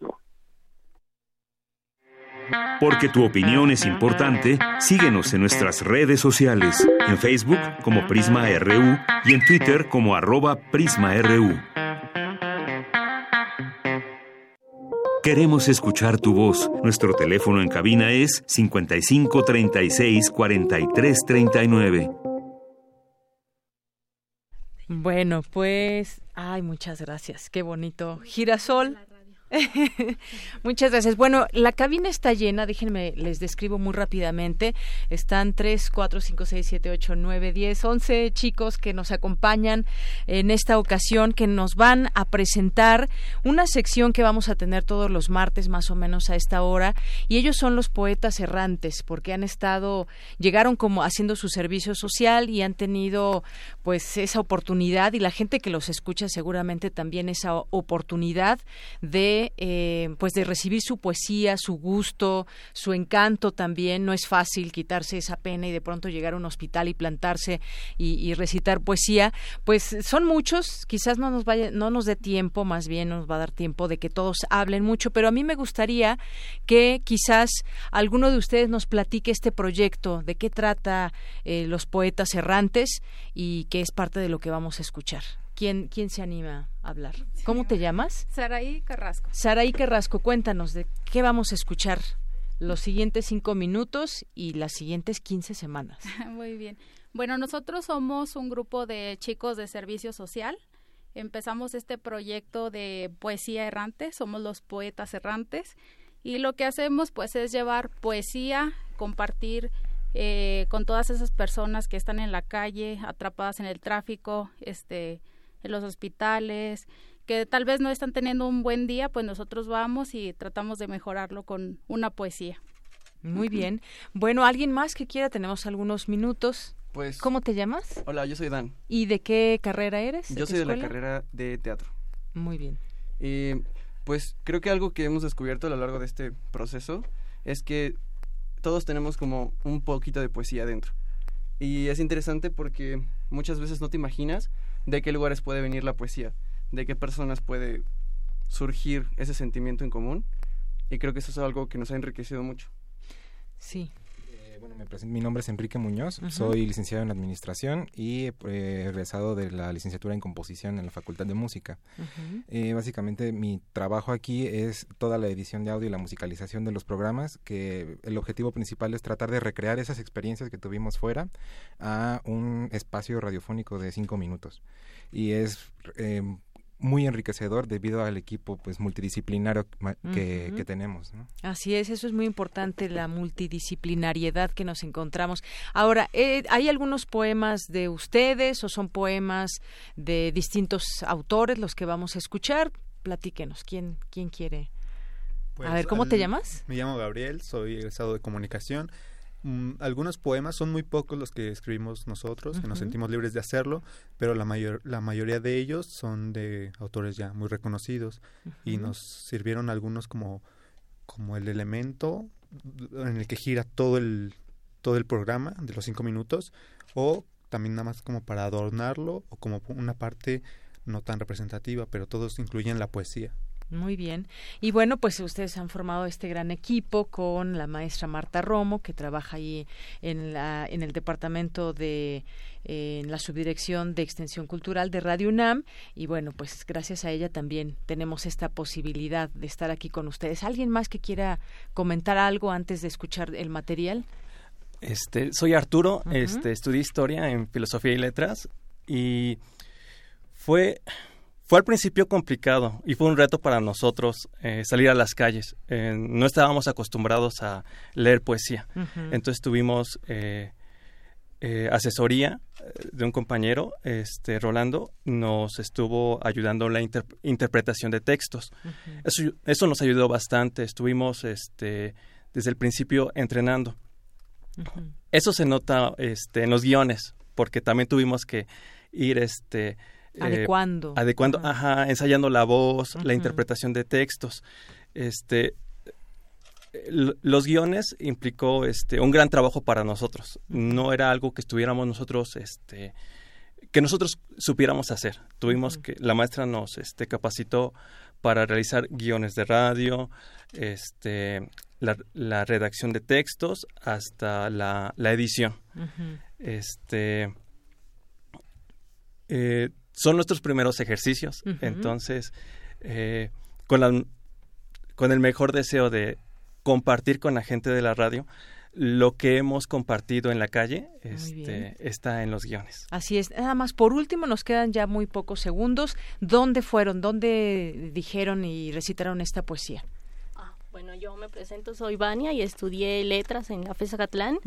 Porque 2.79 3.09
tu 3.09 3.25
opinión 3.25 3.71
es 3.71 3.85
importante, 3.85 4.57
síguenos 4.79 5.33
en 5.33 5.41
nuestras 5.41 5.83
redes 5.83 6.19
sociales, 6.19 6.87
en 7.07 7.17
Facebook 7.17 7.59
como 7.83 8.07
Prisma 8.07 8.47
RU 8.57 8.97
y 9.25 9.33
en 9.33 9.45
Twitter 9.45 9.87
como 9.89 10.15
arroba 10.15 10.57
PrismaRU. 10.71 11.59
Queremos 15.29 15.67
escuchar 15.67 16.19
tu 16.19 16.33
voz. 16.33 16.71
Nuestro 16.83 17.13
teléfono 17.13 17.61
en 17.61 17.67
cabina 17.69 18.11
es 18.11 18.43
55 18.47 19.43
36 19.43 20.31
43 20.31 21.19
39. 21.23 22.09
Bueno, 24.87 25.43
pues, 25.43 26.19
ay, 26.33 26.63
muchas 26.63 26.99
gracias. 26.99 27.51
Qué 27.51 27.61
bonito. 27.61 28.19
Girasol. 28.23 28.97
Muchas 30.63 30.91
gracias. 30.91 31.15
Bueno, 31.15 31.47
la 31.51 31.71
cabina 31.71 32.07
está 32.09 32.33
llena, 32.33 32.65
déjenme, 32.65 33.13
les 33.15 33.39
describo 33.39 33.79
muy 33.79 33.93
rápidamente. 33.93 34.75
Están 35.09 35.53
3, 35.53 35.89
4, 35.89 36.21
5, 36.21 36.45
6, 36.45 36.67
7, 36.67 36.91
8, 36.91 37.15
9, 37.15 37.53
10, 37.53 37.85
11 37.85 38.31
chicos 38.31 38.77
que 38.77 38.93
nos 38.93 39.11
acompañan 39.11 39.85
en 40.27 40.51
esta 40.51 40.77
ocasión, 40.77 41.33
que 41.33 41.47
nos 41.47 41.75
van 41.75 42.09
a 42.13 42.25
presentar 42.25 43.09
una 43.43 43.65
sección 43.65 44.13
que 44.13 44.21
vamos 44.21 44.49
a 44.49 44.55
tener 44.55 44.83
todos 44.83 45.09
los 45.09 45.29
martes 45.29 45.67
más 45.67 45.89
o 45.89 45.95
menos 45.95 46.29
a 46.29 46.35
esta 46.35 46.61
hora. 46.61 46.93
Y 47.27 47.37
ellos 47.37 47.57
son 47.57 47.75
los 47.75 47.89
poetas 47.89 48.39
errantes, 48.39 49.01
porque 49.03 49.33
han 49.33 49.43
estado, 49.43 50.07
llegaron 50.37 50.75
como 50.75 51.01
haciendo 51.03 51.35
su 51.35 51.49
servicio 51.49 51.95
social 51.95 52.49
y 52.49 52.61
han 52.61 52.75
tenido 52.75 53.43
pues 53.81 54.17
esa 54.17 54.39
oportunidad 54.39 55.13
y 55.13 55.19
la 55.19 55.31
gente 55.31 55.59
que 55.59 55.71
los 55.71 55.89
escucha 55.89 56.29
seguramente 56.29 56.91
también 56.91 57.29
esa 57.29 57.55
oportunidad 57.71 58.59
de 59.01 59.38
eh, 59.57 60.15
pues 60.17 60.33
de 60.33 60.43
recibir 60.43 60.81
su 60.81 60.97
poesía, 60.97 61.55
su 61.57 61.73
gusto, 61.73 62.47
su 62.73 62.93
encanto 62.93 63.51
también. 63.51 64.05
No 64.05 64.13
es 64.13 64.27
fácil 64.27 64.71
quitarse 64.71 65.17
esa 65.17 65.37
pena 65.37 65.67
y 65.67 65.71
de 65.71 65.81
pronto 65.81 66.09
llegar 66.09 66.33
a 66.33 66.37
un 66.37 66.45
hospital 66.45 66.87
y 66.87 66.93
plantarse 66.93 67.61
y, 67.97 68.33
recitar 68.33 68.81
poesía. 68.81 69.33
Pues 69.63 69.97
son 70.01 70.25
muchos, 70.25 70.85
quizás 70.87 71.17
no 71.17 71.29
nos 71.29 71.45
vaya, 71.45 71.71
no 71.71 71.89
nos 71.89 72.05
dé 72.05 72.15
tiempo, 72.15 72.63
más 72.65 72.87
bien 72.87 73.09
nos 73.09 73.29
va 73.29 73.35
a 73.35 73.39
dar 73.39 73.51
tiempo 73.51 73.87
de 73.87 73.97
que 73.97 74.09
todos 74.09 74.37
hablen 74.49 74.83
mucho, 74.83 75.11
pero 75.11 75.27
a 75.27 75.31
mí 75.31 75.43
me 75.43 75.55
gustaría 75.55 76.17
que 76.65 77.01
quizás 77.03 77.49
alguno 77.91 78.31
de 78.31 78.37
ustedes 78.37 78.69
nos 78.69 78.85
platique 78.85 79.31
este 79.31 79.51
proyecto, 79.51 80.21
de 80.23 80.35
qué 80.35 80.49
trata 80.49 81.13
eh, 81.43 81.65
los 81.67 81.85
poetas 81.85 82.33
errantes 82.35 83.01
y 83.33 83.65
que 83.65 83.81
es 83.81 83.91
parte 83.91 84.19
de 84.19 84.29
lo 84.29 84.39
que 84.39 84.51
vamos 84.51 84.79
a 84.79 84.81
escuchar. 84.81 85.23
¿Quién, 85.59 85.89
quién 85.89 86.09
se 86.09 86.21
anima 86.21 86.69
a 86.81 86.89
hablar? 86.89 87.15
¿Cómo 87.43 87.67
te 87.67 87.79
llamas? 87.79 88.27
Saraí 88.29 88.79
Carrasco. 88.79 89.29
Saraí 89.33 89.73
Carrasco, 89.73 90.19
cuéntanos 90.19 90.71
de 90.71 90.87
qué 91.11 91.21
vamos 91.21 91.51
a 91.51 91.55
escuchar 91.55 91.99
los 92.59 92.79
siguientes 92.79 93.25
cinco 93.25 93.55
minutos 93.55 94.25
y 94.33 94.53
las 94.53 94.71
siguientes 94.71 95.19
quince 95.19 95.53
semanas. 95.53 95.99
Muy 96.29 96.55
bien. 96.55 96.77
Bueno, 97.11 97.37
nosotros 97.37 97.87
somos 97.87 98.37
un 98.37 98.49
grupo 98.49 98.85
de 98.85 99.17
chicos 99.19 99.57
de 99.57 99.67
servicio 99.67 100.13
social. 100.13 100.57
Empezamos 101.13 101.73
este 101.73 101.97
proyecto 101.97 102.69
de 102.69 103.11
poesía 103.19 103.67
errante, 103.67 104.13
somos 104.13 104.39
los 104.39 104.61
poetas 104.61 105.13
errantes 105.13 105.75
y 106.23 106.37
lo 106.37 106.53
que 106.53 106.63
hacemos 106.63 107.11
pues 107.11 107.35
es 107.35 107.51
llevar 107.51 107.89
poesía, 107.89 108.71
compartir 108.95 109.71
eh, 110.13 110.67
con 110.69 110.85
todas 110.85 111.09
esas 111.09 111.31
personas 111.31 111.89
que 111.89 111.97
están 111.97 112.21
en 112.21 112.31
la 112.31 112.43
calle, 112.43 112.97
atrapadas 113.05 113.59
en 113.59 113.65
el 113.65 113.81
tráfico, 113.81 114.51
este, 114.61 115.19
en 115.63 115.71
los 115.71 115.83
hospitales, 115.83 116.87
que 117.25 117.45
tal 117.45 117.65
vez 117.65 117.79
no 117.79 117.89
están 117.89 118.11
teniendo 118.11 118.47
un 118.47 118.63
buen 118.63 118.87
día, 118.87 119.09
pues 119.09 119.25
nosotros 119.25 119.67
vamos 119.67 120.15
y 120.15 120.33
tratamos 120.33 120.79
de 120.79 120.87
mejorarlo 120.87 121.43
con 121.43 121.79
una 121.87 122.09
poesía. 122.09 122.61
Muy 123.21 123.49
bien. 123.49 123.81
Bueno, 124.13 124.45
¿alguien 124.45 124.71
más 124.71 124.95
que 124.95 125.05
quiera? 125.05 125.29
Tenemos 125.29 125.65
algunos 125.65 126.07
minutos. 126.07 126.75
Pues, 126.91 127.19
¿Cómo 127.19 127.41
te 127.41 127.53
llamas? 127.53 128.01
Hola, 128.05 128.25
yo 128.25 128.35
soy 128.35 128.49
Dan. 128.49 128.73
¿Y 128.87 129.05
de 129.05 129.19
qué 129.19 129.59
carrera 129.61 129.99
eres? 130.01 130.29
Yo 130.33 130.45
soy 130.45 130.59
de 130.59 130.65
la 130.65 130.79
carrera 130.79 131.23
de 131.33 131.57
teatro. 131.57 131.89
Muy 132.33 132.57
bien. 132.57 132.79
Y 133.19 133.61
pues 134.05 134.35
creo 134.43 134.61
que 134.61 134.69
algo 134.69 134.91
que 134.91 135.03
hemos 135.03 135.21
descubierto 135.21 135.67
a 135.67 135.69
lo 135.69 135.75
largo 135.75 135.99
de 135.99 136.05
este 136.05 136.31
proceso 136.51 137.03
es 137.45 137.61
que 137.61 137.93
todos 138.61 138.85
tenemos 138.85 139.17
como 139.17 139.53
un 139.63 139.81
poquito 139.81 140.19
de 140.21 140.29
poesía 140.29 140.65
dentro. 140.65 140.93
Y 141.59 141.87
es 141.87 141.99
interesante 141.99 142.49
porque 142.49 143.05
muchas 143.29 143.59
veces 143.59 143.81
no 143.81 143.89
te 143.89 143.97
imaginas 143.97 144.49
de 144.89 145.01
qué 145.01 145.11
lugares 145.11 145.41
puede 145.41 145.61
venir 145.61 145.83
la 145.83 145.93
poesía, 145.95 146.33
de 146.71 146.85
qué 146.85 146.95
personas 146.95 147.41
puede 147.41 147.83
surgir 148.47 149.07
ese 149.17 149.33
sentimiento 149.33 149.83
en 149.83 149.89
común. 149.89 150.25
Y 150.89 150.97
creo 150.97 151.13
que 151.13 151.19
eso 151.19 151.31
es 151.31 151.37
algo 151.37 151.69
que 151.69 151.77
nos 151.77 151.91
ha 151.91 151.95
enriquecido 151.95 152.43
mucho. 152.43 152.69
Sí. 153.59 153.91
Bueno, 154.59 154.75
me 154.75 154.85
presento, 154.85 155.13
mi 155.13 155.21
nombre 155.21 155.39
es 155.39 155.47
Enrique 155.47 155.77
Muñoz, 155.77 156.19
soy 156.29 156.65
licenciado 156.65 157.01
en 157.03 157.11
Administración 157.11 157.87
y 157.95 158.31
eh, 158.45 158.85
egresado 158.89 159.33
de 159.35 159.51
la 159.51 159.71
licenciatura 159.71 160.13
en 160.13 160.19
Composición 160.19 160.79
en 160.79 160.85
la 160.85 160.91
Facultad 160.91 161.25
de 161.25 161.33
Música. 161.33 161.79
Eh, 162.49 162.73
básicamente 162.73 163.31
mi 163.31 163.61
trabajo 163.71 164.11
aquí 164.11 164.47
es 164.47 164.87
toda 164.97 165.17
la 165.17 165.27
edición 165.27 165.63
de 165.63 165.71
audio 165.71 165.87
y 165.87 165.91
la 165.91 165.97
musicalización 165.97 166.65
de 166.65 166.71
los 166.71 166.83
programas, 166.83 167.39
que 167.45 167.99
el 168.03 168.17
objetivo 168.17 168.51
principal 168.51 168.93
es 168.93 169.01
tratar 169.01 169.31
de 169.31 169.39
recrear 169.39 169.79
esas 169.79 169.97
experiencias 169.97 170.49
que 170.49 170.57
tuvimos 170.57 170.97
fuera 170.97 171.29
a 171.79 172.21
un 172.25 172.67
espacio 172.73 173.21
radiofónico 173.21 173.79
de 173.79 173.93
cinco 173.93 174.17
minutos. 174.17 174.61
Y 175.11 175.31
es 175.31 175.71
eh, 175.95 176.21
muy 176.79 177.05
enriquecedor 177.05 177.67
debido 177.67 178.03
al 178.03 178.17
equipo 178.17 178.57
pues 178.57 178.79
multidisciplinario 178.79 179.67
que, 180.13 180.53
que 180.55 180.65
tenemos. 180.65 181.11
Así 181.41 181.75
es, 181.75 181.89
eso 181.89 182.07
es 182.07 182.13
muy 182.13 182.25
importante, 182.25 182.89
la 182.89 183.07
multidisciplinariedad 183.07 184.51
que 184.51 184.63
nos 184.63 184.83
encontramos. 184.83 185.43
Ahora, 185.73 186.09
eh, 186.13 186.43
¿hay 186.49 186.69
algunos 186.69 187.05
poemas 187.05 187.67
de 187.67 187.89
ustedes 187.89 188.63
o 188.63 188.69
son 188.69 188.89
poemas 188.89 189.61
de 189.95 190.31
distintos 190.33 191.03
autores 191.05 191.59
los 191.59 191.75
que 191.75 191.85
vamos 191.85 192.15
a 192.15 192.19
escuchar? 192.19 192.71
Platíquenos, 193.03 193.63
¿quién, 193.63 193.97
quién 194.09 194.29
quiere? 194.29 194.71
a 195.65 195.73
ver, 195.73 195.87
¿cómo 195.87 196.05
te 196.05 196.17
llamas? 196.17 196.63
Me 196.67 196.75
llamo 196.75 196.95
Gabriel, 196.95 197.41
soy 197.41 197.75
egresado 197.75 198.13
de 198.13 198.21
comunicación. 198.21 198.89
Mm, 199.41 199.73
algunos 199.79 200.17
poemas 200.17 200.55
son 200.55 200.71
muy 200.71 200.83
pocos 200.83 201.17
los 201.17 201.31
que 201.31 201.49
escribimos 201.49 202.07
nosotros, 202.07 202.59
que 202.59 202.67
nos 202.67 202.79
sentimos 202.79 203.09
libres 203.09 203.33
de 203.33 203.39
hacerlo, 203.39 203.83
pero 204.17 204.35
la, 204.35 204.43
mayor, 204.43 204.81
la 204.83 204.99
mayoría 204.99 205.39
de 205.39 205.57
ellos 205.57 205.85
son 205.85 206.33
de 206.33 206.73
autores 206.79 207.15
ya 207.15 207.31
muy 207.33 207.47
reconocidos 207.47 208.21
y 208.65 208.77
nos 208.77 208.97
sirvieron 208.97 209.69
algunos 209.69 210.07
como, 210.07 210.41
como 211.05 211.37
el 211.37 211.47
elemento 211.47 212.27
en 212.91 213.17
el 213.17 213.27
que 213.27 213.37
gira 213.37 213.63
todo 213.63 213.97
el, 213.97 214.33
todo 214.81 214.97
el 214.97 215.05
programa 215.05 215.55
de 215.61 215.73
los 215.73 215.85
cinco 215.85 216.03
minutos 216.03 216.51
o 216.93 217.23
también 217.47 217.75
nada 217.75 217.85
más 217.85 218.01
como 218.01 218.23
para 218.23 218.45
adornarlo 218.45 219.23
o 219.29 219.35
como 219.37 219.61
una 219.69 219.93
parte 219.93 220.43
no 220.85 221.01
tan 221.01 221.19
representativa, 221.19 221.85
pero 221.85 222.07
todos 222.07 222.39
incluyen 222.39 222.79
la 222.79 222.87
poesía. 222.87 223.33
Muy 223.71 223.95
bien. 223.95 224.27
Y 224.61 224.71
bueno, 224.71 224.97
pues 224.97 225.19
ustedes 225.19 225.57
han 225.57 225.69
formado 225.69 226.05
este 226.05 226.27
gran 226.27 226.51
equipo 226.51 227.05
con 227.05 227.57
la 227.57 227.67
maestra 227.67 228.07
Marta 228.07 228.41
Romo, 228.41 228.79
que 228.79 228.93
trabaja 228.93 229.37
ahí 229.37 229.67
en, 230.01 230.33
la, 230.33 230.65
en 230.69 230.81
el 230.81 230.91
departamento 230.91 231.73
de 231.73 232.23
en 232.65 233.09
la 233.09 233.19
subdirección 233.19 233.95
de 233.95 234.01
extensión 234.01 234.45
cultural 234.45 234.91
de 234.91 234.99
Radio 234.99 235.29
UNAM. 235.29 235.63
Y 235.95 236.07
bueno 236.07 236.33
pues 236.33 236.65
gracias 236.65 237.05
a 237.05 237.11
ella 237.11 237.29
también 237.29 237.77
tenemos 237.85 238.25
esta 238.25 238.49
posibilidad 238.49 239.29
de 239.29 239.47
estar 239.47 239.71
aquí 239.71 239.89
con 239.89 240.07
ustedes. 240.07 240.43
Alguien 240.43 240.69
más 240.69 240.89
que 240.89 240.99
quiera 240.99 241.39
comentar 241.73 242.17
algo 242.17 242.51
antes 242.51 242.81
de 242.81 242.89
escuchar 242.89 243.33
el 243.33 243.49
material 243.49 244.03
este 244.81 245.33
soy 245.33 245.53
Arturo 245.53 246.03
este 246.11 246.51
estudié 246.51 246.79
historia 246.79 247.29
en 247.29 247.47
filosofía 247.49 247.93
y 247.93 247.97
letras 247.97 248.47
y 248.87 249.37
fue 250.33 250.81
fue 251.49 251.57
al 251.57 251.63
principio 251.63 252.07
complicado 252.07 252.79
y 252.85 252.93
fue 252.93 253.07
un 253.07 253.17
reto 253.17 253.39
para 253.39 253.59
nosotros 253.59 254.29
eh, 254.43 254.61
salir 254.65 254.87
a 254.87 254.93
las 254.93 255.15
calles. 255.15 255.55
Eh, 255.67 255.95
no 255.97 256.27
estábamos 256.27 256.67
acostumbrados 256.67 257.41
a 257.41 257.65
leer 257.95 258.21
poesía. 258.21 258.67
Entonces 259.11 259.41
tuvimos 259.41 259.99
eh, 260.07 260.51
asesoría 261.71 262.39
de 262.91 263.03
un 263.03 263.11
compañero, 263.11 263.73
este 263.83 264.39
Rolando, 264.39 264.91
nos 265.05 265.57
estuvo 265.57 266.19
ayudando 266.23 266.67
en 266.67 266.73
la 266.73 266.81
interpretación 267.23 267.89
de 267.89 268.01
textos. 268.01 268.51
eso, 269.03 269.31
eso, 269.43 269.65
nos 269.65 269.81
ayudó 269.81 270.07
bastante. 270.07 270.61
Estuvimos 270.61 271.23
este, 271.23 271.95
desde 272.31 272.51
el 272.51 272.57
principio 272.57 273.11
entrenando. 273.15 273.75
Eso 275.11 275.33
se 275.33 275.45
nota 275.45 275.95
este, 275.97 276.43
en 276.43 276.51
los 276.51 276.61
guiones, 276.61 277.15
porque 277.33 277.59
también 277.59 277.87
tuvimos 277.87 278.25
que 278.25 278.45
ir 278.91 279.17
este, 279.17 279.77
adecuando. 280.19 280.93
adecuando, 280.95 281.39
ajá. 281.43 281.89
ensayando 281.89 282.29
la 282.29 282.43
voz, 282.43 282.95
la 283.03 283.13
interpretación 283.13 283.73
de 283.73 283.83
textos. 283.83 284.43
Este, 284.93 285.55
los 287.21 287.45
guiones 287.45 287.95
implicó 287.99 288.65
este 288.65 288.99
un 288.99 289.11
gran 289.11 289.29
trabajo 289.29 289.61
para 289.61 289.83
nosotros. 289.83 290.39
No 290.47 290.93
era 290.93 291.11
algo 291.11 291.33
que 291.33 291.41
estuviéramos 291.41 291.87
nosotros 291.87 292.35
este 292.35 292.93
que 293.71 293.81
nosotros 293.81 294.19
supiéramos 294.37 294.91
hacer. 294.91 295.19
Tuvimos 295.37 295.77
que 295.77 295.95
la 295.99 296.15
maestra 296.15 296.45
nos 296.45 296.77
este 296.77 297.07
capacitó 297.07 297.73
para 298.21 298.45
realizar 298.45 298.87
guiones 298.89 299.35
de 299.35 299.45
radio, 299.45 300.09
este 300.53 301.49
la, 301.79 302.45
redacción 302.45 302.91
de 302.91 302.99
textos 302.99 303.65
hasta 303.81 304.49
la, 304.49 304.93
la 304.97 305.11
edición. 305.11 305.55
Este 306.39 307.33
eh, 309.27 309.69
son 309.99 310.15
nuestros 310.15 310.39
primeros 310.39 310.79
ejercicios. 310.79 311.43
Entonces, 311.59 312.31
eh, 312.79 313.31
con, 313.67 313.81
la, 313.81 314.05
con 314.95 315.11
el 315.11 315.19
mejor 315.19 315.51
deseo 315.51 315.89
de 315.89 316.17
compartir 316.63 317.19
con 317.19 317.33
la 317.33 317.41
gente 317.41 317.69
de 317.69 317.81
la 317.81 317.93
radio, 317.95 318.25
lo 318.71 319.17
que 319.17 319.35
hemos 319.35 319.67
compartido 319.67 320.31
en 320.31 320.39
la 320.39 320.47
calle 320.47 320.87
este, 321.01 321.75
está 321.85 322.23
en 322.23 322.31
los 322.31 322.45
guiones. 322.45 322.87
Así 322.91 323.17
es. 323.17 323.29
Nada 323.31 323.55
más, 323.55 323.73
por 323.73 323.91
último, 323.91 324.25
nos 324.25 324.45
quedan 324.45 324.71
ya 324.71 324.87
muy 324.87 325.05
pocos 325.05 325.41
segundos. 325.41 325.97
¿Dónde 326.21 326.61
fueron? 326.61 327.01
¿Dónde 327.01 327.91
dijeron 327.93 328.45
y 328.45 328.71
recitaron 328.71 329.19
esta 329.19 329.41
poesía? 329.41 329.83
Yo 330.99 331.15
me 331.15 331.29
presento, 331.29 331.73
soy 331.75 331.95
Vania 331.95 332.33
y 332.33 332.41
estudié 332.41 333.03
letras 333.05 333.49
en 333.49 333.63
la 333.63 333.73
FESA 333.73 333.97
Catlán. 333.97 334.37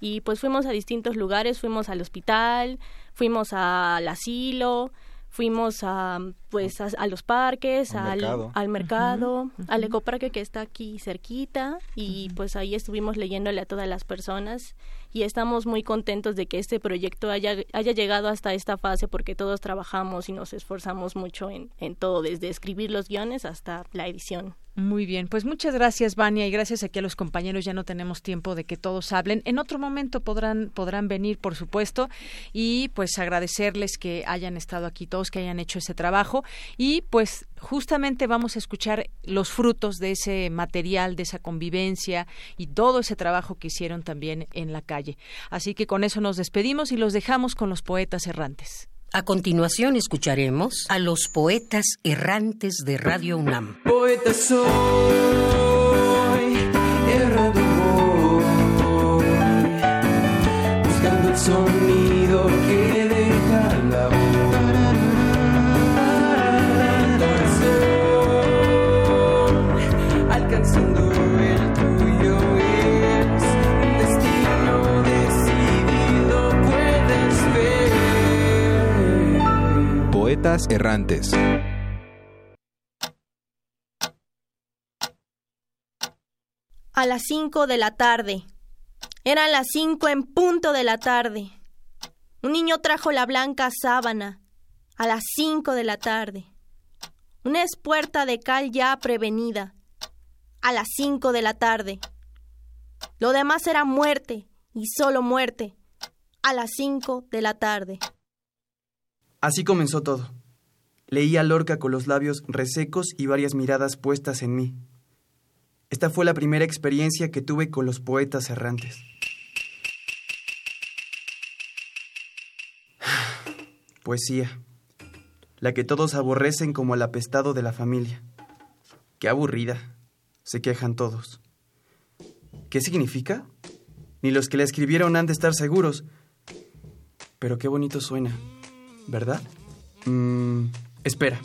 Y 0.00 0.22
pues 0.22 0.40
fuimos 0.40 0.66
a 0.66 0.70
distintos 0.70 1.14
lugares, 1.14 1.60
fuimos 1.60 1.88
al 1.88 2.00
hospital, 2.00 2.80
fuimos 3.12 3.52
al 3.52 4.08
asilo, 4.08 4.90
fuimos 5.28 5.84
a 5.84 6.18
pues 6.48 6.80
a, 6.80 7.06
los 7.06 7.22
parques, 7.22 7.94
al, 7.94 8.18
mercado, 8.18 8.50
al, 8.54 8.68
mercado, 8.68 9.50
al 9.68 9.84
ecoparque 9.84 10.30
que 10.30 10.40
está 10.40 10.62
aquí 10.62 10.98
cerquita. 10.98 11.78
Y 11.94 12.30
pues 12.34 12.56
ahí 12.56 12.74
estuvimos 12.74 13.16
leyéndole 13.16 13.60
a 13.60 13.66
todas 13.66 13.88
las 13.88 14.02
personas. 14.02 14.74
Y 15.12 15.22
estamos 15.22 15.66
muy 15.66 15.84
contentos 15.84 16.34
de 16.34 16.46
que 16.46 16.58
este 16.58 16.80
proyecto 16.80 17.30
haya, 17.30 17.54
haya 17.72 17.92
llegado 17.92 18.28
hasta 18.28 18.52
esta 18.52 18.78
fase 18.78 19.06
porque 19.06 19.36
todos 19.36 19.60
trabajamos 19.60 20.28
y 20.28 20.32
nos 20.32 20.52
esforzamos 20.52 21.14
mucho 21.14 21.50
en, 21.50 21.70
en 21.78 21.94
todo, 21.94 22.22
desde 22.22 22.48
escribir 22.48 22.90
los 22.90 23.08
guiones 23.08 23.44
hasta 23.44 23.84
la 23.92 24.08
edición. 24.08 24.56
Muy 24.76 25.04
bien, 25.04 25.26
pues 25.26 25.44
muchas 25.44 25.74
gracias, 25.74 26.14
Vania, 26.14 26.46
y 26.46 26.50
gracias 26.50 26.84
aquí 26.84 27.00
a 27.00 27.02
los 27.02 27.16
compañeros. 27.16 27.64
Ya 27.64 27.74
no 27.74 27.84
tenemos 27.84 28.22
tiempo 28.22 28.54
de 28.54 28.64
que 28.64 28.76
todos 28.76 29.12
hablen. 29.12 29.42
En 29.44 29.58
otro 29.58 29.80
momento 29.80 30.20
podrán, 30.20 30.70
podrán 30.72 31.08
venir, 31.08 31.38
por 31.38 31.56
supuesto, 31.56 32.08
y 32.52 32.88
pues 32.94 33.18
agradecerles 33.18 33.98
que 33.98 34.22
hayan 34.26 34.56
estado 34.56 34.86
aquí 34.86 35.08
todos, 35.08 35.32
que 35.32 35.40
hayan 35.40 35.58
hecho 35.58 35.80
ese 35.80 35.92
trabajo. 35.92 36.44
Y 36.76 37.02
pues 37.10 37.46
justamente 37.58 38.28
vamos 38.28 38.54
a 38.54 38.60
escuchar 38.60 39.10
los 39.24 39.50
frutos 39.50 39.96
de 39.96 40.12
ese 40.12 40.50
material, 40.50 41.16
de 41.16 41.24
esa 41.24 41.40
convivencia 41.40 42.28
y 42.56 42.68
todo 42.68 43.00
ese 43.00 43.16
trabajo 43.16 43.56
que 43.56 43.66
hicieron 43.66 44.04
también 44.04 44.46
en 44.52 44.72
la 44.72 44.82
calle. 44.82 45.18
Así 45.50 45.74
que 45.74 45.88
con 45.88 46.04
eso 46.04 46.20
nos 46.20 46.36
despedimos 46.36 46.92
y 46.92 46.96
los 46.96 47.12
dejamos 47.12 47.56
con 47.56 47.70
los 47.70 47.82
poetas 47.82 48.28
errantes. 48.28 48.88
A 49.12 49.24
continuación 49.24 49.96
escucharemos 49.96 50.86
a 50.88 51.00
los 51.00 51.26
poetas 51.26 51.84
errantes 52.04 52.76
de 52.84 52.96
Radio 52.96 53.38
UNAM. 53.38 53.82
Poeta 53.82 54.32
soy, 54.32 54.60
errando 57.12 57.60
voy, 57.60 59.24
buscando 60.84 61.28
el 61.28 61.36
sonido 61.36 61.89
Errantes. 80.42 81.32
A 86.94 87.06
las 87.06 87.22
cinco 87.26 87.66
de 87.66 87.76
la 87.76 87.90
tarde. 87.94 88.46
Eran 89.24 89.52
las 89.52 89.66
cinco 89.70 90.08
en 90.08 90.22
punto 90.22 90.72
de 90.72 90.82
la 90.82 90.96
tarde. 90.96 91.50
Un 92.42 92.52
niño 92.52 92.78
trajo 92.78 93.12
la 93.12 93.26
blanca 93.26 93.68
sábana. 93.70 94.40
A 94.96 95.06
las 95.06 95.22
cinco 95.36 95.72
de 95.74 95.84
la 95.84 95.98
tarde. 95.98 96.46
Una 97.44 97.62
espuerta 97.62 98.24
de 98.24 98.40
cal 98.40 98.70
ya 98.70 98.96
prevenida. 98.96 99.74
A 100.62 100.72
las 100.72 100.88
cinco 100.96 101.32
de 101.32 101.42
la 101.42 101.52
tarde. 101.52 102.00
Lo 103.18 103.32
demás 103.32 103.66
era 103.66 103.84
muerte 103.84 104.48
y 104.72 104.86
solo 104.86 105.20
muerte. 105.20 105.76
A 106.42 106.54
las 106.54 106.70
cinco 106.74 107.26
de 107.30 107.42
la 107.42 107.58
tarde. 107.58 107.98
Así 109.40 109.64
comenzó 109.64 110.02
todo. 110.02 110.30
Leí 111.06 111.36
a 111.36 111.42
Lorca 111.42 111.78
con 111.78 111.90
los 111.92 112.06
labios 112.06 112.42
resecos 112.46 113.08
y 113.16 113.26
varias 113.26 113.54
miradas 113.54 113.96
puestas 113.96 114.42
en 114.42 114.54
mí. 114.54 114.74
Esta 115.88 116.10
fue 116.10 116.24
la 116.24 116.34
primera 116.34 116.64
experiencia 116.64 117.30
que 117.30 117.40
tuve 117.40 117.70
con 117.70 117.86
los 117.86 118.00
poetas 118.00 118.50
errantes. 118.50 118.98
Poesía. 124.04 124.60
La 125.58 125.74
que 125.74 125.84
todos 125.84 126.14
aborrecen 126.14 126.72
como 126.72 126.94
el 126.94 127.02
apestado 127.02 127.54
de 127.54 127.62
la 127.62 127.72
familia. 127.72 128.22
Qué 129.18 129.28
aburrida. 129.28 129.96
Se 130.44 130.60
quejan 130.60 130.94
todos. 130.96 131.40
¿Qué 132.68 132.80
significa? 132.80 133.46
Ni 134.22 134.30
los 134.30 134.48
que 134.48 134.58
la 134.58 134.64
escribieron 134.64 135.16
han 135.16 135.26
de 135.26 135.32
estar 135.32 135.54
seguros. 135.54 136.04
Pero 137.38 137.58
qué 137.58 137.68
bonito 137.68 138.00
suena, 138.00 138.36
¿verdad? 139.06 139.42
Mmm, 140.06 140.66
espera. 141.04 141.40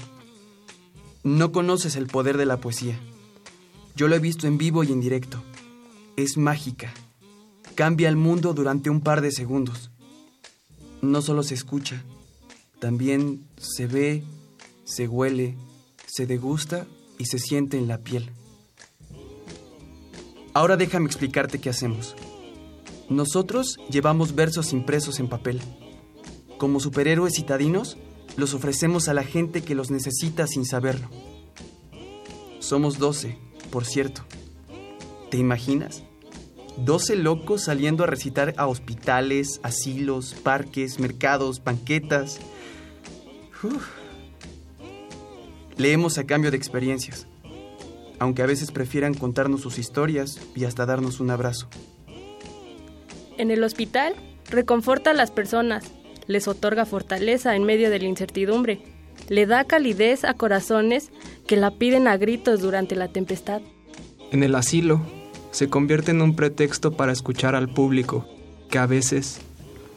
No 1.24 1.52
conoces 1.52 1.96
el 1.96 2.08
poder 2.08 2.38
de 2.38 2.46
la 2.46 2.58
poesía. 2.58 3.00
Yo 3.96 4.08
lo 4.08 4.16
he 4.16 4.20
visto 4.20 4.48
en 4.48 4.58
vivo 4.58 4.84
y 4.84 4.92
en 4.92 5.02
directo. 5.02 5.42
Es 6.18 6.38
mágica. 6.38 6.94
Cambia 7.76 8.10
el 8.10 8.16
mundo 8.16 8.54
durante 8.54 8.90
un 8.90 9.02
par 9.02 9.22
de 9.22 9.32
segundos. 9.32 9.92
No 11.02 11.22
solo 11.22 11.44
se 11.44 11.54
escucha, 11.54 12.04
también 12.80 13.48
se 13.58 13.88
ve, 13.88 14.24
se 14.84 15.08
huele, 15.08 15.56
se 16.06 16.26
degusta 16.26 16.86
y 17.18 17.26
se 17.26 17.40
siente 17.40 17.78
en 17.78 17.88
la 17.88 18.00
piel. 18.00 18.32
Ahora 20.54 20.78
déjame 20.78 21.08
explicarte 21.08 21.60
qué 21.60 21.70
hacemos. 21.70 22.16
Nosotros 23.10 23.78
llevamos 23.90 24.36
versos 24.36 24.74
impresos 24.74 25.20
en 25.20 25.28
papel. 25.28 25.62
Como 26.58 26.80
superhéroes 26.80 27.36
citadinos, 27.36 27.98
los 28.38 28.54
ofrecemos 28.54 29.08
a 29.08 29.14
la 29.14 29.24
gente 29.24 29.62
que 29.62 29.76
los 29.76 29.92
necesita 29.92 30.48
sin 30.48 30.66
saberlo. 30.66 31.10
Somos 32.60 32.98
doce, 32.98 33.38
por 33.72 33.86
cierto. 33.86 34.24
¿Te 35.30 35.38
imaginas? 35.38 36.04
Doce 36.78 37.16
locos 37.16 37.64
saliendo 37.64 38.04
a 38.04 38.08
recitar 38.08 38.54
a 38.58 38.68
hospitales, 38.68 39.60
asilos, 39.64 40.34
parques, 40.34 41.00
mercados, 41.00 41.64
banquetas. 41.64 42.40
Leemos 45.78 46.18
a 46.18 46.26
cambio 46.26 46.52
de 46.52 46.58
experiencias, 46.58 47.28
aunque 48.20 48.42
a 48.42 48.46
veces 48.46 48.72
prefieran 48.72 49.14
contarnos 49.14 49.62
sus 49.62 49.78
historias 49.78 50.40
y 50.56 50.66
hasta 50.66 50.86
darnos 50.86 51.20
un 51.20 51.32
abrazo. 51.32 51.68
En 53.38 53.52
el 53.52 53.64
hospital, 53.64 54.16
reconforta 54.50 55.12
a 55.12 55.14
las 55.14 55.32
personas, 55.32 55.92
les 56.28 56.48
otorga 56.48 56.86
fortaleza 56.86 57.56
en 57.56 57.64
medio 57.64 57.90
de 57.90 58.00
la 58.00 58.06
incertidumbre, 58.06 58.82
le 59.30 59.46
da 59.46 59.64
calidez 59.64 60.24
a 60.24 60.34
corazones 60.34 61.12
que 61.48 61.56
la 61.56 61.72
piden 61.72 62.08
a 62.08 62.18
gritos 62.18 62.62
durante 62.62 62.96
la 62.96 63.08
tempestad. 63.08 63.62
En 64.32 64.44
el 64.44 64.56
asilo, 64.56 65.02
se 65.52 65.70
convierte 65.70 66.12
en 66.12 66.22
un 66.22 66.36
pretexto 66.36 66.92
para 66.92 67.12
escuchar 67.12 67.56
al 67.56 67.70
público, 67.70 68.28
que 68.70 68.78
a 68.78 68.86
veces 68.86 69.40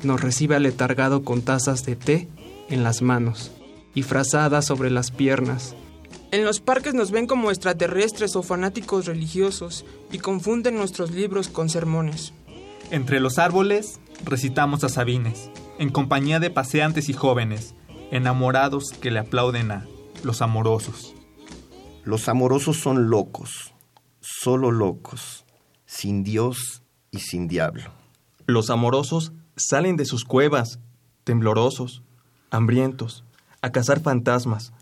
nos 0.02 0.20
recibe 0.20 0.54
aletargado 0.54 1.24
con 1.24 1.42
tazas 1.42 1.84
de 1.84 1.96
té 1.96 2.28
en 2.68 2.84
las 2.84 3.02
manos 3.02 3.50
y 3.94 4.02
frazadas 4.02 4.66
sobre 4.66 4.90
las 4.90 5.10
piernas. 5.10 5.74
En 6.30 6.44
los 6.44 6.60
parques 6.60 6.94
nos 6.94 7.10
ven 7.10 7.26
como 7.26 7.50
extraterrestres 7.50 8.36
o 8.36 8.42
fanáticos 8.42 9.06
religiosos 9.06 9.84
y 10.12 10.18
confunden 10.18 10.76
nuestros 10.76 11.10
libros 11.10 11.48
con 11.48 11.70
sermones. 11.70 12.32
Entre 12.90 13.18
los 13.18 13.38
árboles 13.38 13.98
recitamos 14.24 14.84
a 14.84 14.88
Sabines, 14.88 15.50
en 15.78 15.90
compañía 15.90 16.40
de 16.40 16.50
paseantes 16.50 17.08
y 17.08 17.12
jóvenes, 17.12 17.74
enamorados 18.10 18.90
que 19.00 19.10
le 19.10 19.20
aplauden 19.20 19.70
a 19.70 19.86
los 20.24 20.42
amorosos. 20.42 21.14
Los 22.04 22.28
amorosos 22.28 22.78
son 22.78 23.10
locos, 23.10 23.74
solo 24.20 24.70
locos, 24.70 25.44
sin 25.86 26.24
Dios 26.24 26.82
y 27.10 27.20
sin 27.20 27.48
diablo. 27.48 27.92
Los 28.46 28.70
amorosos 28.70 29.32
salen 29.56 29.96
de 29.96 30.04
sus 30.04 30.24
cuevas, 30.24 30.80
temblorosos, 31.24 32.02
hambrientos, 32.50 33.24
a 33.60 33.70
cazar 33.70 34.00
fantasmas. 34.00 34.72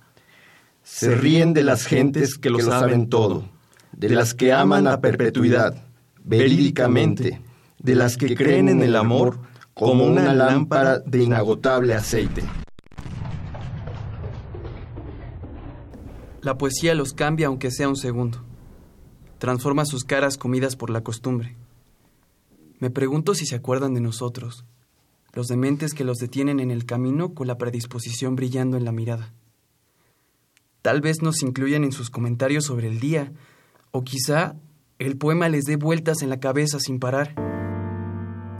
Se 0.82 1.14
ríen 1.14 1.52
de 1.52 1.64
las 1.64 1.84
gentes 1.84 2.38
que 2.38 2.50
lo 2.50 2.60
saben 2.60 3.08
todo, 3.08 3.48
de 3.92 4.10
las 4.10 4.34
que 4.34 4.52
aman 4.52 4.86
a 4.86 5.00
perpetuidad, 5.00 5.84
verídicamente, 6.22 7.42
de 7.78 7.94
las 7.94 8.16
que 8.16 8.34
creen 8.34 8.68
en 8.68 8.82
el 8.82 8.94
amor 8.94 9.40
como 9.78 10.06
una 10.06 10.32
lámpara 10.32 11.00
de 11.00 11.22
inagotable 11.22 11.92
aceite. 11.92 12.42
La 16.40 16.56
poesía 16.56 16.94
los 16.94 17.12
cambia 17.12 17.48
aunque 17.48 17.70
sea 17.70 17.86
un 17.86 17.96
segundo. 17.96 18.42
Transforma 19.36 19.84
sus 19.84 20.04
caras 20.04 20.38
comidas 20.38 20.76
por 20.76 20.88
la 20.88 21.02
costumbre. 21.02 21.56
Me 22.78 22.88
pregunto 22.88 23.34
si 23.34 23.44
se 23.44 23.54
acuerdan 23.54 23.92
de 23.92 24.00
nosotros, 24.00 24.64
los 25.34 25.46
dementes 25.46 25.92
que 25.92 26.04
los 26.04 26.16
detienen 26.16 26.58
en 26.58 26.70
el 26.70 26.86
camino 26.86 27.34
con 27.34 27.46
la 27.46 27.58
predisposición 27.58 28.34
brillando 28.34 28.78
en 28.78 28.86
la 28.86 28.92
mirada. 28.92 29.34
Tal 30.80 31.02
vez 31.02 31.20
nos 31.20 31.42
incluyan 31.42 31.84
en 31.84 31.92
sus 31.92 32.08
comentarios 32.08 32.64
sobre 32.64 32.88
el 32.88 32.98
día, 32.98 33.30
o 33.90 34.04
quizá 34.04 34.56
el 34.98 35.18
poema 35.18 35.50
les 35.50 35.64
dé 35.64 35.76
vueltas 35.76 36.22
en 36.22 36.30
la 36.30 36.40
cabeza 36.40 36.80
sin 36.80 36.98
parar. 36.98 37.55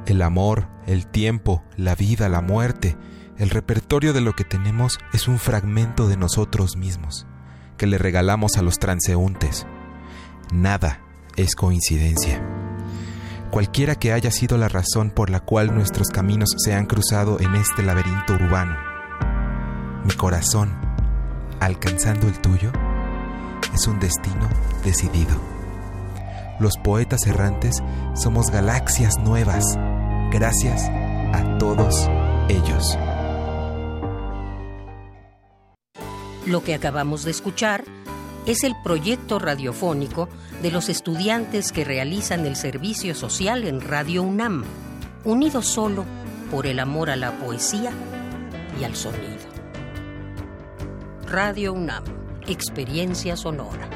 El 0.06 0.22
amor, 0.22 0.68
el 0.86 1.06
tiempo, 1.06 1.64
la 1.76 1.96
vida, 1.96 2.28
la 2.28 2.40
muerte, 2.40 2.96
el 3.38 3.50
repertorio 3.50 4.12
de 4.12 4.20
lo 4.20 4.34
que 4.34 4.44
tenemos 4.44 4.98
es 5.12 5.26
un 5.26 5.38
fragmento 5.38 6.08
de 6.08 6.16
nosotros 6.16 6.76
mismos, 6.76 7.26
que 7.76 7.86
le 7.86 7.98
regalamos 7.98 8.56
a 8.56 8.62
los 8.62 8.78
transeúntes. 8.78 9.66
Nada 10.52 11.00
es 11.36 11.56
coincidencia. 11.56 12.40
Cualquiera 13.50 13.96
que 13.96 14.12
haya 14.12 14.30
sido 14.30 14.58
la 14.58 14.68
razón 14.68 15.10
por 15.10 15.28
la 15.28 15.40
cual 15.40 15.74
nuestros 15.74 16.08
caminos 16.08 16.50
se 16.56 16.74
han 16.74 16.86
cruzado 16.86 17.40
en 17.40 17.54
este 17.56 17.82
laberinto 17.82 18.34
urbano, 18.34 18.76
mi 20.04 20.14
corazón, 20.14 20.72
alcanzando 21.58 22.28
el 22.28 22.38
tuyo, 22.38 22.70
es 23.74 23.88
un 23.88 23.98
destino 23.98 24.48
decidido. 24.84 25.34
Los 26.60 26.76
poetas 26.78 27.26
errantes 27.26 27.82
somos 28.14 28.50
galaxias 28.50 29.18
nuevas, 29.18 29.64
gracias 30.31 30.89
a 31.32 31.57
todos 31.59 32.09
ellos. 32.48 32.98
Lo 36.47 36.62
que 36.62 36.74
acabamos 36.74 37.24
de 37.24 37.31
escuchar 37.32 37.85
es 38.47 38.62
el 38.62 38.74
proyecto 38.85 39.39
radiofónico 39.39 40.28
de 40.62 40.70
los 40.70 40.89
estudiantes 40.89 41.73
que 41.73 41.85
realizan 41.85 42.47
el 42.47 42.57
servicio 42.57 43.15
social 43.15 43.65
en 43.65 43.81
Radio 43.81 44.23
UNAM, 44.23 44.65
unidos 45.24 45.66
solo 45.66 46.05
por 46.51 46.66
el 46.66 46.78
amor 46.78 47.11
a 47.11 47.16
la 47.16 47.32
poesía 47.32 47.90
y 48.81 48.85
al 48.85 48.94
sonido. 48.94 49.47
Radio 51.27 51.73
UNAM, 51.73 52.05
experiencia 52.47 53.36
sonora. 53.36 53.95